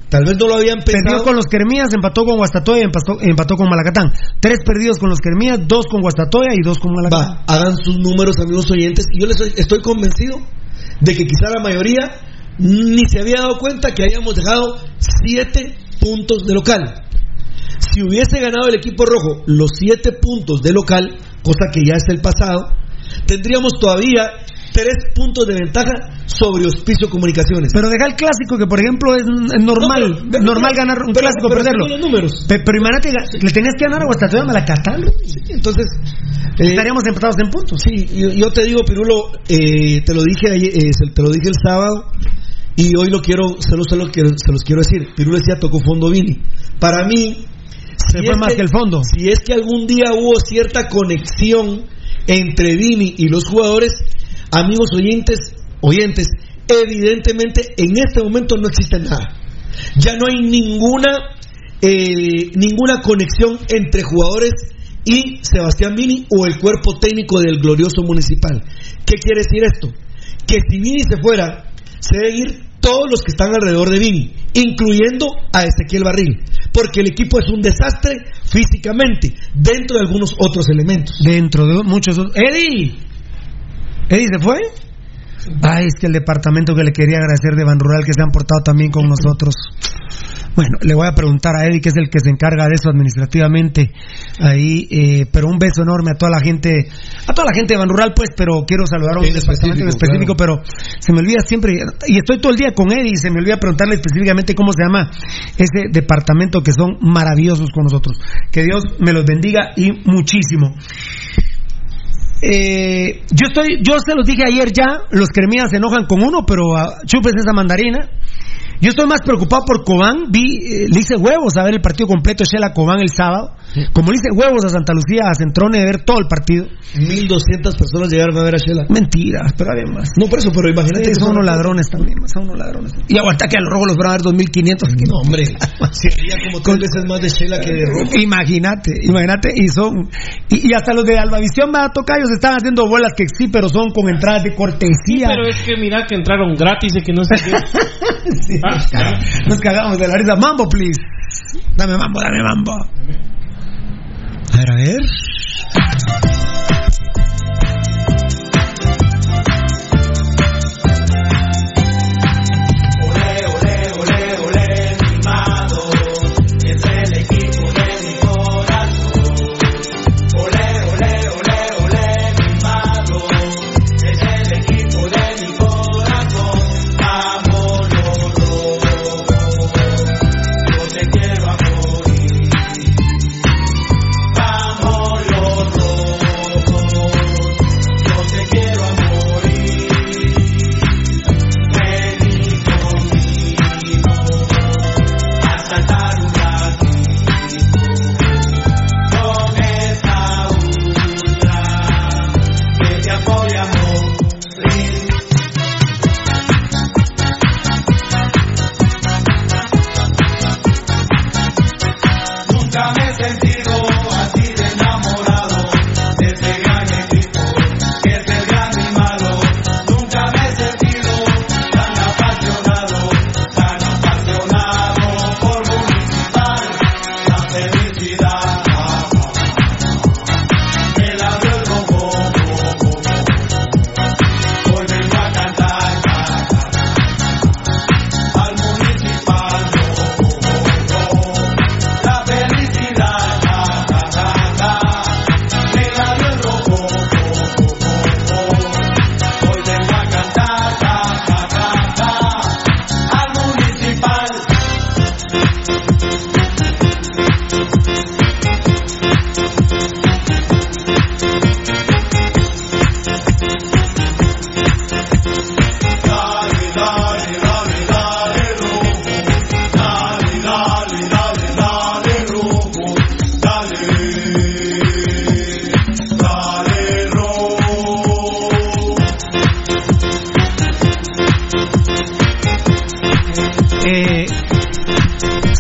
Tal 0.09 0.25
vez 0.25 0.37
no 0.39 0.47
lo 0.47 0.55
habían 0.55 0.79
pensado. 0.79 1.03
Perdió 1.03 1.25
con 1.25 1.37
los 1.37 1.47
Quermías, 1.47 1.89
empató 1.93 2.25
con 2.25 2.37
Guastatoya 2.37 2.81
y 2.81 2.85
empató, 2.85 3.19
empató 3.21 3.57
con 3.57 3.69
Malacatán. 3.69 4.13
Tres 4.41 4.59
perdidos 4.65 4.99
con 4.99 5.11
los 5.11 5.19
Quermías, 5.19 5.67
dos 5.67 5.87
con 5.87 6.01
Guastatoya 6.01 6.55
y 6.55 6.63
dos 6.63 6.79
con 6.79 6.93
Malacatán. 6.95 7.39
Va, 7.39 7.55
hagan 7.55 7.77
sus 7.77 7.99
números, 7.99 8.37
amigos 8.39 8.71
oyentes. 8.71 9.07
Y 9.13 9.21
yo 9.21 9.27
les 9.27 9.41
estoy, 9.41 9.61
estoy 9.61 9.83
convencido 9.83 10.39
de 11.01 11.15
que 11.15 11.27
quizá 11.27 11.51
la 11.51 11.63
mayoría 11.63 12.21
ni 12.59 13.03
se 13.09 13.21
había 13.21 13.41
dado 13.41 13.59
cuenta 13.59 13.95
que 13.95 14.05
habíamos 14.05 14.35
dejado 14.35 14.79
siete 14.99 15.77
puntos 16.01 16.47
de 16.47 16.55
local. 16.55 17.03
Si 17.79 18.03
hubiese 18.03 18.41
ganado 18.41 18.69
el 18.69 18.77
equipo 18.77 19.05
rojo 19.05 19.43
los 19.47 19.71
siete 19.79 20.13
puntos 20.13 20.63
de 20.63 20.73
local, 20.73 21.19
cosa 21.43 21.67
que 21.73 21.81
ya 21.85 21.95
es 21.95 22.05
el 22.09 22.21
pasado, 22.21 22.77
tendríamos 23.27 23.73
todavía 23.81 24.31
tres 24.77 24.95
puntos 25.15 25.47
de 25.49 25.55
ventaja 25.55 26.21
sobre 26.27 26.67
Hospicio 26.67 27.09
Comunicaciones. 27.09 27.71
Pero 27.73 27.89
deja 27.89 28.07
el 28.07 28.15
clásico, 28.15 28.59
que 28.59 28.67
por 28.67 28.79
ejemplo 28.79 29.17
es, 29.17 29.23
es 29.25 29.65
normal, 29.65 30.21
No, 30.27 30.31
pero- 30.31 30.45
normal 30.45 30.73
pero- 30.77 30.85
ganar 30.85 30.99
un 31.03 31.13
pero- 31.15 31.27
clásico, 31.27 31.49
perderlo. 31.49 31.89
los 31.89 32.01
números. 32.01 32.45
Pe- 32.47 32.61
pero 32.61 32.77
imagínate, 32.79 33.11
le 33.41 33.51
tenías 33.51 33.75
que 33.79 33.85
ganar 33.89 34.03
a 34.03 34.07
Guastatoya 34.07 34.45
Malacatán. 34.45 35.01
entonces, 35.49 35.87
estaríamos 36.59 37.03
empatados 37.07 37.37
en 37.43 37.51
puntos. 37.51 37.81
Sí, 37.83 38.07
yo, 38.15 38.29
yo 38.31 38.51
te 38.53 38.65
digo, 38.65 38.83
Pirulo, 38.85 39.33
eh, 39.49 40.03
te 40.05 40.13
lo 40.15 40.23
dije 40.23 40.51
ayer, 40.53 40.73
eh, 40.75 40.91
te 41.15 41.23
lo 41.23 41.31
dije 41.31 41.49
el 41.49 41.55
sábado 41.65 42.13
y 42.77 42.93
hoy 42.99 43.09
lo 43.09 43.23
quiero, 43.23 43.57
se 43.59 43.77
los, 43.77 43.87
se 43.89 43.97
los 43.97 44.11
quiero, 44.11 44.29
se 44.37 44.53
los 44.53 44.63
quiero 44.63 44.83
decir. 44.83 45.09
Pirulo 45.17 45.39
decía 45.39 45.59
tocó 45.59 45.81
fondo 45.81 46.11
Vini. 46.11 46.43
Para 46.79 47.07
mí, 47.07 47.47
Se 47.97 48.23
fue 48.23 48.37
más 48.37 48.53
que 48.55 48.61
el 48.61 48.69
fondo. 48.69 49.01
Si 49.03 49.29
es 49.31 49.41
que 49.41 49.55
algún 49.55 49.87
día 49.87 50.13
hubo 50.13 50.39
cierta 50.39 50.87
conexión 50.89 51.87
entre 52.27 52.77
Vini 52.77 53.15
y 53.17 53.29
los 53.29 53.47
jugadores, 53.47 53.93
amigos 54.53 54.89
oyentes, 54.95 55.39
oyentes, 55.81 56.29
evidentemente 56.69 57.63
en 57.77 57.97
este 58.07 58.23
momento 58.23 58.57
no 58.57 58.69
existe 58.69 58.99
nada. 58.99 59.29
Ya 59.99 60.17
no 60.17 60.27
hay 60.31 60.43
ninguna 60.49 61.37
eh, 61.83 62.51
ninguna 62.55 63.01
conexión 63.03 63.59
entre 63.69 64.03
jugadores 64.03 64.53
y 65.05 65.39
Sebastián 65.43 65.95
Vini 65.95 66.27
o 66.37 66.47
el 66.47 66.59
cuerpo 66.59 66.99
técnico 66.99 67.39
del 67.41 67.59
glorioso 67.61 68.03
municipal. 68.03 68.63
¿Qué 69.05 69.15
quiere 69.21 69.43
decir 69.43 69.63
esto? 69.63 69.89
Que 70.47 70.59
si 70.69 70.79
Vini 70.81 71.01
se 71.09 71.21
fuera, 71.23 71.71
se 72.01 72.17
deben 72.19 72.37
ir 72.39 72.61
todos 72.81 73.11
los 73.11 73.21
que 73.23 73.33
están 73.33 73.53
alrededor 73.55 73.91
de 73.91 73.99
Vini, 73.99 74.33
incluyendo 74.55 75.27
a 75.53 75.65
Ezequiel 75.65 76.05
Barril, 76.05 76.39
porque 76.73 77.01
el 77.01 77.09
equipo 77.09 77.39
es 77.41 77.49
un 77.49 77.61
desastre 77.61 78.17
físicamente, 78.45 79.35
dentro 79.55 79.99
de 79.99 80.05
algunos 80.07 80.35
otros 80.39 80.67
elementos. 80.69 81.17
Dentro 81.23 81.67
de 81.67 81.83
muchos. 81.85 82.19
otros- 82.19 82.35
¡Eddie! 82.37 82.95
¿Eddie 84.09 84.29
se 84.33 84.39
fue? 84.39 84.61
Ay, 85.63 85.87
es 85.87 85.95
que 86.01 86.07
el 86.07 86.13
departamento 86.13 86.75
que 86.75 86.83
le 86.83 86.93
quería 86.93 87.19
agradecer 87.19 87.55
de 87.57 87.65
Ban 87.65 87.79
Rural 87.79 88.05
que 88.05 88.13
se 88.13 88.23
han 88.23 88.31
portado 88.31 88.63
también 88.65 88.91
con 88.91 89.07
nosotros. 89.09 89.55
Bueno, 90.57 90.79
le 90.81 90.95
voy 90.95 91.07
a 91.07 91.13
preguntar 91.13 91.55
a 91.55 91.67
Eddie, 91.67 91.83
que 91.83 91.91
es 91.91 91.97
el 91.97 92.09
que 92.09 92.19
se 92.19 92.31
encarga 92.31 92.67
de 92.67 92.77
eso 92.81 92.89
administrativamente 92.89 93.93
ahí, 94.41 94.89
eh, 94.91 95.27
pero 95.31 95.49
un 95.49 95.59
beso 95.59 95.83
enorme 95.83 96.13
a 96.13 96.15
toda 96.15 96.31
la 96.31 96.41
gente, 96.41 96.89
a 97.29 97.33
toda 97.35 97.49
la 97.49 97.55
gente 97.55 97.75
de 97.75 97.79
Ban 97.79 97.89
Rural, 97.91 98.15
pues, 98.17 98.31
pero 98.35 98.65
quiero 98.67 98.87
saludar 98.87 99.17
a 99.17 99.21
un 99.21 99.27
En 99.27 99.35
departamento 99.35 99.83
en 99.83 99.89
específico, 99.89 100.33
específico, 100.33 100.35
pero 100.35 100.63
se 100.99 101.13
me 101.13 101.21
olvida 101.21 101.41
siempre, 101.45 101.75
y 102.09 102.17
estoy 102.17 102.41
todo 102.41 102.53
el 102.53 102.59
día 102.59 102.73
con 102.73 102.91
Eddie, 102.91 103.13
y 103.13 103.17
se 103.17 103.31
me 103.31 103.41
olvida 103.41 103.59
preguntarle 103.59 103.97
específicamente 103.97 104.55
cómo 104.55 104.73
se 104.73 104.83
llama 104.83 105.11
ese 105.59 105.93
departamento 105.93 106.63
que 106.63 106.73
son 106.73 106.97
maravillosos 107.03 107.69
con 107.71 107.85
nosotros. 107.85 108.17
Que 108.51 108.65
Dios 108.65 108.83
me 108.99 109.13
los 109.13 109.27
bendiga 109.27 109.73
y 109.77 109.93
muchísimo. 110.09 110.73
Eh, 112.49 113.23
yo 113.33 113.49
estoy, 113.49 113.79
yo 113.83 113.97
se 113.99 114.15
los 114.15 114.25
dije 114.25 114.45
ayer 114.47 114.71
ya, 114.73 115.03
los 115.11 115.29
cremías 115.31 115.71
se 115.71 115.79
enojan 115.79 116.07
con 116.07 116.23
uno, 116.23 116.47
pero 116.47 116.77
ah, 116.77 117.01
chupes 117.05 117.33
esa 117.37 117.53
mandarina. 117.53 118.09
Yo 118.81 118.91
estoy 118.91 119.07
más 119.07 119.21
preocupado 119.25 119.63
por 119.67 119.85
Cobán. 119.85 120.31
Vi, 120.31 120.59
eh, 120.59 120.87
le 120.93 121.01
hice 121.01 121.17
huevos 121.17 121.57
a 121.57 121.65
ver 121.65 121.75
el 121.75 121.81
partido 121.81 122.07
completo 122.09 122.45
de 122.45 122.49
Shela 122.53 122.73
Cobán 122.73 123.01
el 123.01 123.09
sábado. 123.09 123.53
Como 123.93 124.11
le 124.11 124.17
hice 124.17 124.31
huevos 124.33 124.65
a 124.65 124.69
Santa 124.69 124.93
Lucía, 124.95 125.29
a 125.29 125.35
Centrone 125.35 125.79
de 125.79 125.85
ver 125.85 126.05
todo 126.05 126.19
el 126.19 126.27
partido. 126.29 126.67
1200 126.97 127.75
personas 127.77 128.09
llegaron 128.11 128.37
a 128.39 128.43
ver 128.43 128.55
a 128.55 128.59
Shela. 128.59 128.85
Mentira, 128.89 129.41
pero 129.57 129.71
había 129.73 129.87
más. 129.93 130.09
No, 130.19 130.27
por 130.27 130.39
eso, 130.39 130.51
pero 130.55 130.69
imagínate 130.71 131.11
Eh, 131.11 131.13
que 131.13 131.15
son 131.21 131.31
unos 131.33 131.45
ladrones 131.45 131.89
también, 131.91 132.17
son 132.33 132.45
unos 132.45 132.59
ladrones. 132.59 132.93
Y 133.09 133.19
aguanta 133.19 133.49
que 133.49 133.57
a 133.57 133.61
los 133.61 133.71
rojos 133.71 133.89
los 133.89 133.97
van 133.97 134.09
a 134.09 134.13
ver 134.13 134.23
2500. 134.23 134.89
aquí. 134.93 135.05
No, 135.09 135.17
hombre, 135.25 135.45
sería 135.93 136.37
como 136.47 136.61
tres 136.63 136.79
veces 136.79 137.05
más 137.09 137.21
de 137.21 137.29
Shela 137.29 137.61
que 137.61 137.73
de 137.73 137.85
rojo. 137.87 138.13
Imagínate, 138.19 138.93
imagínate, 139.03 139.53
y 139.55 139.69
son, 139.69 140.09
y, 140.49 140.69
y 140.69 140.73
hasta 140.75 140.93
los 140.95 141.05
de 141.05 141.19
Albavisión, 141.19 141.73
va 141.75 141.91
Tocayos 141.93 142.31
están 142.31 142.55
haciendo 142.57 142.87
bolas 142.89 143.13
que 143.17 143.25
sí, 143.29 143.49
pero 143.49 143.69
son 143.69 143.91
con 143.93 144.09
entradas 144.09 144.45
de 144.45 144.55
cortesía. 144.55 145.29
Pero 145.29 145.47
es 145.49 145.63
que 145.63 145.77
mira 145.77 146.07
que 146.07 146.15
entraron 146.15 146.55
gratis 146.55 146.93
y 146.97 147.03
que 147.03 147.13
no 147.13 147.25
sé 147.25 147.35
qué. 147.45 147.53
Sí, 148.27 148.61
nos 148.75 148.87
caga- 148.89 149.19
nos 149.49 149.61
cagamos 149.61 149.99
de 149.99 150.09
la 150.09 150.17
risa. 150.17 150.37
Mambo, 150.37 150.69
please. 150.69 151.01
Dame 151.77 151.97
mambo, 151.97 152.21
dame 152.21 152.43
mambo. 152.43 152.73
A 152.73 154.57
ver, 154.57 154.71
a 154.71 154.77
ver. 154.77 155.01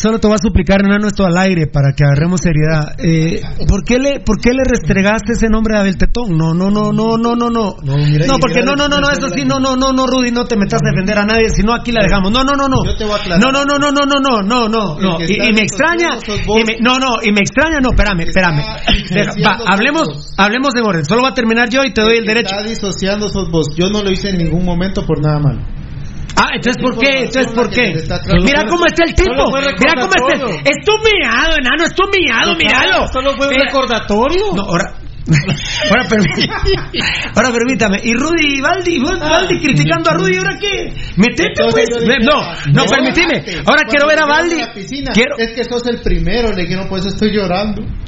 Solo 0.06 0.20
te 0.20 0.28
voy 0.28 0.36
a 0.36 0.38
suplicar, 0.38 0.82
enano, 0.84 1.08
esto 1.08 1.26
al 1.26 1.36
aire 1.36 1.66
para 1.66 1.90
que 1.90 2.04
agarremos 2.04 2.40
seriedad. 2.40 2.94
Eh, 3.02 3.42
¿por, 3.66 3.82
qué 3.82 3.98
le, 3.98 4.20
¿Por 4.20 4.38
qué 4.38 4.52
le 4.52 4.62
restregaste 4.62 5.32
ese 5.32 5.48
nombre 5.48 5.76
a 5.76 5.80
Abel 5.80 5.98
Tetón? 5.98 6.38
No, 6.38 6.54
no, 6.54 6.70
no, 6.70 6.92
no, 6.92 7.18
no, 7.18 7.34
no, 7.34 7.50
no. 7.50 7.74
No, 7.82 8.38
porque 8.40 8.62
no, 8.62 8.76
no, 8.76 8.86
no, 8.86 9.00
no, 9.00 9.10
eso 9.10 9.28
sí, 9.34 9.42
no, 9.44 9.58
no, 9.58 9.74
no, 9.74 9.92
no, 9.92 10.06
Rudy, 10.06 10.30
no 10.30 10.44
te 10.44 10.56
metas 10.56 10.80
a 10.80 10.90
defender 10.94 11.18
a 11.18 11.26
nadie, 11.26 11.50
si 11.50 11.64
no 11.64 11.74
aquí 11.74 11.90
la 11.90 12.04
dejamos. 12.04 12.30
No, 12.30 12.44
no, 12.44 12.54
no, 12.54 12.68
no. 12.68 12.84
Yo 12.84 12.96
te 12.96 13.02
voy 13.04 13.14
a 13.14 13.16
aclarar. 13.16 13.42
No, 13.42 13.50
no, 13.50 13.64
no, 13.64 13.78
no, 13.80 13.90
no, 13.90 14.06
no, 14.06 14.42
no, 14.42 14.68
no, 14.68 15.00
no, 15.00 15.18
Y, 15.22 15.48
y 15.48 15.52
me 15.52 15.62
extraña, 15.62 16.18
y 16.24 16.62
me- 16.64 16.76
no, 16.78 17.00
no, 17.00 17.08
y 17.24 17.32
me 17.32 17.40
extraña, 17.40 17.80
no, 17.82 17.88
espérame, 17.90 18.20
espérame. 18.28 18.62
Va, 19.44 19.58
hablemos, 19.66 20.32
hablemos 20.36 20.70
en 20.76 20.84
orden. 20.86 21.04
Solo 21.04 21.22
va 21.22 21.30
a 21.30 21.34
terminar 21.34 21.68
yo 21.68 21.80
y 21.82 21.92
te 21.92 22.02
doy 22.02 22.18
el 22.18 22.26
derecho. 22.26 22.54
Está 22.54 22.68
disociando 22.68 23.28
sos 23.28 23.50
vos. 23.50 23.66
Yo 23.74 23.90
no 23.90 24.04
lo 24.04 24.12
hice 24.12 24.30
en 24.30 24.38
ningún 24.38 24.64
momento 24.64 25.04
por 25.04 25.20
nada 25.20 25.40
malo. 25.40 25.62
Ah, 26.38 26.50
entonces 26.54 26.82
¿por 26.82 26.98
qué? 26.98 27.24
Entonces 27.24 27.52
¿por 27.52 27.70
qué? 27.70 27.92
que 27.92 28.40
Mira 28.42 28.62
cómo 28.68 28.86
está 28.86 29.04
el 29.04 29.14
tipo. 29.14 29.32
Mira 29.78 29.94
cómo 30.00 30.12
está. 30.14 30.46
Es 30.70 30.84
tu 30.84 30.92
miado, 30.98 31.56
enano, 31.58 31.84
es 31.84 31.94
tu 31.94 32.02
miado, 32.10 32.54
míralo. 32.56 33.08
Solo 33.12 33.32
fue 33.36 33.48
un 33.48 33.54
recordatorio. 33.54 34.44
No, 34.54 34.62
ahora. 34.62 34.84
Ahora, 35.90 36.04
permí- 36.08 36.48
ahora 37.34 37.50
permítame. 37.50 37.98
Y 38.04 38.14
Rudy 38.14 38.58
y 38.58 38.60
Valdi, 38.60 39.00
vos, 39.00 39.18
Valdi 39.18 39.58
criticando 39.58 40.10
a 40.10 40.14
Rudy, 40.14 40.36
¿ahora 40.36 40.56
qué? 40.56 40.94
Metete 41.16 41.64
pues. 41.72 41.88
No, 42.24 42.40
no, 42.72 42.82
antes, 43.42 43.58
Ahora 43.66 43.82
quiero 43.88 44.06
ver 44.06 44.22
a 44.22 44.26
Valdi. 44.26 44.54
la 44.60 44.72
piscina, 44.72 45.10
Quiero, 45.12 45.36
Es 45.36 45.50
que 45.52 45.64
sos 45.64 45.84
el 45.88 46.00
primero, 46.00 46.52
le 46.52 46.62
dije, 46.62 46.76
no, 46.76 46.88
por 46.88 47.00
eso 47.00 47.08
estoy 47.08 47.32
llorando. 47.34 47.82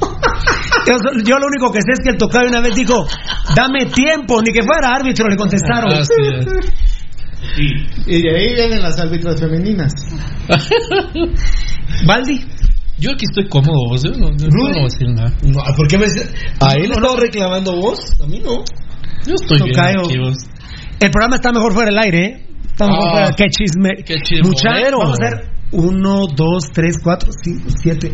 yo, 0.87 0.95
yo 1.25 1.37
lo 1.39 1.47
único 1.47 1.73
que 1.73 1.79
sé 1.81 1.91
es 1.91 1.99
que 2.01 2.11
el 2.11 2.17
tocayo 2.17 2.47
una 2.47 2.61
vez 2.61 2.73
dijo, 2.73 3.05
dame 3.53 3.83
tiempo, 3.93 4.41
ni 4.41 4.53
que 4.53 4.63
fuera 4.63 4.95
árbitro, 4.95 5.27
le 5.27 5.35
contestaron. 5.35 5.91
Y 8.07 8.21
de 8.21 8.35
ahí 8.35 8.53
vienen 8.55 8.81
las 8.81 8.99
árbitras 8.99 9.39
femeninas. 9.39 9.91
Valdi. 12.07 12.39
Yo 12.97 13.11
aquí 13.11 13.25
estoy 13.29 13.47
cómodo, 13.47 13.87
vos. 13.89 14.03
Yo 14.03 14.11
no, 14.11 14.27
no 14.29 14.47
voy 14.49 14.79
a 14.79 14.83
decir 14.83 15.07
nada. 15.09 15.31
No, 15.43 15.61
¿Por 15.75 15.87
qué 15.87 15.97
me 15.97 16.05
A 16.05 16.73
él 16.73 16.91
estaba 16.91 17.17
reclamando 17.19 17.75
vos, 17.77 17.99
a 18.21 18.27
mí 18.27 18.41
no. 18.43 18.57
Yo 19.25 19.35
estoy 19.35 19.69
bien 19.69 19.79
aquí, 19.79 20.17
vos. 20.19 20.37
El 20.99 21.09
programa 21.11 21.37
está 21.37 21.51
mejor 21.53 21.73
fuera 21.73 21.89
del 21.91 21.99
aire, 21.99 22.25
¿eh? 22.25 22.45
Está 22.65 22.87
mejor 22.87 23.07
Ah, 23.07 23.11
fuera. 23.11 23.29
Qué 23.37 23.45
chisme. 23.49 23.89
qué. 24.05 24.15
Mucha- 24.43 24.69
Vamos 24.91 25.17
a 25.19 25.25
hacer 25.25 25.49
uno, 25.71 26.25
dos, 26.35 26.63
tres, 26.73 26.97
cuatro, 27.01 27.29
cinco, 27.41 27.69
siete, 27.81 28.11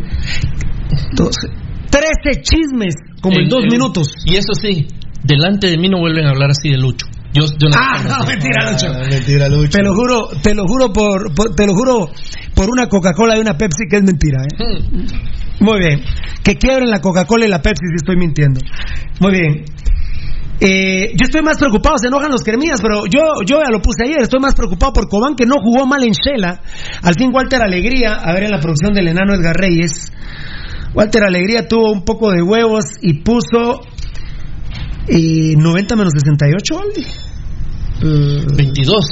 doce, 1.14 1.48
trece 1.90 2.42
chismes 2.42 2.94
como 3.20 3.38
en, 3.40 3.48
dos 3.48 3.64
minutos. 3.70 4.12
Y 4.24 4.36
eso 4.36 4.52
sí, 4.54 4.86
delante 5.24 5.68
de 5.68 5.78
mí 5.78 5.88
no 5.88 5.98
vuelven 5.98 6.26
a 6.26 6.30
hablar 6.30 6.50
así 6.50 6.70
de 6.70 6.76
Lucho. 6.78 7.06
Yo, 7.36 7.44
yo 7.58 7.68
no 7.68 7.76
Ah, 7.78 8.02
no, 8.02 8.26
mentira, 8.26 8.70
Lucho. 8.70 8.86
Ah, 8.88 9.06
mentira, 9.10 9.48
Lucho. 9.48 9.68
Te 9.70 9.82
lo 9.82 9.94
juro, 9.94 10.28
te 10.42 10.54
lo 10.54 10.64
juro 10.66 10.92
por, 10.92 11.34
por- 11.34 11.54
te 11.54 11.66
lo 11.66 11.74
juro 11.74 12.08
por 12.54 12.70
una 12.70 12.86
Coca-Cola 12.88 13.36
y 13.36 13.40
una 13.40 13.56
Pepsi 13.58 13.84
que 13.90 13.96
es 13.98 14.02
mentira, 14.02 14.42
¿eh? 14.42 14.78
Hmm. 14.82 15.64
Muy 15.64 15.78
bien. 15.78 16.00
Que 16.42 16.56
quiebren 16.56 16.88
la 16.90 17.00
Coca-Cola 17.00 17.44
y 17.46 17.48
la 17.48 17.60
Pepsi 17.60 17.84
si 17.90 17.96
estoy 17.96 18.16
mintiendo. 18.16 18.60
Muy 19.20 19.32
bien. 19.32 19.64
Eh, 20.60 21.10
yo 21.12 21.24
estoy 21.24 21.42
más 21.42 21.58
preocupado, 21.58 21.98
se 21.98 22.06
enojan 22.06 22.30
los 22.30 22.42
cremías, 22.42 22.80
pero 22.80 23.04
yo, 23.04 23.20
yo 23.46 23.58
ya 23.62 23.70
lo 23.70 23.82
puse 23.82 24.04
ayer, 24.04 24.22
estoy 24.22 24.40
más 24.40 24.54
preocupado 24.54 24.94
por 24.94 25.06
Cobán 25.08 25.34
que 25.36 25.44
no 25.44 25.56
jugó 25.62 25.84
mal 25.86 26.02
en 26.02 26.12
Shela. 26.12 26.62
Al 27.02 27.14
fin 27.14 27.30
Walter 27.34 27.60
Alegría, 27.62 28.14
a 28.14 28.32
ver 28.32 28.44
en 28.44 28.50
la 28.52 28.58
producción 28.60 28.94
del 28.94 29.08
enano 29.08 29.34
Edgar 29.34 29.54
Reyes. 29.56 30.10
Walter 30.94 31.24
Alegría 31.24 31.68
tuvo 31.68 31.92
un 31.92 32.04
poco 32.06 32.30
de 32.30 32.40
huevos 32.40 32.84
y 33.02 33.20
puso 33.22 33.82
eh, 35.08 35.54
90 35.56 35.94
menos 35.96 36.12
68, 36.18 36.80
Valdi. 38.06 38.56
22. 38.56 39.04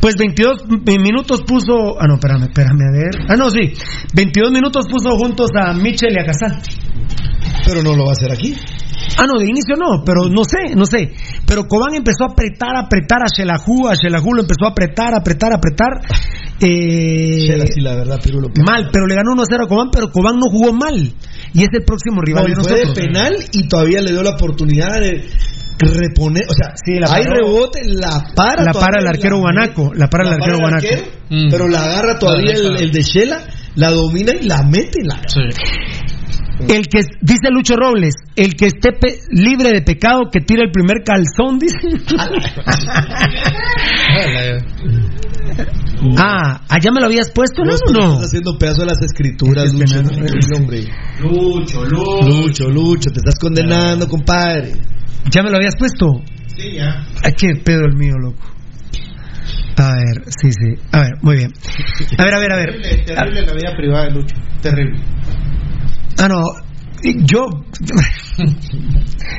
Pues 0.00 0.14
22 0.18 0.64
mi- 0.84 0.98
minutos 0.98 1.42
puso. 1.46 1.96
Ah, 2.00 2.06
no, 2.08 2.14
espérame, 2.14 2.44
espérame, 2.44 2.80
a 2.82 2.92
ver. 2.96 3.26
Ah, 3.28 3.36
no, 3.36 3.50
sí. 3.50 3.72
22 4.14 4.50
minutos 4.50 4.86
puso 4.90 5.16
juntos 5.16 5.50
a 5.56 5.72
Michel 5.74 6.12
y 6.16 6.18
a 6.20 6.24
Casal. 6.24 6.60
Pero 7.64 7.82
no 7.82 7.94
lo 7.96 8.04
va 8.04 8.10
a 8.10 8.12
hacer 8.12 8.32
aquí. 8.32 8.54
Ah, 9.18 9.26
no, 9.26 9.38
de 9.38 9.44
inicio 9.44 9.76
no, 9.76 10.02
pero 10.04 10.28
no 10.28 10.42
sé, 10.44 10.74
no 10.74 10.86
sé. 10.86 11.12
Pero 11.46 11.68
Cobán 11.68 11.94
empezó 11.94 12.24
a 12.24 12.32
apretar, 12.32 12.74
apretar 12.76 13.20
a 13.22 13.26
Shelahu, 13.32 13.88
a 13.88 13.94
Shelahu 13.94 14.32
lo 14.34 14.42
empezó 14.42 14.64
a 14.66 14.70
apretar, 14.70 15.14
apretar, 15.14 15.52
apretar. 15.52 16.00
Eh, 16.60 17.66
sí, 17.72 17.80
la 17.80 17.94
verdad, 17.96 18.20
Pirulo. 18.22 18.48
mal, 18.66 18.88
pero 18.92 19.06
le 19.06 19.14
ganó 19.16 19.32
1-0 19.34 19.64
a 19.64 19.68
Cobán, 19.68 19.90
pero 19.92 20.10
Cobán 20.10 20.36
no 20.36 20.46
jugó 20.50 20.72
mal. 20.72 20.94
Y 21.52 21.62
es 21.62 21.68
el 21.72 21.84
próximo 21.84 22.22
rival 22.22 22.44
No, 22.44 22.48
y 22.50 22.54
de 22.54 22.62
fue 22.62 22.86
de 22.86 22.92
penal 22.94 23.34
y 23.52 23.68
todavía 23.68 24.00
le 24.00 24.12
dio 24.12 24.22
la 24.22 24.30
oportunidad 24.30 25.00
de 25.00 25.28
reponer. 25.78 26.44
O 26.48 26.54
sea, 26.54 26.74
Sí, 26.76 26.98
la 26.98 27.12
hay 27.12 27.24
rebote, 27.24 27.80
la 27.84 28.24
para. 28.34 28.64
La 28.64 28.72
para 28.72 29.00
el 29.00 29.06
arquero 29.06 29.36
la- 29.36 29.40
guanaco, 29.42 29.92
la 29.94 30.08
para 30.08 30.28
el 30.28 30.34
arquero 30.34 30.58
guanaco. 30.58 30.86
Mm. 31.30 31.50
Pero 31.50 31.68
la 31.68 31.84
agarra 31.84 32.18
todavía 32.18 32.52
el, 32.54 32.90
de 32.92 33.02
Shela, 33.02 33.40
la 33.76 33.90
domina 33.90 34.32
y 34.40 34.46
la 34.46 34.62
mete. 34.62 35.02
La... 35.04 35.20
Sí. 35.26 35.40
El 36.68 36.86
que, 36.88 37.00
dice 37.20 37.50
Lucho 37.50 37.76
Robles, 37.76 38.14
el 38.36 38.54
que 38.54 38.66
esté 38.66 38.92
pe- 38.92 39.18
libre 39.30 39.72
de 39.72 39.82
pecado 39.82 40.22
que 40.32 40.40
tire 40.40 40.62
el 40.64 40.70
primer 40.70 41.02
calzón, 41.04 41.58
dice. 41.58 41.78
ah, 46.18 46.60
allá 46.68 46.90
me 46.92 47.00
lo 47.00 47.06
habías 47.06 47.30
puesto, 47.30 47.62
¿no? 47.64 47.72
No? 47.92 48.12
estás 48.14 48.26
haciendo 48.26 48.58
pedazo 48.58 48.80
de 48.82 48.86
las 48.86 49.02
escrituras, 49.02 49.64
Es 49.66 49.72
que 49.72 49.78
Lucho. 49.80 50.02
me- 50.02 50.26
tranquilo, 50.26 50.56
hombre. 50.56 50.84
Lucho, 51.20 51.84
Lucho. 51.84 52.28
Lucho, 52.28 52.68
Lucho, 52.68 53.10
te 53.10 53.18
estás 53.18 53.38
condenando, 53.38 54.08
compadre. 54.08 54.72
¿Ya 55.30 55.42
me 55.42 55.50
lo 55.50 55.56
habías 55.56 55.74
puesto? 55.78 56.06
Sí, 56.56 56.72
ya. 56.76 57.04
Ay, 57.22 57.32
qué 57.36 57.54
pedo 57.62 57.84
el 57.86 57.96
mío, 57.96 58.14
loco. 58.20 58.42
A 59.78 59.94
ver, 59.94 60.22
sí, 60.26 60.50
sí. 60.52 60.74
A 60.92 61.00
ver, 61.00 61.12
muy 61.22 61.36
bien. 61.36 61.52
A 62.18 62.24
ver, 62.24 62.34
a 62.34 62.38
ver, 62.38 62.52
a 62.52 62.56
ver. 62.56 62.80
Terrible, 62.82 63.04
terrible 63.14 63.42
la 63.46 63.52
vida 63.54 63.76
privada 63.76 64.04
de 64.04 64.10
Lucho. 64.12 64.36
Terrible. 64.60 65.00
Ah, 66.18 66.28
no. 66.28 66.42
Yo. 67.02 67.46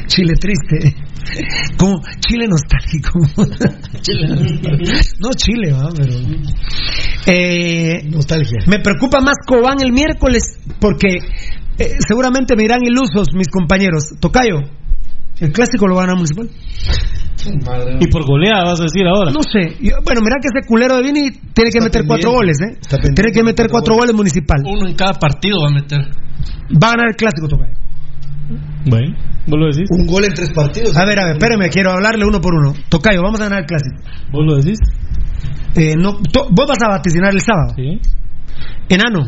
Chile 0.08 0.34
triste. 0.40 0.96
Como 1.78 2.02
Chile 2.20 2.48
nostálgico. 2.48 3.20
no 5.20 5.30
Chile, 5.34 5.72
va, 5.72 5.90
pero. 5.96 6.14
Eh, 7.26 8.04
Nostalgia. 8.10 8.60
me 8.68 8.80
preocupa 8.80 9.22
más 9.22 9.38
Cobán 9.48 9.82
el 9.82 9.94
miércoles 9.94 10.60
porque 10.80 11.20
eh, 11.78 11.96
seguramente 12.06 12.58
me 12.58 12.64
irán 12.64 12.84
ilusos 12.84 13.30
mis 13.34 13.48
compañeros. 13.48 14.10
Tocayo, 14.20 14.58
el 15.40 15.52
clásico 15.52 15.88
lo 15.88 15.96
gana 15.98 16.16
Municipal. 16.16 16.50
Y 18.00 18.08
por 18.08 18.26
goleada 18.26 18.64
vas 18.64 18.80
a 18.80 18.84
decir 18.84 19.06
ahora. 19.06 19.32
No 19.32 19.42
sé. 19.44 19.76
Yo- 19.82 19.98
bueno, 20.06 20.22
mira 20.22 20.38
que 20.42 20.48
ese 20.48 20.66
culero 20.66 20.96
de 20.96 21.04
Vini 21.04 21.30
tiene 21.54 21.72
que 21.72 21.80
Está 21.80 21.84
meter 21.84 22.04
cuatro 22.08 22.32
goles, 22.32 22.58
¿eh? 22.62 22.78
Está 22.80 22.98
Tiene 22.98 23.32
que 23.34 23.44
meter 23.44 23.68
cuatro 23.70 23.96
goles 23.96 24.14
Municipal. 24.16 24.62
Uno 24.66 24.88
en 24.88 24.96
cada 24.96 25.14
partido 25.14 25.58
va 25.62 25.68
a 25.70 25.74
meter. 25.74 26.00
Va 26.82 26.88
a 26.88 26.92
ganar 26.92 27.08
el 27.10 27.16
clásico, 27.16 27.48
Tocayo. 27.50 27.74
Bueno, 28.86 29.16
vos 29.48 29.60
lo 29.60 29.66
decís. 29.68 29.90
Un 29.92 30.06
gol 30.08 30.24
en 30.26 30.34
tres 30.34 30.52
partidos. 30.54 30.96
A 30.96 31.06
ver, 31.06 31.20
a 31.20 31.26
ver, 31.26 31.34
espérame, 31.34 31.70
quiero 31.70 31.92
hablarle 31.92 32.26
uno 32.26 32.40
por 32.40 32.54
uno. 32.54 32.74
Tocayo, 32.90 33.22
vamos 33.22 33.40
a 33.42 33.46
ganar 33.46 33.60
el 33.62 33.66
clásico. 33.66 33.98
Vos 34.32 34.46
lo 34.46 34.56
decís. 34.58 34.80
Eh, 35.76 35.96
no, 35.98 36.14
to- 36.32 36.48
vos 36.52 36.66
vas 36.68 36.78
a 36.82 36.90
vaticinar 36.90 37.34
el 37.34 37.42
sábado. 37.42 37.74
Sí. 37.76 38.00
Enano, 38.90 39.28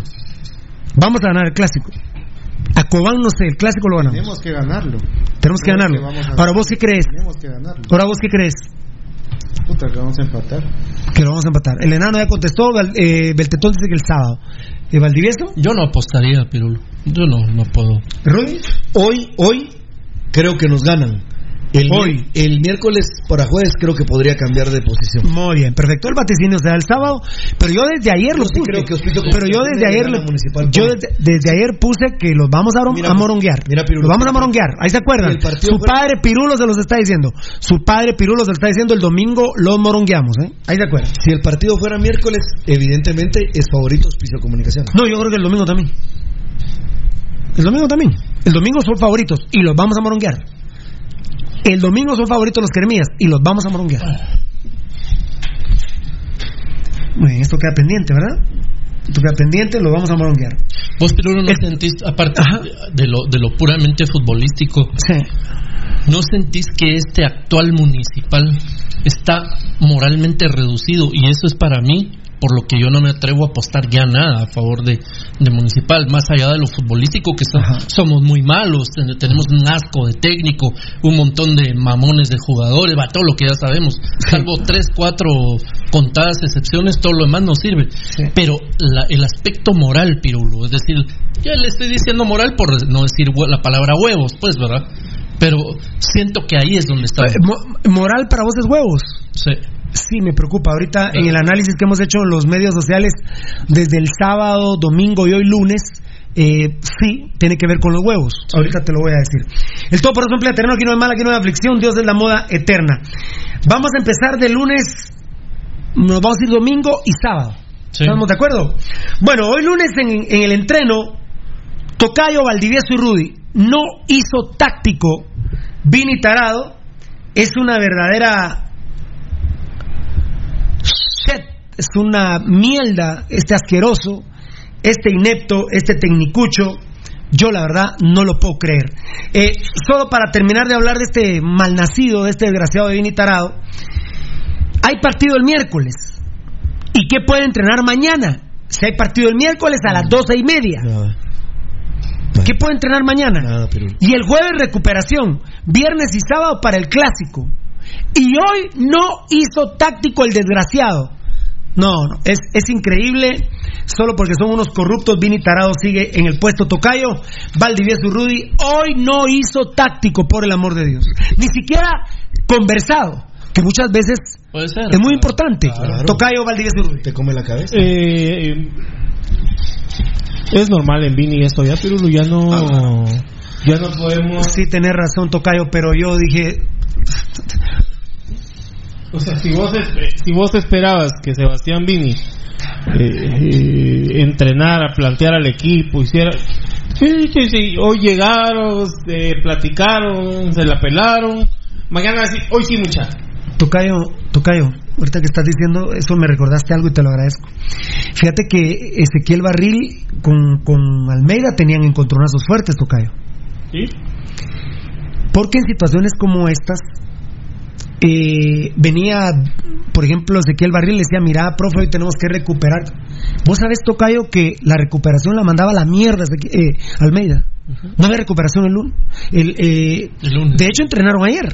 vamos 0.96 1.20
a 1.24 1.28
ganar 1.28 1.48
el 1.48 1.54
clásico. 1.54 1.90
A 2.76 2.84
Cobán 2.84 3.18
no 3.22 3.30
sé, 3.30 3.46
el 3.48 3.56
clásico 3.58 3.88
lo 3.90 3.98
ganamos. 3.98 4.16
Tenemos 4.18 4.40
que 4.40 4.52
ganarlo. 4.52 4.98
Tenemos 5.40 5.62
que 5.64 5.72
ganarlo. 5.72 5.98
que 5.98 6.04
vamos 6.06 6.28
a- 6.28 6.32
Ahora 6.42 6.52
vos 6.54 6.68
qué 6.68 6.78
crees? 6.78 7.06
Tenemos 7.06 7.36
que 7.38 7.48
ganarlo. 7.48 7.84
Ahora 7.90 8.06
vos 8.06 8.18
qué 8.22 8.28
crees? 8.28 8.54
Puta, 9.68 9.88
que 9.88 9.98
vamos 10.00 10.18
a 10.20 10.24
empatar. 10.24 10.64
Que 11.14 11.22
lo 11.24 11.30
vamos 11.30 11.46
a 11.46 11.48
empatar. 11.48 11.76
El 11.80 11.94
enano 11.94 12.18
ya 12.18 12.28
contestó, 12.28 12.70
eh, 12.96 13.34
Beltetón 13.36 13.72
dice 13.72 13.88
que 13.88 13.96
el 13.96 14.02
sábado. 14.06 14.40
¿Y 14.92 15.00
Valdivieso? 15.00 15.54
Yo 15.56 15.74
no 15.74 15.84
apostaría, 15.84 16.46
Pirulo. 16.50 16.80
Yo 17.06 17.26
no, 17.26 17.46
no 17.48 17.64
puedo. 17.64 18.00
¿Rudy? 18.24 18.60
Hoy, 18.94 19.32
hoy, 19.38 19.70
creo 20.32 20.58
que 20.58 20.68
nos 20.68 20.84
ganan. 20.84 21.24
El, 21.76 21.90
Hoy. 21.92 22.26
el 22.34 22.62
miércoles 22.62 23.06
para 23.28 23.46
jueves 23.46 23.74
creo 23.80 23.94
que 23.94 24.06
podría 24.06 24.36
cambiar 24.36 24.70
de 24.70 24.82
posición. 24.82 25.28
Muy 25.32 25.56
bien, 25.60 25.74
perfecto. 25.74 26.08
El 26.08 26.16
vaticinio 26.16 26.58
se 26.60 26.70
da 26.70 26.76
el 26.76 26.84
sábado, 26.88 27.22
pero 27.60 27.74
yo 27.74 27.82
desde 27.84 28.12
ayer 28.12 28.38
lo 28.38 28.46
puse. 28.46 28.62
creo 28.64 28.84
que 28.86 28.96
pero 29.32 29.46
yo 29.52 29.60
desde 29.64 29.86
ayer, 29.88 30.10
lo- 30.10 30.24
yo 30.72 30.86
desde, 30.96 31.10
desde 31.20 31.52
ayer 31.52 31.78
puse 31.80 32.16
que 32.18 32.32
los 32.34 32.50
vamos 32.50 32.74
a, 32.76 32.82
Mira, 32.94 33.12
a 33.12 33.14
moronguear. 33.14 33.60
mira, 33.68 33.84
Pirulo, 33.84 34.08
los 34.08 34.10
vamos 34.10 34.28
a 34.28 34.32
moronguear. 34.32 34.70
Ahí 34.80 34.90
se 34.90 34.98
acuerdan. 34.98 35.36
Su 35.42 35.78
fuera- 35.78 35.94
padre 35.94 36.14
Pirulo 36.22 36.56
se 36.58 36.66
los 36.66 36.78
está 36.78 36.98
diciendo. 36.98 37.32
Su 37.60 37.84
padre 37.84 38.14
Pirulo 38.14 38.46
se 38.46 38.52
los 38.52 38.58
está 38.58 38.68
diciendo 38.68 38.94
el 38.94 39.00
domingo 39.02 39.52
los 39.58 39.78
morongueamos, 39.78 40.38
¿eh? 40.44 40.52
Ahí 40.68 40.78
se 40.78 40.84
acuerdan. 40.84 41.12
Si 41.22 41.32
el 41.32 41.42
partido 41.42 41.78
fuera 41.78 41.98
miércoles, 41.98 42.40
evidentemente 42.68 43.40
es 43.54 43.66
favorito 43.72 44.08
Hospicio 44.08 44.40
Comunicación. 44.40 44.86
No, 44.96 45.08
yo 45.08 45.16
creo 45.20 45.30
que 45.30 45.38
el 45.38 45.44
domingo 45.44 45.66
también. 45.66 45.90
El 47.58 47.64
domingo 47.64 47.88
también. 47.88 48.12
El 48.44 48.54
domingo 48.54 48.80
son 48.82 48.98
favoritos 48.98 49.40
y 49.52 49.62
los 49.62 49.76
vamos 49.76 49.96
a 49.98 50.02
moronguear. 50.02 50.36
El 51.66 51.80
domingo 51.80 52.16
son 52.16 52.28
favoritos 52.28 52.62
los 52.62 52.70
cremías 52.70 53.08
y 53.18 53.28
los 53.28 53.42
vamos 53.42 53.66
a 53.66 53.70
moronguear. 53.70 54.04
Muy 57.18 57.30
bien, 57.30 57.42
esto 57.42 57.58
queda 57.58 57.74
pendiente, 57.76 58.14
¿verdad? 58.14 58.38
Esto 59.08 59.22
queda 59.22 59.34
pendiente, 59.36 59.80
lo 59.82 59.92
vamos 59.92 60.10
a 60.12 60.16
moronguear. 60.16 60.54
Vos, 61.00 61.14
Pirulo, 61.14 61.42
no 61.42 61.52
sentís, 61.60 61.94
aparte 62.06 62.42
de 62.94 63.08
lo, 63.08 63.26
de 63.30 63.40
lo 63.40 63.58
puramente 63.58 64.06
futbolístico, 64.06 64.90
Sí. 64.96 65.20
¿no 66.12 66.20
sentís 66.22 66.68
que 66.68 66.94
este 66.94 67.26
actual 67.26 67.74
municipal 67.74 68.56
está 69.04 69.42
moralmente 69.80 70.48
reducido? 70.48 71.10
Y 71.12 71.26
eso 71.26 71.48
es 71.48 71.56
para 71.56 71.82
mí 71.82 72.12
por 72.40 72.54
lo 72.54 72.68
que 72.68 72.80
yo 72.80 72.90
no 72.90 73.00
me 73.02 73.10
atrevo 73.10 73.46
a 73.46 73.50
apostar 73.50 73.90
ya 73.90 74.06
nada 74.06 74.44
a 74.44 74.48
favor 74.48 74.84
de, 74.84 75.00
de 75.40 75.52
Municipal, 75.52 76.06
más 76.12 76.30
allá 76.30 76.52
de 76.52 76.58
lo 76.60 76.68
futbolístico, 76.68 77.32
que 77.36 77.46
so- 77.46 77.60
somos 77.88 78.22
muy 78.22 78.42
malos, 78.42 78.90
ten- 78.94 79.18
tenemos 79.18 79.46
un 79.50 79.68
asco 79.68 80.08
de 80.08 80.14
técnico, 80.14 80.72
un 81.04 81.16
montón 81.16 81.56
de 81.56 81.74
mamones 81.74 82.30
de 82.30 82.38
jugadores, 82.38 82.96
va 82.98 83.08
todo 83.08 83.24
lo 83.24 83.36
que 83.36 83.48
ya 83.48 83.54
sabemos, 83.56 83.96
salvo 84.30 84.58
tres, 84.66 84.88
cuatro 84.96 85.28
contadas 85.92 86.38
excepciones, 86.44 87.00
todo 87.00 87.14
lo 87.14 87.26
demás 87.26 87.42
no 87.44 87.56
sirve. 87.56 87.88
Pero 88.34 88.58
la- 88.80 89.06
el 89.10 89.24
aspecto 89.24 89.74
moral, 89.74 90.20
Pirulo, 90.22 90.66
es 90.66 90.72
decir, 90.72 90.98
ya 91.44 91.54
le 91.56 91.68
estoy 91.68 91.88
diciendo 91.90 92.26
moral 92.26 92.54
por 92.58 92.70
no 92.90 93.02
decir 93.04 93.28
la 93.48 93.62
palabra 93.62 93.94
huevos, 94.02 94.34
pues, 94.40 94.56
¿verdad? 94.58 94.88
Pero 95.40 95.58
siento 96.00 96.42
que 96.48 96.58
ahí 96.58 96.78
es 96.78 96.86
donde 96.86 97.06
está. 97.06 97.26
Eh, 97.26 97.34
mo- 97.44 97.92
moral 97.92 98.28
para 98.30 98.44
vos 98.44 98.54
es 98.58 98.66
huevos. 98.70 99.02
Sí. 99.32 99.52
Sí, 99.96 100.20
me 100.22 100.34
preocupa. 100.34 100.72
Ahorita 100.72 101.12
en 101.14 101.28
el 101.28 101.36
análisis 101.36 101.76
que 101.76 101.86
hemos 101.86 102.00
hecho 102.02 102.20
en 102.24 102.30
los 102.30 102.46
medios 102.46 102.76
sociales 102.76 103.14
desde 103.68 103.98
el 103.98 104.08
sábado, 104.20 104.76
domingo 104.80 105.26
y 105.26 105.34
hoy 105.34 105.44
lunes, 105.46 105.82
eh, 106.36 106.78
sí, 106.82 107.32
tiene 107.40 107.58
que 107.58 107.66
ver 107.66 107.80
con 107.80 107.94
los 107.94 108.04
huevos. 108.04 108.34
Ahorita 108.54 108.84
te 108.84 108.92
lo 108.92 109.00
voy 109.00 109.14
a 109.14 109.24
decir. 109.24 109.42
El 109.90 110.02
todo 110.02 110.14
por 110.14 110.26
emplea 110.30 110.54
terreno, 110.54 110.74
aquí 110.74 110.84
no 110.84 110.92
hay 110.92 110.98
mal, 110.98 111.12
aquí 111.12 111.24
no 111.24 111.32
hay 111.32 111.38
aflicción, 111.38 111.80
Dios 111.80 111.98
es 111.98 112.06
la 112.06 112.14
moda 112.14 112.46
eterna. 112.50 113.00
Vamos 113.70 113.92
a 113.96 114.00
empezar 114.00 114.38
de 114.38 114.50
lunes, 114.50 115.14
nos 115.96 116.22
vamos 116.22 116.38
a 116.40 116.44
ir 116.44 116.50
domingo 116.50 117.00
y 117.06 117.12
sábado. 117.14 117.56
¿Estamos 117.92 118.28
de 118.28 118.34
acuerdo? 118.34 118.76
Bueno, 119.22 119.48
hoy 119.48 119.64
lunes 119.64 119.92
en, 119.98 120.26
en 120.30 120.44
el 120.44 120.52
entreno, 120.52 121.18
Tocayo, 121.98 122.44
Valdivieso 122.44 122.94
y 122.94 122.98
Rudy 122.98 123.34
no 123.54 123.80
hizo 124.08 124.52
táctico 124.58 125.26
Vini 125.86 126.20
Tarado. 126.20 126.76
Es 127.34 127.56
una 127.58 127.78
verdadera 127.78 128.65
es 131.78 131.88
una 131.96 132.40
mierda 132.40 133.26
este 133.30 133.56
asqueroso, 133.56 134.24
este 134.82 135.12
inepto, 135.12 135.66
este 135.72 135.96
tecnicucho. 135.96 136.78
Yo 137.32 137.52
la 137.52 137.62
verdad 137.62 137.96
no 138.02 138.24
lo 138.24 138.38
puedo 138.40 138.58
creer. 138.58 138.86
Eh, 139.34 139.52
solo 139.86 140.10
para 140.10 140.32
terminar 140.32 140.68
de 140.68 140.76
hablar 140.76 140.98
de 140.98 141.04
este 141.04 141.42
malnacido, 141.42 142.24
de 142.24 142.30
este 142.30 142.46
desgraciado 142.46 142.88
de 142.88 142.96
Vini 142.96 143.12
Tarado, 143.12 143.56
hay 144.82 145.02
partido 145.02 145.36
el 145.36 145.44
miércoles. 145.44 146.22
¿Y 146.94 147.08
qué 147.08 147.18
puede 147.26 147.44
entrenar 147.44 147.84
mañana? 147.86 148.42
Si 148.68 148.86
hay 148.86 148.96
partido 148.96 149.30
el 149.30 149.36
miércoles 149.36 149.80
a 149.88 149.94
las 149.94 150.10
doce 150.10 150.38
y 150.38 150.44
media. 150.44 150.82
¿Qué 152.46 152.54
puede 152.54 152.76
entrenar 152.76 153.04
mañana? 153.04 153.68
Y 154.00 154.14
el 154.14 154.24
jueves 154.24 154.52
recuperación, 154.60 155.42
viernes 155.66 156.14
y 156.14 156.20
sábado 156.20 156.60
para 156.62 156.78
el 156.78 156.88
clásico. 156.88 157.48
Y 158.14 158.34
hoy 158.38 158.70
no 158.76 159.26
hizo 159.30 159.76
táctico 159.78 160.26
el 160.26 160.32
desgraciado. 160.32 161.15
No, 161.76 161.92
no, 162.08 162.20
es, 162.24 162.40
es 162.54 162.70
increíble. 162.70 163.50
Solo 163.86 164.16
porque 164.16 164.34
son 164.38 164.52
unos 164.52 164.70
corruptos, 164.70 165.18
Vini 165.20 165.40
Tarado 165.40 165.72
sigue 165.80 166.18
en 166.18 166.26
el 166.26 166.40
puesto 166.40 166.68
Tocayo. 166.68 167.22
Valdivieso 167.60 168.10
Rudy 168.10 168.52
hoy 168.64 168.96
no 168.98 169.28
hizo 169.28 169.72
táctico, 169.76 170.28
por 170.28 170.46
el 170.46 170.52
amor 170.52 170.74
de 170.74 170.86
Dios. 170.86 171.06
Ni 171.38 171.48
siquiera 171.48 171.90
conversado, 172.48 173.26
que 173.54 173.62
muchas 173.62 173.92
veces 173.92 174.40
Puede 174.52 174.70
ser. 174.70 174.86
es 174.90 175.00
muy 175.00 175.14
importante. 175.14 175.70
Tocayo, 176.06 176.46
Valdivieso 176.46 176.82
Rudy. 176.82 177.02
Te 177.02 177.14
come 177.14 177.34
la 177.34 177.44
cabeza. 177.44 177.76
Eh, 177.78 178.54
es 180.52 180.70
normal 180.70 181.04
en 181.04 181.16
Vini 181.16 181.44
esto 181.44 181.64
ya, 181.64 181.76
pero 181.82 181.98
ya 182.08 182.24
no. 182.24 183.06
Ya 183.66 183.78
no 183.78 183.90
podemos. 183.90 184.46
Sí, 184.52 184.68
tenés 184.70 184.94
razón, 184.94 185.30
Tocayo, 185.30 185.66
pero 185.72 185.92
yo 185.94 186.16
dije. 186.18 186.62
O 189.16 189.20
sea, 189.20 189.38
si 189.38 189.54
vos, 189.54 189.72
si 190.24 190.34
vos 190.34 190.54
esperabas 190.56 191.14
que 191.24 191.34
Sebastián 191.34 191.86
Vini 191.86 192.12
eh, 192.12 193.00
eh, 193.00 194.22
entrenara, 194.22 194.94
planteara 194.94 195.38
al 195.38 195.48
equipo, 195.48 196.02
hiciera. 196.02 196.32
Sí, 196.32 197.28
sí, 197.34 197.50
sí. 197.50 197.76
Hoy 197.80 198.00
llegaron, 198.00 198.86
eh, 199.08 199.34
platicaron, 199.42 200.52
se 200.54 200.64
la 200.66 200.80
pelaron. 200.80 201.48
Mañana 201.90 202.26
sí, 202.26 202.40
hoy 202.52 202.64
sí, 202.66 202.78
mucha. 202.78 203.08
Tocayo, 203.58 203.96
Tocayo, 204.32 204.66
ahorita 204.98 205.22
que 205.22 205.28
estás 205.28 205.46
diciendo 205.46 205.94
eso 205.94 206.16
me 206.18 206.28
recordaste 206.28 206.74
algo 206.74 206.90
y 206.90 206.94
te 206.94 207.02
lo 207.02 207.10
agradezco. 207.10 207.48
Fíjate 208.14 208.48
que 208.50 208.96
Ezequiel 208.98 209.42
Barril 209.42 210.06
con, 210.22 210.62
con 210.64 211.10
Almeida 211.10 211.56
tenían 211.56 211.84
encontronazos 211.84 212.44
fuertes, 212.46 212.76
Tocayo. 212.76 213.12
¿Sí? 213.72 213.86
Porque 215.32 215.60
en 215.60 215.64
situaciones 215.66 216.12
como 216.18 216.48
estas 216.50 216.80
eh, 218.02 218.74
venía, 218.76 219.32
por 219.94 220.06
ejemplo, 220.06 220.40
Ezequiel 220.40 220.72
Barril 220.72 220.98
le 220.98 221.04
decía, 221.04 221.20
mira, 221.22 221.56
profe, 221.56 221.80
hoy 221.82 221.90
tenemos 221.90 222.16
que 222.20 222.28
recuperar. 222.28 222.84
Vos 223.46 223.58
sabés, 223.58 223.80
Tocayo, 223.86 224.30
que 224.30 224.56
la 224.62 224.76
recuperación 224.78 225.36
la 225.36 225.44
mandaba 225.44 225.72
a 225.72 225.76
la 225.76 225.86
mierda 225.86 226.24
eh, 226.26 226.72
Almeida. 227.00 227.46
No 227.98 228.06
había 228.06 228.18
recuperación 228.18 228.66
el 228.66 228.74
lunes. 228.74 228.94
El, 229.32 229.56
eh, 229.58 230.12
De 230.58 230.66
hecho, 230.66 230.84
entrenaron 230.84 231.24
ayer. 231.24 231.48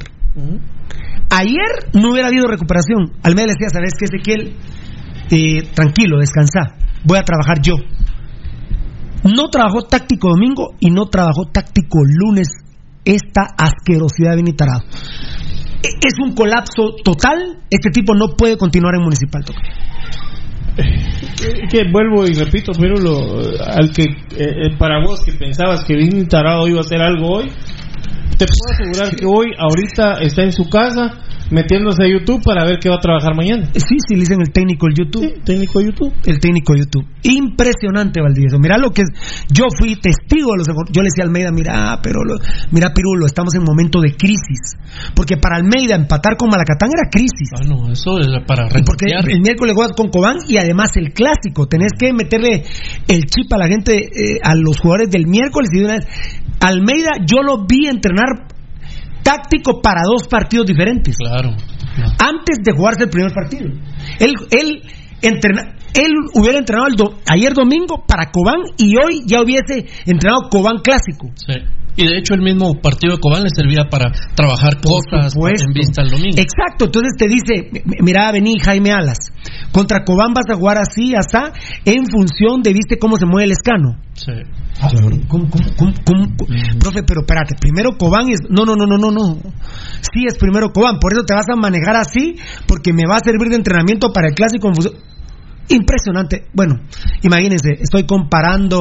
Ayer 1.30 1.90
no 1.94 2.12
hubiera 2.12 2.28
habido 2.28 2.48
recuperación. 2.48 3.14
Almeida 3.24 3.48
le 3.48 3.54
decía, 3.54 3.70
¿sabes 3.70 3.94
qué, 3.98 4.06
Ezequiel? 4.06 4.56
Eh, 5.30 5.70
tranquilo, 5.74 6.20
descansa. 6.20 6.76
Voy 7.06 7.18
a 7.18 7.24
trabajar 7.24 7.62
yo. 7.62 7.76
No 9.24 9.50
trabajó 9.50 9.84
táctico 9.84 10.30
domingo 10.30 10.76
y 10.80 10.90
no 10.90 11.06
trabajó 11.06 11.46
táctico 11.52 12.00
lunes. 12.04 12.50
Esta 13.06 13.44
asquerosidad 13.58 14.32
de 14.32 14.36
Vini 14.38 14.54
Tarado. 14.54 14.82
E- 14.82 15.61
Es 15.84 16.14
un 16.24 16.34
colapso 16.34 16.96
total. 17.04 17.58
Este 17.70 17.90
tipo 17.92 18.14
no 18.14 18.36
puede 18.38 18.58
continuar 18.58 18.96
en 18.96 19.02
Municipal. 19.02 19.44
Tocayo. 19.44 19.70
que 21.70 21.84
vuelvo 21.92 22.26
y 22.26 22.34
repito, 22.34 22.72
pero 22.80 22.96
lo, 22.98 23.20
al 23.66 23.92
que 23.92 24.04
eh, 24.04 24.12
eh, 24.38 24.78
para 24.78 25.04
vos 25.04 25.22
que 25.24 25.34
pensabas 25.34 25.84
que 25.84 25.96
Vini 25.96 26.26
Tarado 26.26 26.68
iba 26.68 26.80
a 26.80 26.82
hacer 26.82 27.02
algo 27.02 27.38
hoy, 27.38 27.52
te 28.42 28.48
puedo 28.50 28.74
asegurar 28.74 29.16
que 29.16 29.26
hoy, 29.26 29.48
ahorita 29.58 30.22
está 30.26 30.42
en 30.44 30.52
su 30.52 30.68
casa 30.68 31.14
metiéndose 31.52 32.04
a 32.04 32.08
YouTube 32.08 32.42
para 32.44 32.64
ver 32.66 32.80
qué 32.80 32.88
va 32.90 32.96
a 32.96 33.00
trabajar 33.00 33.36
mañana. 33.36 33.66
Sí, 33.76 33.98
sí, 34.08 34.16
le 34.16 34.22
dicen 34.22 34.40
el 34.42 34.52
técnico 34.52 34.88
del 34.88 34.96
YouTube. 35.06 35.44
técnico 35.44 35.80
de 35.80 35.86
YouTube. 35.86 36.14
El 36.26 36.40
técnico 36.40 36.74
de 36.74 36.80
YouTube. 36.80 37.06
Impresionante, 37.24 38.22
Valdivieso. 38.22 38.58
Mira 38.58 38.78
lo 38.78 38.92
que 38.92 39.02
es. 39.04 39.10
Yo 39.52 39.66
fui 39.78 39.96
testigo 39.98 40.52
de 40.54 40.58
los. 40.60 40.68
Yo 40.92 41.02
le 41.02 41.10
decía 41.12 41.24
a 41.24 41.28
Almeida, 41.28 41.52
mira, 41.52 42.00
pero 42.02 42.24
lo- 42.24 42.40
mira, 42.72 42.94
Pirulo, 42.94 43.26
estamos 43.26 43.54
en 43.56 43.64
momento 43.64 44.00
de 44.00 44.16
crisis. 44.16 44.80
Porque 45.14 45.36
para 45.38 45.58
Almeida 45.58 45.96
empatar 45.96 46.38
con 46.38 46.50
Malacatán 46.50 46.90
era 46.90 47.10
crisis. 47.12 47.52
Ah, 47.54 47.64
no, 47.68 47.92
eso 47.92 48.18
era 48.20 48.46
para 48.46 48.68
Y 48.68 48.84
porque 48.84 49.06
renunciar. 49.08 49.30
el 49.32 49.42
miércoles 49.42 49.76
juegas 49.76 49.94
con 49.96 50.08
Cobán 50.10 50.38
y 50.48 50.56
además 50.58 50.96
el 50.96 51.12
clásico. 51.14 51.68
Tenés 51.68 51.92
que 52.00 52.14
meterle 52.14 52.64
el 53.08 53.26
chip 53.26 53.52
a 53.54 53.58
la 53.58 53.68
gente, 53.68 53.98
eh, 53.98 54.40
a 54.42 54.56
los 54.56 54.80
jugadores 54.80 55.10
del 55.12 55.28
miércoles 55.28 55.70
y 55.74 55.80
de 55.80 55.86
una 55.86 55.94
vez. 55.96 56.06
Almeida, 56.62 57.12
yo 57.26 57.42
lo 57.44 57.66
vi 57.66 57.88
entrenar 57.88 58.48
táctico 59.24 59.82
para 59.82 60.02
dos 60.04 60.28
partidos 60.28 60.66
diferentes. 60.68 61.16
Claro. 61.18 61.52
Antes 62.20 62.58
de 62.64 62.72
jugarse 62.74 63.04
el 63.04 63.10
primer 63.10 63.32
partido. 63.34 63.70
Él, 64.20 64.34
él, 64.52 64.82
entrena- 65.22 65.76
él 65.94 66.12
hubiera 66.34 66.58
entrenado 66.60 66.88
el 66.88 66.96
do- 66.96 67.20
ayer 67.30 67.54
domingo 67.54 68.04
para 68.08 68.32
Cobán 68.32 68.62
y 68.78 68.96
hoy 68.98 69.24
ya 69.26 69.42
hubiese 69.42 69.86
entrenado 70.06 70.50
Cobán 70.50 70.78
clásico. 70.84 71.30
Sí. 71.36 71.54
Y 71.96 72.08
de 72.08 72.18
hecho 72.18 72.34
el 72.34 72.42
mismo 72.42 72.80
partido 72.82 73.16
de 73.16 73.20
Cobán 73.20 73.44
le 73.44 73.50
servía 73.54 73.90
para 73.90 74.12
trabajar 74.36 74.80
cosas 74.82 75.36
en 75.36 75.74
vista 75.74 76.02
al 76.02 76.10
domingo. 76.10 76.38
Exacto, 76.38 76.86
entonces 76.86 77.14
te 77.18 77.28
dice, 77.28 77.84
mira, 78.02 78.32
vení 78.32 78.58
Jaime 78.60 78.92
Alas, 78.92 79.18
contra 79.72 80.04
Cobán 80.06 80.34
vas 80.34 80.50
a 80.50 80.56
jugar 80.56 80.78
así, 80.78 81.14
asá, 81.16 81.52
en 81.86 82.06
función 82.08 82.62
de, 82.62 82.74
viste 82.74 82.98
cómo 82.98 83.18
se 83.18 83.26
mueve 83.26 83.46
el 83.46 83.52
escano. 83.52 83.98
Sí. 84.14 84.32
¿Cómo, 85.28 85.48
cómo, 85.50 85.50
cómo, 85.78 85.94
cómo, 86.06 86.26
cómo? 86.38 86.50
Profe, 86.80 87.04
pero 87.04 87.22
espérate, 87.22 87.56
primero 87.60 87.98
Cobán 87.98 88.30
es... 88.30 88.40
No, 88.50 88.66
no, 88.66 88.76
no, 88.76 88.86
no, 88.86 88.98
no, 88.98 89.12
no. 89.12 89.38
Sí 90.02 90.26
es 90.26 90.38
primero 90.38 90.72
Cobán, 90.72 90.98
por 91.00 91.14
eso 91.14 91.24
te 91.24 91.36
vas 91.36 91.46
a 91.52 91.56
manejar 91.56 91.96
así, 91.98 92.38
porque 92.68 92.94
me 92.94 93.04
va 93.08 93.18
a 93.18 93.24
servir 93.24 93.50
de 93.50 93.58
entrenamiento 93.58 94.12
para 94.12 94.30
el 94.30 94.34
clásico 94.34 94.70
en 94.70 94.76
función... 94.76 95.11
Impresionante. 95.70 96.48
Bueno, 96.54 96.76
imagínense, 97.24 97.70
estoy 97.80 98.06
comparando 98.06 98.80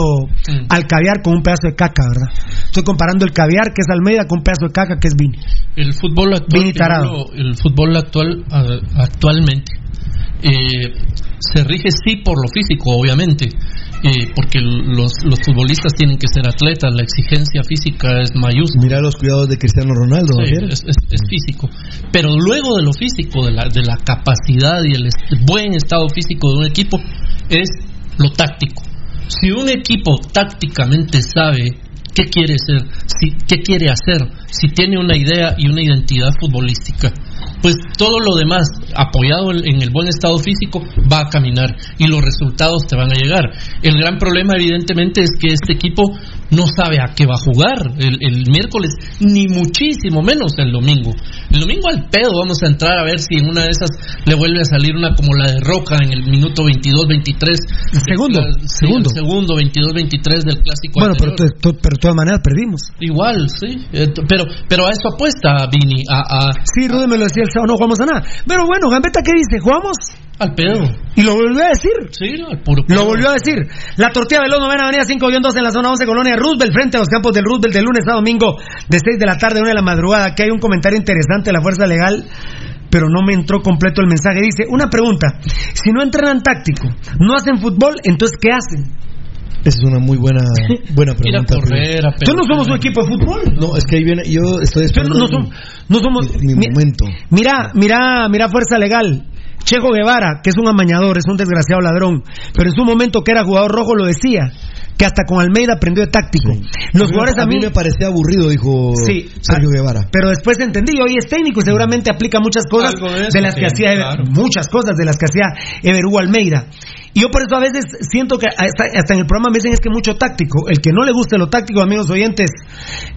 al 0.68 0.86
caviar 0.86 1.22
con 1.22 1.34
un 1.34 1.42
pedazo 1.42 1.68
de 1.68 1.74
caca, 1.74 2.02
¿verdad? 2.08 2.34
Estoy 2.64 2.82
comparando 2.82 3.24
el 3.24 3.32
caviar 3.32 3.72
que 3.74 3.82
es 3.82 3.88
Almeida 3.90 4.26
con 4.26 4.38
un 4.38 4.44
pedazo 4.44 4.66
de 4.66 4.72
caca 4.72 4.98
que 4.98 5.08
es 5.08 5.14
Vini. 5.16 5.38
El 5.76 5.92
fútbol 5.94 6.34
actual, 6.34 6.72
el 7.34 7.56
fútbol 7.56 7.96
actual 7.96 8.44
actualmente 8.96 9.72
eh, 10.42 10.92
se 11.38 11.64
rige 11.64 11.90
sí 11.90 12.16
por 12.16 12.36
lo 12.36 12.48
físico, 12.52 12.96
obviamente, 12.96 13.48
eh, 14.02 14.32
porque 14.34 14.60
los, 14.60 15.12
los 15.24 15.38
futbolistas 15.44 15.92
tienen 15.94 16.16
que 16.16 16.26
ser 16.32 16.46
atletas, 16.48 16.92
la 16.94 17.02
exigencia 17.02 17.62
física 17.62 18.20
es 18.22 18.34
mayúscula. 18.34 18.82
Mira 18.82 19.00
los 19.00 19.16
cuidados 19.16 19.48
de 19.48 19.58
Cristiano 19.58 19.92
Ronaldo. 19.94 20.32
Sí, 20.44 20.52
es, 20.70 20.84
es- 20.86 20.96
es 21.10 21.20
físico. 21.28 21.68
Pero 22.12 22.30
luego 22.36 22.76
de 22.76 22.82
lo 22.82 22.92
físico, 22.92 23.44
de 23.44 23.52
la, 23.52 23.68
de 23.68 23.82
la 23.82 23.96
capacidad 23.96 24.82
y 24.84 24.92
el 24.94 25.08
buen 25.46 25.74
estado 25.74 26.08
físico 26.08 26.50
de 26.52 26.58
un 26.58 26.64
equipo, 26.66 26.98
es 27.48 27.68
lo 28.18 28.30
táctico. 28.32 28.82
Si 29.28 29.50
un 29.50 29.68
equipo 29.68 30.16
tácticamente 30.32 31.22
sabe 31.22 31.78
qué 32.14 32.24
quiere 32.24 32.56
ser, 32.58 32.82
si, 33.06 33.30
qué 33.46 33.62
quiere 33.62 33.86
hacer, 33.90 34.26
si 34.46 34.68
tiene 34.68 34.98
una 34.98 35.16
idea 35.16 35.54
y 35.56 35.68
una 35.68 35.82
identidad 35.82 36.30
futbolística, 36.40 37.12
pues 37.62 37.76
todo 37.96 38.18
lo 38.18 38.36
demás 38.36 38.68
apoyado 38.94 39.52
en 39.52 39.82
el 39.82 39.90
buen 39.90 40.08
estado 40.08 40.38
físico, 40.38 40.82
va 41.10 41.20
a 41.20 41.28
caminar 41.28 41.76
y 41.98 42.06
los 42.06 42.22
resultados 42.22 42.86
te 42.88 42.96
van 42.96 43.10
a 43.10 43.14
llegar. 43.14 43.50
El 43.82 43.98
gran 43.98 44.18
problema, 44.18 44.54
evidentemente, 44.56 45.22
es 45.22 45.30
que 45.38 45.52
este 45.52 45.74
equipo 45.74 46.04
no 46.50 46.64
sabe 46.66 46.98
a 47.00 47.14
qué 47.14 47.26
va 47.26 47.34
a 47.34 47.44
jugar 47.44 47.94
el, 47.98 48.18
el 48.20 48.44
miércoles, 48.50 48.94
ni 49.20 49.46
muchísimo 49.46 50.22
menos 50.22 50.52
el 50.58 50.72
domingo. 50.72 51.12
El 51.50 51.60
domingo 51.60 51.88
al 51.88 52.08
pedo 52.08 52.30
vamos 52.40 52.62
a 52.62 52.66
entrar 52.66 52.98
a 52.98 53.04
ver 53.04 53.18
si 53.18 53.36
en 53.38 53.50
una 53.50 53.62
de 53.64 53.70
esas 53.70 53.90
le 54.26 54.34
vuelve 54.34 54.60
a 54.60 54.64
salir 54.64 54.96
una 54.96 55.14
como 55.14 55.34
la 55.34 55.52
de 55.52 55.60
Roca 55.60 55.96
en 56.02 56.12
el 56.12 56.24
minuto 56.26 56.62
22-23. 56.64 58.00
Segundo, 58.06 58.40
segundo. 58.66 59.10
segundo, 59.10 59.54
22-23 59.54 60.44
del 60.44 60.58
clásico. 60.62 60.98
Bueno, 60.98 61.14
pero, 61.18 61.34
pero 61.36 61.74
de 61.74 61.98
todas 62.00 62.16
maneras 62.16 62.40
perdimos. 62.42 62.82
Igual, 63.00 63.48
sí. 63.48 63.86
Eh, 63.92 64.08
pero, 64.28 64.44
pero 64.68 64.86
a 64.86 64.90
eso 64.90 65.14
apuesta 65.14 65.68
Vini. 65.70 66.02
A, 66.08 66.20
a, 66.20 66.52
sí, 66.64 66.88
Rudy 66.88 67.06
me 67.06 67.16
lo 67.16 67.24
decía 67.24 67.44
el 67.50 67.52
sábado, 67.52 67.74
no 67.74 67.76
jugamos 67.76 67.98
a 68.00 68.06
nada. 68.06 68.22
Pero 68.46 68.66
bueno, 68.66 68.88
Gambetta, 68.88 69.20
¿qué 69.22 69.32
dice? 69.34 69.58
¿Jugamos? 69.58 69.98
Al 70.38 70.54
pedo. 70.54 70.86
Y 71.16 71.22
lo 71.22 71.34
volvió 71.34 71.60
a 71.60 71.68
decir. 71.68 71.92
Sí, 72.12 72.40
al 72.40 72.62
puro 72.62 72.82
Lo 72.88 73.04
volvió 73.04 73.28
a 73.28 73.34
decir. 73.34 73.66
La 73.96 74.10
tortilla 74.10 74.40
de 74.42 74.48
los 74.48 74.60
novena 74.60 74.88
avenida 74.88 75.04
5-2 75.04 75.56
en 75.58 75.64
la 75.64 75.70
zona 75.70 75.90
11, 75.90 76.06
Colonia 76.06 76.36
Roosevelt, 76.36 76.72
frente 76.72 76.96
a 76.96 77.00
los 77.00 77.08
campos 77.08 77.34
del 77.34 77.44
Roosevelt, 77.44 77.74
de 77.74 77.82
lunes 77.82 78.06
a 78.08 78.14
domingo, 78.14 78.56
de 78.88 78.98
6 78.98 79.18
de 79.18 79.26
la 79.26 79.36
tarde 79.36 79.58
a 79.58 79.62
1 79.62 79.68
de 79.68 79.74
la 79.74 79.82
madrugada. 79.82 80.32
Aquí 80.32 80.44
hay 80.44 80.50
un 80.50 80.60
comentario 80.60 80.96
interesante 80.96 81.50
de 81.50 81.52
la 81.52 81.60
Fuerza 81.60 81.86
Legal 81.86 82.24
pero 82.90 83.06
no 83.08 83.22
me 83.24 83.34
entró 83.34 83.62
completo 83.62 84.00
el 84.00 84.08
mensaje. 84.08 84.40
Dice, 84.42 84.64
una 84.68 84.88
pregunta, 84.90 85.38
si 85.74 85.92
no 85.92 86.02
entrenan 86.02 86.42
táctico, 86.42 86.88
no 87.20 87.36
hacen 87.36 87.58
fútbol, 87.58 87.94
entonces 88.02 88.36
¿qué 88.40 88.50
hacen? 88.50 88.90
Esa 89.64 89.78
es 89.78 89.84
una 89.84 89.98
muy 89.98 90.16
buena 90.16 90.42
buena 90.94 91.14
pregunta. 91.14 91.56
¿Tú 92.24 92.32
no 92.32 92.42
somos 92.48 92.68
un 92.68 92.76
equipo 92.76 93.02
de 93.02 93.08
fútbol? 93.08 93.40
No, 93.58 93.76
es 93.76 93.84
que 93.84 93.96
ahí 93.96 94.04
viene, 94.04 94.22
yo 94.24 94.60
estoy 94.60 94.84
esperando 94.84 95.18
no, 95.18 95.26
somos, 95.26 95.50
no 95.88 95.98
somos 95.98 96.40
mi, 96.40 96.54
mi 96.54 96.68
momento. 96.68 97.04
Mira, 97.30 97.70
mira, 97.74 98.28
mira 98.28 98.48
Fuerza 98.48 98.78
Legal. 98.78 99.26
Chejo 99.64 99.92
Guevara, 99.92 100.40
que 100.42 100.50
es 100.50 100.56
un 100.56 100.66
amañador, 100.66 101.18
es 101.18 101.24
un 101.28 101.36
desgraciado 101.36 101.82
ladrón, 101.82 102.24
pero 102.54 102.70
en 102.70 102.74
su 102.74 102.82
momento 102.82 103.22
que 103.22 103.32
era 103.32 103.44
jugador 103.44 103.70
rojo 103.70 103.94
lo 103.94 104.06
decía 104.06 104.52
que 105.00 105.06
hasta 105.06 105.24
con 105.24 105.40
Almeida 105.40 105.74
aprendió 105.76 106.04
de 106.04 106.10
táctico. 106.10 106.52
Los 106.92 107.08
jugadores 107.08 107.38
a 107.38 107.46
mí, 107.46 107.56
me 107.58 107.70
parecía 107.70 108.08
aburrido, 108.08 108.50
dijo 108.50 108.92
Sergio 109.40 109.70
Guevara. 109.70 110.02
Pero 110.12 110.28
después 110.28 110.58
entendí, 110.60 111.00
hoy 111.00 111.16
es 111.16 111.26
técnico 111.26 111.60
y 111.60 111.64
seguramente 111.64 112.10
aplica 112.10 112.38
muchas 112.38 112.64
cosas 112.66 112.92
de, 113.32 113.40
las 113.40 113.54
que 113.54 113.64
hacía 113.64 113.94
muchas 114.28 114.68
cosas 114.68 114.96
de 114.98 115.06
las 115.06 115.16
que 115.16 115.24
hacía 115.24 115.46
Everú 115.82 116.18
Almeida. 116.18 116.66
Y 117.12 117.22
yo 117.22 117.28
por 117.30 117.42
eso 117.42 117.56
a 117.56 117.60
veces 117.60 117.84
siento 118.08 118.38
que 118.38 118.46
hasta, 118.46 119.14
en 119.14 119.20
el 119.20 119.26
programa 119.26 119.50
me 119.50 119.58
dicen 119.58 119.72
es 119.72 119.80
que 119.80 119.90
mucho 119.90 120.14
táctico. 120.14 120.68
El 120.68 120.80
que 120.80 120.92
no 120.92 121.04
le 121.04 121.12
guste 121.12 121.38
lo 121.38 121.48
táctico, 121.48 121.82
amigos 121.82 122.08
oyentes, 122.10 122.50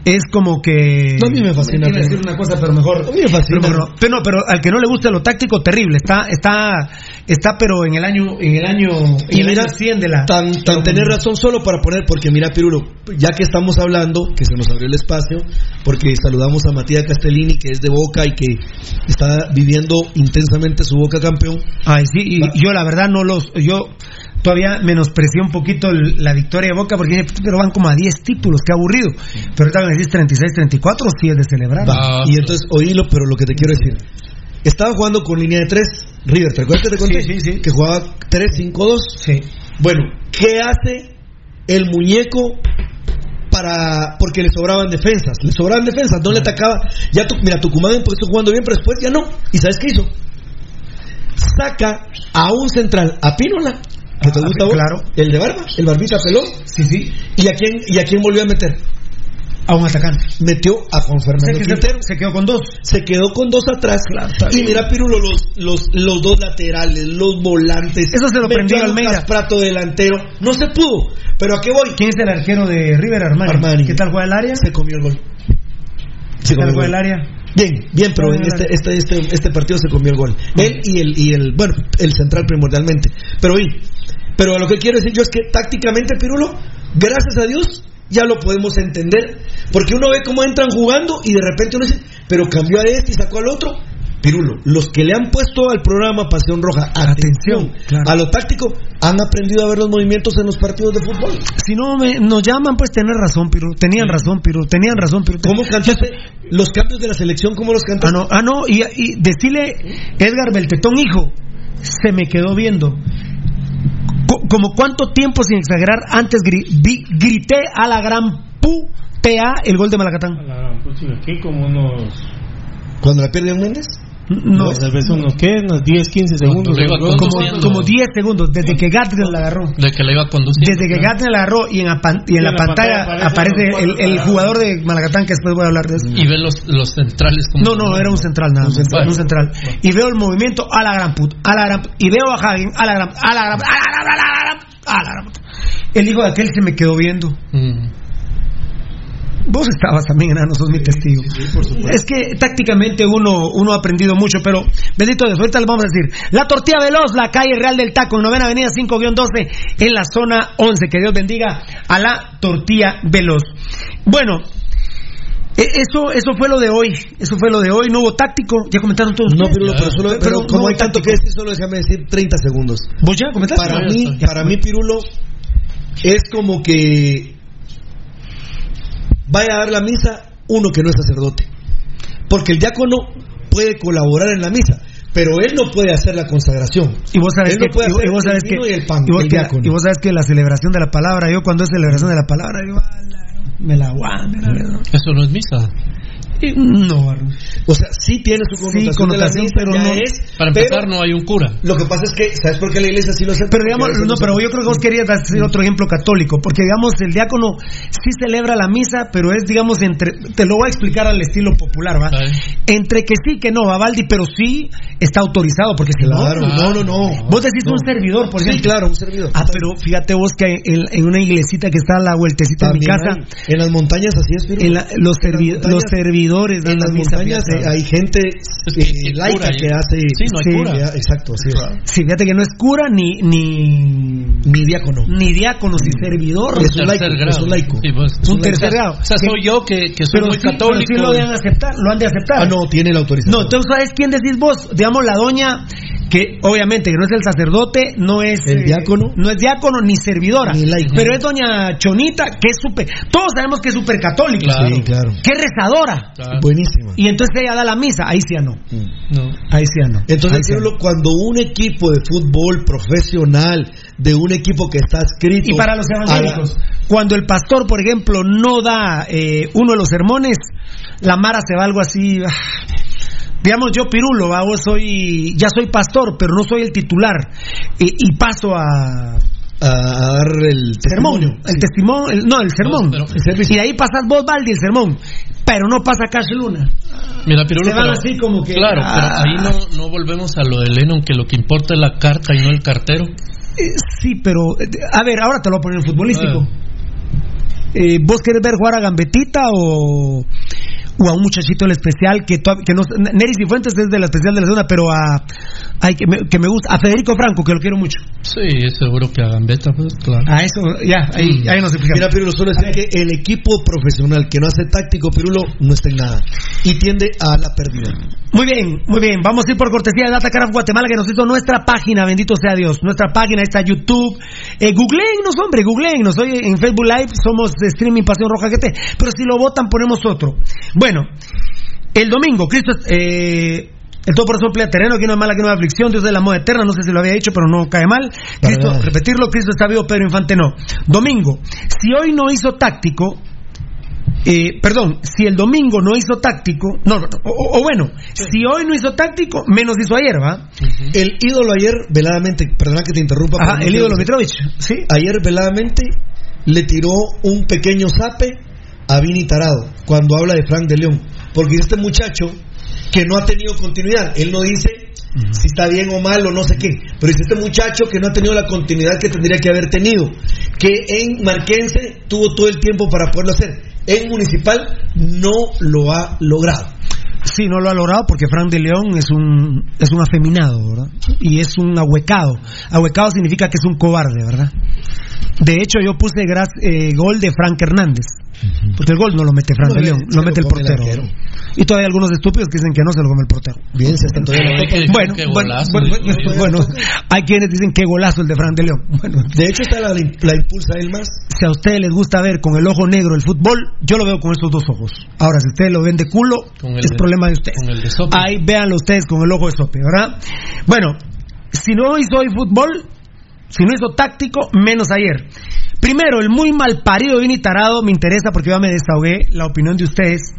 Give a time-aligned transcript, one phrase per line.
[0.04, 1.18] es como que.
[1.22, 1.90] No, a mí me fascina.
[1.90, 3.06] Me decir una cosa, pero mejor.
[3.08, 3.60] A mí me fascina.
[3.62, 5.98] Pero, pero, no, pero al que no le guste lo táctico, terrible.
[5.98, 6.90] Está, está,
[7.28, 8.90] está, pero en el año, en el año,
[9.30, 10.26] y el mira, año de la.
[10.26, 12.80] Tan, tan tener razón solo para poner, porque mira, Pirulo,
[13.18, 15.38] ya que estamos hablando, que se nos abrió el espacio,
[15.84, 18.56] porque saludamos a Matías Castellini, que es de Boca y que
[19.08, 21.60] está viviendo intensamente su Boca campeón.
[21.86, 23.83] Ay, sí, y yo la verdad no los, yo
[24.42, 28.62] todavía menosprecié un poquito la victoria de Boca porque pero van como a 10 títulos,
[28.66, 29.10] qué aburrido.
[29.56, 31.88] Pero ahorita me decís 36, 34, sí es de celebrar.
[32.28, 33.98] y entonces oílo, pero lo que te quiero decir.
[34.64, 35.88] Estaba jugando con línea de 3,
[36.26, 37.22] River, ¿te acuerdas que te conté?
[37.22, 38.98] Sí, sí, Que jugaba 3-5-2.
[39.18, 39.42] Sí.
[39.80, 40.00] Bueno,
[40.32, 41.16] ¿qué hace
[41.68, 42.60] el muñeco
[43.52, 45.38] para porque le sobraban defensas?
[45.44, 46.80] Le sobraban defensas, no le atacaba.
[47.12, 49.28] Ya mira, Tucumán empezó jugando bien, pero después ya no.
[49.52, 50.08] ¿Y sabes qué hizo?
[51.36, 53.80] Saca a un central, a Pínola,
[54.22, 55.04] que te Ah, gusta claro.
[55.16, 56.46] el de barba, el barbita pelón.
[56.66, 57.14] Sí, sí.
[57.38, 58.76] ¿Y a quién, y a quién volvió a meter?
[59.66, 60.26] A un atacante.
[60.42, 61.98] Metió a Juan Fernando Se, Quintero.
[62.02, 62.60] se quedó con dos.
[62.82, 64.02] Se quedó con dos atrás.
[64.34, 68.14] está y mira, Pirulo, los, los, los dos laterales, los volantes.
[68.14, 69.24] Eso se lo prendió a Almeida.
[69.26, 70.18] Prato delantero.
[70.42, 71.14] No se pudo.
[71.40, 71.92] Pero ¿a qué voy?
[71.96, 73.52] ¿Quién es el arquero de River Armani?
[73.52, 73.86] Armani.
[73.86, 74.54] ¿Qué tal juega el área?
[74.56, 75.22] Se comió el gol.
[76.46, 77.16] ¿Qué tal comió el área?
[77.56, 80.36] Bien, bien, pero en este, este, este, este partido se comió el gol.
[80.58, 83.10] Él y el, y el, bueno, el central primordialmente.
[83.40, 83.68] Pero oí,
[84.36, 86.54] pero lo que quiero decir yo es que tácticamente, Pirulo,
[86.96, 89.38] gracias a Dios, ya lo podemos entender.
[89.72, 93.12] Porque uno ve cómo entran jugando y de repente uno dice, pero cambió a este
[93.12, 93.72] y sacó al otro.
[94.24, 98.06] Pirulo, los que le han puesto al programa Pasión Roja atención, claro.
[98.10, 98.72] a lo táctico,
[99.02, 101.32] han aprendido a ver los movimientos en los partidos de fútbol.
[101.66, 103.76] Si no me, nos llaman, pues tener razón, Piru.
[103.78, 104.66] Tenían razón, Piru.
[104.66, 105.26] Tenían razón.
[105.46, 106.10] ¿Cómo cantaste
[106.52, 107.54] los cambios de la selección?
[107.54, 108.18] ¿Cómo los Ah, cantaste?
[108.18, 109.76] no, ah, no, y, y decirle,
[110.18, 111.34] Edgar Beltetón, hijo,
[111.82, 112.96] se me quedó viendo.
[114.26, 118.24] Co- como cuánto tiempo, sin exagerar, antes gri- vi- grité a la gran
[118.62, 120.38] putea el gol de Malacatán.
[121.20, 122.14] Aquí como unos...
[123.02, 123.86] ¿Cuando la pierde Méndez?
[124.30, 125.60] No, Tal vez unos, ¿qué?
[125.64, 126.78] Unos 10, 15 segundos.
[127.18, 129.72] como, como 10 segundos, desde que Gatner la agarró.
[129.78, 130.72] De que le iba conduciendo.
[130.72, 133.06] Desde que Gatner la agarró y en la, pan- y en Sí, la la pantalla,
[133.06, 135.96] pantalla aparece aparecen los el, el jugador de Malacatán, que después voy a hablar de
[135.96, 136.08] eso.
[136.08, 137.66] Y ve los, los centrales como.
[137.66, 138.76] No, no, era un central nada más.
[138.76, 139.08] central.
[139.08, 139.52] Un central.
[139.82, 141.96] Y veo el movimiento a la gran puta, a la gran puta.
[142.00, 144.40] Y veo a Hagen a la gran a la gran a la gran a la
[144.40, 145.42] gran a la gran puta.
[145.94, 147.30] El hijo de aquel se me quedó viendo.
[147.52, 147.88] Mm.
[149.46, 151.22] Vos estabas también, enano, sos mi testigo.
[151.92, 154.64] es que tácticamente uno, uno ha aprendido mucho, pero
[154.98, 156.30] bendito Dios, ahorita les vamos a decir.
[156.32, 159.50] La tortilla veloz, la calle Real del Taco, en novena avenida 5-12,
[159.80, 160.88] en la zona 11.
[160.90, 163.44] Que Dios bendiga a la tortilla veloz.
[164.06, 164.40] Bueno,
[165.58, 166.94] e- eso, eso fue lo de hoy.
[167.20, 167.88] Eso fue lo de hoy.
[167.92, 168.66] No hubo táctico.
[168.72, 169.34] Ya comentaron todos.
[169.36, 169.50] No?
[169.50, 172.06] Pirulo, pero, solo, Pero pero no como hubo hay tanto que decir, solo déjame decir
[172.10, 172.80] 30 segundos.
[173.02, 173.66] ¿Vos ya comentaste?
[173.68, 175.00] Para No, mí, para mí, Pirulo,
[176.04, 177.36] es como que
[179.28, 181.48] vaya a dar la misa uno que no es sacerdote.
[182.30, 182.98] Porque el diácono
[183.50, 184.82] puede colaborar en la misa,
[185.14, 186.96] pero él no puede hacer la consagración.
[187.14, 188.74] Y vos sabes Él que, no puede y- hacer y vos el sabes que, y
[188.74, 189.62] el pan, y vos el diácono.
[189.64, 192.26] y vos sabes que la celebración de la palabra, yo cuando es celebración de la
[192.28, 194.38] palabra, yo "Ala, me la aguanto.
[194.92, 195.70] Eso no es misa.
[196.52, 197.16] No,
[197.68, 200.66] O sea, sí tiene su connotación, connotación, de la misa, pero no- es, Para pero
[200.66, 201.54] empezar, no hay un cura.
[201.64, 203.46] Lo que pasa es que, ¿sabes por qué la iglesia sí lo hace?
[203.50, 206.94] Pero digamos, no, pero yo creo que vos querías decir otro ejemplo católico, porque digamos,
[207.00, 211.08] el diácono sí celebra la misa, pero es, digamos, entre, te lo voy a explicar
[211.08, 212.12] al estilo popular, ¿va?
[212.68, 216.48] Entre que sí, que no, va Valdi, pero sí está autorizado, porque si Claro, no,
[216.56, 217.24] no, no, no.
[217.30, 217.72] Vos decís No.
[217.74, 218.72] un servidor, por Sí, ejemplo.
[218.72, 219.32] claro, un servidor.
[219.34, 222.74] Ah, pero fíjate vos que en, en una iglesita que está a la vueltecita de
[222.80, 226.33] mi casa, hay- en las montañas así es, pero en la- los, servi- los servidores
[226.42, 227.54] en la las montañas fíjate.
[227.62, 230.90] eh, hay gente eh, laica que hace Sí, no hay cura.
[230.96, 231.42] exacto es.
[231.86, 236.60] Sí, fíjate que no es cura ni ni ni diácono ni diácono ni servidor.
[236.62, 237.78] Es un laico, es un laico.
[237.82, 238.42] Sí, pues, un laico.
[238.42, 238.94] tercer grado.
[239.00, 240.84] O sea, soy yo que, que soy pero muy sí, católico.
[240.88, 242.38] Pero sí lo han de aceptar, lo han de aceptar.
[242.42, 244.70] ah no tiene la autorización No, entonces ¿sabes quién decís vos?
[244.76, 245.66] Digamos la doña
[246.14, 249.14] que obviamente que no es el sacerdote, no es El eh, diácono.
[249.16, 250.66] no es diácono ni servidora, Ni
[250.96, 254.76] pero es doña Chonita que es súper, todos sabemos que es súper católica, Claro.
[254.76, 256.14] sí claro que es rezadora.
[256.16, 256.40] Claro.
[256.40, 258.54] buenísima Y entonces ella da la misa, ahí sí ya no.
[259.10, 259.32] No.
[259.50, 260.00] Ahí sí ya no.
[260.08, 260.44] Entonces, Ahí.
[260.44, 265.48] Cirilo, cuando un equipo de fútbol profesional, de un equipo que está escrito.
[265.52, 266.56] Y para los evangélicos,
[266.88, 270.38] cuando el pastor, por ejemplo, no da eh, uno de los sermones,
[271.02, 272.20] la Mara se va algo así.
[272.24, 272.32] ah,
[273.44, 274.42] Digamos, yo Pirulo, ¿va?
[274.44, 277.16] Vos soy, ya soy pastor, pero no soy el titular.
[277.80, 278.64] Y, y paso a,
[279.62, 281.30] A, dar el sermón, testimonio.
[281.46, 282.90] el testimonio, el- no, el sermón.
[282.92, 283.54] pero- El servicio.
[283.54, 284.98] y de ahí pasas vos, Valdi, el sermón.
[285.46, 286.70] Pero no pasa Cash Luna.
[287.28, 289.22] Mira, Pirulo, Se van pero- así como que, Claro, ah.
[289.24, 291.98] pero ahí no, no volvemos a lo de Lennon, que lo que importa es la
[292.00, 293.04] carta y no el cartero.
[293.06, 296.48] Eh, sí, pero, eh, a ver, ahora te lo voy a poner en futbolístico.
[296.48, 296.60] Ah.
[297.76, 300.24] Eh, ¿Vos querés ver jugar a Gambetita o,
[301.00, 302.84] o a un muchachito del especial que, que no
[303.14, 305.24] Nery Cifuentes es de la especial de la zona, pero a
[305.82, 308.00] ay, que, me, que me gusta, a Federico Franco, que lo quiero mucho.
[308.22, 308.48] Sí,
[308.80, 310.24] seguro que a Gambetta, pues, claro.
[310.28, 311.50] A eso, ya, ahí, Mm.
[311.50, 312.00] ahí nos explicamos.
[312.00, 315.90] Mira, Pirulo, solo decir que el equipo profesional que no hace táctico, Pirulo, no está
[315.90, 316.22] en nada.
[316.64, 317.92] Y tiende a la pérdida.
[318.32, 319.22] Muy bien, muy bien.
[319.22, 322.56] Vamos a ir por cortesía de Datacraft Guatemala que nos hizo nuestra página, bendito sea
[322.56, 322.80] Dios.
[322.82, 324.18] Nuestra página está YouTube.
[324.60, 326.18] Eh, googleennos, hombre, googleennos.
[326.18, 328.74] Hoy en Facebook Live somos de streaming Pasión Roja GT.
[328.98, 330.36] Pero si lo votan, ponemos otro.
[330.84, 331.08] Bueno,
[331.94, 333.72] el domingo, Cristo, eh,
[334.06, 336.04] el todo por eso emplea terreno, aquí no hay mala, aquí no hay aflicción, Dios
[336.04, 338.12] de la moda eterna, no sé si lo había dicho, pero no cae mal.
[338.42, 340.54] Cristo, repetirlo, Cristo está vivo, Pedro Infante no.
[340.86, 341.40] Domingo,
[341.80, 343.16] si hoy no hizo táctico,
[344.26, 348.66] eh, perdón, si el domingo no hizo táctico, no, no, o, o bueno, si hoy
[348.68, 350.50] no hizo táctico, menos hizo ayer, ¿va?
[350.94, 353.38] El ídolo ayer, veladamente, perdona que te interrumpa.
[353.40, 354.84] Ajá, el ídolo Mitrovich, ¿sí?
[354.90, 355.84] Ayer, veladamente,
[356.46, 356.92] le tiró
[357.24, 358.52] un pequeño zape
[358.88, 361.02] a Vini Tarado cuando habla de Frank de León.
[361.34, 362.32] Porque este muchacho
[362.92, 364.70] que no ha tenido continuidad, él no dice
[365.32, 366.70] si está bien o mal o no sé qué,
[367.00, 370.10] pero dice este muchacho que no ha tenido la continuidad que tendría que haber tenido,
[370.58, 376.18] que en Marquense tuvo todo el tiempo para poderlo hacer, en Municipal no lo ha
[376.20, 376.66] logrado.
[377.24, 380.88] Sí, no lo ha logrado porque Frank de León es un, es un afeminado, ¿verdad?
[381.20, 382.36] Y es un ahuecado.
[382.70, 384.52] Ahuecado significa que es un cobarde, ¿verdad?
[385.40, 388.06] De hecho, yo puse gra- eh, gol de Frank Hernández.
[388.76, 390.84] Porque el gol no lo mete Frank No, de le- León, lo mete el portero.
[391.56, 393.56] y todavía hay algunos estúpidos que dicen que no se lo come el portero.
[393.74, 394.52] Bien, se están todavía
[394.92, 395.54] Bueno, bueno,
[396.38, 396.60] bueno,
[397.10, 398.82] hay quienes dicen que golazo el de Frank de León.
[399.00, 401.08] Bueno, De hecho, está la, la impulsa él más.
[401.40, 404.20] si a ustedes les gusta ver con el ojo negro el fútbol, yo lo veo
[404.20, 404.92] con estos dos ojos.
[405.20, 407.58] Ahora, si ustedes lo ven de culo, Con el es de- problema de ustedes.
[407.60, 408.18] con el de sope.
[408.18, 410.20] Ahí véanlo ustedes con el ojo de sope, ¿verdad?
[410.68, 410.98] Bueno,
[411.52, 412.86] si no hizo hoy fútbol,
[413.50, 415.28] si no hizo táctico, menos ayer.
[415.80, 419.78] Primero, el muy mal parido Vini Tarado me interesa porque ya me desahogué la opinión
[419.78, 420.34] de ustedes.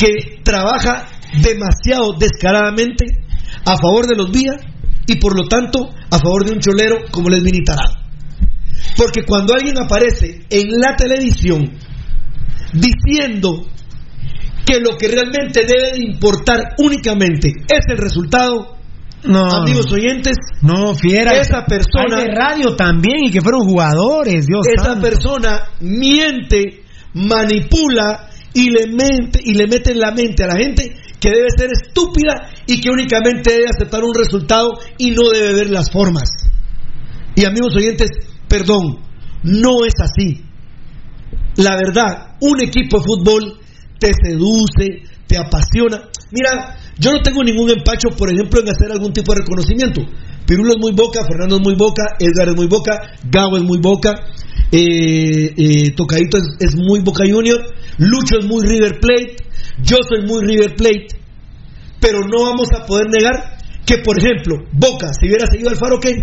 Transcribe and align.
que 0.00 0.40
trabaja 0.42 1.06
demasiado 1.42 2.14
descaradamente 2.18 3.04
a 3.66 3.76
favor 3.76 4.06
de 4.06 4.16
los 4.16 4.30
vías 4.30 4.56
y 5.06 5.16
por 5.16 5.36
lo 5.36 5.46
tanto 5.46 5.90
a 6.10 6.18
favor 6.18 6.44
de 6.46 6.52
un 6.52 6.60
cholero 6.60 6.96
como 7.10 7.28
les 7.28 7.42
Tarado. 7.64 8.00
Porque 8.96 9.24
cuando 9.24 9.52
alguien 9.54 9.78
aparece 9.78 10.46
en 10.48 10.68
la 10.80 10.96
televisión 10.96 11.70
diciendo 12.72 13.66
que 14.64 14.80
lo 14.80 14.96
que 14.96 15.08
realmente 15.08 15.66
debe 15.66 15.92
de 15.92 15.98
importar 16.04 16.74
únicamente 16.78 17.48
es 17.68 17.84
el 17.88 17.98
resultado, 17.98 18.76
No. 19.24 19.44
amigos 19.50 19.86
oyentes, 19.92 20.36
No, 20.62 20.94
fiera. 20.94 21.32
esa 21.38 21.64
persona 21.66 22.16
Hay 22.18 22.24
de 22.24 22.34
radio 22.34 22.74
también 22.76 23.24
y 23.24 23.30
que 23.30 23.40
fueron 23.42 23.62
jugadores, 23.62 24.46
Dios 24.46 24.62
esa 24.74 24.92
santo. 24.92 25.02
persona 25.02 25.60
miente, 25.80 26.84
manipula 27.12 28.29
y 28.54 28.70
le 28.70 28.86
mente 28.86 29.40
y 29.44 29.54
le 29.54 29.66
mete 29.66 29.92
en 29.92 30.00
la 30.00 30.10
mente 30.10 30.44
a 30.44 30.48
la 30.48 30.56
gente 30.56 30.96
que 31.20 31.30
debe 31.30 31.48
ser 31.56 31.70
estúpida 31.70 32.50
y 32.66 32.80
que 32.80 32.90
únicamente 32.90 33.52
debe 33.52 33.66
aceptar 33.68 34.02
un 34.02 34.14
resultado 34.14 34.70
y 34.96 35.10
no 35.10 35.30
debe 35.30 35.54
ver 35.54 35.70
las 35.70 35.90
formas. 35.90 36.30
Y 37.34 37.44
amigos 37.44 37.76
oyentes, 37.76 38.10
perdón, 38.48 39.00
no 39.42 39.84
es 39.84 39.94
así. 40.00 40.42
La 41.56 41.76
verdad, 41.76 42.36
un 42.40 42.60
equipo 42.60 42.98
de 42.98 43.04
fútbol 43.04 43.58
te 43.98 44.12
seduce, 44.14 45.02
te 45.26 45.36
apasiona. 45.36 46.08
Mira, 46.30 46.76
yo 46.98 47.12
no 47.12 47.22
tengo 47.22 47.44
ningún 47.44 47.70
empacho, 47.70 48.08
por 48.16 48.32
ejemplo, 48.32 48.60
en 48.60 48.68
hacer 48.70 48.90
algún 48.90 49.12
tipo 49.12 49.32
de 49.32 49.40
reconocimiento. 49.40 50.00
Pirulo 50.46 50.72
es 50.72 50.78
muy 50.80 50.92
boca, 50.92 51.20
Fernando 51.24 51.56
es 51.56 51.62
muy 51.62 51.74
boca, 51.76 52.02
Edgar 52.18 52.48
es 52.48 52.56
muy 52.56 52.66
boca, 52.66 52.92
Gabo 53.30 53.56
es 53.56 53.62
muy 53.62 53.78
boca, 53.78 54.14
eh, 54.72 55.54
eh, 55.56 55.90
Tocadito 55.94 56.38
es, 56.38 56.56
es 56.58 56.76
muy 56.76 57.00
boca 57.00 57.24
junior, 57.30 57.60
Lucho 58.00 58.38
es 58.40 58.46
muy 58.46 58.66
River 58.66 58.98
Plate, 58.98 59.36
yo 59.82 59.96
soy 60.08 60.26
muy 60.26 60.40
River 60.44 60.74
Plate, 60.74 61.06
pero 62.00 62.20
no 62.20 62.44
vamos 62.48 62.68
a 62.74 62.84
poder 62.86 63.06
negar 63.10 63.58
que, 63.84 63.98
por 63.98 64.18
ejemplo, 64.18 64.56
Boca, 64.72 65.08
si 65.12 65.28
hubiera 65.28 65.46
seguido 65.46 65.70
Alfaro, 65.70 65.98
¿qué? 66.00 66.14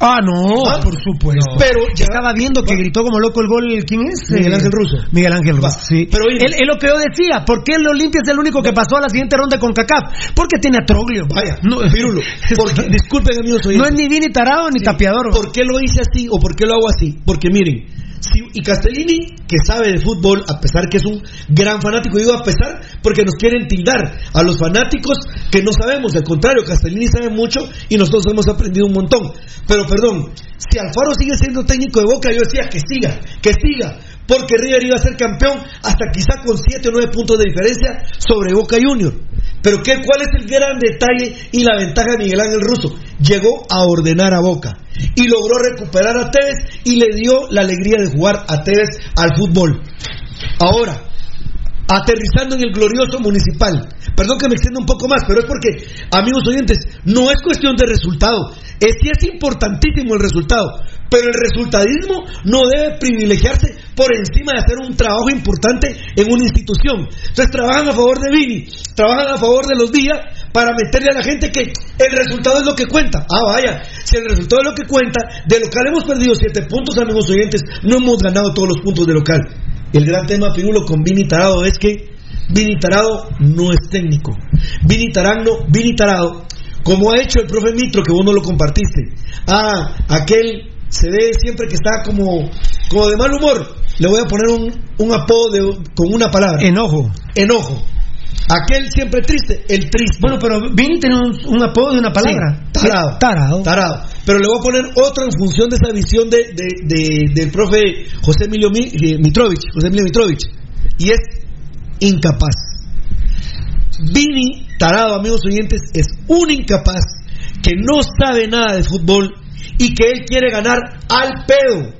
Ah, 0.00 0.18
no, 0.20 0.64
por 0.82 0.98
supuesto. 0.98 1.54
Pero 1.60 1.86
ya 1.94 2.06
estaba 2.10 2.32
viendo 2.32 2.64
que 2.64 2.74
gritó 2.74 3.04
como 3.04 3.20
loco 3.20 3.40
el 3.40 3.46
gol, 3.46 3.68
¿quién 3.86 4.00
es? 4.10 4.28
Miguel 4.32 4.50
Eh, 4.52 4.56
Ángel 4.56 4.72
Russo. 4.72 4.96
Miguel 5.12 5.32
Ángel 5.32 5.56
Russo, 5.58 5.78
sí. 5.78 6.08
Pero 6.10 6.24
él, 6.28 6.42
él 6.42 6.66
lo 6.66 6.76
que 6.76 6.88
yo 6.88 6.94
decía, 6.98 7.44
¿por 7.46 7.62
qué 7.62 7.74
el 7.74 7.86
Olimpia 7.86 8.20
es 8.24 8.28
el 8.32 8.38
único 8.40 8.60
que 8.62 8.72
pasó 8.72 8.96
a 8.96 9.02
la 9.02 9.08
siguiente 9.08 9.36
ronda 9.36 9.60
con 9.60 9.72
CACAF? 9.72 10.34
Porque 10.34 10.58
tiene 10.60 10.78
a 10.82 10.84
Troglio. 10.84 11.26
Vaya, 11.32 11.58
no, 11.62 11.78
Pirulo, 11.92 12.20
porque, 12.56 12.82
disculpen 12.90 13.38
amigos 13.38 13.60
no 13.62 13.68
oyentes. 13.70 13.90
es 13.90 13.94
ni 13.94 14.08
Vini 14.08 14.32
Tarado 14.32 14.70
ni 14.74 14.82
Tapiador. 14.82 15.30
¿Por 15.30 15.52
qué 15.52 15.62
lo 15.62 15.78
hice 15.78 16.00
así 16.00 16.26
o 16.28 16.40
por 16.40 16.56
qué 16.56 16.66
lo 16.66 16.72
hago 16.74 16.88
así? 16.88 17.18
Porque 17.24 17.48
miren, 17.52 17.86
y 18.54 18.62
Castellini, 18.62 19.34
que 19.48 19.56
sabe 19.66 19.92
de 19.92 19.98
fútbol, 19.98 20.44
a 20.48 20.60
pesar 20.60 20.88
que 20.88 20.98
es 20.98 21.04
un 21.04 21.22
gran 21.48 21.80
fanático, 21.80 22.18
digo 22.18 22.32
a 22.32 22.42
pesar 22.42 22.80
porque 23.02 23.22
nos 23.24 23.34
quieren 23.34 23.66
tildar 23.66 24.18
a 24.32 24.42
los 24.42 24.58
fanáticos 24.58 25.18
que 25.50 25.62
no 25.62 25.72
sabemos, 25.72 26.14
al 26.14 26.22
contrario, 26.22 26.62
Castellini 26.64 27.06
sabe 27.06 27.30
mucho 27.30 27.60
y 27.88 27.96
nosotros 27.96 28.26
hemos 28.30 28.46
aprendido 28.48 28.86
un 28.86 28.92
montón. 28.92 29.32
Pero 29.66 29.86
perdón, 29.86 30.30
si 30.58 30.78
Alfaro 30.78 31.14
sigue 31.18 31.34
siendo 31.36 31.64
técnico 31.64 32.00
de 32.00 32.06
Boca, 32.06 32.30
yo 32.32 32.40
decía 32.44 32.68
que 32.68 32.80
siga, 32.80 33.20
que 33.40 33.52
siga, 33.54 33.98
porque 34.32 34.56
River 34.56 34.82
iba 34.82 34.96
a 34.96 35.02
ser 35.02 35.14
campeón 35.14 35.60
hasta 35.82 36.10
quizá 36.10 36.40
con 36.42 36.56
7 36.56 36.88
o 36.88 36.92
9 36.92 37.12
puntos 37.12 37.36
de 37.36 37.44
diferencia 37.52 38.08
sobre 38.16 38.54
Boca 38.54 38.78
Junior. 38.80 39.12
Pero 39.62 39.82
¿qué, 39.82 40.00
¿cuál 40.00 40.22
es 40.22 40.32
el 40.40 40.48
gran 40.48 40.78
detalle 40.78 41.50
y 41.52 41.62
la 41.62 41.76
ventaja 41.76 42.12
de 42.12 42.24
Miguel 42.24 42.40
Ángel 42.40 42.60
Russo? 42.62 42.94
Llegó 43.20 43.62
a 43.68 43.84
ordenar 43.84 44.32
a 44.32 44.40
Boca 44.40 44.78
y 45.14 45.28
logró 45.28 45.58
recuperar 45.58 46.16
a 46.16 46.30
Tevez 46.30 46.80
y 46.84 46.96
le 46.96 47.08
dio 47.14 47.46
la 47.50 47.60
alegría 47.60 48.00
de 48.00 48.10
jugar 48.10 48.46
a 48.48 48.62
Tevez 48.62 48.88
al 49.16 49.36
fútbol. 49.36 49.82
Ahora, 50.58 51.12
aterrizando 51.88 52.56
en 52.56 52.64
el 52.64 52.72
glorioso 52.72 53.20
municipal. 53.20 53.88
Perdón 54.16 54.38
que 54.38 54.48
me 54.48 54.54
extienda 54.54 54.80
un 54.80 54.86
poco 54.86 55.08
más, 55.08 55.22
pero 55.28 55.40
es 55.40 55.46
porque, 55.46 55.84
amigos 56.10 56.42
oyentes, 56.48 56.78
no 57.04 57.30
es 57.30 57.40
cuestión 57.42 57.76
de 57.76 57.86
resultado. 57.86 58.54
Es, 58.80 58.96
sí 59.00 59.10
es 59.12 59.24
importantísimo 59.24 60.14
el 60.14 60.20
resultado, 60.20 60.80
pero 61.12 61.28
el 61.28 61.34
resultadismo 61.34 62.24
no 62.44 62.66
debe 62.66 62.96
privilegiarse 62.98 63.76
por 63.94 64.08
encima 64.16 64.52
de 64.52 64.60
hacer 64.60 64.78
un 64.80 64.96
trabajo 64.96 65.28
importante 65.28 65.94
en 66.16 66.32
una 66.32 66.44
institución. 66.44 67.06
Entonces 67.06 67.50
trabajan 67.52 67.88
a 67.88 67.92
favor 67.92 68.18
de 68.18 68.30
Vini, 68.32 68.66
trabajan 68.96 69.34
a 69.34 69.36
favor 69.36 69.66
de 69.66 69.76
los 69.76 69.92
días 69.92 70.18
para 70.54 70.72
meterle 70.72 71.10
a 71.10 71.18
la 71.18 71.22
gente 71.22 71.52
que 71.52 71.60
el 71.98 72.12
resultado 72.16 72.60
es 72.60 72.64
lo 72.64 72.74
que 72.74 72.86
cuenta. 72.86 73.26
Ah, 73.28 73.44
vaya, 73.44 73.82
si 74.04 74.16
el 74.16 74.24
resultado 74.24 74.62
es 74.62 74.68
lo 74.70 74.74
que 74.74 74.88
cuenta, 74.88 75.20
de 75.46 75.60
local 75.60 75.86
hemos 75.88 76.04
perdido 76.04 76.34
siete 76.34 76.62
puntos, 76.62 76.96
amigos 76.96 77.28
oyentes, 77.28 77.62
no 77.82 77.98
hemos 77.98 78.16
ganado 78.16 78.54
todos 78.54 78.68
los 78.68 78.80
puntos 78.82 79.06
de 79.06 79.12
local. 79.12 79.40
El 79.92 80.06
gran 80.06 80.26
tema, 80.26 80.54
Pirulo, 80.54 80.86
con 80.86 81.02
Vini 81.02 81.28
Tarado 81.28 81.62
es 81.66 81.76
que 81.78 82.08
Vini 82.48 82.78
Tarado 82.78 83.28
no 83.38 83.70
es 83.70 83.90
técnico. 83.90 84.32
Vini 84.86 85.12
Tarano, 85.12 85.66
Vini 85.68 85.94
Tarado, 85.94 86.46
como 86.82 87.12
ha 87.12 87.20
hecho 87.20 87.40
el 87.40 87.46
profe 87.46 87.74
Mitro, 87.74 88.02
que 88.02 88.12
vos 88.12 88.24
no 88.24 88.32
lo 88.32 88.40
compartiste. 88.40 89.12
Ah, 89.46 89.94
aquel 90.08 90.71
se 90.92 91.10
ve 91.10 91.30
siempre 91.40 91.66
que 91.68 91.74
está 91.74 92.02
como, 92.04 92.48
como 92.90 93.08
de 93.08 93.16
mal 93.16 93.32
humor. 93.32 93.76
Le 93.98 94.08
voy 94.08 94.20
a 94.20 94.24
poner 94.24 94.48
un, 94.50 94.84
un 94.98 95.12
apodo 95.12 95.50
de- 95.50 95.78
con 95.94 96.12
una 96.12 96.30
palabra. 96.30 96.62
Enojo. 96.62 97.10
Enojo. 97.34 97.82
Aquel 98.48 98.90
siempre 98.90 99.22
triste, 99.22 99.64
el 99.68 99.88
triste. 99.88 100.18
Bueno, 100.20 100.36
pero 100.40 100.60
Vini 100.74 100.98
tiene 101.00 101.16
un, 101.16 101.32
un 101.46 101.62
apodo 101.62 101.92
de 101.92 102.00
una 102.00 102.12
palabra. 102.12 102.66
Sí, 102.74 102.86
tarado. 102.86 103.16
Tarado. 103.18 103.62
Tarado. 103.62 104.02
Pero 104.26 104.38
le 104.38 104.46
voy 104.46 104.58
a 104.58 104.62
poner 104.62 104.82
otro 104.96 105.24
en 105.24 105.32
función 105.32 105.70
de 105.70 105.76
esa 105.76 105.92
visión 105.94 106.28
de, 106.28 106.38
de- 106.38 106.86
de- 106.86 107.32
del 107.34 107.50
profe 107.50 107.78
José 108.22 108.44
Emilio 108.46 108.68
Mi- 108.70 108.88
eh, 108.92 109.18
Mitrovich, 109.18 109.62
José 109.72 109.86
Emilio 109.86 110.04
Mitrovich. 110.04 110.40
Y 110.98 111.10
es 111.10 111.18
incapaz. 112.00 112.54
Vini, 114.12 114.66
tarado, 114.78 115.14
amigos 115.14 115.40
oyentes, 115.46 115.80
es 115.94 116.06
un 116.26 116.50
incapaz 116.50 117.04
que 117.62 117.72
no 117.76 118.00
sabe 118.02 118.48
nada 118.48 118.74
de 118.76 118.82
fútbol 118.84 119.32
y 119.78 119.94
que 119.94 120.10
él 120.10 120.24
quiere 120.26 120.50
ganar 120.50 120.78
al 121.08 121.44
pedo. 121.46 121.92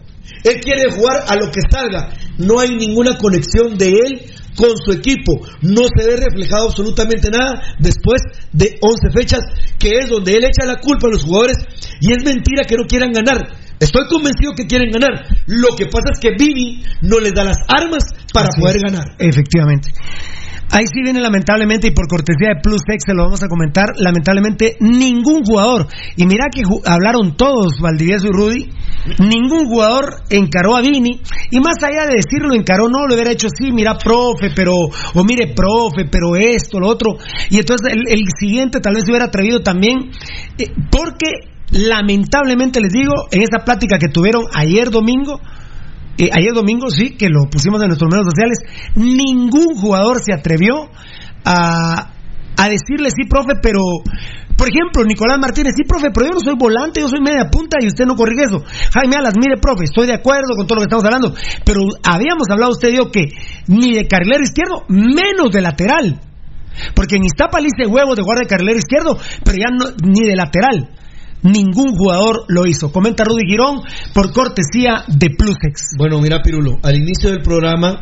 Él 0.44 0.60
quiere 0.60 0.90
jugar 0.90 1.24
a 1.28 1.36
lo 1.36 1.50
que 1.50 1.60
salga. 1.70 2.10
No 2.38 2.58
hay 2.58 2.70
ninguna 2.70 3.16
conexión 3.16 3.76
de 3.76 3.88
él 3.90 4.22
con 4.56 4.70
su 4.84 4.92
equipo. 4.92 5.40
No 5.62 5.82
se 5.96 6.06
ve 6.06 6.16
reflejado 6.16 6.68
absolutamente 6.68 7.30
nada 7.30 7.62
después 7.78 8.20
de 8.52 8.78
11 8.80 9.10
fechas, 9.12 9.40
que 9.78 9.90
es 10.00 10.08
donde 10.10 10.34
él 10.36 10.44
echa 10.44 10.66
la 10.66 10.76
culpa 10.76 11.08
a 11.08 11.10
los 11.10 11.24
jugadores. 11.24 11.56
Y 12.00 12.12
es 12.12 12.24
mentira 12.24 12.64
que 12.64 12.76
no 12.76 12.84
quieran 12.86 13.12
ganar. 13.12 13.38
Estoy 13.78 14.06
convencido 14.08 14.52
que 14.56 14.66
quieren 14.66 14.90
ganar. 14.92 15.24
Lo 15.46 15.74
que 15.76 15.86
pasa 15.86 16.10
es 16.14 16.20
que 16.20 16.30
Vini 16.38 16.84
no 17.02 17.18
les 17.18 17.32
da 17.34 17.44
las 17.44 17.58
armas 17.68 18.04
para 18.32 18.46
Así 18.48 18.60
poder 18.60 18.76
es. 18.76 18.82
ganar. 18.82 19.04
Efectivamente. 19.18 19.90
Ahí 20.72 20.86
sí 20.86 21.02
viene 21.02 21.20
lamentablemente, 21.20 21.88
y 21.88 21.90
por 21.90 22.08
cortesía 22.08 22.54
de 22.54 22.60
Plus 22.62 22.80
X 22.88 23.04
se 23.04 23.12
lo 23.12 23.24
vamos 23.24 23.42
a 23.42 23.48
comentar, 23.48 23.92
lamentablemente 23.98 24.76
ningún 24.80 25.44
jugador, 25.44 25.86
y 26.16 26.24
mira 26.24 26.46
que 26.50 26.62
hablaron 26.86 27.36
todos, 27.36 27.78
Valdivieso 27.78 28.28
y 28.28 28.32
Rudy, 28.32 28.70
ningún 29.18 29.66
jugador 29.66 30.22
encaró 30.30 30.74
a 30.74 30.80
Vini, 30.80 31.20
y 31.50 31.60
más 31.60 31.76
allá 31.82 32.06
de 32.06 32.16
decirlo 32.16 32.54
encaró, 32.54 32.88
no, 32.88 33.06
lo 33.06 33.14
hubiera 33.14 33.32
hecho 33.32 33.48
sí, 33.48 33.70
mira, 33.70 33.98
profe, 33.98 34.48
pero, 34.56 34.72
o 34.72 35.24
mire, 35.24 35.52
profe, 35.54 36.08
pero 36.10 36.36
esto, 36.36 36.80
lo 36.80 36.88
otro, 36.88 37.18
y 37.50 37.58
entonces 37.58 37.92
el, 37.92 38.08
el 38.08 38.24
siguiente 38.38 38.80
tal 38.80 38.94
vez 38.94 39.04
se 39.04 39.10
hubiera 39.10 39.26
atrevido 39.26 39.60
también, 39.60 40.10
eh, 40.56 40.68
porque 40.90 41.52
lamentablemente 41.70 42.80
les 42.80 42.92
digo, 42.92 43.12
en 43.30 43.42
esa 43.42 43.62
plática 43.64 43.98
que 43.98 44.08
tuvieron 44.08 44.44
ayer 44.54 44.90
domingo, 44.90 45.38
eh, 46.18 46.28
ayer 46.32 46.52
domingo 46.52 46.90
sí, 46.90 47.16
que 47.16 47.28
lo 47.28 47.48
pusimos 47.50 47.80
en 47.82 47.88
nuestros 47.88 48.10
medios 48.10 48.26
sociales, 48.26 48.58
ningún 48.94 49.74
jugador 49.76 50.20
se 50.22 50.32
atrevió 50.32 50.90
a, 51.44 52.12
a 52.56 52.68
decirle 52.68 53.10
sí, 53.10 53.24
profe, 53.28 53.54
pero, 53.62 53.80
por 54.56 54.68
ejemplo, 54.68 55.04
Nicolás 55.04 55.38
Martínez, 55.40 55.72
sí, 55.76 55.84
profe, 55.88 56.10
pero 56.12 56.26
yo 56.26 56.32
no 56.34 56.40
soy 56.40 56.54
volante, 56.56 57.00
yo 57.00 57.08
soy 57.08 57.20
media 57.20 57.50
punta 57.50 57.78
y 57.80 57.86
usted 57.86 58.04
no 58.04 58.14
corrige 58.14 58.44
eso. 58.44 58.62
Jaime 58.92 59.16
Alas, 59.16 59.34
mire, 59.40 59.56
profe, 59.56 59.84
estoy 59.84 60.06
de 60.06 60.14
acuerdo 60.14 60.54
con 60.56 60.66
todo 60.66 60.76
lo 60.76 60.80
que 60.82 60.86
estamos 60.86 61.04
hablando, 61.04 61.34
pero 61.64 61.80
habíamos 62.04 62.48
hablado 62.50 62.72
usted 62.72 62.90
y 62.90 62.96
yo 62.96 63.10
que 63.10 63.28
ni 63.68 63.94
de 63.94 64.06
carrilero 64.06 64.42
izquierdo, 64.42 64.84
menos 64.88 65.50
de 65.50 65.60
lateral. 65.60 66.20
Porque 66.94 67.16
en 67.16 67.24
Iztapa 67.24 67.60
le 67.60 67.68
hice 67.68 67.86
huevos 67.86 68.16
de 68.16 68.22
guardia 68.22 68.44
de 68.44 68.48
carrilero 68.48 68.78
izquierdo, 68.78 69.18
pero 69.44 69.56
ya 69.56 69.70
no, 69.70 69.92
ni 70.02 70.26
de 70.26 70.36
lateral. 70.36 70.88
Ningún 71.42 71.96
jugador 71.96 72.44
lo 72.48 72.66
hizo. 72.66 72.92
Comenta 72.92 73.24
Rudy 73.24 73.46
Girón 73.46 73.80
por 74.14 74.32
cortesía 74.32 75.04
de 75.08 75.30
Plusex. 75.30 75.96
Bueno, 75.98 76.20
mira, 76.20 76.40
Pirulo, 76.42 76.78
al 76.82 76.96
inicio 76.96 77.30
del 77.30 77.42
programa. 77.42 77.98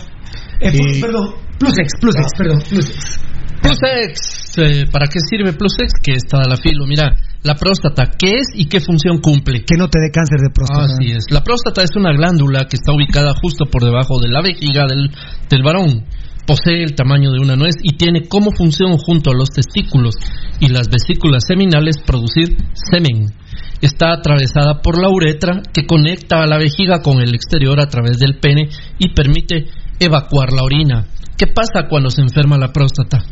Eh, 0.60 0.68
eh, 0.68 1.00
perdón, 1.00 1.34
Plusex, 1.58 1.92
Plusex, 2.00 2.26
perdón, 2.36 2.62
Plusex. 2.68 3.20
Plusex, 3.62 4.58
eh, 4.58 4.86
¿para 4.90 5.06
qué 5.06 5.20
sirve 5.20 5.52
Plusex? 5.52 5.92
Que 6.02 6.12
está 6.12 6.38
a 6.38 6.48
la 6.48 6.56
filo. 6.56 6.86
Mira, 6.86 7.16
la 7.42 7.54
próstata, 7.54 8.10
¿qué 8.18 8.34
es 8.40 8.48
y 8.54 8.66
qué 8.66 8.80
función 8.80 9.18
cumple? 9.20 9.64
Que 9.64 9.76
no 9.76 9.88
te 9.88 9.98
dé 10.00 10.10
cáncer 10.10 10.40
de 10.40 10.50
próstata. 10.52 10.84
Así 10.84 11.12
es. 11.12 11.24
La 11.30 11.42
próstata 11.42 11.82
es 11.82 11.96
una 11.96 12.12
glándula 12.12 12.66
que 12.68 12.76
está 12.76 12.92
ubicada 12.92 13.32
justo 13.40 13.64
por 13.64 13.82
debajo 13.82 14.18
de 14.20 14.28
la 14.28 14.42
vejiga 14.42 14.86
del, 14.86 15.10
del 15.48 15.62
varón. 15.62 16.04
Posee 16.50 16.82
el 16.82 16.96
tamaño 16.96 17.30
de 17.30 17.38
una 17.38 17.54
nuez 17.54 17.76
y 17.80 17.96
tiene 17.96 18.26
como 18.26 18.50
función 18.50 18.98
junto 18.98 19.30
a 19.30 19.34
los 19.36 19.50
testículos 19.50 20.16
y 20.58 20.66
las 20.66 20.88
vesículas 20.88 21.44
seminales 21.46 21.98
producir 22.04 22.56
semen. 22.72 23.32
Está 23.80 24.12
atravesada 24.12 24.82
por 24.82 25.00
la 25.00 25.10
uretra 25.10 25.62
que 25.72 25.86
conecta 25.86 26.42
a 26.42 26.48
la 26.48 26.58
vejiga 26.58 27.02
con 27.02 27.20
el 27.20 27.36
exterior 27.36 27.78
a 27.78 27.86
través 27.86 28.18
del 28.18 28.40
pene 28.40 28.68
y 28.98 29.14
permite 29.14 29.68
evacuar 30.00 30.52
la 30.52 30.64
orina. 30.64 31.06
¿Qué 31.40 31.46
pasa 31.46 31.88
cuando 31.88 32.10
se 32.10 32.20
enferma 32.20 32.58
la 32.58 32.70
próstata? 32.70 33.24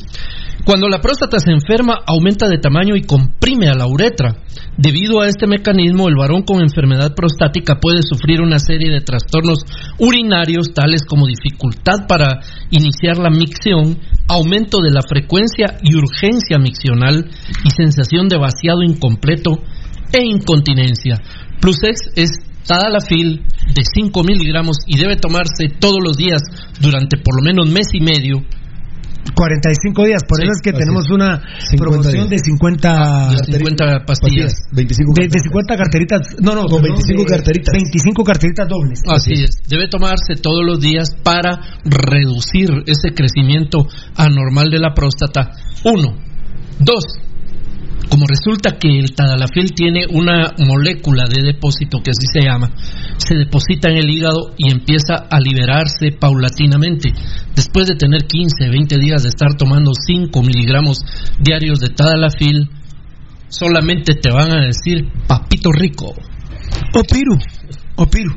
Cuando 0.64 0.88
la 0.88 0.98
próstata 0.98 1.38
se 1.38 1.50
enferma, 1.50 1.98
aumenta 2.06 2.48
de 2.48 2.56
tamaño 2.56 2.96
y 2.96 3.02
comprime 3.02 3.68
a 3.68 3.74
la 3.74 3.86
uretra. 3.86 4.34
Debido 4.78 5.20
a 5.20 5.28
este 5.28 5.46
mecanismo, 5.46 6.08
el 6.08 6.16
varón 6.16 6.40
con 6.40 6.62
enfermedad 6.62 7.14
prostática 7.14 7.80
puede 7.80 8.00
sufrir 8.00 8.40
una 8.40 8.60
serie 8.60 8.90
de 8.90 9.02
trastornos 9.02 9.58
urinarios, 9.98 10.72
tales 10.72 11.04
como 11.04 11.26
dificultad 11.26 12.06
para 12.08 12.40
iniciar 12.70 13.18
la 13.18 13.28
micción, 13.28 13.98
aumento 14.26 14.78
de 14.80 14.90
la 14.90 15.02
frecuencia 15.06 15.76
y 15.82 15.94
urgencia 15.94 16.58
miccional 16.58 17.28
y 17.62 17.70
sensación 17.76 18.28
de 18.28 18.38
vaciado 18.38 18.82
incompleto 18.82 19.58
e 20.14 20.24
incontinencia. 20.24 21.20
Plusex 21.60 22.12
es 22.16 22.47
Tadalafil 22.68 23.42
de 23.74 23.82
5 23.82 24.22
miligramos 24.22 24.76
y 24.86 24.98
debe 24.98 25.16
tomarse 25.16 25.68
todos 25.80 25.98
los 26.04 26.16
días 26.16 26.42
durante 26.80 27.16
por 27.16 27.34
lo 27.40 27.42
menos 27.42 27.68
mes 27.72 27.88
y 27.94 28.00
medio 28.00 28.44
45 29.34 30.04
días, 30.04 30.22
por 30.26 30.38
Sí, 30.38 30.44
eso 30.44 30.52
es 30.56 30.60
que 30.62 30.70
así 30.70 30.78
tenemos 30.78 31.04
es. 31.06 31.10
una 31.10 31.40
50 31.70 31.76
promoción 31.78 32.28
días. 32.28 32.30
de 32.30 32.38
50 32.38 33.28
de 33.46 33.58
50 33.58 34.06
pastillas. 34.06 34.52
25 34.72 35.12
de, 35.14 35.28
de 35.28 35.38
50 35.40 35.76
carteritas, 35.76 36.20
no, 36.40 36.54
no, 36.54 36.62
No, 36.62 36.68
perdón, 36.68 36.82
25 36.96 37.22
de 37.22 37.28
carteritas. 37.28 37.72
25 37.72 38.24
carteritas 38.24 38.68
dobles. 38.68 39.00
Así 39.06 39.32
es. 39.34 39.50
Debe 39.68 39.88
tomarse 39.88 40.36
todos 40.40 40.64
los 40.64 40.80
días 40.80 41.10
para 41.22 41.60
reducir 41.84 42.70
ese 42.86 43.12
crecimiento 43.14 43.86
anormal 44.16 44.70
de 44.70 44.78
la 44.78 44.94
próstata. 44.94 45.52
Uno. 45.84 46.16
Dos. 46.80 47.04
Como 48.08 48.24
resulta 48.26 48.78
que 48.78 48.88
el 48.98 49.14
tadalafil 49.14 49.72
tiene 49.74 50.06
una 50.10 50.54
molécula 50.58 51.24
de 51.24 51.42
depósito, 51.42 52.00
que 52.02 52.10
así 52.10 52.26
se 52.32 52.40
llama, 52.40 52.70
se 53.18 53.34
deposita 53.34 53.90
en 53.90 53.98
el 53.98 54.10
hígado 54.10 54.54
y 54.56 54.72
empieza 54.72 55.26
a 55.30 55.38
liberarse 55.40 56.12
paulatinamente. 56.18 57.12
Después 57.54 57.86
de 57.86 57.96
tener 57.96 58.24
15, 58.26 58.68
20 58.70 58.98
días 58.98 59.22
de 59.22 59.28
estar 59.28 59.54
tomando 59.56 59.92
5 59.94 60.42
miligramos 60.42 61.00
diarios 61.38 61.80
de 61.80 61.88
tadalafil, 61.88 62.70
solamente 63.48 64.14
te 64.14 64.30
van 64.30 64.52
a 64.52 64.66
decir 64.66 65.06
papito 65.26 65.70
rico. 65.72 66.14
O 66.94 67.02
Piru. 67.02 67.36
O 67.96 68.06
Piru. 68.06 68.32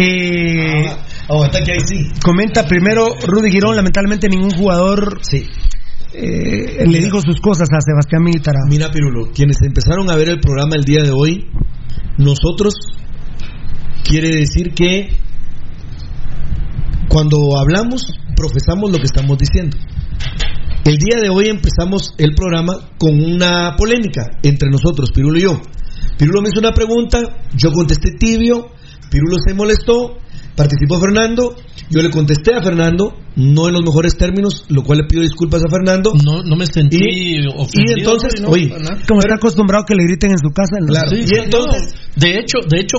Eh, 0.00 0.86
Aguanta 1.28 1.60
que 1.62 1.72
ahí 1.72 1.80
sí. 1.86 2.10
comenta 2.22 2.66
primero 2.66 3.14
Rudy 3.26 3.50
Girón, 3.50 3.76
lamentablemente 3.76 4.28
ningún 4.28 4.50
jugador 4.50 5.18
Sí. 5.22 5.44
Eh, 6.12 6.86
le 6.86 6.98
dijo 6.98 7.20
sus 7.20 7.40
cosas 7.40 7.68
a 7.72 7.80
Sebastián 7.80 8.22
Militarado. 8.22 8.66
Mira, 8.68 8.90
Pirulo, 8.90 9.30
quienes 9.32 9.58
empezaron 9.62 10.10
a 10.10 10.16
ver 10.16 10.30
el 10.30 10.40
programa 10.40 10.76
el 10.76 10.84
día 10.84 11.02
de 11.02 11.10
hoy, 11.10 11.50
nosotros 12.16 12.74
quiere 14.04 14.30
decir 14.30 14.72
que 14.74 15.08
cuando 17.08 17.58
hablamos, 17.58 18.18
profesamos 18.36 18.90
lo 18.90 18.98
que 18.98 19.06
estamos 19.06 19.38
diciendo. 19.38 19.76
El 20.84 20.96
día 20.96 21.20
de 21.20 21.28
hoy 21.28 21.48
empezamos 21.48 22.14
el 22.16 22.34
programa 22.34 22.74
con 22.98 23.20
una 23.20 23.76
polémica 23.76 24.38
entre 24.42 24.70
nosotros, 24.70 25.10
Pirulo 25.12 25.38
y 25.38 25.42
yo. 25.42 25.60
Pirulo 26.16 26.40
me 26.40 26.48
hizo 26.48 26.60
una 26.60 26.72
pregunta, 26.72 27.20
yo 27.54 27.70
contesté 27.72 28.12
tibio, 28.18 28.70
Pirulo 29.10 29.36
se 29.46 29.54
molestó, 29.54 30.18
participó 30.58 30.98
Fernando, 30.98 31.54
yo 31.88 32.02
le 32.02 32.10
contesté 32.10 32.52
a 32.52 32.60
Fernando, 32.60 33.14
no 33.36 33.68
en 33.68 33.74
los 33.74 33.82
mejores 33.84 34.16
términos, 34.18 34.64
lo 34.68 34.82
cual 34.82 34.98
le 34.98 35.04
pido 35.06 35.22
disculpas 35.22 35.62
a 35.62 35.70
Fernando. 35.70 36.10
No, 36.26 36.42
no 36.42 36.56
me 36.56 36.66
sentí 36.66 36.98
Y- 36.98 37.46
ofendido. 37.46 37.94
y 37.96 38.00
entonces, 38.00 38.40
¿no? 38.42 38.48
oye. 38.48 38.68
Como 39.06 39.20
está 39.20 39.36
acostumbrado 39.36 39.84
que 39.86 39.94
le 39.94 40.02
griten 40.02 40.32
en 40.32 40.38
su 40.38 40.50
casa. 40.50 40.74
¿no? 40.80 40.88
Claro. 40.88 41.08
Sí, 41.10 41.24
y 41.30 41.38
entonces, 41.38 41.94
no. 41.94 42.22
de 42.26 42.38
hecho, 42.40 42.58
de 42.68 42.80
hecho, 42.80 42.98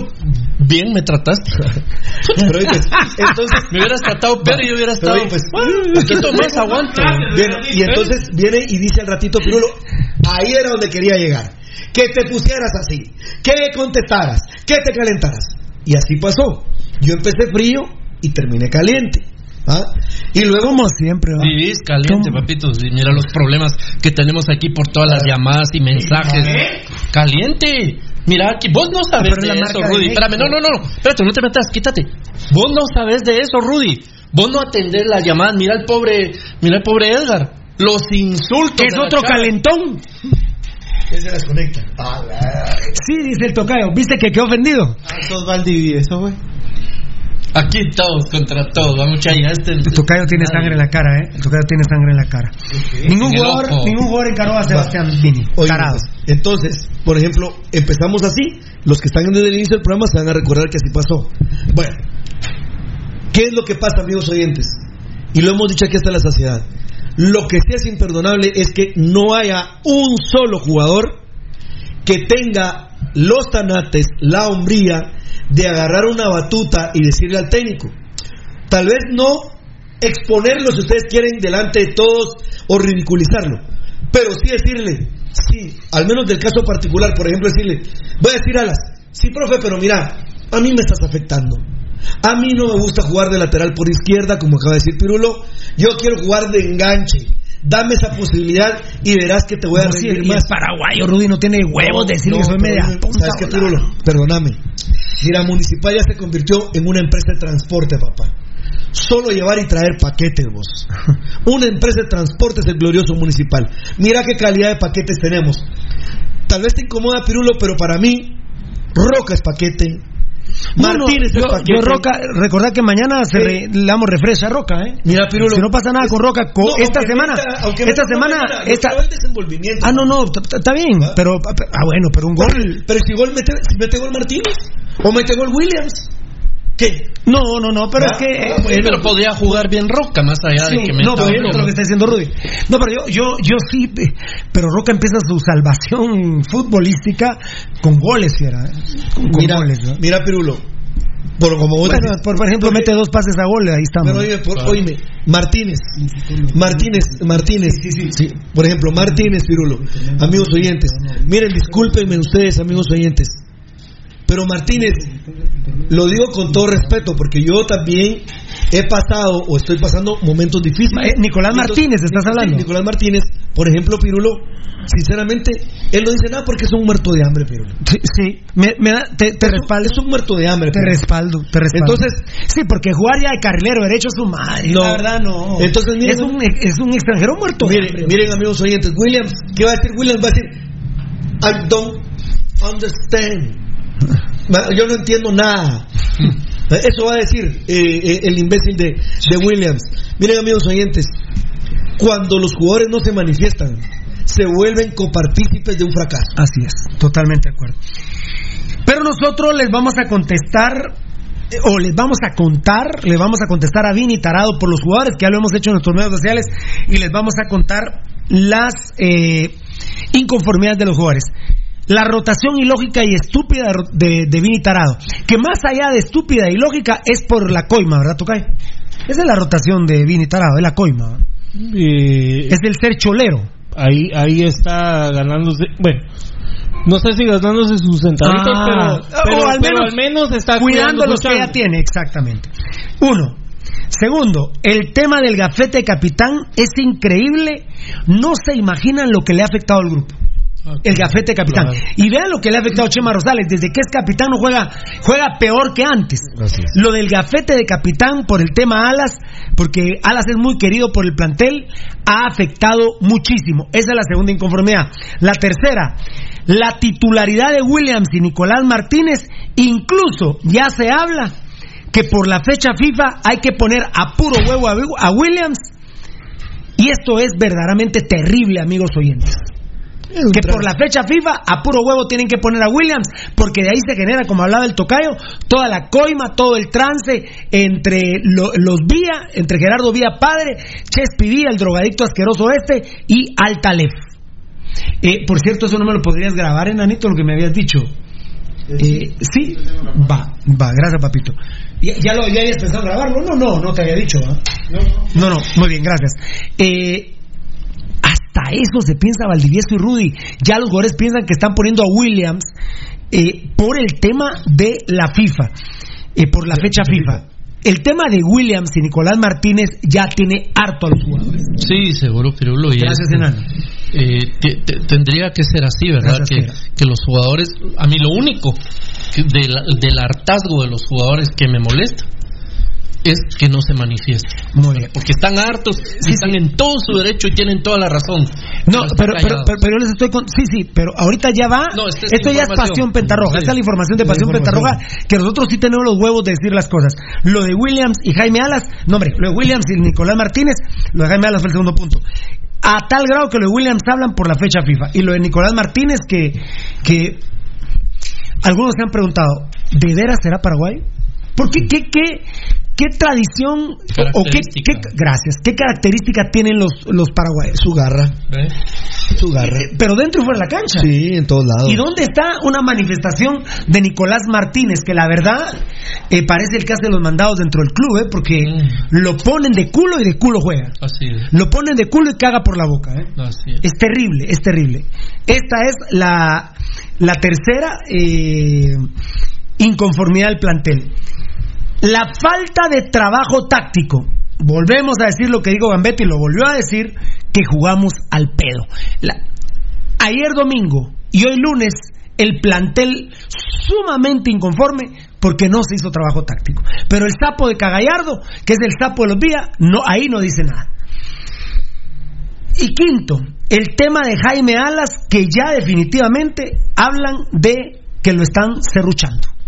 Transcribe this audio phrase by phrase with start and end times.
[0.60, 1.52] bien me trataste.
[2.40, 2.88] Pero, oye, pues,
[3.18, 5.16] entonces, me hubieras tratado pero yo hubiera estado.
[5.16, 7.02] oye, pues, un poquito más aguanto.
[7.36, 9.68] Bien, y entonces viene y dice al ratito Pirulo,
[10.26, 11.52] ahí era donde quería llegar.
[11.92, 13.12] Que te pusieras así,
[13.44, 15.56] que contestaras, que te calentaras.
[15.86, 16.64] Y así pasó.
[17.02, 17.82] Yo empecé frío
[18.22, 19.22] y terminé caliente.
[19.68, 19.84] ¿ah?
[20.34, 21.34] Y luego, Como siempre.
[21.34, 21.44] ¿va?
[21.44, 22.42] Vivís caliente, ¿Cómo?
[22.42, 22.78] papitos.
[22.84, 23.72] Y mira los problemas
[24.02, 26.46] que tenemos aquí por todas las llamadas y mensajes.
[27.12, 28.00] Caliente.
[28.26, 30.10] Mira, aquí vos no sabes de eso, de Rudy.
[30.10, 30.22] México.
[30.22, 30.88] Espérame, no, no, no.
[30.88, 32.02] Espérate, no te metas, quítate.
[32.54, 34.00] Vos no sabes de eso, Rudy.
[34.32, 35.56] Vos no atendés las llamadas.
[35.58, 36.32] Mira el pobre,
[36.62, 37.54] mira el pobre Edgar.
[37.80, 38.86] Los insultos.
[38.86, 40.00] Es de otro calentón.
[41.10, 41.82] ¿Qué se desconecta?
[43.08, 43.88] Sí, dice el tocayo.
[43.96, 44.96] ¿Viste que quedó ofendido?
[45.06, 46.34] Ah, sos Valdivieso, güey.
[47.54, 48.96] Aquí todos contra todos.
[48.96, 49.74] Vamos a este.
[49.74, 51.30] El tocayo tiene sangre en la cara, ¿eh?
[51.34, 52.52] El tocayo tiene sangre en la cara.
[53.08, 55.46] Ningún jugador, ningún jugador encaró a Sebastián Vini.
[55.56, 55.72] Pues,
[56.28, 58.60] entonces, por ejemplo, empezamos así.
[58.86, 61.30] Los que están desde el inicio del programa se van a recordar que así pasó.
[61.74, 61.96] Bueno,
[63.34, 64.68] ¿qué es lo que pasa, amigos oyentes?
[65.34, 66.64] Y lo hemos dicho aquí hasta la saciedad.
[67.18, 71.20] Lo que sí es imperdonable es que no haya un solo jugador
[72.06, 75.00] que tenga los tanates, la hombría
[75.50, 77.90] de agarrar una batuta y decirle al técnico.
[78.70, 79.52] Tal vez no
[80.02, 82.36] exponerlo si ustedes quieren delante de todos
[82.68, 83.58] o ridiculizarlo,
[84.12, 87.82] pero sí decirle, sí, al menos del caso particular, por ejemplo, decirle,
[88.22, 88.78] voy a decir alas,
[89.12, 90.18] sí, profe, pero mira,
[90.52, 91.58] a mí me estás afectando.
[92.24, 95.44] A mí no me gusta jugar de lateral por izquierda, como acaba de decir Pirulo.
[95.78, 97.28] Yo quiero jugar de enganche.
[97.62, 100.48] Dame esa posibilidad y verás que te voy a No, y más.
[100.48, 103.48] paraguayo, Rudy no tiene huevos de decir que soy media ¿Sabes qué.
[103.48, 103.96] Pirulo?
[104.04, 104.52] Perdóname.
[105.26, 108.32] Mira, Municipal ya se convirtió en una empresa de transporte, papá.
[108.92, 110.88] Solo llevar y traer paquetes, vos.
[111.46, 113.70] Una empresa de transporte es el glorioso Municipal.
[113.98, 115.64] Mira qué calidad de paquetes tenemos.
[116.48, 118.40] Tal vez te incomoda, Pirulo, pero para mí,
[118.96, 119.86] Roca es paquete.
[120.76, 124.50] No, no, Martínez yo, yo Roca, recordad que mañana se re- le damos refresca a
[124.50, 124.98] Roca, ¿eh?
[125.06, 125.56] Mira, Pirulo.
[125.56, 128.36] Si no pasa nada con Roca, co- No, esta semana, meta- aunque esta meta semana,
[128.66, 129.86] lo esta, desenvolvimiento.
[129.86, 133.54] ah no no, está bien, pero ah bueno, pero un gol, Pero si gol mete,
[133.70, 134.56] si mete gol Martínez
[135.04, 136.10] o mete gol Williams.
[136.80, 137.04] ¿Qué?
[137.26, 138.80] no no no, pero Ah, es que ah, eh, bueno.
[138.84, 141.64] Pero podía jugar bien Roca, más allá Sí, de que no, meta pero es lo
[141.66, 142.26] que está diciendo Rudy.
[142.70, 143.92] No, pero yo, yo, yo sí,
[144.52, 147.38] pero Roca empieza su salvación futbolística
[147.84, 148.72] con goles, fiera, ¿eh?
[149.14, 149.78] con, con Mira, goles.
[149.84, 149.96] ¿no?
[150.02, 150.58] mira Pirulo.
[151.40, 152.22] Por, como vos Bueno, decís.
[152.24, 154.12] por, por ejemplo, Porque- mete dos pases a gol, ahí estamos.
[154.12, 154.98] Pero oíme, por- oíme,
[155.28, 155.80] Martínez,
[156.56, 157.74] Martínez, Martínez,
[158.12, 159.80] sí, por ejemplo, Martínez, Pirulo,
[160.20, 160.92] amigos oyentes,
[161.26, 163.28] miren, discúlpenme ustedes, amigos oyentes,
[164.30, 164.94] pero Martínez,
[165.90, 168.22] lo digo con todo respeto, porque yo también
[168.72, 171.14] he pasado o estoy pasando momentos difíciles.
[171.14, 172.56] Eh, Nicolás Martínez, estás hablando.
[172.56, 173.24] Nicolás Martínez,
[173.56, 174.30] por ejemplo, Pirulo,
[174.86, 175.52] sinceramente,
[175.92, 177.74] él no dice nada porque es un muerto de hambre, Pirulo.
[177.90, 179.90] Sí, sí, me, me da- te, te Es respaldo.
[179.92, 180.70] Es un muerto de hambre.
[180.72, 181.94] Te respaldo, te respaldo.
[181.96, 184.70] Entonces- sí, porque jugar ya de carrilero derecho es su madre.
[184.72, 184.82] No.
[184.82, 185.58] La verdad, no.
[185.60, 187.66] Entonces, miren- es, un, es un extranjero muerto.
[187.68, 188.06] de Miren, hambre.
[188.08, 190.24] miren, amigos oyentes, Williams, ¿qué va a decir Williams?
[190.24, 190.50] Va a decir,
[191.42, 191.98] I don't
[192.62, 193.69] understand.
[194.76, 195.88] Yo no entiendo nada.
[196.70, 199.82] Eso va a decir eh, eh, el imbécil de, de Williams.
[200.20, 201.06] Miren, amigos oyentes,
[201.98, 203.80] cuando los jugadores no se manifiestan,
[204.26, 206.30] se vuelven copartícipes de un fracaso.
[206.38, 207.76] Así es, totalmente de acuerdo.
[208.86, 210.94] Pero nosotros les vamos a contestar,
[211.52, 214.82] eh, o les vamos a contar, les vamos a contestar a Vini Tarado por los
[214.82, 216.46] jugadores, que ya lo hemos hecho en nuestros medios sociales,
[216.88, 219.56] y les vamos a contar las eh,
[220.14, 221.24] inconformidades de los jugadores.
[221.90, 224.98] La rotación ilógica y estúpida de, de Vini Tarado,
[225.28, 228.40] que más allá de estúpida y lógica es por la coima, ¿verdad, Tocay?
[229.08, 231.18] Esa es la rotación de Vini Tarado, es la coima.
[231.76, 233.42] Eh, Es el ser cholero.
[233.76, 235.64] ahí, ahí está ganándose.
[235.80, 236.02] Bueno,
[236.86, 241.04] no sé si ganándose sus centavitos, Ah, pero, al pero menos al menos está cuidando
[241.04, 242.50] cuidando los que ya tiene, exactamente.
[243.02, 243.36] Uno.
[243.90, 247.66] Segundo, el tema del gafete capitán es increíble.
[248.06, 250.16] No se imaginan lo que le ha afectado al grupo.
[250.84, 251.68] El gafete capitán.
[251.96, 253.48] Y vean lo que le ha afectado a Chema Rosales.
[253.48, 254.70] Desde que es capitán no juega,
[255.02, 256.20] juega peor que antes.
[256.76, 259.18] Lo del gafete de capitán por el tema Alas,
[259.56, 261.68] porque Alas es muy querido por el plantel,
[262.06, 263.68] ha afectado muchísimo.
[263.72, 264.92] Esa es la segunda inconformidad.
[265.20, 265.96] La tercera,
[266.46, 271.32] la titularidad de Williams y Nicolás Martínez, incluso ya se habla
[271.92, 275.58] que por la fecha FIFA hay que poner a puro huevo a, a Williams.
[276.78, 279.36] Y esto es verdaderamente terrible, amigos oyentes
[280.10, 283.70] que por la fecha FIFA a puro huevo tienen que poner a Williams, porque de
[283.70, 285.12] ahí se genera, como hablaba el tocayo,
[285.48, 291.50] toda la coima, todo el trance entre los Vía, entre Gerardo Vía padre, Chespi Vía,
[291.52, 293.92] el drogadicto asqueroso este, y Altalef.
[295.02, 297.80] Eh, por cierto, eso no me lo podrías grabar, enanito, lo que me habías dicho.
[298.70, 299.56] Eh, sí,
[300.10, 301.34] va, va, gracias papito.
[301.82, 303.22] ¿Ya, lo ya habías pensado grabarlo?
[303.22, 304.20] No, no, no te había dicho.
[304.28, 304.38] ¿ah?
[305.16, 306.12] No, no, muy bien, gracias.
[306.58, 307.16] Eh,
[308.30, 310.14] hasta eso se piensa Valdivieso y Rudy.
[310.44, 312.46] Ya los jugadores piensan que están poniendo a Williams
[313.12, 315.52] eh, por el tema de la FIFA,
[316.16, 317.28] eh, por la fecha FIFA.
[317.62, 321.42] El tema de Williams y Nicolás Martínez ya tiene harto a los jugadores.
[321.58, 322.70] Sí, seguro, Pirulo.
[322.70, 323.42] Gracias, Enano.
[323.92, 324.32] Eh,
[324.88, 326.20] tendría que ser así, ¿verdad?
[326.30, 326.46] que,
[326.78, 328.54] que, los jugadores, a mí lo único
[329.16, 332.06] del hartazgo de los jugadores que me molesta
[333.04, 334.28] es que no se manifieste.
[334.54, 334.92] Muy bien.
[334.94, 338.26] Porque están hartos, están en todo su derecho y tienen toda la razón.
[338.68, 340.28] No, pero, pero, pero, yo les estoy con...
[340.28, 341.66] Sí, sí, pero ahorita ya va...
[341.88, 343.40] Este Esto ya es Pasión Pentarroja.
[343.40, 344.78] Esta es la información de Pasión Pentarroja,
[345.08, 346.96] que nosotros sí tenemos los huevos de decir las cosas.
[347.24, 350.56] Lo de Williams y Jaime Alas, no hombre, lo de Williams y Nicolás Martínez,
[350.94, 352.00] lo de Jaime Alas fue el segundo punto.
[352.62, 354.92] A tal grado que lo de Williams hablan por la fecha FIFA.
[354.94, 356.34] Y lo de Nicolás Martínez, que,
[356.84, 357.18] que
[358.44, 360.84] algunos se han preguntado, ¿de veras será Paraguay?
[361.36, 363.78] Porque qué, qué, ¿Qué tradición
[364.14, 364.40] o qué,
[364.94, 367.60] gracias, qué característica tienen los, los paraguayos?
[367.62, 368.10] Su garra.
[369.18, 369.60] Su garra.
[369.60, 370.80] Eh, pero dentro y fuera de la cancha.
[370.82, 371.72] Sí, en todos lados.
[371.72, 374.80] ¿Y dónde está una manifestación de Nicolás Martínez?
[374.86, 375.54] Que la verdad
[376.10, 378.08] eh, parece el que hace los mandados dentro del club, ¿eh?
[378.12, 378.88] porque mm.
[378.92, 380.72] lo ponen de culo y de culo juega.
[380.82, 381.34] Así es.
[381.34, 382.94] Lo ponen de culo y caga por la boca.
[382.94, 383.06] ¿eh?
[383.18, 383.62] Así es.
[383.64, 384.86] es terrible, es terrible.
[385.26, 386.54] Esta es la,
[387.00, 388.76] la tercera eh,
[389.58, 390.92] inconformidad del plantel.
[391.82, 394.06] La falta de trabajo táctico.
[394.38, 396.94] Volvemos a decir lo que digo Gambetti, lo volvió a decir,
[397.32, 398.68] que jugamos al pedo.
[400.00, 401.74] ayer domingo y hoy lunes,
[402.18, 406.64] el plantel sumamente inconforme porque no se hizo trabajo táctico.
[406.90, 410.20] Pero el sapo de Cagallardo, que es el sapo de los días, no, ahí no
[410.20, 410.70] dice nada.
[412.58, 413.20] Y quinto,
[413.50, 419.39] el tema de Jaime Alas, que ya definitivamente hablan de que lo están cerruchando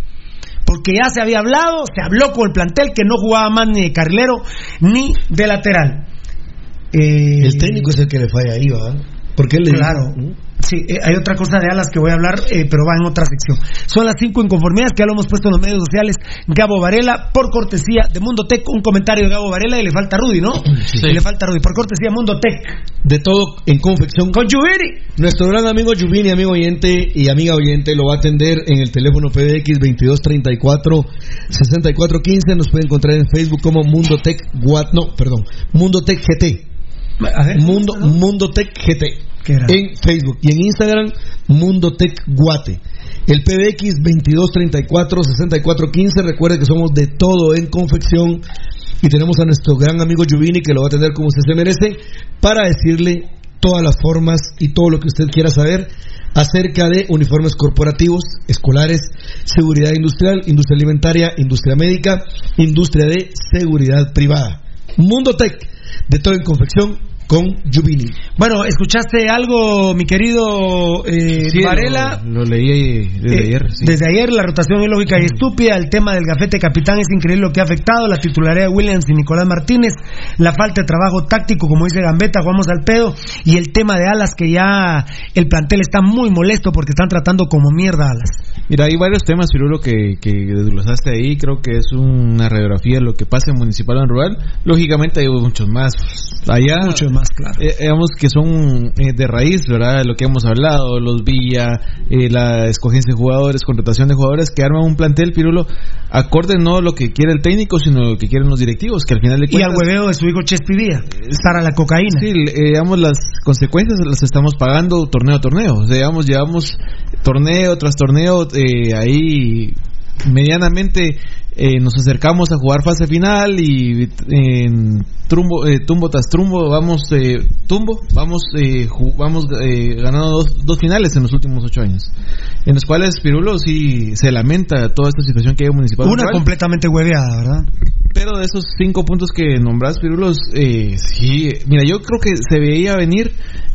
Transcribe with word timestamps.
porque 0.71 0.93
ya 0.93 1.09
se 1.09 1.21
había 1.21 1.39
hablado, 1.39 1.83
se 1.93 2.01
habló 2.01 2.31
con 2.31 2.47
el 2.47 2.53
plantel 2.53 2.91
que 2.95 3.03
no 3.03 3.15
jugaba 3.17 3.49
más 3.49 3.67
ni 3.67 3.81
de 3.81 3.91
carrilero 3.91 4.37
ni 4.79 5.13
de 5.29 5.47
lateral. 5.47 6.07
Eh, 6.93 7.41
el 7.43 7.57
técnico 7.57 7.89
es 7.89 7.99
el 7.99 8.07
que 8.07 8.19
le 8.19 8.29
falla 8.29 8.53
ahí, 8.53 8.69
¿va? 8.69 8.95
Porque 9.35 9.57
él 9.57 9.63
le 9.63 9.71
Claro. 9.71 10.13
Sí, 10.61 10.77
eh, 10.87 10.99
hay 11.01 11.15
otra 11.15 11.35
cosa 11.35 11.59
de 11.59 11.67
alas 11.71 11.89
que 11.91 11.99
voy 11.99 12.11
a 12.11 12.13
hablar, 12.13 12.35
eh, 12.51 12.67
pero 12.69 12.85
va 12.85 12.95
en 12.99 13.05
otra 13.05 13.25
sección. 13.25 13.57
Son 13.87 14.05
las 14.05 14.15
cinco 14.19 14.43
inconformidades 14.43 14.93
que 14.93 15.01
ya 15.01 15.05
lo 15.05 15.13
hemos 15.13 15.27
puesto 15.27 15.49
en 15.49 15.53
los 15.53 15.61
medios 15.61 15.79
sociales. 15.85 16.15
Gabo 16.47 16.79
Varela, 16.79 17.31
por 17.33 17.49
cortesía 17.49 18.07
de 18.11 18.19
Mundo 18.19 18.45
Tech, 18.45 18.61
un 18.67 18.81
comentario 18.81 19.25
de 19.25 19.31
Gabo 19.31 19.49
Varela 19.49 19.79
y 19.79 19.83
le 19.83 19.91
falta 19.91 20.17
Rudy, 20.17 20.41
¿no? 20.41 20.53
Sí. 20.85 21.01
le 21.01 21.21
falta 21.21 21.47
Rudy, 21.47 21.59
por 21.59 21.73
cortesía 21.73 22.11
Mundo 22.11 22.39
Tech. 22.39 22.61
De 23.03 23.19
todo 23.19 23.57
en 23.65 23.79
confección. 23.79 24.31
Con 24.31 24.47
Juvini. 24.47 25.01
Nuestro 25.17 25.47
gran 25.47 25.67
amigo 25.67 25.93
Juvini, 25.99 26.29
amigo 26.29 26.51
oyente 26.51 27.11
y 27.13 27.29
amiga 27.29 27.55
oyente, 27.55 27.95
lo 27.95 28.05
va 28.05 28.15
a 28.15 28.17
atender 28.17 28.59
en 28.67 28.79
el 28.79 28.91
teléfono 28.91 29.29
PBX 29.29 29.79
2234 29.79 31.05
6415. 31.49 32.55
Nos 32.55 32.69
puede 32.69 32.85
encontrar 32.85 33.17
en 33.17 33.25
Facebook 33.33 33.61
como 33.61 33.83
Mundo 33.83 34.17
Tech 34.21 34.39
no, 34.93 35.15
perdón, 35.15 35.45
Mundo 35.73 36.01
Tech 36.03 36.19
GT. 36.19 36.67
Mundo, 37.59 37.93
Mundo 37.99 38.49
Tech 38.49 38.73
GT 38.73 39.30
en 39.47 39.97
Facebook 39.97 40.37
y 40.41 40.51
en 40.51 40.65
Instagram 40.65 41.11
Mundo 41.47 41.93
Tech 41.93 42.21
Guate. 42.27 42.79
El 43.27 43.43
PBX 43.43 43.99
2234-6415. 44.01 46.23
Recuerde 46.23 46.57
que 46.59 46.65
somos 46.65 46.91
de 46.93 47.07
todo 47.07 47.55
en 47.55 47.67
confección. 47.67 48.41
Y 49.01 49.07
tenemos 49.09 49.39
a 49.39 49.45
nuestro 49.45 49.77
gran 49.77 50.01
amigo 50.01 50.23
Yuvini 50.23 50.61
que 50.61 50.73
lo 50.73 50.81
va 50.81 50.87
a 50.87 50.91
tener 50.91 51.13
como 51.13 51.27
usted 51.27 51.43
se 51.47 51.55
merece 51.55 51.97
para 52.39 52.67
decirle 52.67 53.29
todas 53.59 53.83
las 53.83 53.97
formas 54.01 54.39
y 54.59 54.69
todo 54.69 54.89
lo 54.89 54.99
que 54.99 55.07
usted 55.07 55.25
quiera 55.31 55.49
saber 55.49 55.87
acerca 56.33 56.87
de 56.87 57.07
uniformes 57.09 57.55
corporativos, 57.55 58.23
escolares, 58.47 59.01
seguridad 59.43 59.91
industrial, 59.95 60.41
industria 60.45 60.77
alimentaria, 60.77 61.33
industria 61.37 61.75
médica, 61.75 62.23
industria 62.57 63.05
de 63.05 63.31
seguridad 63.51 64.13
privada. 64.13 64.61
Mundo 64.97 65.35
Tech, 65.35 65.57
de 66.07 66.19
todo 66.19 66.35
en 66.35 66.43
confección, 66.43 66.99
con 67.31 67.63
Jubini. 67.63 68.11
Bueno, 68.37 68.65
¿escuchaste 68.65 69.29
algo, 69.29 69.93
mi 69.93 70.03
querido 70.03 71.05
eh, 71.05 71.47
Varela? 71.63 72.21
Lo, 72.25 72.43
leí 72.43 73.07
desde 73.07 73.35
eh, 73.35 73.47
ayer. 73.47 73.67
Desde 73.85 74.05
ayer, 74.05 74.33
la 74.33 74.43
rotación 74.43 74.81
es 74.81 74.89
lógica 74.89 75.15
y 75.17 75.27
estúpida. 75.31 75.77
El 75.77 75.89
tema 75.89 76.13
del 76.13 76.25
gafete 76.25 76.59
capitán 76.59 76.99
es 76.99 77.07
increíble 77.09 77.47
lo 77.47 77.53
que 77.53 77.61
ha 77.61 77.63
afectado. 77.63 78.09
La 78.09 78.17
titularidad 78.17 78.67
de 78.67 78.75
Williams 78.75 79.05
y 79.07 79.13
Nicolás 79.13 79.47
Martínez. 79.47 79.93
La 80.39 80.51
falta 80.51 80.81
de 80.81 80.87
trabajo 80.87 81.23
táctico, 81.25 81.69
como 81.69 81.85
dice 81.85 82.01
Gambetta, 82.01 82.41
jugamos 82.41 82.67
al 82.67 82.83
pedo. 82.83 83.15
Y 83.45 83.55
el 83.55 83.71
tema 83.71 83.95
de 83.95 84.09
Alas, 84.09 84.35
que 84.35 84.51
ya 84.51 85.05
el 85.33 85.47
plantel 85.47 85.79
está 85.79 86.01
muy 86.01 86.31
molesto 86.31 86.73
porque 86.73 86.91
están 86.91 87.07
tratando 87.07 87.45
como 87.47 87.69
mierda 87.71 88.09
Alas. 88.09 88.29
Mira, 88.67 88.85
hay 88.85 88.97
varios 88.97 89.23
temas, 89.23 89.47
Pirulo, 89.53 89.79
que, 89.79 90.15
que 90.19 90.31
desglosaste 90.31 91.11
ahí. 91.11 91.37
Creo 91.37 91.61
que 91.61 91.77
es 91.77 91.93
una 91.93 92.49
radiografía 92.49 92.95
de 92.95 93.05
lo 93.05 93.13
que 93.13 93.25
pasa 93.25 93.51
en 93.51 93.57
municipal 93.57 93.99
o 93.99 94.03
en 94.03 94.09
rural. 94.09 94.37
Lógicamente 94.65 95.21
hay 95.21 95.27
muchos 95.29 95.69
más. 95.69 95.93
Allá. 96.49 96.85
Muchos 96.85 97.09
más 97.11 97.20
claro. 97.29 97.55
Eh, 97.59 97.75
digamos 97.79 98.09
que 98.17 98.29
son 98.29 98.93
eh, 98.97 99.13
de 99.15 99.27
raíz, 99.27 99.67
¿verdad? 99.67 100.03
Lo 100.05 100.15
que 100.15 100.25
hemos 100.25 100.45
hablado, 100.45 100.99
los 100.99 101.23
Villa, 101.23 101.79
eh, 102.09 102.29
la 102.29 102.67
escogencia 102.67 103.13
de 103.13 103.17
jugadores, 103.17 103.63
contratación 103.63 104.07
de 104.07 104.15
jugadores 104.15 104.51
que 104.51 104.63
arman 104.63 104.83
un 104.83 104.95
plantel, 104.95 105.31
Pirulo, 105.33 105.67
acorde 106.09 106.55
no 106.57 106.77
a 106.77 106.81
lo 106.81 106.93
que 106.93 107.11
quiere 107.11 107.33
el 107.33 107.41
técnico, 107.41 107.79
sino 107.79 108.01
lo 108.01 108.17
que 108.17 108.27
quieren 108.27 108.49
los 108.49 108.59
directivos, 108.59 109.03
que 109.05 109.13
al 109.13 109.21
final 109.21 109.39
de 109.39 109.47
cuentas... 109.47 109.69
Y 109.69 109.71
al 109.71 109.77
hueveo 109.77 110.07
de 110.07 110.13
su 110.13 110.27
hijo 110.27 110.41
Chespi 110.43 110.75
Villa, 110.75 111.03
para 111.43 111.61
la 111.61 111.73
cocaína. 111.73 112.19
Sí, 112.19 112.33
digamos, 112.33 112.99
las 112.99 113.17
consecuencias 113.43 113.99
las 114.05 114.23
estamos 114.23 114.55
pagando 114.55 115.07
torneo 115.07 115.35
a 115.35 115.41
torneo. 115.41 115.75
O 115.75 115.87
sea, 115.87 115.95
digamos, 115.95 116.25
llevamos 116.25 116.77
torneo 117.23 117.77
tras 117.77 117.95
torneo 117.95 118.47
ahí 118.95 119.73
medianamente 120.29 121.17
eh, 121.55 121.79
nos 121.81 121.95
acercamos 121.95 122.51
a 122.51 122.57
jugar 122.57 122.83
fase 122.83 123.07
final 123.07 123.59
y 123.59 124.09
en 124.29 125.03
trumbo, 125.27 125.67
eh, 125.67 125.79
tumbo 125.85 126.09
tras 126.09 126.27
trumbo 126.29 126.69
vamos 126.69 127.01
eh, 127.11 127.39
tumbo 127.67 127.99
vamos 128.13 128.43
eh, 128.57 128.87
vamos 129.17 129.45
eh, 129.61 129.95
ganando 129.95 130.29
dos, 130.29 130.65
dos 130.65 130.79
finales 130.79 131.15
en 131.15 131.23
los 131.23 131.33
últimos 131.33 131.63
ocho 131.65 131.81
años 131.81 132.03
en 132.65 132.75
los 132.75 132.85
cuales 132.85 133.19
Pirulo 133.21 133.57
sí 133.57 134.15
se 134.15 134.31
lamenta 134.31 134.89
toda 134.89 135.09
esta 135.09 135.23
situación 135.23 135.55
que 135.55 135.65
hay 135.65 135.69
en 135.69 135.75
municipal 135.75 136.07
Una 136.07 136.31
completamente 136.31 136.87
hueveada, 136.87 137.37
¿verdad? 137.37 137.65
pero 138.13 138.37
de 138.37 138.45
esos 138.45 138.65
cinco 138.77 139.03
puntos 139.03 139.31
que 139.31 139.57
nombras 139.59 139.99
Pirulos 139.99 140.37
eh, 140.53 140.95
sí 140.97 141.49
mira 141.67 141.83
yo 141.85 142.01
creo 142.01 142.19
que 142.21 142.31
se 142.37 142.59
veía 142.59 142.95
venir 142.95 143.27
eh, 143.27 143.70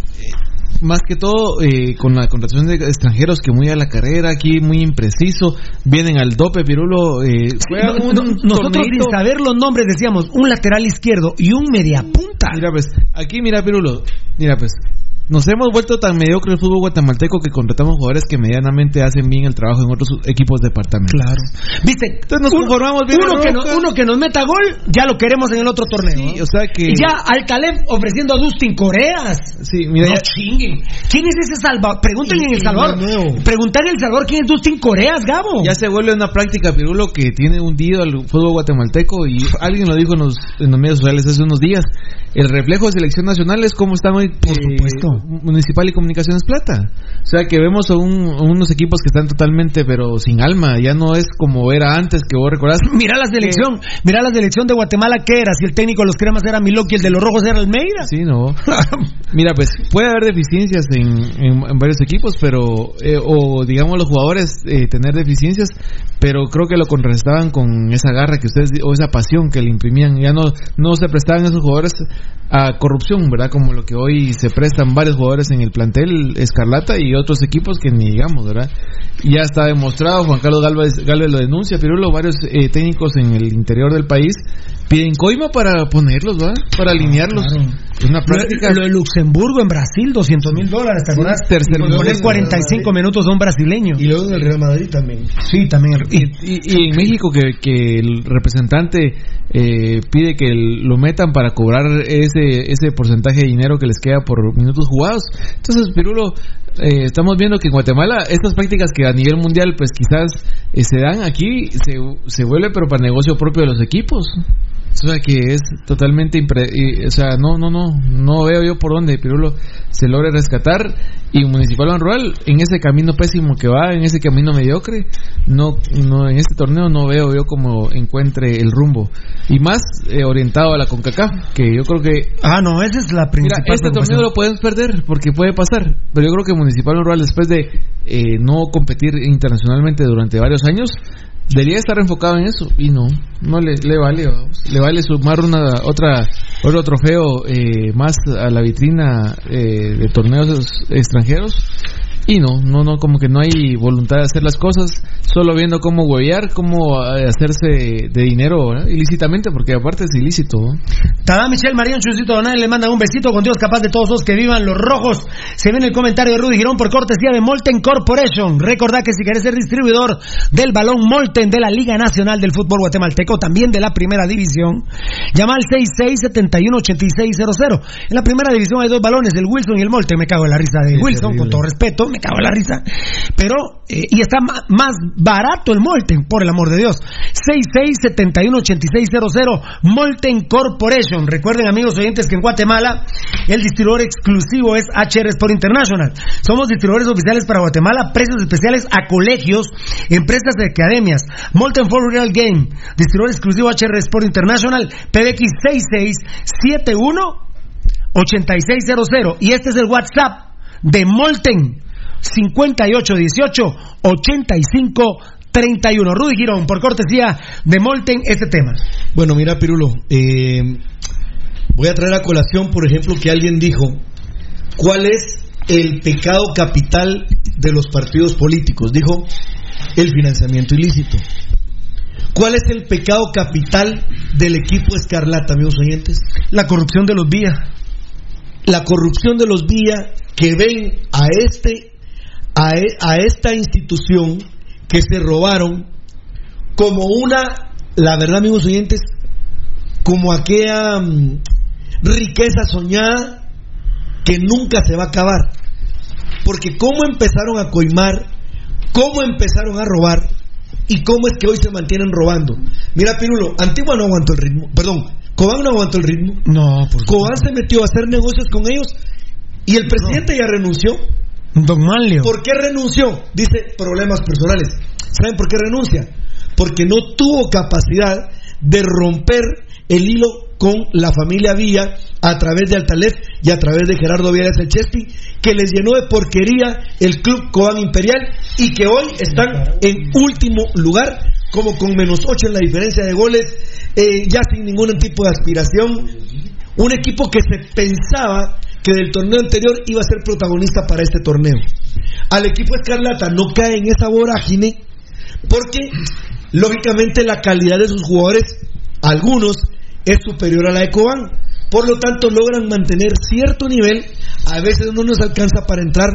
más 0.83 1.01
que 1.07 1.17
todo 1.17 1.61
eh, 1.63 1.95
con 1.97 2.15
la 2.15 2.29
contratación 2.29 2.67
de 2.67 2.75
extranjeros 2.75 3.41
que 3.41 3.53
muy 3.53 3.69
a 3.69 3.77
la 3.77 3.89
carrera 3.89 4.31
aquí 4.31 4.61
muy 4.61 4.83
impreciso 4.83 5.57
vienen 5.85 6.19
al 6.19 6.37
dope 6.37 6.65
Pirulo 6.65 7.23
eh, 7.23 7.49
juegan 7.69 7.97
No- 7.99 8.05
un 8.05 8.15
no- 8.15 8.23
nosotros 8.43 8.73
torneito. 8.73 9.05
sin 9.05 9.11
saber 9.11 9.41
los 9.41 9.55
nombres 9.57 9.87
decíamos 9.89 10.29
un 10.33 10.49
lateral 10.49 10.85
izquierdo 10.85 11.35
y 11.39 11.53
un 11.53 11.67
mediapunta. 11.71 12.51
Mira, 12.55 12.71
pues, 12.71 12.89
aquí, 13.15 13.41
mira, 13.43 13.63
Pirulo. 13.65 14.03
Mira, 14.39 14.57
pues, 14.57 14.73
nos 15.29 15.47
hemos 15.49 15.69
vuelto 15.73 15.99
tan 15.99 16.17
mediocre 16.17 16.53
el 16.53 16.59
fútbol 16.59 16.79
guatemalteco 16.79 17.41
que 17.41 17.51
contratamos 17.51 17.97
jugadores 17.97 18.25
que 18.29 18.39
medianamente 18.39 19.03
hacen 19.03 19.29
bien 19.29 19.45
el 19.45 19.55
trabajo 19.55 19.83
en 19.83 19.91
otros 19.93 20.09
equipos 20.25 20.61
departamentos. 20.61 21.13
Claro. 21.21 21.41
¿Viste? 21.85 22.07
Entonces 22.23 22.41
nos 22.43 22.53
uno, 22.53 22.61
conformamos 22.67 23.03
bien 23.09 23.19
uno 23.23 23.41
que, 23.43 23.51
Roca. 23.53 23.71
no- 23.73 23.79
uno 23.79 23.95
que 23.95 24.05
nos 24.05 24.19
meta 24.19 24.45
gol, 24.45 24.77
ya 24.87 25.05
lo 25.07 25.19
queremos 25.19 25.51
en 25.53 25.61
el 25.61 25.69
otro 25.69 25.85
torneo. 25.91 26.17
Sí, 26.35 26.41
o 26.41 26.47
sea 26.47 26.69
que. 26.69 26.87
Y 26.87 26.95
ya 26.95 27.19
al 27.27 27.45
ofreciendo 27.89 28.35
a 28.35 28.39
Dustin 28.39 28.75
Coreas. 28.75 29.37
Sí, 29.63 29.87
mira, 29.89 30.09
no 30.09 30.15
ya- 30.15 30.21
chinguen. 30.21 30.81
¿Quién 31.11 31.25
es 31.27 31.35
ese 31.51 31.61
Salvador? 31.61 32.01
Pregunten 32.01 32.39
en 32.43 32.55
El 32.55 32.63
Salvador. 32.63 33.43
Preguntar 33.45 33.83
en 33.87 33.95
El 33.95 34.01
Salvador 34.01 34.27
quién 34.27 34.45
es 34.45 34.49
Dustin 34.49 34.79
Coreas, 34.79 35.25
Gabo. 35.27 35.63
Ya 35.65 35.75
se 35.75 35.89
vuelve 35.89 36.13
una 36.13 36.29
práctica, 36.29 36.73
Pirulo, 36.75 37.09
que 37.09 37.31
tiene 37.31 37.61
hundido 37.61 38.03
al 38.03 38.27
fútbol 38.29 38.53
guatemalteco 38.53 39.27
y 39.27 39.39
alguien 39.61 39.89
lo 39.89 39.95
dijo 39.97 40.15
en 40.15 40.21
los, 40.21 40.37
en 40.61 40.71
los 40.71 40.81
medios 40.81 40.99
sociales 40.99 41.27
hace 41.27 41.43
unos 41.43 41.59
días. 41.61 41.85
El 42.35 42.49
reflejo 42.51 42.87
de 42.87 42.93
selección 42.93 43.25
nacional 43.27 43.65
es 43.65 43.73
como 43.73 43.95
están 43.95 44.15
hoy 44.15 44.29
Por 44.29 44.55
supuesto. 44.55 45.16
Municipal 45.25 45.89
y 45.89 45.93
Comunicaciones 45.93 46.43
Plata. 46.45 46.91
O 47.23 47.27
sea 47.27 47.45
que 47.47 47.59
vemos 47.61 47.91
a, 47.91 47.97
un- 47.97 48.29
a 48.39 48.43
unos 48.43 48.71
equipos 48.71 49.01
que 49.03 49.09
están 49.09 49.29
totalmente, 49.29 49.85
pero 49.85 50.19
sin 50.19 50.41
alma. 50.41 50.79
Ya 50.81 50.95
no 50.95 51.15
es 51.15 51.27
como 51.37 51.73
era 51.73 51.95
antes, 51.95 52.23
que 52.29 52.37
vos 52.37 52.51
recordás. 52.51 52.79
Mira 52.93 53.17
la 53.19 53.27
selección, 53.27 53.81
mira 54.05 54.23
la 54.23 54.31
selección 54.31 54.67
de 54.67 54.75
Guatemala 54.75 55.17
que 55.25 55.41
era, 55.41 55.53
si 55.59 55.65
el 55.67 55.75
técnico 55.75 56.03
de 56.03 56.07
los 56.07 56.17
cremas 56.17 56.43
era 56.47 56.61
Milok 56.61 56.87
y 56.93 56.95
el 56.97 57.03
de 57.03 57.11
los 57.11 57.23
rojos 57.23 57.45
era 57.45 57.59
Almeida. 57.59 58.05
Sí, 58.09 58.23
no. 58.25 58.55
Mira, 59.33 59.53
pues 59.55 59.71
puede 59.93 60.09
haber 60.09 60.25
deficiencias 60.35 60.87
en, 60.95 61.07
en- 61.43 61.63
en 61.71 61.79
varios 61.79 62.01
equipos, 62.01 62.35
pero, 62.41 62.93
eh, 63.03 63.19
o 63.23 63.65
digamos 63.65 63.95
los 63.99 64.09
jugadores 64.09 64.63
eh, 64.67 64.87
tener 64.89 65.15
deficiencias, 65.15 65.69
pero 66.21 66.45
creo 66.47 66.67
que 66.67 66.77
lo 66.77 66.87
contrastaban 66.87 67.51
con 67.51 67.93
esa 67.93 68.11
garra 68.13 68.39
que 68.39 68.47
ustedes, 68.47 68.71
o 68.85 68.93
esa 68.93 69.09
pasión 69.09 69.51
que 69.51 69.61
le 69.63 69.71
imprimían. 69.71 70.17
Ya 70.21 70.33
no, 70.33 70.43
no 70.77 70.95
se 70.97 71.09
prestaban 71.09 71.45
esos 71.45 71.61
jugadores 71.61 71.93
a 72.51 72.79
corrupción, 72.79 73.29
¿verdad? 73.31 73.51
Como 73.51 73.73
lo 73.73 73.85
que 73.85 73.95
hoy 73.95 74.33
se 74.33 74.51
prestan 74.51 74.95
varios 74.95 75.06
jugadores 75.15 75.51
en 75.51 75.61
el 75.61 75.71
plantel 75.71 76.35
Escarlata 76.37 76.97
y 76.99 77.15
otros 77.15 77.43
equipos 77.43 77.79
que 77.79 77.91
ni 77.91 78.11
digamos, 78.11 78.47
¿verdad? 78.47 78.71
Ya 79.23 79.43
está 79.43 79.67
demostrado, 79.67 80.25
Juan 80.25 80.41
Carlos 80.41 80.63
Galvez, 80.63 81.05
Galvez 81.05 81.31
lo 81.31 81.39
denuncia, 81.39 81.79
pero 81.81 81.97
los 81.97 82.13
varios 82.13 82.37
eh, 82.43 82.69
técnicos 82.69 83.17
en 83.17 83.35
el 83.35 83.53
interior 83.53 83.93
del 83.93 84.07
país 84.07 84.35
piden 84.89 85.15
coima 85.15 85.49
para 85.49 85.87
ponerlos, 85.87 86.39
¿verdad? 86.39 86.55
Para 86.77 86.93
alinearlos. 86.93 87.45
Una 88.05 88.21
práctica. 88.23 88.69
Lo, 88.71 88.81
lo 88.81 88.83
de 88.83 88.91
Luxemburgo 88.91 89.61
en 89.63 89.69
Brasil, 89.69 90.13
200 90.13 90.53
mil 90.53 90.69
dólares, 90.69 91.03
¿te 91.05 91.13
acuerdas? 91.13 91.41
tercer 91.49 91.79
mundo. 91.81 91.97
poner 91.97 92.17
45 92.21 92.93
minutos 92.93 93.27
a 93.27 93.33
un 93.33 93.39
brasileño. 93.39 93.95
Y 93.99 94.05
luego 94.07 94.29
en 94.29 94.35
el 94.35 94.41
Real 94.43 94.59
Madrid 94.59 94.89
también. 94.91 95.21
Sí, 95.51 95.69
también. 95.69 96.01
el- 96.01 96.13
Y, 96.13 96.25
y- 96.43 96.61
y 96.65 96.89
en 96.91 96.97
México 96.97 97.31
que, 97.31 97.53
que 97.61 97.99
el 97.99 98.23
representante 98.25 99.15
eh, 99.51 100.01
pide 100.11 100.35
que 100.35 100.51
lo 100.53 100.99
metan 100.99 101.33
para 101.33 101.51
cobrar 101.51 101.87
ese 102.07 102.71
ese 102.73 102.91
porcentaje 102.93 103.41
de 103.41 103.47
dinero 103.47 103.79
que 103.79 103.87
les 103.87 103.99
queda 103.99 104.21
por 104.25 104.55
minutos 104.57 104.87
jugados. 104.89 105.23
Entonces, 105.57 105.93
Pirulo, 105.95 106.35
eh, 106.83 107.05
estamos 107.05 107.37
viendo 107.39 107.59
que 107.59 107.69
en 107.69 107.73
Guatemala 107.73 108.25
estas 108.29 108.55
prácticas 108.55 108.91
que 108.95 109.07
a 109.07 109.13
nivel 109.13 109.37
mundial 109.41 109.75
pues 109.79 109.91
quizás 109.93 110.45
eh, 110.73 110.83
se 110.85 110.99
dan 110.99 111.23
aquí, 111.23 111.69
se, 111.71 111.95
se 112.27 112.45
vuelve 112.45 112.71
pero 112.71 112.87
para 112.89 113.03
negocio 113.03 113.37
propio 113.37 113.63
de 113.63 113.69
los 113.69 113.81
equipos. 113.81 114.27
O 115.03 115.09
sea 115.09 115.19
que 115.19 115.39
es 115.53 115.61
totalmente 115.85 116.39
impre 116.39 116.67
y, 116.73 117.05
o 117.05 117.11
sea, 117.11 117.37
no, 117.39 117.59
no, 117.59 117.71
no, 117.71 117.99
no 118.11 118.45
veo 118.45 118.63
yo 118.65 118.79
por 118.79 118.93
dónde 118.93 119.19
Pirulo 119.19 119.55
se 119.91 120.09
logre 120.09 120.31
rescatar 120.31 120.95
y 121.33 121.45
Municipal 121.45 121.89
Ban 121.89 122.01
Rural 122.01 122.35
en 122.47 122.61
ese 122.61 122.81
camino 122.81 123.13
pésimo 123.13 123.57
que 123.57 123.69
va, 123.69 123.93
en 123.93 124.03
ese 124.05 124.21
camino 124.21 124.53
mediocre, 124.55 125.07
no, 125.47 125.73
no 126.03 126.29
en 126.31 126.39
este 126.39 126.55
torneo 126.55 126.89
no 126.89 127.09
veo 127.09 127.35
yo 127.35 127.45
como 127.45 127.91
encuentre 127.93 128.57
el 128.57 128.71
rumbo 128.73 129.11
y 129.51 129.59
más 129.59 129.83
eh, 130.09 130.25
orientado 130.25 130.73
a 130.73 130.79
la 130.79 130.87
Concacaf, 130.87 131.53
que 131.55 131.77
yo 131.77 131.83
creo 131.83 132.03
que 132.03 132.33
Ah, 132.43 132.63
no, 132.63 132.83
esa 132.83 133.01
es 133.01 133.13
la 133.13 133.23
Mira, 133.25 133.31
principal 133.33 133.63
este 133.75 133.91
preocupación. 133.91 134.17
torneo 134.17 134.23
lo 134.31 134.35
puedes 134.35 134.61
perder 134.61 135.05
porque 135.07 135.33
puede 135.33 135.53
pasar, 135.53 135.97
pero 136.15 136.27
yo 136.27 136.33
creo 136.33 136.45
que 136.47 136.55
Municipal 136.55 136.97
Rural 136.97 137.19
después 137.19 137.49
de 137.49 137.69
eh, 138.07 138.39
no 138.41 138.63
competir 138.73 139.11
internacionalmente 139.23 140.05
durante 140.05 140.41
varios 140.41 140.65
años 140.65 140.91
debería 141.49 141.79
estar 141.79 141.99
enfocado 141.99 142.39
en 142.39 142.47
eso 142.47 142.69
y 142.79 142.91
no, 142.91 143.07
no 143.41 143.61
le, 143.61 143.75
le 143.77 143.99
vale, 143.99 144.25
le 144.73 144.81
vale 144.81 145.03
sumar 145.03 145.41
una 145.41 145.83
otra 145.85 146.27
otro 146.65 146.83
trofeo 146.83 147.47
eh, 147.47 147.93
más 147.95 148.17
a 148.39 148.51
la 148.51 148.61
vitrina 148.63 149.35
eh, 149.49 149.95
de 149.97 150.09
torneos 150.09 150.85
extranjeros 150.91 151.55
y 152.27 152.41
no, 152.41 152.61
no, 152.61 152.83
no, 152.83 152.97
como 152.97 153.19
que 153.19 153.29
no 153.29 153.41
hay 153.41 153.77
voluntad 153.77 154.17
de 154.17 154.25
hacer 154.25 154.43
las 154.43 154.57
cosas, 154.57 155.01
solo 155.33 155.55
viendo 155.55 155.79
cómo 155.79 156.03
huevear, 156.05 156.53
cómo 156.53 157.05
eh, 157.05 157.29
hacerse 157.29 158.09
de 158.11 158.23
dinero 158.23 158.73
ilícitamente, 158.89 159.53
porque 159.53 159.75
aparte 159.75 160.03
es 160.05 160.11
ilícito. 160.21 160.59
¿no? 160.59 160.75
Tada 161.25 161.49
Michelle 161.49 161.75
Marión 161.75 162.01
Chusito 162.01 162.35
Donal 162.35 162.59
le 162.59 162.67
mandan 162.67 162.91
un 162.91 162.99
besito 162.99 163.31
con 163.31 163.45
Dios 163.45 163.57
capaz 163.59 163.79
de 163.81 163.91
todos 163.91 164.11
los 164.11 164.25
que 164.25 164.35
vivan 164.35 164.67
los 164.67 164.77
rojos. 164.77 165.25
Se 165.55 165.71
viene 165.71 165.87
el 165.87 165.93
comentario 165.93 166.35
de 166.35 166.39
Rudy 166.39 166.57
Girón 166.57 166.77
por 166.77 166.91
cortesía 166.91 167.31
de 167.33 167.41
Molten 167.41 167.81
Corporation. 167.81 168.59
Recordá 168.59 169.03
que 169.03 169.13
si 169.13 169.23
querés 169.23 169.43
ser 169.43 169.55
distribuidor 169.55 170.19
del 170.51 170.73
balón 170.73 171.07
Molten 171.09 171.49
de 171.49 171.61
la 171.61 171.71
Liga 171.71 171.97
Nacional 171.97 172.41
del 172.41 172.51
Fútbol 172.53 172.81
Guatemalteco, 172.81 173.39
también 173.39 173.71
de 173.71 173.79
la 173.79 173.95
Primera 173.95 174.27
División, 174.27 174.83
llama 175.33 175.55
al 175.55 175.63
66718600. 175.63 177.81
En 178.11 178.17
la 178.17 178.23
Primera 178.23 178.53
División 178.53 178.81
hay 178.83 178.89
dos 178.89 179.01
balones, 179.01 179.33
el 179.35 179.47
Wilson 179.47 179.79
y 179.79 179.83
el 179.83 179.91
Molten. 179.91 180.19
Me 180.19 180.27
cago 180.27 180.45
en 180.45 180.51
la 180.51 180.59
risa 180.59 180.81
de 180.83 180.99
Wilson, 180.99 181.37
con 181.37 181.49
todo 181.49 181.63
respeto, 181.63 182.09
me 182.17 182.21
cago 182.21 182.37
en 182.39 182.45
la 182.45 182.51
risa. 182.51 182.83
Pero, 183.37 183.85
eh, 183.89 184.07
y 184.09 184.21
está 184.21 184.39
más 184.41 184.97
barato 185.17 185.73
el 185.73 185.81
Molten, 185.81 186.25
por 186.25 186.43
el 186.43 186.49
amor 186.49 186.71
de 186.71 186.79
Dios. 186.79 186.97
66718600 187.33 189.63
Molten 189.83 190.49
Corporation. 190.49 191.27
Recuerden, 191.27 191.69
amigos 191.69 191.99
oyentes, 191.99 192.27
que 192.27 192.37
en 192.37 192.41
Guatemala 192.41 193.05
el 193.49 193.61
distribuidor 193.63 194.01
exclusivo 194.03 194.77
es 194.77 194.87
HR 194.89 195.29
Sport 195.29 195.53
International. 195.53 196.13
Somos 196.43 196.69
distribuidores 196.69 197.09
oficiales 197.09 197.47
para 197.47 197.61
Guatemala, 197.61 198.13
precios 198.13 198.43
especiales 198.43 198.87
a 198.91 199.07
colegios, 199.07 199.71
empresas 200.09 200.55
y 200.59 200.65
academias. 200.65 201.23
Molten 201.53 201.89
for 201.89 202.11
Real 202.11 202.33
Game, 202.33 202.71
distribuidor 202.97 203.31
exclusivo 203.31 203.69
HR 203.69 203.99
Sport 203.99 204.25
International, 204.25 204.89
PBX 205.13 205.53
6671 205.63 207.47
8600 208.17 209.37
y 209.41 209.53
este 209.53 209.71
es 209.71 209.77
el 209.77 209.87
WhatsApp 209.87 210.53
de 210.83 211.05
Molten 211.05 211.83
5818 212.21 213.63
85 214.03 215.19
31 215.51 216.15
Rudy 216.15 216.37
Girón 216.37 216.67
por 216.67 216.81
cortesía 216.81 217.39
de 217.65 217.81
Molten 217.81 218.21
este 218.25 218.47
tema 218.47 218.73
Bueno, 219.15 219.35
mira, 219.35 219.59
Pirulo, 219.59 219.87
eh, 220.11 220.61
voy 221.75 221.89
a 221.89 221.95
traer 221.95 222.15
a 222.15 222.23
colación, 222.23 222.71
por 222.71 222.87
ejemplo, 222.87 223.15
que 223.21 223.31
alguien 223.31 223.59
dijo, 223.59 223.87
¿cuál 224.77 225.07
es 225.07 225.39
el 225.69 226.01
pecado 226.01 226.53
capital 226.55 227.27
de 227.57 227.73
los 227.73 227.87
partidos 227.89 228.35
políticos? 228.35 228.93
Dijo, 228.93 229.27
el 229.97 230.11
financiamiento 230.11 230.75
ilícito. 230.75 231.17
¿Cuál 232.35 232.55
es 232.55 232.65
el 232.69 232.85
pecado 232.85 233.31
capital 233.33 234.05
del 234.37 234.57
equipo 234.57 234.95
Escarlata, 234.95 235.55
amigos 235.55 235.75
oyentes? 235.81 236.19
la 236.51 236.67
corrupción 236.67 237.07
de 237.07 237.15
los 237.15 237.29
vías 237.29 237.55
La 238.67 238.85
corrupción 238.85 239.39
de 239.39 239.47
los 239.47 239.67
vía 239.67 240.13
que 240.35 240.55
ven 240.55 241.01
a 241.13 241.29
este, 241.41 241.96
a, 242.57 242.77
e- 242.77 242.97
a 243.01 243.17
esta 243.17 243.55
institución 243.55 244.39
que 244.89 245.03
se 245.03 245.19
robaron 245.19 245.87
como 246.75 247.05
una, 247.05 247.73
la 247.97 248.17
verdad, 248.17 248.39
amigos 248.39 248.65
oyentes, 248.65 249.01
como 250.03 250.33
aquella 250.33 250.99
mm, 251.01 251.43
riqueza 252.03 252.65
soñada 252.65 253.49
que 254.25 254.39
nunca 254.39 254.81
se 254.85 254.97
va 254.97 255.05
a 255.05 255.09
acabar. 255.09 255.53
Porque 256.45 256.77
cómo 256.77 257.05
empezaron 257.11 257.59
a 257.59 257.71
coimar, 257.71 258.27
cómo 258.93 259.23
empezaron 259.23 259.79
a 259.79 259.85
robar 259.85 260.29
y 260.89 261.03
cómo 261.03 261.27
es 261.27 261.35
que 261.39 261.49
hoy 261.49 261.57
se 261.61 261.71
mantienen 261.71 262.09
robando. 262.11 262.55
Mira, 262.95 263.19
Pirulo, 263.19 263.55
Antigua 263.59 263.97
no 263.97 264.05
aguantó 264.05 264.33
el 264.33 264.39
ritmo, 264.39 264.69
perdón, 264.75 265.05
Cobán 265.35 265.63
no 265.63 265.71
aguantó 265.71 265.99
el 265.99 266.05
ritmo. 266.05 266.41
no 266.47 266.89
por 266.91 267.05
Cobán 267.05 267.37
se 267.37 267.53
metió 267.53 267.83
a 267.83 267.85
hacer 267.85 268.09
negocios 268.09 268.47
con 268.51 268.63
ellos 268.71 268.87
y 269.67 269.77
el 269.77 269.87
presidente 269.87 270.37
ya 270.37 270.47
renunció. 270.47 270.93
Don 271.57 271.81
Manlio 271.81 272.23
¿Por 272.23 272.43
qué 272.43 272.53
renunció? 272.55 273.23
Dice 273.35 273.75
problemas 273.77 274.21
personales. 274.21 274.69
¿Saben 275.11 275.37
por 275.37 275.49
qué 275.49 275.57
renuncia? 275.57 276.09
porque 276.57 276.87
no 276.87 277.15
tuvo 277.17 277.49
capacidad 277.51 278.31
de 278.61 278.83
romper 278.83 279.43
el 279.89 280.09
hilo 280.09 280.27
con 280.59 280.75
la 280.93 281.13
familia 281.13 281.53
Villa 281.53 281.97
a 282.23 282.39
través 282.39 282.71
de 282.71 282.77
Altalef 282.77 283.13
y 283.43 283.51
a 283.51 283.59
través 283.59 283.87
de 283.87 283.97
Gerardo 283.97 284.33
Vieras 284.33 284.57
el 284.59 284.69
Chespi, 284.69 285.07
que 285.41 285.55
les 285.55 285.71
llenó 285.71 285.93
de 285.93 286.09
porquería 286.09 286.79
el 286.99 287.21
club 287.21 287.51
Cobán 287.53 287.79
Imperial 287.79 288.31
y 288.59 288.73
que 288.73 288.87
hoy 288.87 289.13
están 289.21 289.77
en 289.83 290.11
último 290.15 290.65
lugar, 290.75 291.21
como 291.53 291.77
con 291.77 291.95
menos 291.95 292.21
8 292.27 292.49
en 292.49 292.53
la 292.55 292.61
diferencia 292.61 293.05
de 293.05 293.13
goles, 293.13 293.45
eh, 293.95 294.27
ya 294.27 294.41
sin 294.51 294.65
ningún 294.65 294.99
tipo 294.99 295.25
de 295.25 295.31
aspiración. 295.31 296.09
Un 296.79 296.93
equipo 296.93 297.31
que 297.31 297.41
se 297.41 297.73
pensaba 297.75 298.59
que 298.87 298.95
del 298.95 299.11
torneo 299.11 299.41
anterior 299.41 299.83
iba 299.87 300.01
a 300.01 300.05
ser 300.05 300.23
protagonista 300.25 300.87
para 300.87 301.03
este 301.03 301.19
torneo. 301.19 301.59
Al 302.31 302.47
equipo 302.47 302.77
Escarlata 302.77 303.31
no 303.31 303.53
cae 303.53 303.79
en 303.79 303.89
esa 303.89 304.07
vorágine 304.07 304.79
porque, 305.49 305.91
lógicamente, 306.53 307.25
la 307.25 307.41
calidad 307.41 307.79
de 307.79 307.89
sus 307.89 308.03
jugadores, 308.05 308.45
algunos, 309.03 309.57
es 310.05 310.19
superior 310.25 310.69
a 310.69 310.73
la 310.73 310.81
de 310.81 310.91
Cobán. 310.91 311.33
Por 311.69 311.89
lo 311.89 311.99
tanto, 311.99 312.31
logran 312.31 312.69
mantener 312.69 313.11
cierto 313.29 313.69
nivel. 313.69 314.05
A 314.47 314.61
veces 314.61 314.93
no 314.95 315.03
nos 315.03 315.19
alcanza 315.21 315.67
para 315.67 315.83
entrar 315.83 316.09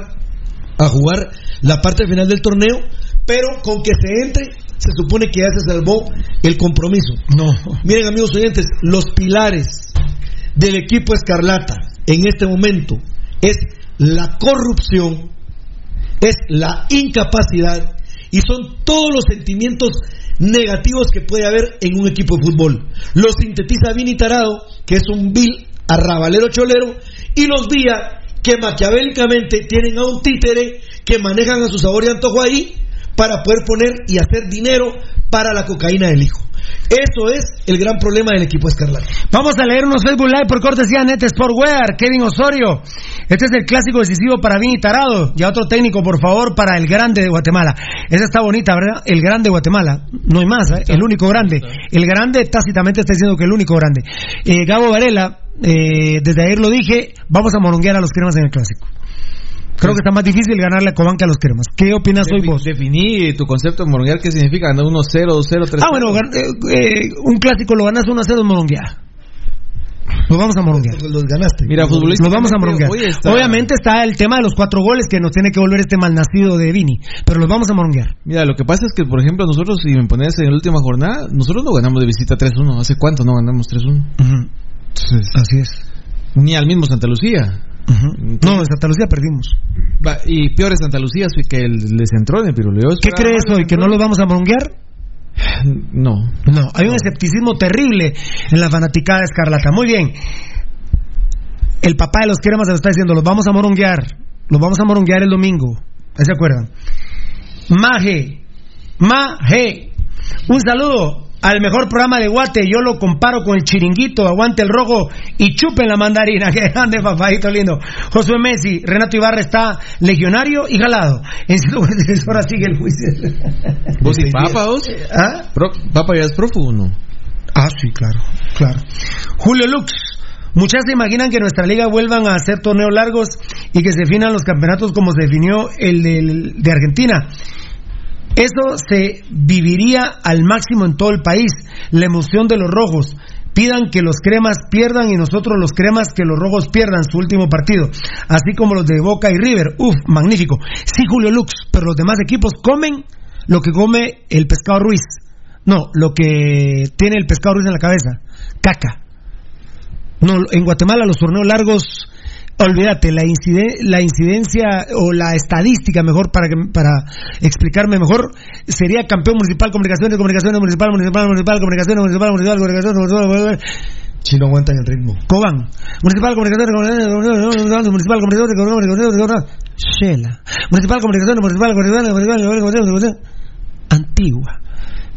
a 0.77 0.87
jugar 0.87 1.29
la 1.61 1.81
parte 1.81 2.07
final 2.07 2.29
del 2.29 2.41
torneo, 2.41 2.79
pero 3.25 3.61
con 3.61 3.83
que 3.83 3.91
se 3.99 4.25
entre, 4.25 4.45
se 4.77 4.89
supone 4.95 5.29
que 5.29 5.41
ya 5.41 5.49
se 5.49 5.69
salvó 5.69 6.09
el 6.41 6.57
compromiso. 6.57 7.15
No. 7.35 7.51
Miren, 7.83 8.07
amigos 8.07 8.33
oyentes, 8.33 8.65
los 8.81 9.11
pilares 9.11 9.91
del 10.55 10.75
equipo 10.75 11.13
Escarlata 11.13 11.90
en 12.07 12.27
este 12.27 12.45
momento 12.45 12.97
es 13.41 13.57
la 13.97 14.37
corrupción, 14.39 15.31
es 16.21 16.35
la 16.49 16.85
incapacidad 16.89 17.95
y 18.31 18.39
son 18.39 18.83
todos 18.83 19.09
los 19.13 19.23
sentimientos 19.29 19.89
negativos 20.39 21.11
que 21.11 21.21
puede 21.21 21.45
haber 21.45 21.77
en 21.81 21.99
un 21.99 22.07
equipo 22.07 22.37
de 22.37 22.43
fútbol. 22.43 22.87
Lo 23.13 23.29
sintetiza 23.39 23.93
Vini 23.93 24.15
Tarado, 24.15 24.65
que 24.85 24.95
es 24.95 25.03
un 25.11 25.33
vil 25.33 25.67
arrabalero 25.87 26.49
cholero, 26.49 26.95
y 27.35 27.45
los 27.45 27.67
Vía, 27.67 28.21
que 28.41 28.57
maquiavélicamente 28.57 29.61
tienen 29.67 29.97
a 29.99 30.05
un 30.05 30.21
títere 30.21 30.81
que 31.05 31.19
manejan 31.19 31.61
a 31.61 31.67
su 31.67 31.77
sabor 31.77 32.05
y 32.05 32.09
antojo 32.09 32.41
ahí 32.41 32.75
para 33.15 33.43
poder 33.43 33.59
poner 33.67 33.93
y 34.07 34.17
hacer 34.17 34.49
dinero 34.49 34.93
para 35.29 35.53
la 35.53 35.65
cocaína 35.65 36.07
del 36.07 36.23
hijo. 36.23 36.41
Eso 36.89 37.29
es 37.33 37.45
el 37.67 37.77
gran 37.77 37.97
problema 37.97 38.31
del 38.33 38.43
equipo 38.43 38.67
Escarlata. 38.67 39.05
Vamos 39.31 39.57
a 39.57 39.65
leer 39.65 39.85
unos 39.85 40.03
Facebook 40.03 40.27
Live 40.27 40.45
por 40.47 40.59
cortesía 40.61 41.03
Net 41.03 41.23
Sportwear, 41.27 41.95
Kevin 41.97 42.23
Osorio. 42.23 42.81
Este 43.29 43.45
es 43.45 43.51
el 43.53 43.65
clásico 43.65 43.99
decisivo 43.99 44.39
para 44.41 44.59
Vini 44.59 44.79
Tarado. 44.79 45.33
Ya 45.35 45.47
otro 45.47 45.67
técnico, 45.67 46.03
por 46.03 46.19
favor, 46.19 46.53
para 46.53 46.77
el 46.77 46.87
grande 46.87 47.21
de 47.21 47.29
Guatemala. 47.29 47.73
Esa 48.09 48.25
está 48.25 48.41
bonita, 48.41 48.75
¿verdad? 48.75 49.03
El 49.05 49.21
grande 49.21 49.43
de 49.43 49.49
Guatemala. 49.51 50.05
No 50.11 50.39
hay 50.39 50.45
más, 50.45 50.69
¿eh? 50.71 50.83
el 50.87 51.01
único 51.01 51.27
grande. 51.29 51.61
El 51.91 52.05
grande 52.05 52.45
tácitamente 52.45 53.01
está 53.01 53.13
diciendo 53.13 53.37
que 53.37 53.45
el 53.45 53.51
único 53.51 53.75
grande. 53.75 54.01
Eh, 54.43 54.65
Gabo 54.65 54.91
Varela, 54.91 55.39
eh, 55.63 56.19
desde 56.21 56.43
ayer 56.43 56.59
lo 56.59 56.69
dije, 56.69 57.13
vamos 57.29 57.53
a 57.55 57.59
moronguear 57.59 57.95
a 57.95 58.01
los 58.01 58.11
cremas 58.11 58.35
en 58.35 58.45
el 58.45 58.51
clásico. 58.51 58.87
Creo 59.81 59.93
que 59.95 59.99
está 60.05 60.11
más 60.13 60.23
difícil 60.23 60.55
ganarle 60.61 60.89
a 60.89 60.93
Cobán 60.93 61.17
que 61.17 61.25
a 61.25 61.27
los 61.27 61.37
cremas. 61.37 61.65
¿Qué 61.75 61.91
opinas 61.93 62.27
hoy 62.31 62.45
vos? 62.45 62.63
Definí 62.63 63.33
tu 63.33 63.45
concepto 63.45 63.83
de 63.83 63.89
moronguear, 63.89 64.19
¿qué 64.19 64.31
significa? 64.31 64.67
Ganar 64.67 64.85
1-0, 64.85 64.93
2-0, 64.93 65.69
3 65.69 65.83
Ah, 65.83 65.87
bueno, 65.89 66.13
eh, 66.15 66.21
eh, 66.77 67.09
un 67.25 67.37
clásico 67.39 67.73
lo 67.75 67.85
ganas 67.85 68.05
1-0 68.05 68.43
moronguear. 68.45 69.01
Los 70.29 70.37
vamos 70.37 70.55
a 70.57 70.61
moronguear. 70.61 71.01
Los 71.01 71.23
ganaste. 71.23 71.65
Mira, 71.67 71.87
futbolista. 71.87 72.25
Los 72.25 72.33
vamos 72.33 72.51
a 72.51 72.57
moronguear. 72.59 72.89
Está- 73.09 73.33
Obviamente 73.33 73.73
está 73.73 74.03
el 74.03 74.15
tema 74.17 74.37
de 74.37 74.43
los 74.43 74.53
cuatro 74.55 74.81
goles 74.81 75.05
que 75.09 75.19
nos 75.19 75.31
tiene 75.31 75.51
que 75.51 75.59
volver 75.59 75.79
este 75.79 75.97
malnacido 75.97 76.57
de 76.57 76.71
Vini. 76.71 76.99
Pero 77.25 77.39
los 77.39 77.49
vamos 77.49 77.69
a 77.69 77.73
moronguear. 77.73 78.15
Mira, 78.25 78.45
lo 78.45 78.55
que 78.55 78.63
pasa 78.65 78.85
es 78.85 78.93
que, 78.95 79.05
por 79.05 79.19
ejemplo, 79.21 79.45
nosotros, 79.45 79.79
si 79.81 79.93
me 79.95 80.05
pones 80.07 80.37
en 80.39 80.47
la 80.47 80.53
última 80.55 80.79
jornada, 80.81 81.27
nosotros 81.31 81.63
no 81.63 81.71
ganamos 81.73 82.01
de 82.01 82.07
visita 82.07 82.35
3-1. 82.37 82.79
¿Hace 82.79 82.95
cuánto 82.97 83.23
no 83.23 83.33
ganamos 83.35 83.67
3-1? 83.67 84.05
Así 85.35 85.57
es. 85.59 85.69
Ni 86.35 86.55
al 86.55 86.65
mismo 86.67 86.85
Santa 86.85 87.07
Lucía. 87.07 87.59
No, 88.43 88.59
en 88.59 88.65
Santa 88.65 88.87
Lucía 88.87 89.07
perdimos. 89.07 89.55
Va, 90.05 90.17
y 90.25 90.55
peor 90.55 90.73
es 90.73 90.79
Santa 90.81 90.99
Lucía, 90.99 91.27
así 91.27 91.41
que 91.47 91.67
les 91.67 92.09
entró 92.17 92.41
en 92.41 92.47
el 92.47 92.53
piruleo. 92.53 92.89
¿Qué 93.01 93.09
crees 93.09 93.43
hoy? 93.49 93.65
¿Que 93.65 93.77
no 93.77 93.87
los 93.87 93.97
vamos 93.97 94.19
a 94.19 94.25
moronguear? 94.25 94.71
No. 95.93 96.29
No, 96.45 96.61
hay 96.73 96.87
un 96.87 96.95
escepticismo 96.95 97.55
terrible 97.57 98.13
en 98.51 98.59
la 98.59 98.69
fanaticada 98.69 99.21
escarlata. 99.23 99.71
Muy 99.71 99.87
bien. 99.87 100.13
El 101.81 101.95
papá 101.95 102.19
de 102.21 102.27
los 102.27 102.37
cremas 102.37 102.67
se 102.67 102.71
lo 102.71 102.75
está 102.75 102.89
diciendo, 102.89 103.13
los 103.13 103.23
vamos 103.23 103.47
a 103.47 103.51
moronguear. 103.51 103.97
Los 104.49 104.61
vamos 104.61 104.79
a 104.79 104.85
moronguear 104.85 105.23
el 105.23 105.29
domingo. 105.29 105.77
¿Ahí 106.17 106.25
¿Se 106.25 106.33
acuerdan? 106.33 106.69
Maje. 107.69 108.43
Maje. 108.99 109.93
Un 110.47 110.59
saludo 110.59 111.30
al 111.41 111.59
mejor 111.61 111.89
programa 111.89 112.19
de 112.19 112.27
Guate. 112.27 112.61
Yo 112.71 112.79
lo 112.81 112.97
comparo 112.99 113.43
con 113.43 113.55
el 113.55 113.63
chiringuito. 113.63 114.27
Aguante 114.27 114.61
el 114.61 114.69
rojo 114.69 115.09
y 115.37 115.55
chupen 115.55 115.87
la 115.87 115.97
mandarina. 115.97 116.51
Que 116.51 116.69
grande, 116.69 117.01
papadito 117.01 117.49
lindo. 117.49 117.79
Josué 118.13 118.37
Messi. 118.39 118.81
Renato 118.85 119.17
Ibarra 119.17 119.39
está 119.41 119.79
legionario 119.99 120.67
y 120.69 120.77
jalado. 120.77 121.21
En 121.47 121.57
146 121.59 122.25
horas 122.27 122.45
sigue 122.49 122.65
el 122.69 122.77
juicio. 122.77 123.31
¿Vos 124.01 124.17
y 124.19 124.31
Papa, 124.31 124.65
vos? 124.65 124.83
¿Ah? 125.15 125.43
¿Papa 125.93 126.13
ya 126.15 126.23
es 126.25 126.33
prófugo 126.33 126.69
o 126.69 126.73
no? 126.73 126.91
Ah, 127.55 127.67
sí, 127.81 127.89
claro, 127.91 128.19
claro. 128.57 128.79
Julio 129.37 129.67
Lux. 129.67 129.91
Muchas 130.53 130.81
se 130.85 130.91
imaginan 130.91 131.29
que 131.29 131.39
nuestra 131.39 131.65
liga 131.65 131.87
vuelvan 131.87 132.27
a 132.27 132.35
hacer 132.35 132.59
torneos 132.59 132.91
largos 132.93 133.27
y 133.73 133.81
que 133.81 133.91
se 133.93 133.99
definan 133.99 134.33
los 134.33 134.41
campeonatos 134.43 134.91
como 134.91 135.11
se 135.11 135.23
definió 135.23 135.69
el 135.79 136.03
del- 136.03 136.53
de 136.61 136.71
Argentina. 136.71 137.27
Eso 138.35 138.77
se 138.77 139.23
viviría 139.29 140.03
al 140.23 140.43
máximo 140.43 140.85
en 140.85 140.95
todo 140.95 141.09
el 141.09 141.21
país. 141.21 141.51
La 141.91 142.05
emoción 142.05 142.47
de 142.47 142.57
los 142.57 142.69
rojos. 142.69 143.15
Pidan 143.53 143.89
que 143.91 144.01
los 144.01 144.17
cremas 144.23 144.57
pierdan 144.69 145.09
y 145.09 145.17
nosotros 145.17 145.57
los 145.59 145.71
cremas 145.73 146.13
que 146.13 146.23
los 146.23 146.39
rojos 146.39 146.69
pierdan 146.69 147.03
su 147.03 147.17
último 147.17 147.49
partido. 147.49 147.89
Así 148.29 148.55
como 148.55 148.75
los 148.75 148.85
de 148.85 149.01
Boca 149.01 149.29
y 149.29 149.35
River. 149.35 149.75
Uf, 149.77 149.95
magnífico. 150.07 150.57
Sí, 150.85 151.03
Julio 151.09 151.31
Lux, 151.31 151.51
pero 151.71 151.87
los 151.87 151.95
demás 151.95 152.17
equipos 152.23 152.53
comen 152.63 153.03
lo 153.47 153.59
que 153.61 153.71
come 153.71 154.23
el 154.29 154.47
pescado 154.47 154.79
Ruiz. 154.79 155.01
No, 155.65 155.89
lo 155.93 156.13
que 156.13 156.85
tiene 156.95 157.17
el 157.19 157.27
pescado 157.27 157.55
Ruiz 157.55 157.65
en 157.67 157.73
la 157.73 157.79
cabeza. 157.79 158.21
Caca. 158.61 159.03
No, 160.21 160.43
en 160.51 160.63
Guatemala 160.63 161.05
los 161.05 161.17
torneos 161.17 161.45
largos, 161.45 162.07
olvídate, 162.57 163.11
la, 163.11 163.23
incide- 163.23 163.77
la 163.83 164.01
incidencia 164.01 164.85
o 164.95 165.11
la 165.13 165.33
estadística, 165.35 166.03
mejor 166.03 166.31
para, 166.31 166.47
que- 166.47 166.69
para 166.71 166.91
explicarme 167.41 167.97
mejor, 167.99 168.31
sería 168.67 169.05
campeón 169.07 169.37
municipal, 169.37 169.71
comunicaciones, 169.71 170.17
comunicaciones, 170.17 170.59
municipal, 170.59 170.89
municipal, 170.91 171.25
municipal, 171.27 171.59
comunicaciones, 171.59 172.01
municipal, 172.01 172.29
municipal, 172.31 172.57
comunicaciones, 172.57 172.97
municipal, 172.97 173.27
municipal, 173.27 173.59
Si 174.23 174.37
no 174.37 174.45
aguantan 174.47 174.75
el 174.77 174.85
ritmo. 174.85 175.17
Cobán. 175.27 175.55
Municipal 176.03 176.33
Comunicaciones, 176.35 176.69
Municipal 177.89 178.19
Comunicaciones, 178.21 179.17
Shela. 179.81 180.29
Municipal 180.69 180.99
Comunicaciones, 181.01 181.41
Municipal 181.41 181.71
Comunicaciones, 181.73 182.13
Municipal 182.13 182.37
Comunicaciones, 182.61 183.17
Antigua. 183.89 184.61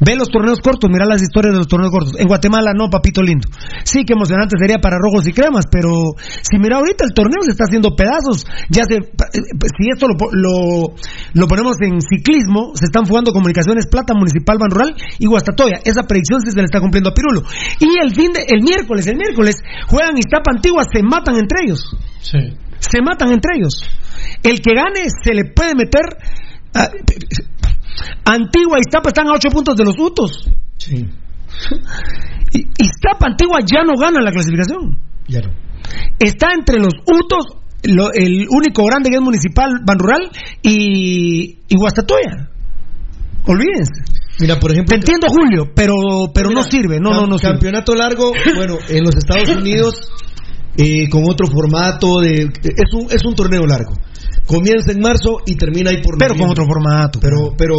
Ve 0.00 0.16
los 0.16 0.28
torneos 0.28 0.58
cortos, 0.60 0.90
mira 0.90 1.06
las 1.06 1.22
historias 1.22 1.52
de 1.54 1.58
los 1.58 1.68
torneos 1.68 1.90
cortos. 1.92 2.14
En 2.18 2.26
Guatemala 2.26 2.72
no, 2.74 2.90
papito 2.90 3.22
lindo. 3.22 3.48
Sí, 3.84 4.04
que 4.04 4.14
emocionante 4.14 4.56
sería 4.58 4.78
para 4.78 4.98
rojos 4.98 5.26
y 5.28 5.32
cremas, 5.32 5.66
pero 5.70 6.14
si 6.42 6.58
mira 6.58 6.78
ahorita 6.78 7.04
el 7.04 7.14
torneo 7.14 7.42
se 7.42 7.52
está 7.52 7.64
haciendo 7.64 7.94
pedazos. 7.94 8.44
Ya 8.70 8.82
se, 8.84 8.96
si 8.98 9.88
esto 9.92 10.08
lo, 10.08 10.16
po- 10.16 10.30
lo, 10.32 10.94
lo 11.34 11.46
ponemos 11.46 11.76
en 11.80 12.00
ciclismo, 12.00 12.72
se 12.74 12.86
están 12.86 13.04
jugando 13.04 13.32
comunicaciones 13.32 13.86
Plata, 13.86 14.14
Municipal, 14.14 14.58
Ban 14.58 14.70
Rural 14.70 14.96
y 15.18 15.26
Guastatoya. 15.26 15.78
Esa 15.84 16.02
predicción 16.02 16.40
sí 16.42 16.50
se 16.50 16.58
le 16.58 16.64
está 16.64 16.80
cumpliendo 16.80 17.10
a 17.10 17.14
Pirulo. 17.14 17.42
Y 17.78 17.98
el 18.02 18.12
fin 18.14 18.32
de, 18.32 18.44
el 18.48 18.62
miércoles, 18.62 19.06
el 19.06 19.16
miércoles, 19.16 19.56
juegan 19.86 20.18
Iztapa 20.18 20.50
Antigua, 20.52 20.82
se 20.92 21.02
matan 21.04 21.36
entre 21.36 21.64
ellos. 21.66 21.96
Sí. 22.20 22.38
Se 22.80 23.00
matan 23.00 23.30
entre 23.32 23.56
ellos. 23.58 23.82
El 24.42 24.60
que 24.60 24.74
gane 24.74 25.06
se 25.22 25.32
le 25.34 25.44
puede 25.54 25.74
meter. 25.76 26.02
a- 26.74 26.90
Antigua 28.24 28.78
y 28.78 28.80
Iztapa 28.86 29.08
están 29.10 29.28
a 29.28 29.32
8 29.34 29.48
puntos 29.50 29.76
de 29.76 29.84
los 29.84 29.94
Utos. 29.98 30.48
Sí. 30.78 31.04
Y 32.52 32.58
Iztapa 32.78 33.26
Antigua 33.26 33.58
ya 33.60 33.82
no 33.84 33.94
gana 34.00 34.20
la 34.20 34.30
clasificación. 34.30 34.98
Ya 35.28 35.40
no. 35.40 35.50
Está 36.18 36.52
entre 36.54 36.78
los 36.78 36.94
Utos, 37.06 37.44
lo- 37.84 38.12
el 38.12 38.46
único 38.50 38.84
grande 38.84 39.10
que 39.10 39.16
es 39.16 39.22
municipal, 39.22 39.70
Ban 39.84 39.98
Rural 39.98 40.30
y, 40.62 41.58
y 41.68 41.76
Guastatoya. 41.76 42.48
Olvídense. 43.46 44.02
Mira, 44.40 44.58
por 44.58 44.72
ejemplo. 44.72 44.90
Te 44.90 44.96
entiendo, 44.96 45.28
Julio, 45.28 45.70
pero, 45.74 45.94
pero 46.34 46.50
no 46.50 46.62
sirve. 46.64 46.98
No, 46.98 47.10
no, 47.12 47.26
no 47.26 47.38
sirve. 47.38 47.52
Campeonato 47.52 47.94
largo, 47.94 48.32
bueno, 48.56 48.78
en 48.88 49.04
los 49.04 49.14
Estados 49.16 49.48
Unidos, 49.56 50.10
eh, 50.76 51.08
con 51.08 51.22
otro 51.28 51.46
formato, 51.46 52.20
de, 52.20 52.42
es, 52.62 52.92
un, 52.94 53.06
es 53.10 53.24
un 53.24 53.34
torneo 53.34 53.64
largo. 53.66 53.94
Comienza 54.46 54.92
en 54.92 55.00
marzo 55.00 55.38
y 55.46 55.56
termina 55.56 55.90
ahí 55.90 56.02
por 56.02 56.18
Pero 56.18 56.34
con 56.34 56.50
otro 56.50 56.64
formato. 56.66 57.18
Pero, 57.20 57.54
pero, 57.56 57.74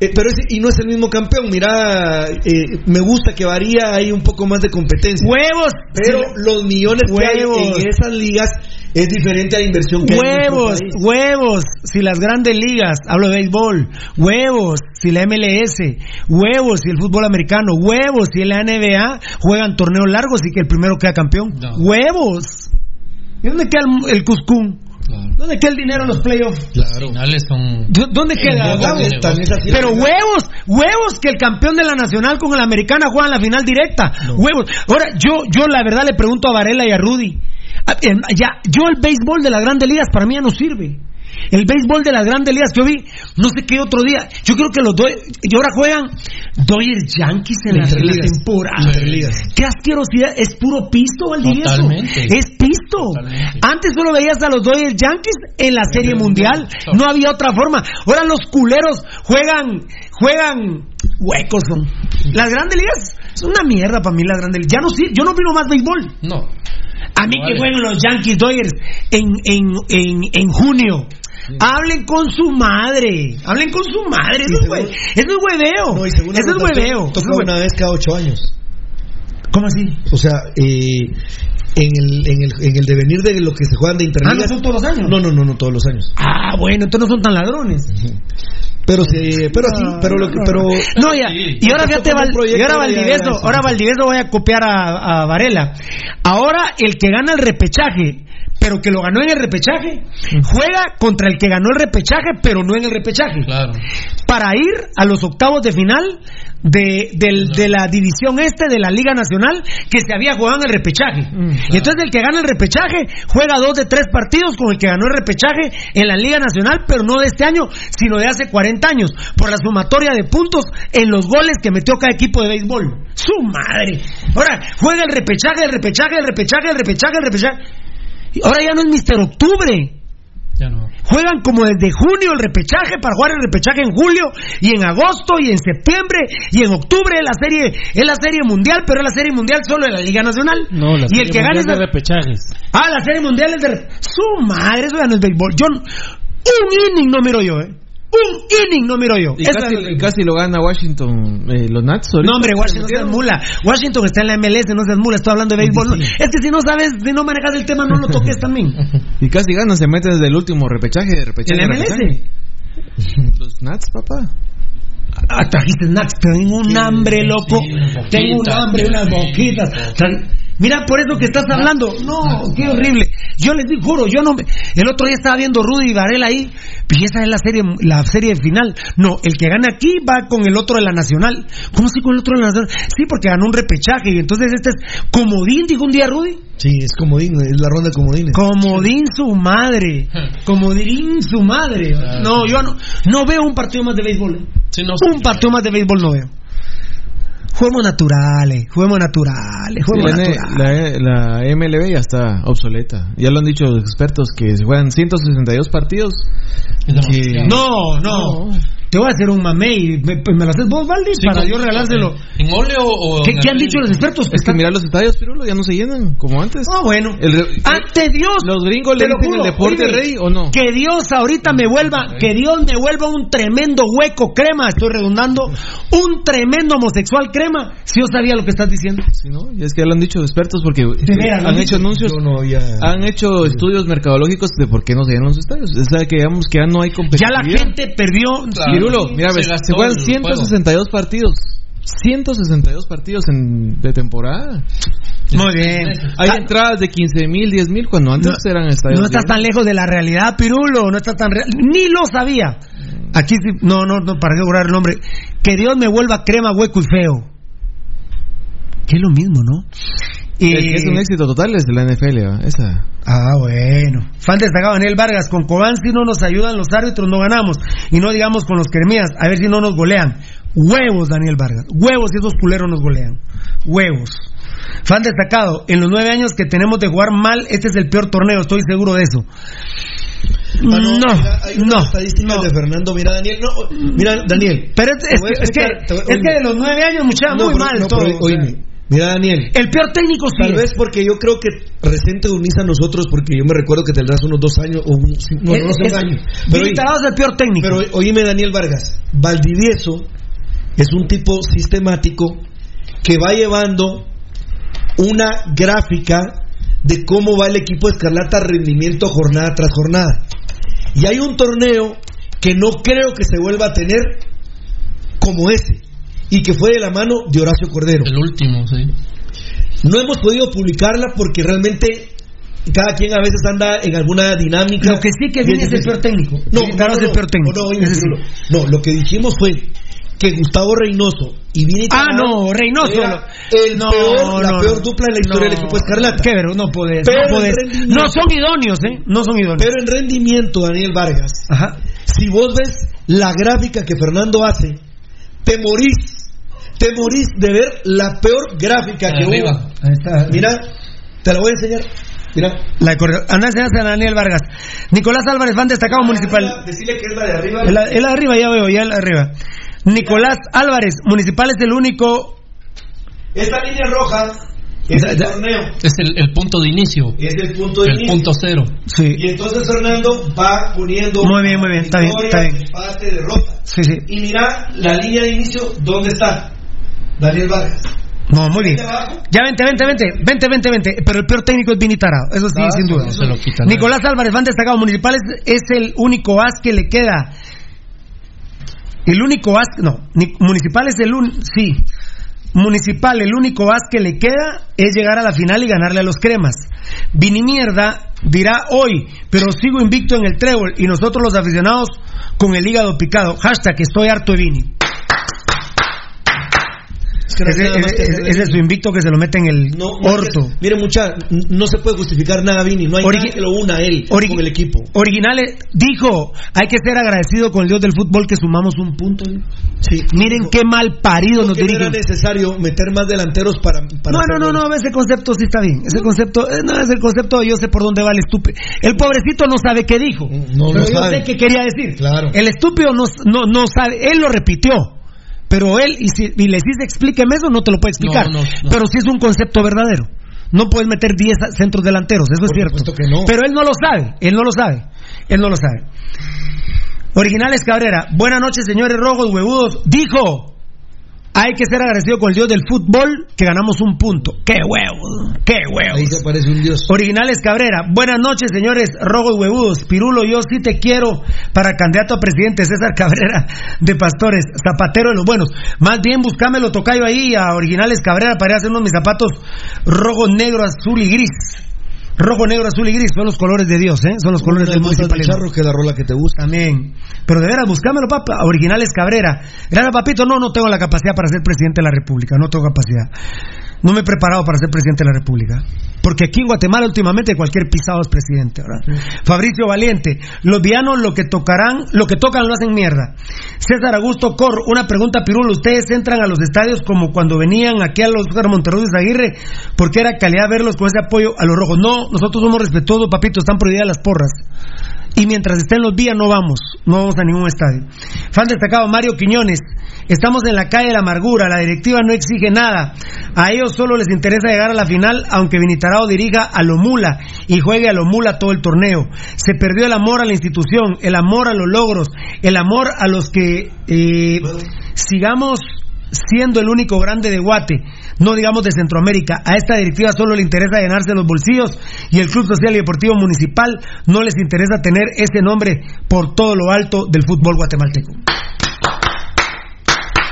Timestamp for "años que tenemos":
276.10-276.78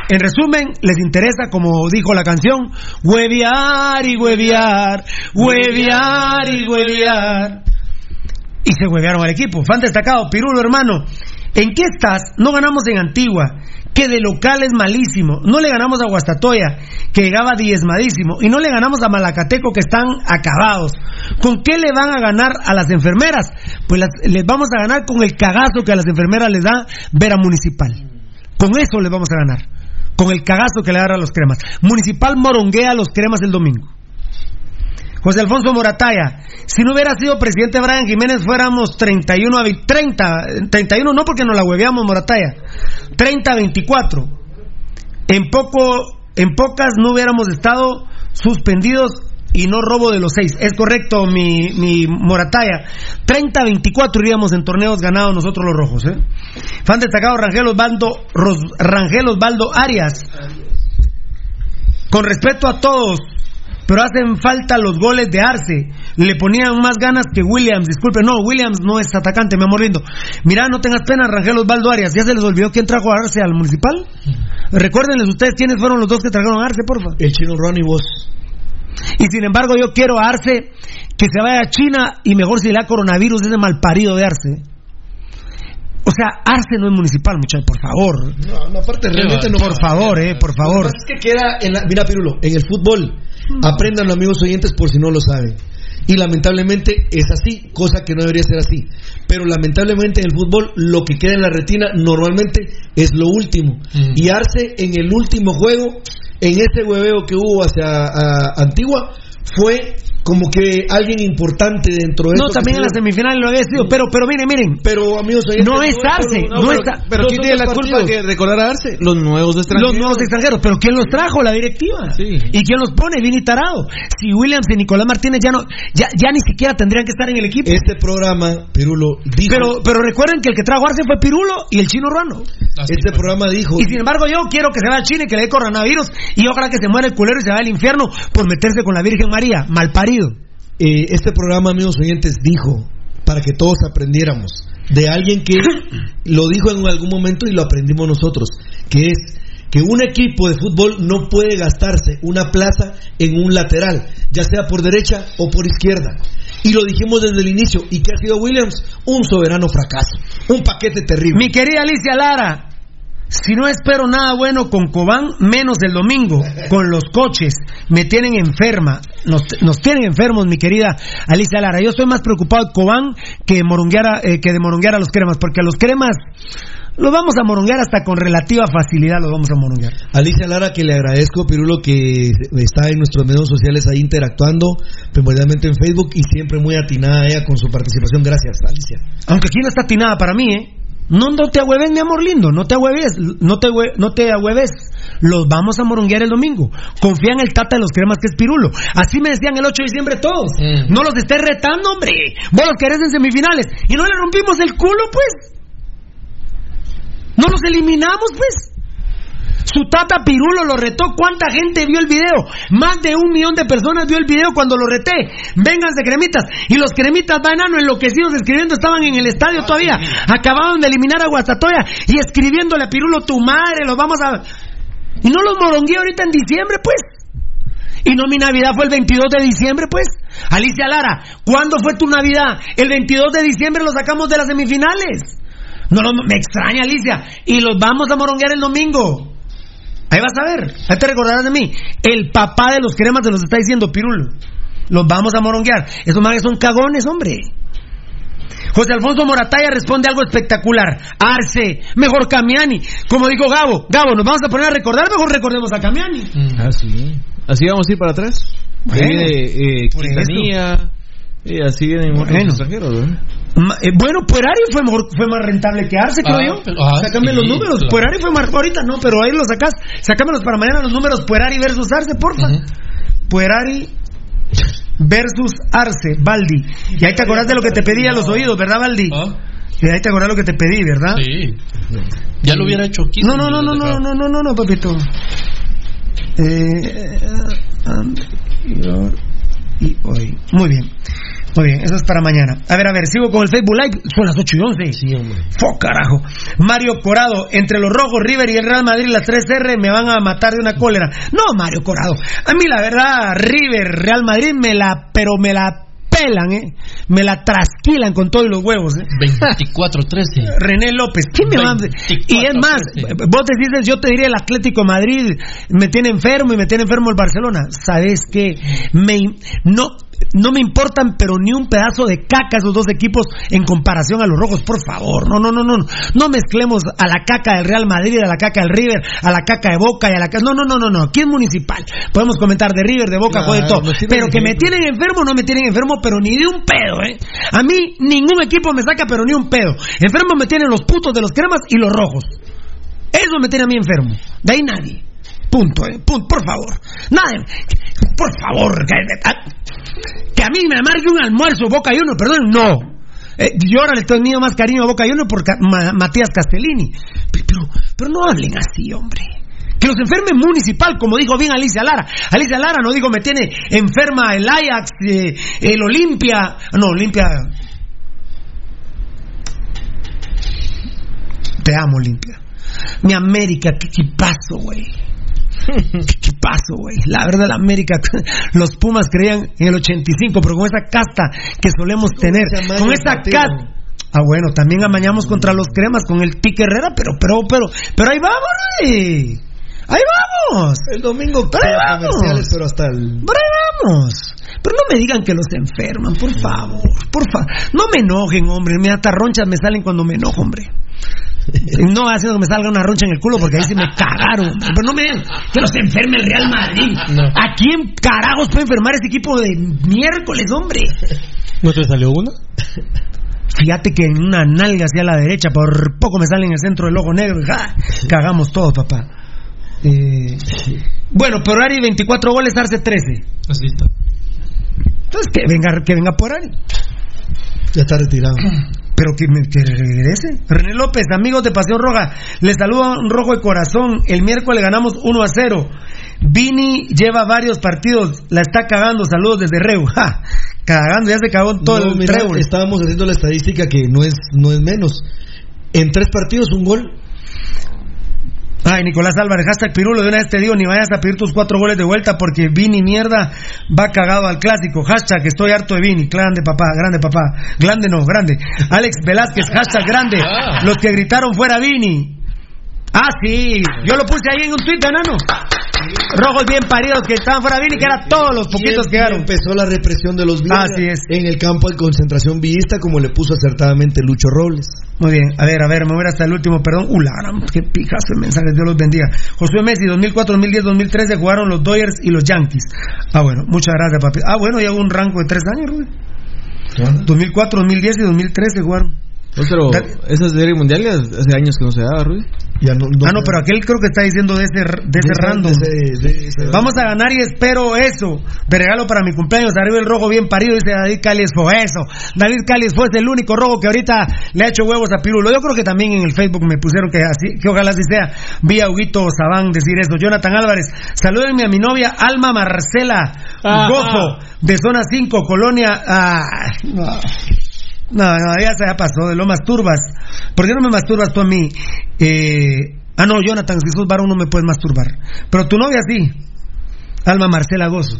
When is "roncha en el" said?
402.82-403.20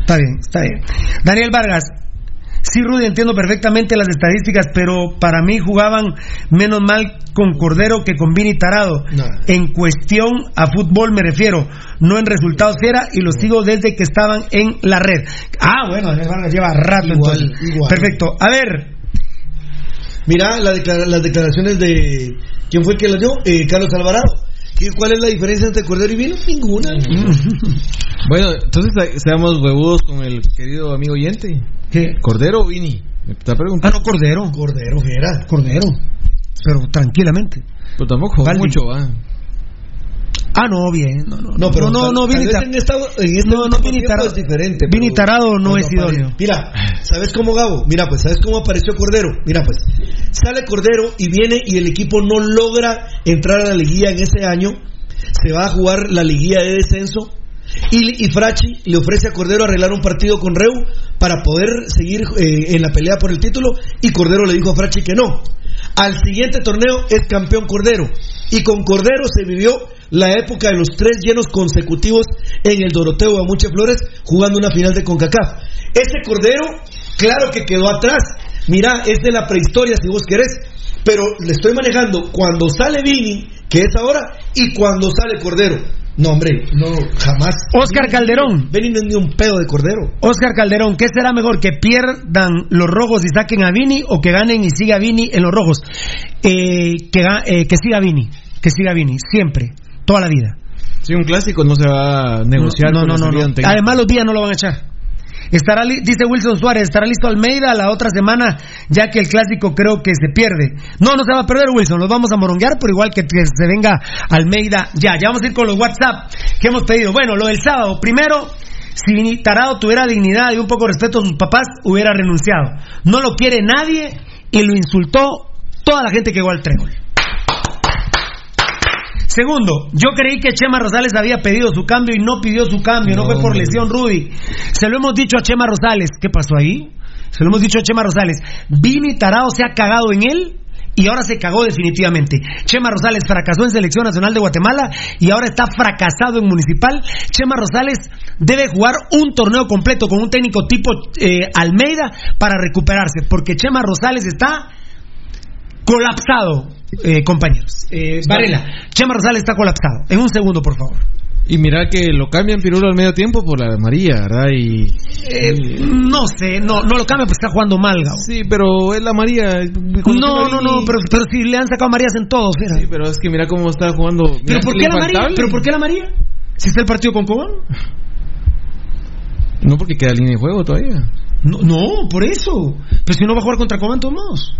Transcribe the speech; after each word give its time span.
Está 0.00 0.16
bien, 0.16 0.38
está 0.40 0.60
bien. 0.60 0.80
Daniel 1.24 1.50
Vargas. 1.52 1.84
Sí, 2.62 2.80
Rudy, 2.80 3.06
entiendo 3.06 3.34
perfectamente 3.34 3.96
las 3.96 4.08
estadísticas, 4.08 4.66
pero 4.72 5.18
para 5.20 5.42
mí 5.42 5.58
jugaban 5.58 6.14
menos 6.50 6.80
mal 6.80 7.18
con 7.34 7.54
Cordero 7.58 8.04
que 8.04 8.14
con 8.14 8.32
Vini 8.34 8.56
Tarado. 8.56 9.04
No. 9.12 9.24
En 9.46 9.72
cuestión 9.72 10.30
a 10.54 10.68
fútbol 10.68 11.12
me 11.12 11.22
refiero, 11.22 11.66
no 12.00 12.18
en 12.18 12.24
resultados 12.26 12.76
fiera, 12.80 13.08
y 13.12 13.20
los 13.20 13.34
sigo 13.40 13.62
desde 13.62 13.96
que 13.96 14.04
estaban 14.04 14.44
en 14.52 14.76
la 14.82 15.00
red. 15.00 15.24
Ah, 15.58 15.88
bueno, 15.88 16.14
lleva 16.48 16.72
rato 16.72 17.08
Igual, 17.08 17.40
entonces. 17.42 17.74
igual. 17.74 17.88
Perfecto. 17.88 18.36
A 18.38 18.48
ver, 18.50 18.92
Mira 20.26 20.56
la 20.60 20.72
declara- 20.72 21.06
las 21.06 21.22
declaraciones 21.22 21.78
de. 21.80 22.36
¿Quién 22.70 22.84
fue 22.84 22.96
que 22.96 23.08
las 23.08 23.18
dio? 23.20 23.30
Eh, 23.44 23.66
Carlos 23.66 23.92
Alvarado. 23.92 24.22
¿Qué- 24.78 24.88
¿Cuál 24.96 25.12
es 25.12 25.18
la 25.20 25.28
diferencia 25.28 25.66
entre 25.68 25.84
Cordero 25.84 26.12
y 26.12 26.16
Vino? 26.16 26.36
Ninguna. 26.46 26.90
Bueno, 28.28 28.52
entonces 28.52 28.92
seamos 29.20 29.60
huevudos 29.60 30.02
con 30.02 30.22
el 30.22 30.42
querido 30.56 30.94
amigo 30.94 31.14
oyente. 31.14 31.60
¿qué? 31.90 32.14
¿Cordero 32.20 32.60
o 32.60 32.64
Vini? 32.66 33.02
Me 33.26 33.32
está 33.32 33.52
Ah, 33.52 33.56
preguntando. 33.56 33.98
no, 33.98 34.04
Cordero. 34.04 34.52
Cordero, 34.52 35.02
era. 35.04 35.44
Cordero. 35.46 35.88
Pero 36.64 36.86
tranquilamente. 36.92 37.64
Pero 37.98 38.06
tampoco 38.06 38.44
mucho, 38.56 38.86
va. 38.86 39.08
Ah, 40.54 40.68
no, 40.68 40.90
bien. 40.92 41.24
No, 41.26 41.36
no, 41.36 41.50
No, 41.56 41.70
pero 41.70 41.90
no, 41.90 42.12
no, 42.12 42.26
Vini 42.26 42.44
vez 42.44 42.52
Tar- 42.52 42.64
en 42.64 42.74
esta, 42.74 42.94
en 42.94 43.36
este 43.38 43.48
No, 43.50 43.56
no, 43.56 43.62
último 43.64 43.78
Vini 43.82 43.92
tiempo 43.98 44.08
Tarado- 44.08 44.26
es 44.28 44.34
diferente. 44.34 44.86
Vini 44.90 45.10
Tarado 45.14 45.58
no 45.58 45.76
es 45.78 45.86
idóneo. 45.90 46.34
Mira, 46.38 46.72
¿sabes 47.02 47.32
cómo 47.32 47.54
Gabo? 47.54 47.84
Mira, 47.86 48.06
pues, 48.06 48.22
¿sabes 48.22 48.38
cómo 48.42 48.58
apareció 48.58 48.94
Cordero? 48.94 49.28
Mira, 49.46 49.62
pues, 49.64 49.78
sale 50.32 50.64
Cordero 50.64 51.14
y 51.18 51.30
viene 51.30 51.58
y 51.64 51.78
el 51.78 51.86
equipo 51.86 52.20
no 52.20 52.38
logra 52.38 53.08
entrar 53.24 53.60
a 53.62 53.68
la 53.70 53.74
liguilla 53.74 54.10
en 54.10 54.18
ese 54.22 54.44
año. 54.44 54.70
Se 55.42 55.52
va 55.52 55.66
a 55.66 55.68
jugar 55.70 56.10
la 56.10 56.22
liguilla 56.22 56.62
de 56.62 56.74
descenso. 56.74 57.30
Y, 57.90 58.26
y 58.26 58.30
Frachi 58.30 58.82
le 58.84 58.98
ofrece 58.98 59.28
a 59.28 59.32
Cordero 59.32 59.64
arreglar 59.64 59.92
un 59.92 60.02
partido 60.02 60.38
con 60.38 60.54
Reu 60.54 60.72
para 61.18 61.42
poder 61.42 61.68
seguir 61.86 62.20
eh, 62.38 62.74
en 62.76 62.82
la 62.82 62.90
pelea 62.90 63.16
por 63.18 63.30
el 63.30 63.38
título. 63.38 63.70
Y 64.02 64.10
Cordero 64.10 64.44
le 64.44 64.52
dijo 64.54 64.72
a 64.72 64.74
Frachi 64.76 65.00
que 65.02 65.14
no. 65.14 65.42
Al 65.96 66.18
siguiente 66.22 66.58
torneo 66.62 67.06
es 67.08 67.22
campeón 67.28 67.66
Cordero. 67.66 68.10
Y 68.50 68.62
con 68.62 68.82
Cordero 68.84 69.24
se 69.34 69.44
vivió 69.46 69.88
la 70.12 70.32
época 70.38 70.68
de 70.68 70.76
los 70.76 70.88
tres 70.96 71.18
llenos 71.24 71.46
consecutivos 71.46 72.26
en 72.62 72.82
el 72.82 72.90
Doroteo 72.92 73.40
Amuche 73.40 73.68
Flores 73.68 73.96
jugando 74.24 74.58
una 74.58 74.70
final 74.70 74.92
de 74.92 75.02
CONCACAF. 75.02 75.58
Ese 75.94 76.20
Cordero, 76.24 76.84
claro 77.16 77.50
que 77.50 77.64
quedó 77.64 77.88
atrás. 77.88 78.22
Mira, 78.68 79.02
es 79.06 79.18
de 79.22 79.32
la 79.32 79.46
prehistoria 79.46 79.96
si 80.00 80.08
vos 80.08 80.22
querés. 80.28 80.58
Pero 81.04 81.24
le 81.40 81.52
estoy 81.52 81.72
manejando 81.72 82.30
cuando 82.30 82.68
sale 82.68 83.02
Vini, 83.02 83.48
que 83.68 83.80
es 83.80 83.96
ahora, 83.96 84.20
y 84.54 84.72
cuando 84.74 85.10
sale 85.10 85.42
Cordero. 85.42 85.76
No, 86.18 86.28
hombre, 86.32 86.66
no, 86.74 86.88
jamás. 87.18 87.56
Oscar 87.72 88.08
Calderón. 88.10 88.68
Vini 88.70 88.90
no 88.90 88.98
es 88.98 89.04
ni 89.08 89.14
un 89.14 89.34
pedo 89.34 89.58
de 89.58 89.66
Cordero. 89.66 90.12
Oscar 90.20 90.52
Calderón, 90.54 90.96
¿qué 90.96 91.06
será 91.12 91.32
mejor? 91.32 91.58
¿Que 91.58 91.72
pierdan 91.80 92.66
los 92.68 92.86
rojos 92.86 93.24
y 93.24 93.28
saquen 93.34 93.64
a 93.64 93.72
Vini 93.72 94.02
o 94.06 94.20
que 94.20 94.30
ganen 94.30 94.62
y 94.62 94.68
siga 94.70 94.98
Vini 94.98 95.30
en 95.32 95.42
los 95.42 95.50
rojos? 95.50 95.80
Eh, 96.42 96.92
que, 97.10 97.22
eh, 97.46 97.66
que 97.66 97.76
siga 97.82 97.98
Vini, 97.98 98.28
que 98.60 98.70
siga 98.70 98.92
Vini, 98.92 99.16
siempre, 99.18 99.72
toda 100.12 100.20
la 100.20 100.28
vida. 100.28 100.56
Sí, 101.02 101.14
un 101.14 101.24
clásico 101.24 101.64
no 101.64 101.74
se 101.74 101.88
va 101.88 102.36
a 102.36 102.44
negociar. 102.44 102.92
No, 102.92 103.00
no, 103.06 103.14
no. 103.26 103.38
Además 103.70 103.96
los 103.96 104.06
días 104.06 104.24
no 104.24 104.32
lo 104.32 104.42
van 104.42 104.50
a 104.50 104.54
echar. 104.54 104.92
Estará 105.50 105.84
li- 105.84 106.00
dice 106.00 106.24
Wilson 106.24 106.58
Suárez, 106.58 106.84
estará 106.84 107.04
listo 107.06 107.26
Almeida 107.28 107.74
la 107.74 107.90
otra 107.90 108.08
semana, 108.14 108.56
ya 108.88 109.08
que 109.10 109.18
el 109.18 109.28
clásico 109.28 109.74
creo 109.74 110.02
que 110.02 110.12
se 110.14 110.32
pierde. 110.32 110.76
No, 111.00 111.14
no 111.16 111.24
se 111.24 111.32
va 111.34 111.40
a 111.40 111.46
perder 111.46 111.66
Wilson, 111.74 111.98
los 111.98 112.08
vamos 112.08 112.30
a 112.32 112.36
moronguear, 112.38 112.78
por 112.78 112.88
igual 112.90 113.10
que, 113.10 113.22
que 113.22 113.44
se 113.44 113.66
venga 113.66 114.00
Almeida 114.30 114.88
ya. 114.94 115.14
Ya 115.16 115.28
vamos 115.28 115.42
a 115.42 115.46
ir 115.46 115.52
con 115.52 115.66
los 115.66 115.76
WhatsApp 115.78 116.30
que 116.60 116.68
hemos 116.68 116.84
pedido. 116.84 117.12
Bueno, 117.12 117.36
lo 117.36 117.46
del 117.46 117.58
sábado. 117.60 117.98
Primero, 118.00 118.48
si 118.94 119.42
Tarado 119.42 119.78
tuviera 119.78 120.06
dignidad 120.06 120.52
y 120.52 120.58
un 120.58 120.66
poco 120.66 120.86
de 120.86 120.92
respeto 120.92 121.18
a 121.20 121.22
sus 121.22 121.36
papás, 121.36 121.66
hubiera 121.84 122.12
renunciado. 122.14 122.70
No 123.04 123.20
lo 123.20 123.34
quiere 123.34 123.58
nadie 123.62 124.20
y 124.50 124.62
lo 124.62 124.74
insultó 124.74 125.50
toda 125.84 126.02
la 126.04 126.10
gente 126.10 126.30
que 126.32 126.38
llegó 126.38 126.50
al 126.50 126.62
trébol. 126.62 126.90
Segundo, 129.34 129.88
yo 129.92 130.10
creí 130.14 130.40
que 130.40 130.52
Chema 130.52 130.78
Rosales 130.78 131.14
había 131.16 131.38
pedido 131.38 131.72
su 131.72 131.86
cambio 131.86 132.14
y 132.14 132.22
no 132.22 132.42
pidió 132.42 132.66
su 132.66 132.82
cambio, 132.82 133.16
no, 133.16 133.24
fue 133.24 133.40
por 133.40 133.56
lesión, 133.56 133.88
Rudy. 133.88 134.28
Se 134.72 134.90
lo 134.90 134.98
hemos 134.98 135.14
dicho 135.14 135.38
a 135.38 135.42
Chema 135.42 135.66
Rosales. 135.66 136.10
¿Qué 136.20 136.28
pasó 136.28 136.54
ahí? 136.58 136.92
Se 137.30 137.42
lo 137.42 137.48
hemos 137.48 137.62
dicho 137.62 137.78
a 137.78 137.82
Chema 137.82 138.02
Rosales. 138.02 138.36
Vini 138.68 139.16
Tarado 139.16 139.48
se 139.48 139.64
ha 139.64 139.72
cagado 139.72 140.12
en 140.12 140.22
él 140.22 140.60
y 140.94 141.08
ahora 141.08 141.22
se 141.22 141.38
cagó 141.38 141.64
definitivamente. 141.64 142.40
Chema 142.66 142.90
Rosales 142.90 143.24
fracasó 143.26 143.64
en 143.64 143.70
Selección 143.70 144.04
Nacional 144.04 144.34
de 144.34 144.40
Guatemala 144.40 144.90
y 145.18 145.30
ahora 145.30 145.46
está 145.46 145.64
fracasado 145.66 146.38
en 146.38 146.46
Municipal. 146.46 147.00
Chema 147.30 147.56
Rosales 147.56 148.10
debe 148.38 148.68
jugar 148.68 148.96
un 149.12 149.34
torneo 149.34 149.66
completo 149.66 150.08
con 150.08 150.20
un 150.20 150.28
técnico 150.28 150.66
tipo 150.66 150.92
eh, 151.18 151.48
Almeida 151.54 152.12
para 152.38 152.60
recuperarse, 152.60 153.24
porque 153.30 153.56
Chema 153.56 153.80
Rosales 153.80 154.26
está 154.26 154.68
colapsado, 155.86 156.68
eh, 157.02 157.24
compañeros. 157.24 157.86
Eh, 157.90 158.20
Varela, 158.28 158.64
Chema 158.90 159.14
Rosales 159.14 159.38
está 159.38 159.54
colapsado. 159.54 160.04
En 160.08 160.18
un 160.18 160.28
segundo, 160.28 160.60
por 160.62 160.76
favor. 160.76 160.96
Y 161.44 161.58
mira 161.58 161.88
que 161.90 162.12
lo 162.12 162.28
cambian 162.30 162.60
Pirulo 162.60 162.88
al 162.88 162.94
medio 162.94 163.12
tiempo 163.12 163.42
por 163.42 163.58
la 163.58 163.74
amarilla, 163.74 164.14
¿verdad? 164.22 164.48
Y, 164.56 164.86
Eh, 165.28 165.80
no 165.80 166.26
sé, 166.28 166.60
no, 166.60 166.82
no 166.82 166.96
lo 166.96 167.04
cambia 167.04 167.26
porque 167.26 167.32
está 167.32 167.48
jugando 167.50 167.78
mal, 167.78 167.96
Gabo. 168.04 168.16
Sí, 168.24 168.42
pero 168.48 168.94
es 168.94 169.02
la 169.02 169.12
María. 169.12 169.60
No, 169.64 170.48
no, 170.48 170.60
no, 170.60 170.84
pero, 170.86 171.00
pero 171.10 171.24
si 171.30 171.42
le 171.42 171.56
han 171.56 171.66
sacado 171.66 171.90
Marías 171.90 172.14
en 172.16 172.28
todos, 172.28 172.54
mira. 172.60 172.76
Sí, 172.76 172.86
pero 172.88 173.08
es 173.08 173.18
que 173.18 173.28
mira 173.28 173.46
cómo 173.48 173.70
está 173.70 173.92
jugando. 173.92 174.24
¿Pero 174.24 174.42
Mira 174.44 174.60
por 174.62 174.72
que 174.74 174.78
qué 174.80 174.88
la 174.88 174.96
María? 175.00 175.28
¿Pero 175.34 175.48
por 175.48 175.62
qué 175.62 175.70
la 175.72 175.78
María? 175.78 176.04
Si 176.56 176.68
está 176.68 176.82
el 176.82 176.86
partido 176.86 177.12
con 177.12 177.24
Cobán. 177.26 177.50
No, 179.62 179.76
porque 179.76 179.96
queda 179.96 180.12
línea 180.12 180.32
de 180.32 180.36
juego 180.40 180.64
todavía. 180.64 181.10
No, 181.42 181.58
no, 181.62 182.08
por 182.08 182.24
eso. 182.24 182.76
Pero 183.04 183.18
si 183.18 183.24
no 183.24 183.34
va 183.34 183.40
a 183.40 183.42
jugar 183.42 183.58
contra 183.58 183.78
Cobán, 183.78 183.98
todos 183.98 184.14
modos. 184.14 184.54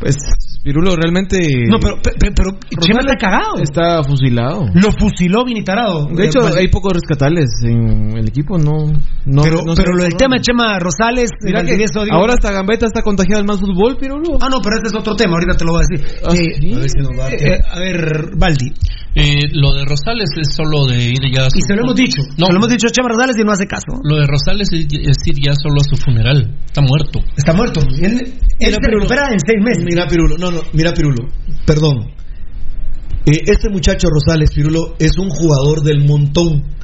Pues 0.00 0.16
Pirulo 0.64 0.96
realmente. 0.96 1.36
No, 1.68 1.78
pero, 1.78 1.96
pero, 2.02 2.32
pero 2.34 2.50
Chema 2.80 3.00
está 3.00 3.16
cagado. 3.20 3.60
Está 3.62 4.02
fusilado. 4.02 4.64
Lo 4.74 4.90
fusiló 4.92 5.44
Vinitarado. 5.44 6.06
De 6.06 6.24
hecho, 6.26 6.40
Eh, 6.48 6.60
hay 6.60 6.68
pocos 6.68 6.94
rescatables 6.94 7.50
en 7.62 8.16
el 8.16 8.26
equipo, 8.26 8.56
no. 8.56 8.90
no 9.26 9.42
pero, 9.42 9.60
no 9.64 9.74
pero 9.74 9.92
lo 9.94 10.04
del 10.04 10.14
tema 10.16 10.36
de 10.36 10.40
Chema 10.40 10.78
Rosales, 10.78 11.28
Mira 11.42 11.62
que 11.64 11.76
digo- 11.76 11.86
ahora 12.12 12.32
hasta 12.34 12.50
Gambetta 12.50 12.86
está 12.86 13.02
contagiado 13.02 13.40
del 13.42 13.46
más 13.46 13.60
fútbol, 13.60 13.96
Pirulo. 13.98 14.38
Ah, 14.40 14.48
no, 14.50 14.60
pero 14.62 14.76
este 14.76 14.88
es 14.88 14.94
otro 14.98 15.14
tema, 15.14 15.34
ahorita 15.34 15.54
te 15.56 15.64
lo 15.66 15.72
voy 15.72 15.82
a 15.82 15.86
decir. 15.86 16.16
Ah, 16.24 16.32
Eh, 16.32 16.54
sí. 16.58 16.72
a 16.72 16.78
ver 16.78 16.88
si 16.90 16.98
nos 16.98 17.12
va 17.12 17.26
a- 17.26 17.32
eh, 17.32 17.60
a 17.70 17.78
ver, 17.78 18.30
Valdi. 18.38 18.72
Eh, 19.16 19.46
lo 19.52 19.72
de 19.74 19.84
Rosales 19.84 20.26
es 20.40 20.48
solo 20.56 20.86
de 20.86 20.98
ir 21.04 21.20
ya 21.32 21.46
a 21.46 21.50
su 21.50 21.58
Y 21.58 21.62
se 21.62 21.74
lo 21.76 21.82
hemos 21.82 21.94
dicho. 21.94 22.18
No. 22.36 22.46
Se 22.46 22.52
lo 22.52 22.58
hemos 22.58 22.68
dicho 22.68 22.88
a 22.88 22.90
Chema 22.90 23.08
Rosales 23.10 23.36
y 23.38 23.44
no 23.44 23.52
hace 23.52 23.66
caso. 23.66 24.00
Lo 24.02 24.16
de 24.16 24.26
Rosales 24.26 24.66
es, 24.72 24.86
es 24.90 25.16
ir 25.26 25.36
ya 25.38 25.52
solo 25.54 25.76
a 25.78 25.84
su 25.84 25.94
funeral. 26.02 26.50
Está 26.66 26.80
muerto. 26.82 27.20
Está 27.36 27.52
muerto. 27.52 27.78
Él, 28.02 28.34
él 28.58 28.72
se 28.74 28.90
recupera 28.90 29.30
en 29.30 29.38
seis 29.38 29.62
meses. 29.62 29.84
Mira, 29.84 30.08
Pirulo, 30.08 30.36
no, 30.36 30.50
mira, 30.72 30.92
Pirulo, 30.92 31.28
perdón. 31.66 32.10
Eh, 33.26 33.40
este 33.46 33.70
muchacho 33.70 34.08
Rosales, 34.08 34.50
Pirulo, 34.52 34.96
es 34.98 35.16
un 35.18 35.30
jugador 35.30 35.82
del 35.82 36.04
montón. 36.04 36.74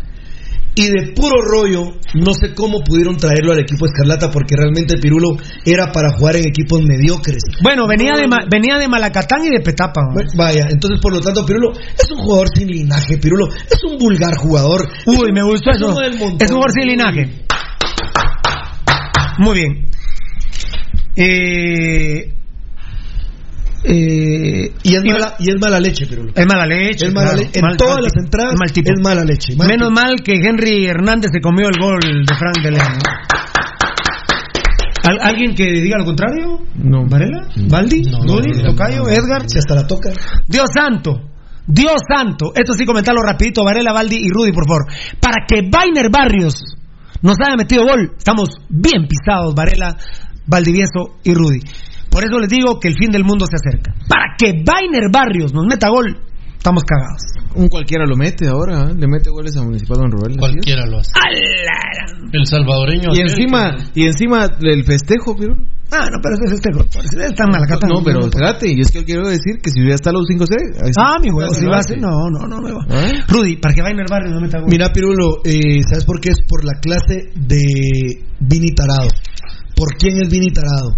Y 0.73 0.85
de 0.85 1.13
puro 1.15 1.43
rollo, 1.43 1.83
no 2.15 2.33
sé 2.33 2.55
cómo 2.55 2.81
pudieron 2.81 3.17
traerlo 3.17 3.53
al 3.53 3.59
equipo 3.59 3.87
Escarlata, 3.87 4.31
porque 4.31 4.55
realmente 4.57 4.97
Pirulo 4.99 5.31
era 5.67 5.91
para 5.93 6.17
jugar 6.17 6.37
en 6.37 6.47
equipos 6.47 6.81
mediocres. 6.83 7.43
Bueno, 7.61 7.87
venía 7.89 8.13
de, 8.17 8.29
Ma- 8.29 8.47
venía 8.49 8.79
de 8.79 8.87
Malacatán 8.89 9.41
y 9.45 9.51
de 9.51 9.61
Petapa. 9.61 10.01
¿no? 10.03 10.15
Vaya, 10.37 10.69
entonces 10.71 11.01
por 11.01 11.13
lo 11.13 11.21
tanto, 11.21 11.45
Pirulo 11.45 11.73
es 11.73 12.11
un 12.11 12.19
jugador 12.19 12.49
sin 12.55 12.69
linaje, 12.69 13.19
Pirulo 13.19 13.49
es 13.49 13.83
un 13.85 13.99
vulgar 13.99 14.37
jugador. 14.37 14.89
Uy, 15.07 15.33
me 15.35 15.43
gustó 15.43 15.71
es 15.73 15.77
eso. 15.77 15.89
uno 15.91 16.01
del 16.01 16.13
montón. 16.17 16.39
Es 16.41 16.51
un 16.51 16.57
jugador 16.57 16.71
sin 16.73 16.87
linaje. 16.89 17.45
Muy 19.39 19.55
bien. 19.59 19.87
Eh, 21.17 22.33
eh, 23.85 24.73
Y 24.83 24.95
es, 24.95 25.05
mala, 25.05 25.35
y 25.39 25.51
es 25.51 25.61
mala 25.61 25.81
leche, 25.81 26.07
Pirulo. 26.07 26.33
es 26.35 26.47
mala 26.47 26.67
leche. 26.67 27.07
Es 27.07 27.13
mala 27.15 27.31
claro. 27.31 27.43
leche. 27.45 27.59
En 27.59 27.65
Mal- 27.67 27.77
todas 27.77 27.95
mal 27.95 28.05
las 28.05 28.17
entradas 28.17 28.53
Es 28.55 28.59
mal 28.59 28.73
tipo. 28.73 28.91
es 28.93 29.01
mala 29.03 29.25
leche. 29.25 29.57
mal 29.57 29.69
Menos 29.69 29.89
tipo. 29.89 30.01
mal 30.01 30.17
que 30.25 30.33
Henry 30.35 30.87
Hernández 30.87 31.31
se 31.33 31.41
comió 31.41 31.69
el 31.69 31.79
gol 31.81 32.01
de 32.01 32.35
Frank 32.37 32.63
de 32.63 32.71
León. 32.73 32.99
¿Al- 35.03 35.19
¿Alguien 35.23 35.55
que 35.55 35.65
diga 35.65 35.97
lo 35.99 36.05
contrario? 36.05 36.61
No. 36.77 37.07
¿Varela? 37.09 37.49
¿Valdi? 37.69 38.03
¿Dudi? 38.27 38.63
¿Tocayo? 38.63 39.09
¿Edgar? 39.09 39.49
Si 39.49 39.59
hasta 39.59 39.75
la 39.75 39.87
toca. 39.87 40.11
Dios 40.47 40.69
santo. 40.75 41.23
Dios 41.67 42.03
santo. 42.07 42.53
Esto 42.55 42.75
sí, 42.75 42.85
comentarlo 42.85 43.23
rapidito, 43.23 43.65
Varela, 43.65 43.93
Valdi 43.93 44.17
y 44.17 44.29
Rudy, 44.31 44.53
por 44.53 44.67
favor. 44.67 44.87
Para 45.21 45.47
que 45.49 45.63
Vainer 45.71 46.11
Barrios 46.11 46.77
nos 47.23 47.37
haya 47.45 47.57
metido 47.57 47.85
gol, 47.85 48.13
estamos 48.19 48.49
bien 48.69 49.07
pisados, 49.09 49.55
Varela, 49.55 49.97
Valdivieso 50.47 51.17
y 51.25 51.33
Rudy. 51.35 51.61
Por 52.11 52.25
eso 52.25 52.39
les 52.39 52.49
digo 52.49 52.79
que 52.81 52.89
el 52.89 52.95
fin 52.95 53.11
del 53.11 53.25
mundo 53.25 53.47
se 53.47 53.57
acerca. 53.57 53.95
Para 54.09 54.35
que 54.37 54.53
Vainer 54.65 55.11
Barrios 55.13 55.53
nos 55.55 55.67
meta 55.67 55.89
gol, 55.89 56.19
estamos 56.57 56.83
cagados. 56.85 57.23
Un 57.55 57.69
cualquiera 57.69 58.05
lo 58.07 58.17
mete 58.17 58.47
ahora, 58.49 58.91
¿eh? 58.91 58.95
le 58.97 59.07
mete 59.09 59.31
goles 59.31 59.57
a 59.57 59.63
Municipal 59.63 59.99
Don 59.99 60.11
Rubén. 60.13 60.33
es. 60.33 60.37
Cualquiera 60.39 60.87
lo 60.87 60.99
hace. 60.99 61.11
El 62.33 62.47
salvadoreño. 62.47 63.11
Y 63.15 63.21
encima, 63.21 63.77
que- 63.93 64.03
y 64.03 64.07
encima 64.07 64.47
el 64.61 64.85
festejo, 64.85 65.37
Pirulo. 65.37 65.63
Ah, 65.93 66.07
no, 66.09 66.19
pero 66.23 66.37
ese 66.37 66.45
es 66.47 66.53
este, 66.53 66.71
está 67.27 67.43
en 67.45 67.51
Malacatán. 67.51 67.91
No, 67.91 68.01
pero 68.05 68.21
espérate, 68.21 68.69
y 68.73 68.81
es 68.81 68.93
que 68.93 69.05
quiero 69.05 69.27
decir 69.27 69.59
que 69.61 69.71
si 69.71 69.85
ya 69.85 69.95
está 69.95 70.13
los 70.13 70.23
5C. 70.29 70.55
ahí 70.85 70.93
sí. 70.93 71.01
Ah, 71.01 71.19
mi 71.21 71.33
huevo, 71.33 71.53
si 71.53 71.67
va 71.67 71.79
a 71.79 71.83
ser. 71.83 71.99
No, 72.01 72.31
no, 72.31 72.47
no 72.47 72.61
me 72.61 72.71
va. 72.71 72.87
¿Eh? 73.09 73.15
Rudy, 73.27 73.57
para 73.57 73.75
que 73.75 73.83
Vainer 73.83 74.07
Barrios 74.09 74.33
nos 74.35 74.43
meta 74.43 74.61
gol. 74.61 74.69
Mira, 74.71 74.93
Pirulo, 74.93 75.39
eh, 75.45 75.83
¿sabes 75.89 76.05
por 76.05 76.21
qué? 76.21 76.31
Es 76.31 76.39
por 76.47 76.65
la 76.65 76.79
clase 76.81 77.33
de 77.35 78.23
Vini 78.39 78.73
Tarado. 78.73 79.09
¿Por 79.75 79.97
quién 79.99 80.23
es 80.23 80.31
Vini 80.31 80.53
Tarado? 80.53 80.97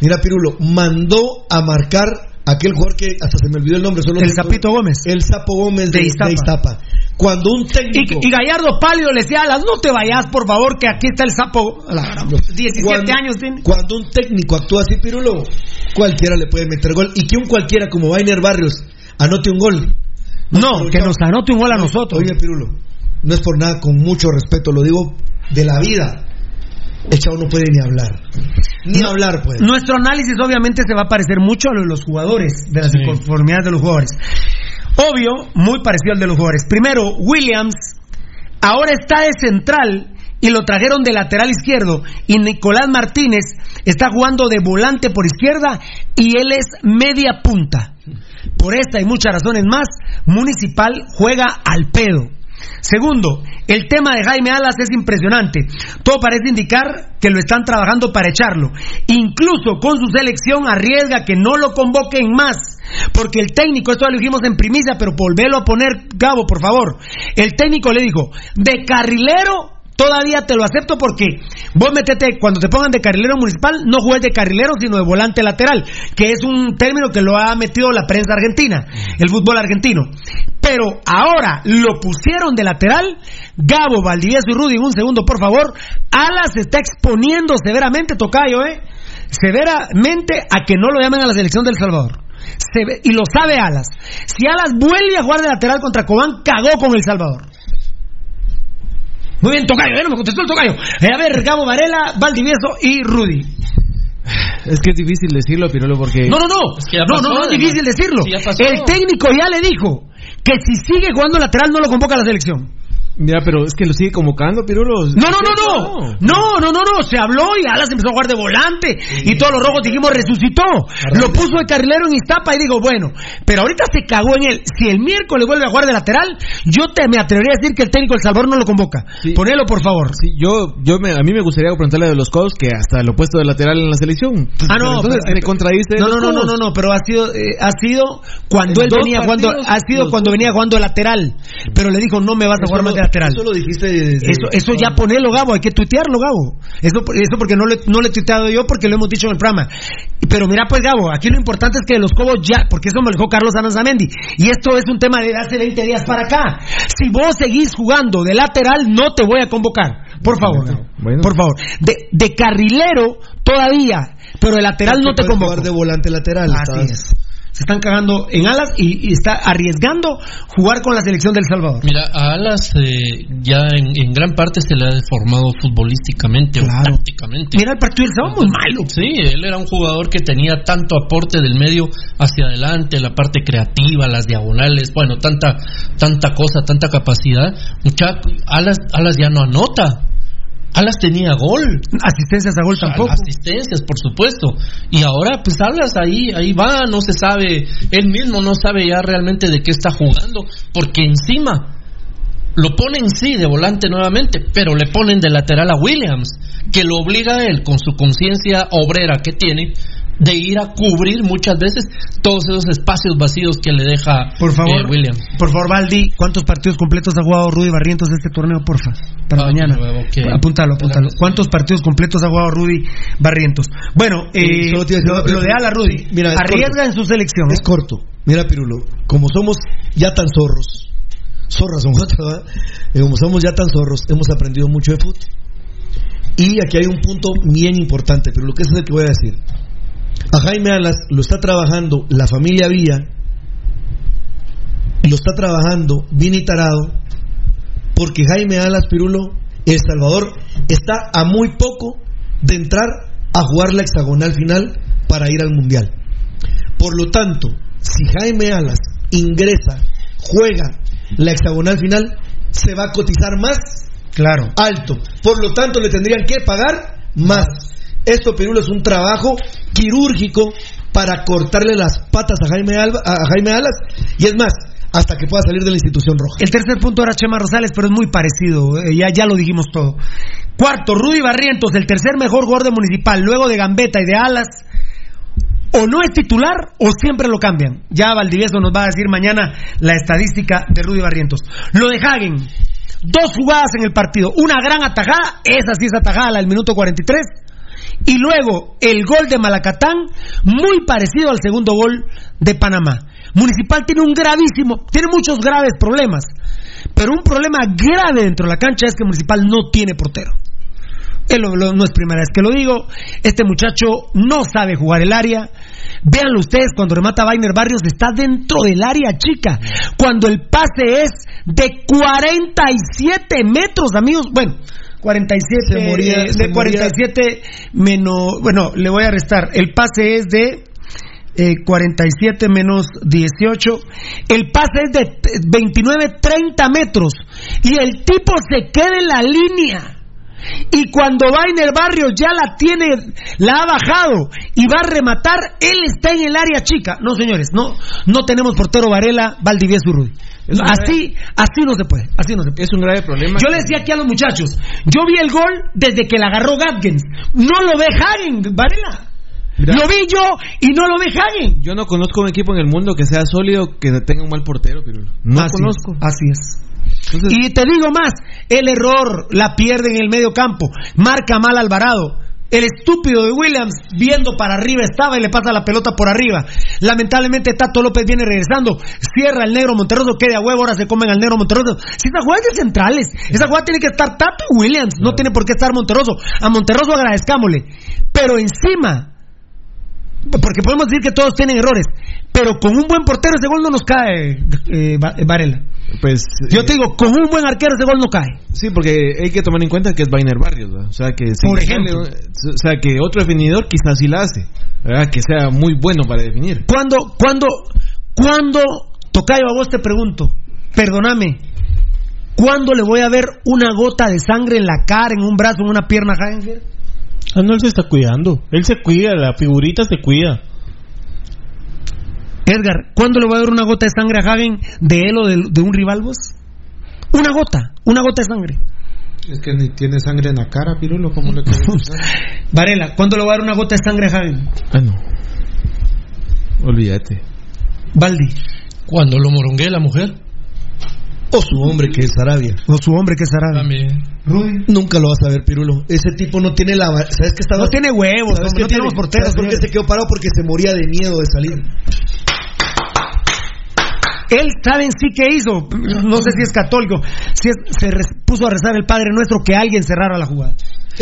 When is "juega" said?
51.14-51.46, 260.18-260.80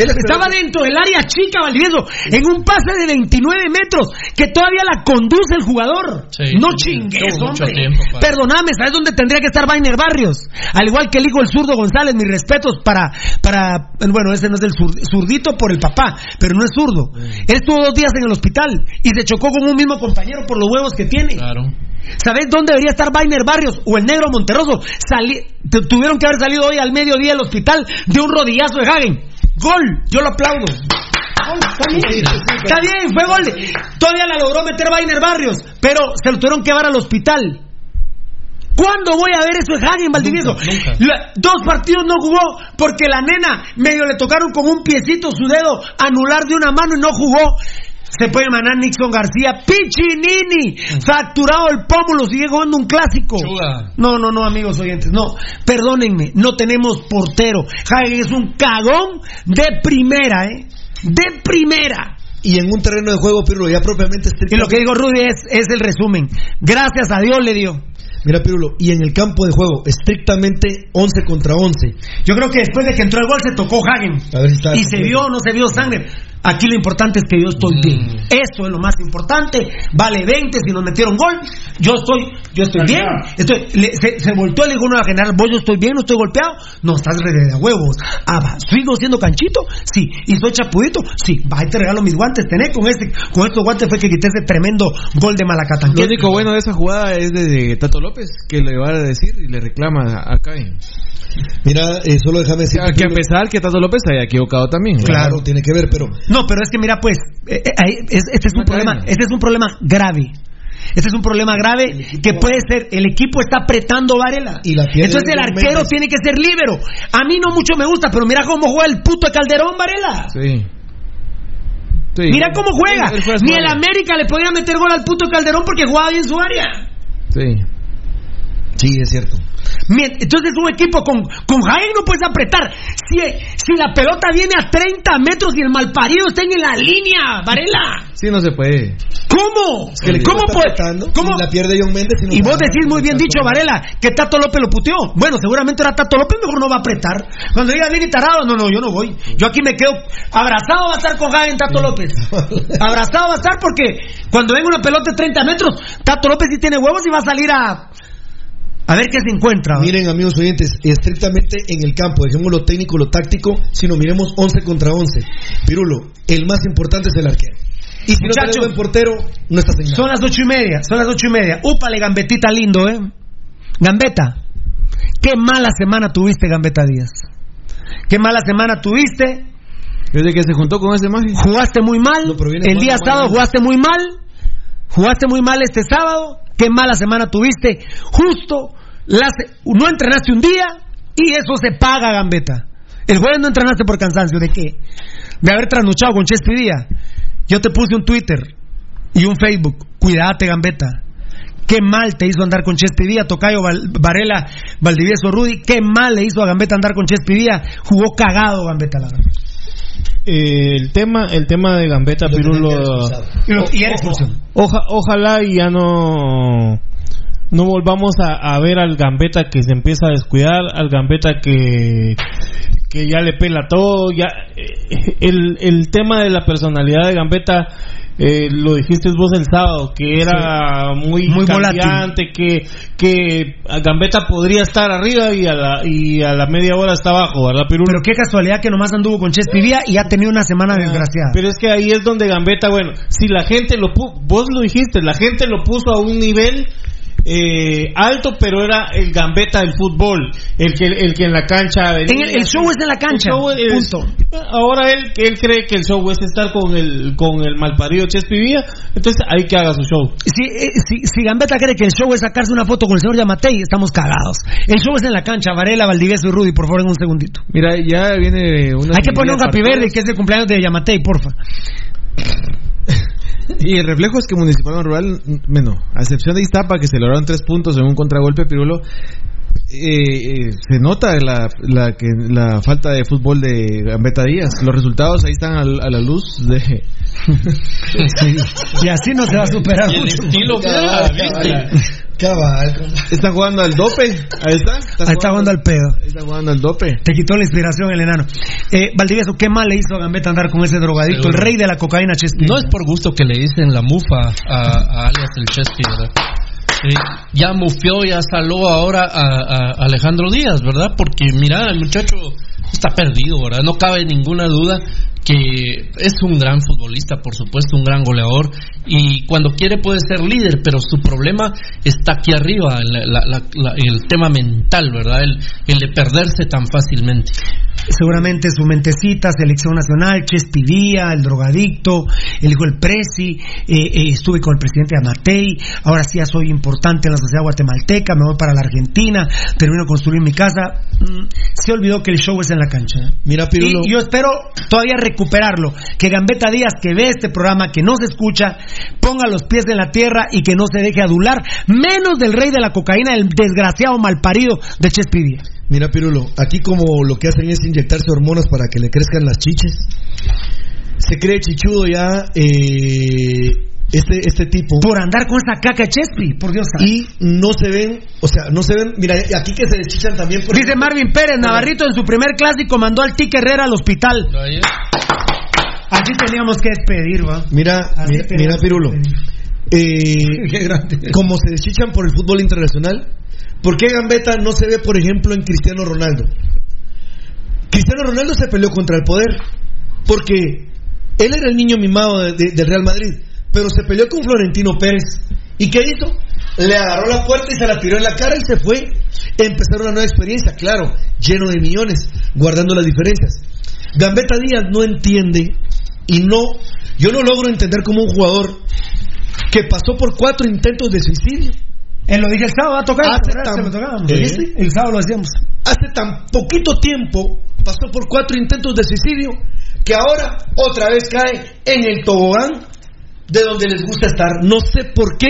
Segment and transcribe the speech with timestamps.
[0.05, 5.03] Estaba dentro del área chica, Valdivieso, en un pase de 29 metros, que todavía la
[5.03, 6.29] conduce el jugador.
[6.31, 7.19] Sí, no chingues,
[7.51, 7.73] hombre.
[7.75, 10.39] tiempo para- Perdóname, ¿sabes dónde tendría que estar Bainer Barrios?
[10.73, 13.11] Al igual que el hijo del zurdo González, mis respetos para,
[13.43, 17.11] para, bueno, ese no es el zur- zurdito por el papá, pero no es zurdo.
[17.19, 18.71] Él estuvo dos días en el hospital
[19.03, 21.35] y se chocó con un mismo compañero por los huevos que tiene.
[21.37, 21.63] Claro.
[22.25, 24.81] ¿Sabes dónde debería estar Bainer Barrios o el negro Monterroso?
[25.07, 28.87] Sali- tu- tuvieron que haber salido hoy al mediodía del hospital de un rodillazo de
[28.87, 29.21] Hagen.
[29.61, 30.67] Gol, yo lo aplaudo.
[30.67, 32.25] Gol, Está bien,
[32.65, 33.71] está bien, fue gol.
[33.99, 37.63] Todavía la logró meter Bainer Barrios, pero se lo tuvieron que llevar al hospital.
[38.77, 40.55] ¿Cuándo voy a ver eso de Hagen, Valdivieso?
[41.01, 45.49] La- dos partidos no jugó porque la nena medio le tocaron con un piecito su
[45.49, 47.57] dedo anular de una mano y no jugó.
[48.19, 53.37] Se puede manar Nixon García, Pichinini, fracturado el pómulo, sigue jugando un clásico.
[53.39, 53.93] Chuga.
[53.97, 55.35] No, no, no, amigos oyentes, no,
[55.67, 57.65] perdónenme, no tenemos portero.
[57.91, 60.67] Hagen es un cagón de primera, ¿eh?
[61.03, 62.17] De primera.
[62.43, 65.43] Y en un terreno de juego, Pirulo, ya propiamente Y lo que digo, Rudy, es,
[65.51, 66.29] es el resumen.
[66.61, 67.83] Gracias a Dios le dio.
[68.25, 71.97] Mira, Pirulo, y en el campo de juego, estrictamente 11 contra 11.
[72.25, 74.21] Yo creo que después de que entró el gol se tocó Hagen.
[74.35, 76.07] A ver si está Y se vio o no se vio sangre.
[76.43, 78.17] Aquí lo importante es que yo estoy bien.
[78.31, 79.69] Eso es lo más importante.
[79.93, 81.41] Vale 20 si nos metieron gol.
[81.81, 83.05] Yo estoy, yo estoy bien.
[83.37, 85.33] Estoy, le- se, se volteó el uno a general.
[85.37, 85.93] ¿Vos yo estoy bien?
[85.95, 86.55] ¿No estoy golpeado?
[86.83, 87.97] No, estás re de huevos.
[88.27, 88.57] Ah, va.
[88.71, 89.61] ¿Sigo siendo canchito?
[89.93, 90.09] Sí.
[90.27, 91.01] ¿Y soy chapudito?
[91.25, 91.43] Sí.
[91.53, 92.47] Va, ahí te regalo mis guantes.
[92.49, 94.87] Tenés con este, con estos guantes fue que quité ese tremendo
[95.21, 95.93] gol de Malacatán.
[95.97, 99.35] Lo único bueno de esa jugada es de Tato López, que le va a decir
[99.39, 100.79] y le reclama a Caen.
[101.65, 102.81] Mira, eh, solo déjame decir.
[102.97, 104.99] Que a pesar que Tato López se haya equivocado también.
[105.03, 106.07] Claro, tiene que ver, pero.
[106.29, 107.73] No, pero es que mira, pues, eh, eh,
[108.09, 110.33] este es un problema, este es un problema grave.
[110.95, 111.93] Este es un problema grave
[112.23, 114.61] que puede ser, el equipo está apretando Varela.
[114.65, 116.79] Y la Entonces el arquero tiene que ser líbero.
[117.13, 120.27] A mí no mucho me gusta, pero mira cómo juega el puto de Calderón Varela.
[120.33, 120.65] Sí.
[122.17, 122.31] Sí.
[122.33, 123.11] Mira cómo juega.
[123.11, 126.11] Él- él juega Ni el América le podía meter gol al puto Calderón porque jugaba
[126.11, 126.65] bien su área.
[127.31, 127.63] Sí.
[128.79, 129.37] Sí, es cierto.
[129.91, 132.71] Entonces un equipo con, con Jaén no puedes apretar.
[132.71, 137.43] Si, si la pelota viene a 30 metros y el malparido está en la línea,
[137.45, 138.07] Varela.
[138.15, 138.97] Sí, no se puede.
[139.29, 139.91] ¿Cómo?
[139.93, 140.75] Es que ¿Cómo puede?
[141.13, 141.37] ¿Cómo?
[141.39, 142.23] la pierde John Méndez.
[142.23, 144.97] no Y vos decís muy bien dicho, Varela, que Tato López lo puteó.
[145.15, 147.29] Bueno, seguramente era Tato López, mejor no va a apretar.
[147.53, 149.15] Cuando diga bien y tarado, no, no, yo no voy.
[149.37, 149.93] Yo aquí me quedo
[150.33, 152.13] abrazado va a estar con Jaén Tato López.
[152.81, 154.01] Abrazado va a estar porque
[154.31, 155.75] cuando venga una pelota de 30 metros,
[156.05, 157.91] Tato López sí tiene huevos y va a salir a.
[158.89, 159.79] A ver qué se encuentra.
[159.81, 164.63] Miren, amigos oyentes, estrictamente en el campo, dejemos lo técnico, lo táctico, sino miremos 11
[164.65, 165.21] contra 11.
[165.67, 167.55] Pirulo, el más importante es el arquero.
[168.07, 169.13] Y si no Muchachos, tenés buen portero,
[169.51, 169.97] no estás en nada.
[169.97, 171.61] Son las ocho y media, son las ocho y media.
[171.63, 172.99] Úpale, Gambetita lindo, ¿eh?
[173.79, 174.47] Gambeta,
[175.21, 177.11] qué mala semana tuviste, Gambeta Díaz.
[178.09, 179.45] Qué mala semana tuviste.
[180.15, 181.35] Desde que se juntó con ese magia.
[181.35, 182.35] Jugaste muy mal.
[182.63, 183.29] El día mal, sábado ¿no?
[183.29, 184.01] jugaste muy mal.
[184.89, 186.39] Jugaste muy mal este sábado.
[186.57, 187.81] Qué mala semana tuviste.
[188.11, 188.71] Justo,
[189.09, 190.67] no entrenaste un día
[191.17, 192.67] y eso se paga, Gambeta.
[193.07, 194.39] El jueves no entrenaste por cansancio.
[194.39, 194.77] ¿De qué?
[195.41, 196.87] De haber trasnochado con Chespi Díaz.
[197.49, 198.55] Yo te puse un Twitter
[199.15, 199.87] y un Facebook.
[199.99, 201.03] Cuídate, Gambeta.
[201.67, 204.47] Qué mal te hizo andar con Chespi Díaz, Tocayo Val- Varela,
[204.81, 205.61] Valdivieso Rudy.
[205.63, 207.63] Qué mal le hizo a Gambeta andar con Chespi Díaz.
[207.85, 209.25] Jugó cagado Gambeta, la verdad.
[210.27, 213.09] Eh, el tema el tema de Gambetta Pirulo
[213.47, 214.39] Y lo- y era expulsión.
[214.53, 216.79] oja- ojalá y ya no
[217.51, 222.15] no volvamos a, a ver al Gambetta que se empieza a descuidar al Gambetta que
[222.91, 227.69] que ya le pela todo ya eh, el, el tema de la personalidad de Gambetta
[228.19, 234.63] eh, lo dijiste vos el sábado, que era muy, Muy cambiante, que, que Gambetta podría
[234.63, 237.87] estar arriba y a, la, y a la media hora está abajo, ¿verdad, Pirulo?
[237.87, 241.31] Pero qué casualidad que nomás anduvo con Chespi Vía y ha tenido una semana desgraciada.
[241.33, 244.63] Pero es que ahí es donde Gambetta, bueno, si la gente lo puso, vos lo
[244.63, 246.67] dijiste, la gente lo puso a un nivel
[247.31, 251.93] eh, alto, pero era el Gambetta del fútbol, el que el que en la cancha
[251.93, 253.31] venía- En el, el show es en la cancha.
[253.57, 254.07] Es- punto.
[254.51, 258.39] Ahora él él cree que el show es estar con el con el malparido Chespi
[258.39, 260.13] Villa, entonces hay que haga su show.
[260.25, 263.01] Si, eh, si, si Gambetta cree que el show es sacarse una foto con el
[263.01, 264.39] señor Yamatei, estamos cagados.
[264.67, 265.53] El show es en la cancha.
[265.55, 267.43] Varela, Valdivieso y Rudy, por favor, en un segundito.
[267.53, 268.97] Mira, ya viene una.
[268.97, 271.31] Hay que poner un happy verde que es el cumpleaños de Yamatei, porfa.
[273.61, 277.25] Y el reflejo es que Municipal Rural, bueno, a excepción de Iztapa, que se lograron
[277.25, 278.83] tres puntos en un contragolpe, Pirulo,
[279.71, 284.51] eh, eh, se nota la, la, que, la falta de fútbol de Gambetta Díaz.
[284.63, 286.83] Los resultados ahí están al- a, la luz de...
[288.83, 290.23] Y así no se va a superar mucho.
[292.19, 292.75] Cabal.
[293.11, 294.03] Están jugando al dope.
[294.05, 294.75] Ahí está.
[295.05, 295.95] Ahí está jugando al pedo.
[296.01, 296.97] Ahí está jugando al dope.
[297.05, 298.25] Te quitó la inspiración el enano.
[298.73, 301.67] Eh, Valdivieso, ¿qué mal le hizo a Gambetta andar con ese drogadicto, el rey de
[301.67, 302.47] la cocaína Chespi?
[302.47, 306.11] No es por gusto que le dicen la mufa a, a alias el Chespi, ¿verdad?
[306.85, 306.95] Eh,
[307.33, 310.95] ya mufió, ya saló ahora a, Alejandro Díaz, ¿verdad?
[310.97, 312.17] Porque mira, el muchacho
[312.73, 313.63] está perdido, ¿verdad?
[313.65, 314.79] No cabe ninguna duda
[315.25, 318.51] que es un gran futbolista, por supuesto, un gran goleador
[318.87, 321.53] y cuando quiere puede ser líder, pero su problema
[321.85, 325.23] está aquí arriba, la- la- el tema mental, ¿verdad?
[325.67, 327.33] El de perderse tan fácilmente.
[327.91, 332.07] Seguramente su mentecita, selección nacional, Chespi Vía, el drogadicto,
[332.41, 336.51] el hijo del Presi, eh, eh, estuve con el presidente Amatei, ahora sí ya soy
[336.51, 339.27] importante en la sociedad guatemalteca, me voy para la Argentina,
[339.57, 340.83] termino de construir mi casa.
[341.01, 343.11] Mm, se olvidó que el show es en la cancha.
[343.25, 343.81] Mira, Pirulo.
[343.85, 344.29] Y yo espero
[344.69, 345.73] todavía recuperarlo.
[345.99, 348.59] Que Gambetta Díaz, que ve este programa, que no se escucha,
[349.01, 352.51] ponga los pies en la tierra y que no se deje adular, menos del rey
[352.51, 355.58] de la cocaína, el desgraciado malparido de Chespi Vía.
[355.71, 359.39] Mira, Pirulo, aquí como lo que hacen es inyectarse hormonas para que le crezcan las
[359.39, 359.73] chiches.
[360.99, 363.53] Se cree chichudo ya eh,
[363.93, 364.81] este, este tipo.
[364.81, 366.67] Por andar con esa caca Chespi, por Dios.
[366.81, 368.95] Y no se ven, o sea, no se ven.
[368.97, 370.43] Mira, aquí que se deschichan también.
[370.45, 374.29] Por Dice Marvin Pérez, Navarrito en su primer clásico mandó al Tique Herrera al hospital.
[375.91, 377.45] Así teníamos que despedir, va.
[377.51, 378.91] Mira, Así mira, Pirulo.
[378.91, 379.38] despedir.
[379.71, 383.09] Eh, como se deschichan por el fútbol internacional,
[383.63, 386.25] ¿por qué Gambetta no se ve, por ejemplo, en Cristiano Ronaldo?
[387.71, 389.29] Cristiano Ronaldo se peleó contra el poder
[390.07, 390.69] porque
[391.19, 393.15] él era el niño mimado de- de- del Real Madrid,
[393.53, 395.05] pero se peleó con Florentino Pérez.
[395.59, 396.17] ¿Y qué hizo?
[396.59, 398.85] Le agarró la puerta y se la tiró en la cara y se fue.
[399.37, 403.43] Empezar una nueva experiencia, claro, lleno de millones, guardando las diferencias.
[403.97, 405.55] Gambetta Díaz no entiende
[406.07, 406.41] y no,
[406.99, 408.61] yo no logro entender como un jugador
[409.51, 411.53] que pasó por cuatro intentos de suicidio.
[412.07, 413.07] Él lo dije el sábado, va a tocar.
[414.09, 414.55] ¿Eh?
[414.57, 415.29] El sábado lo hacíamos.
[415.65, 419.31] Hace tan poquito tiempo pasó por cuatro intentos de suicidio
[419.85, 422.65] que ahora otra vez cae en el tobogán
[423.29, 424.43] de donde les gusta estar.
[424.43, 425.29] No sé por qué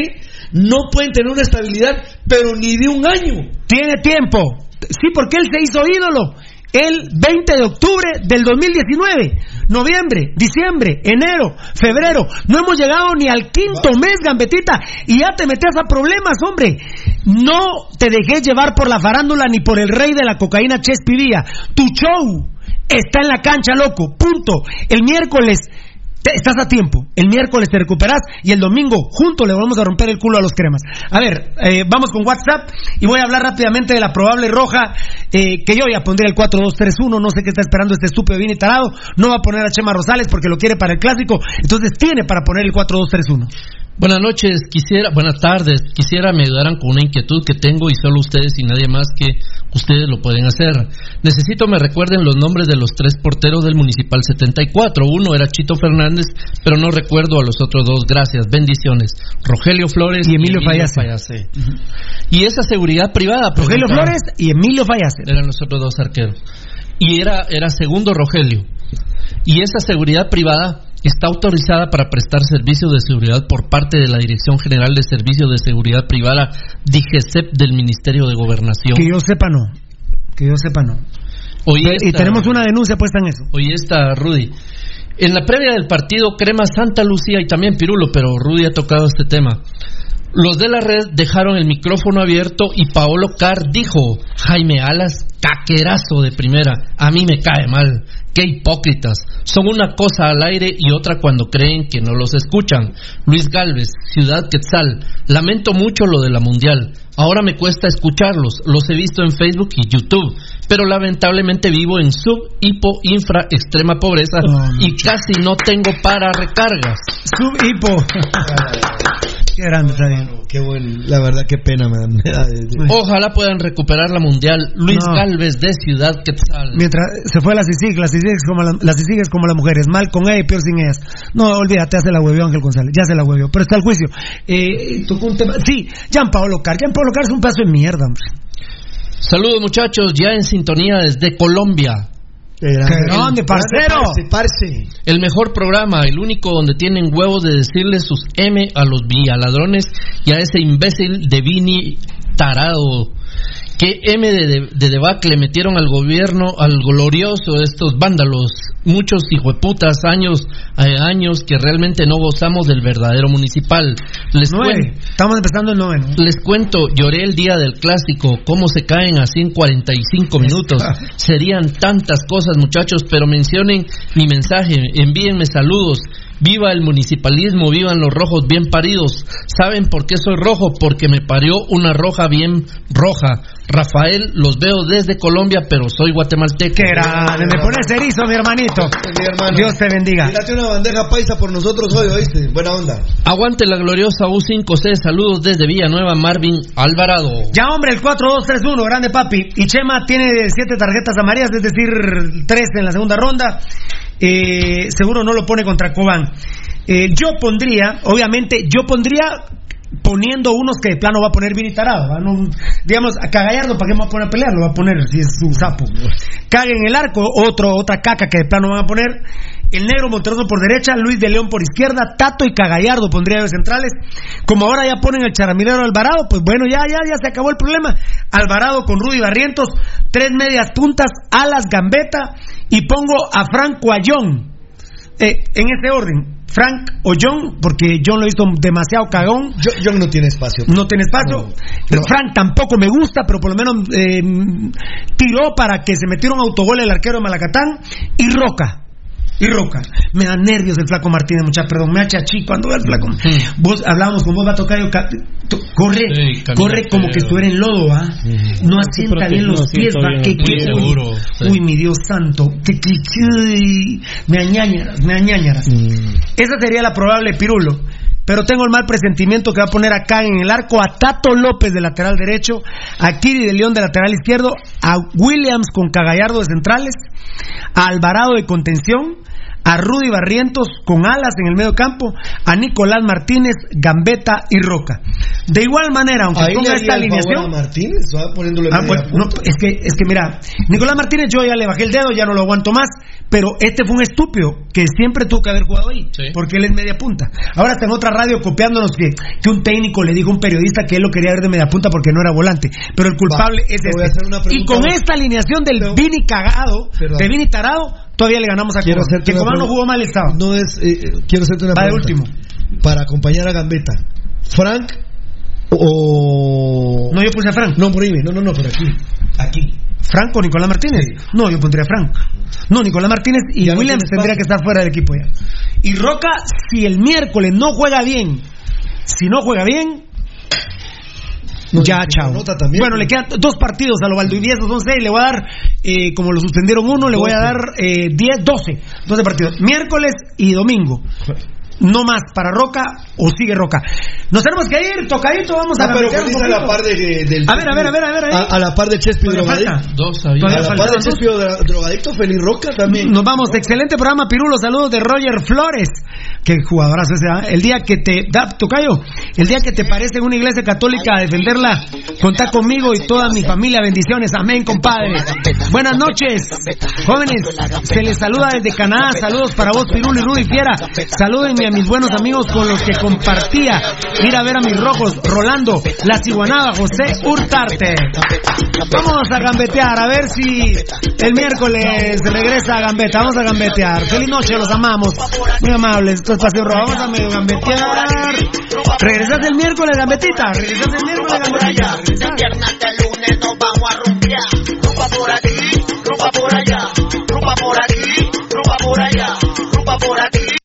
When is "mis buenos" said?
371.70-372.10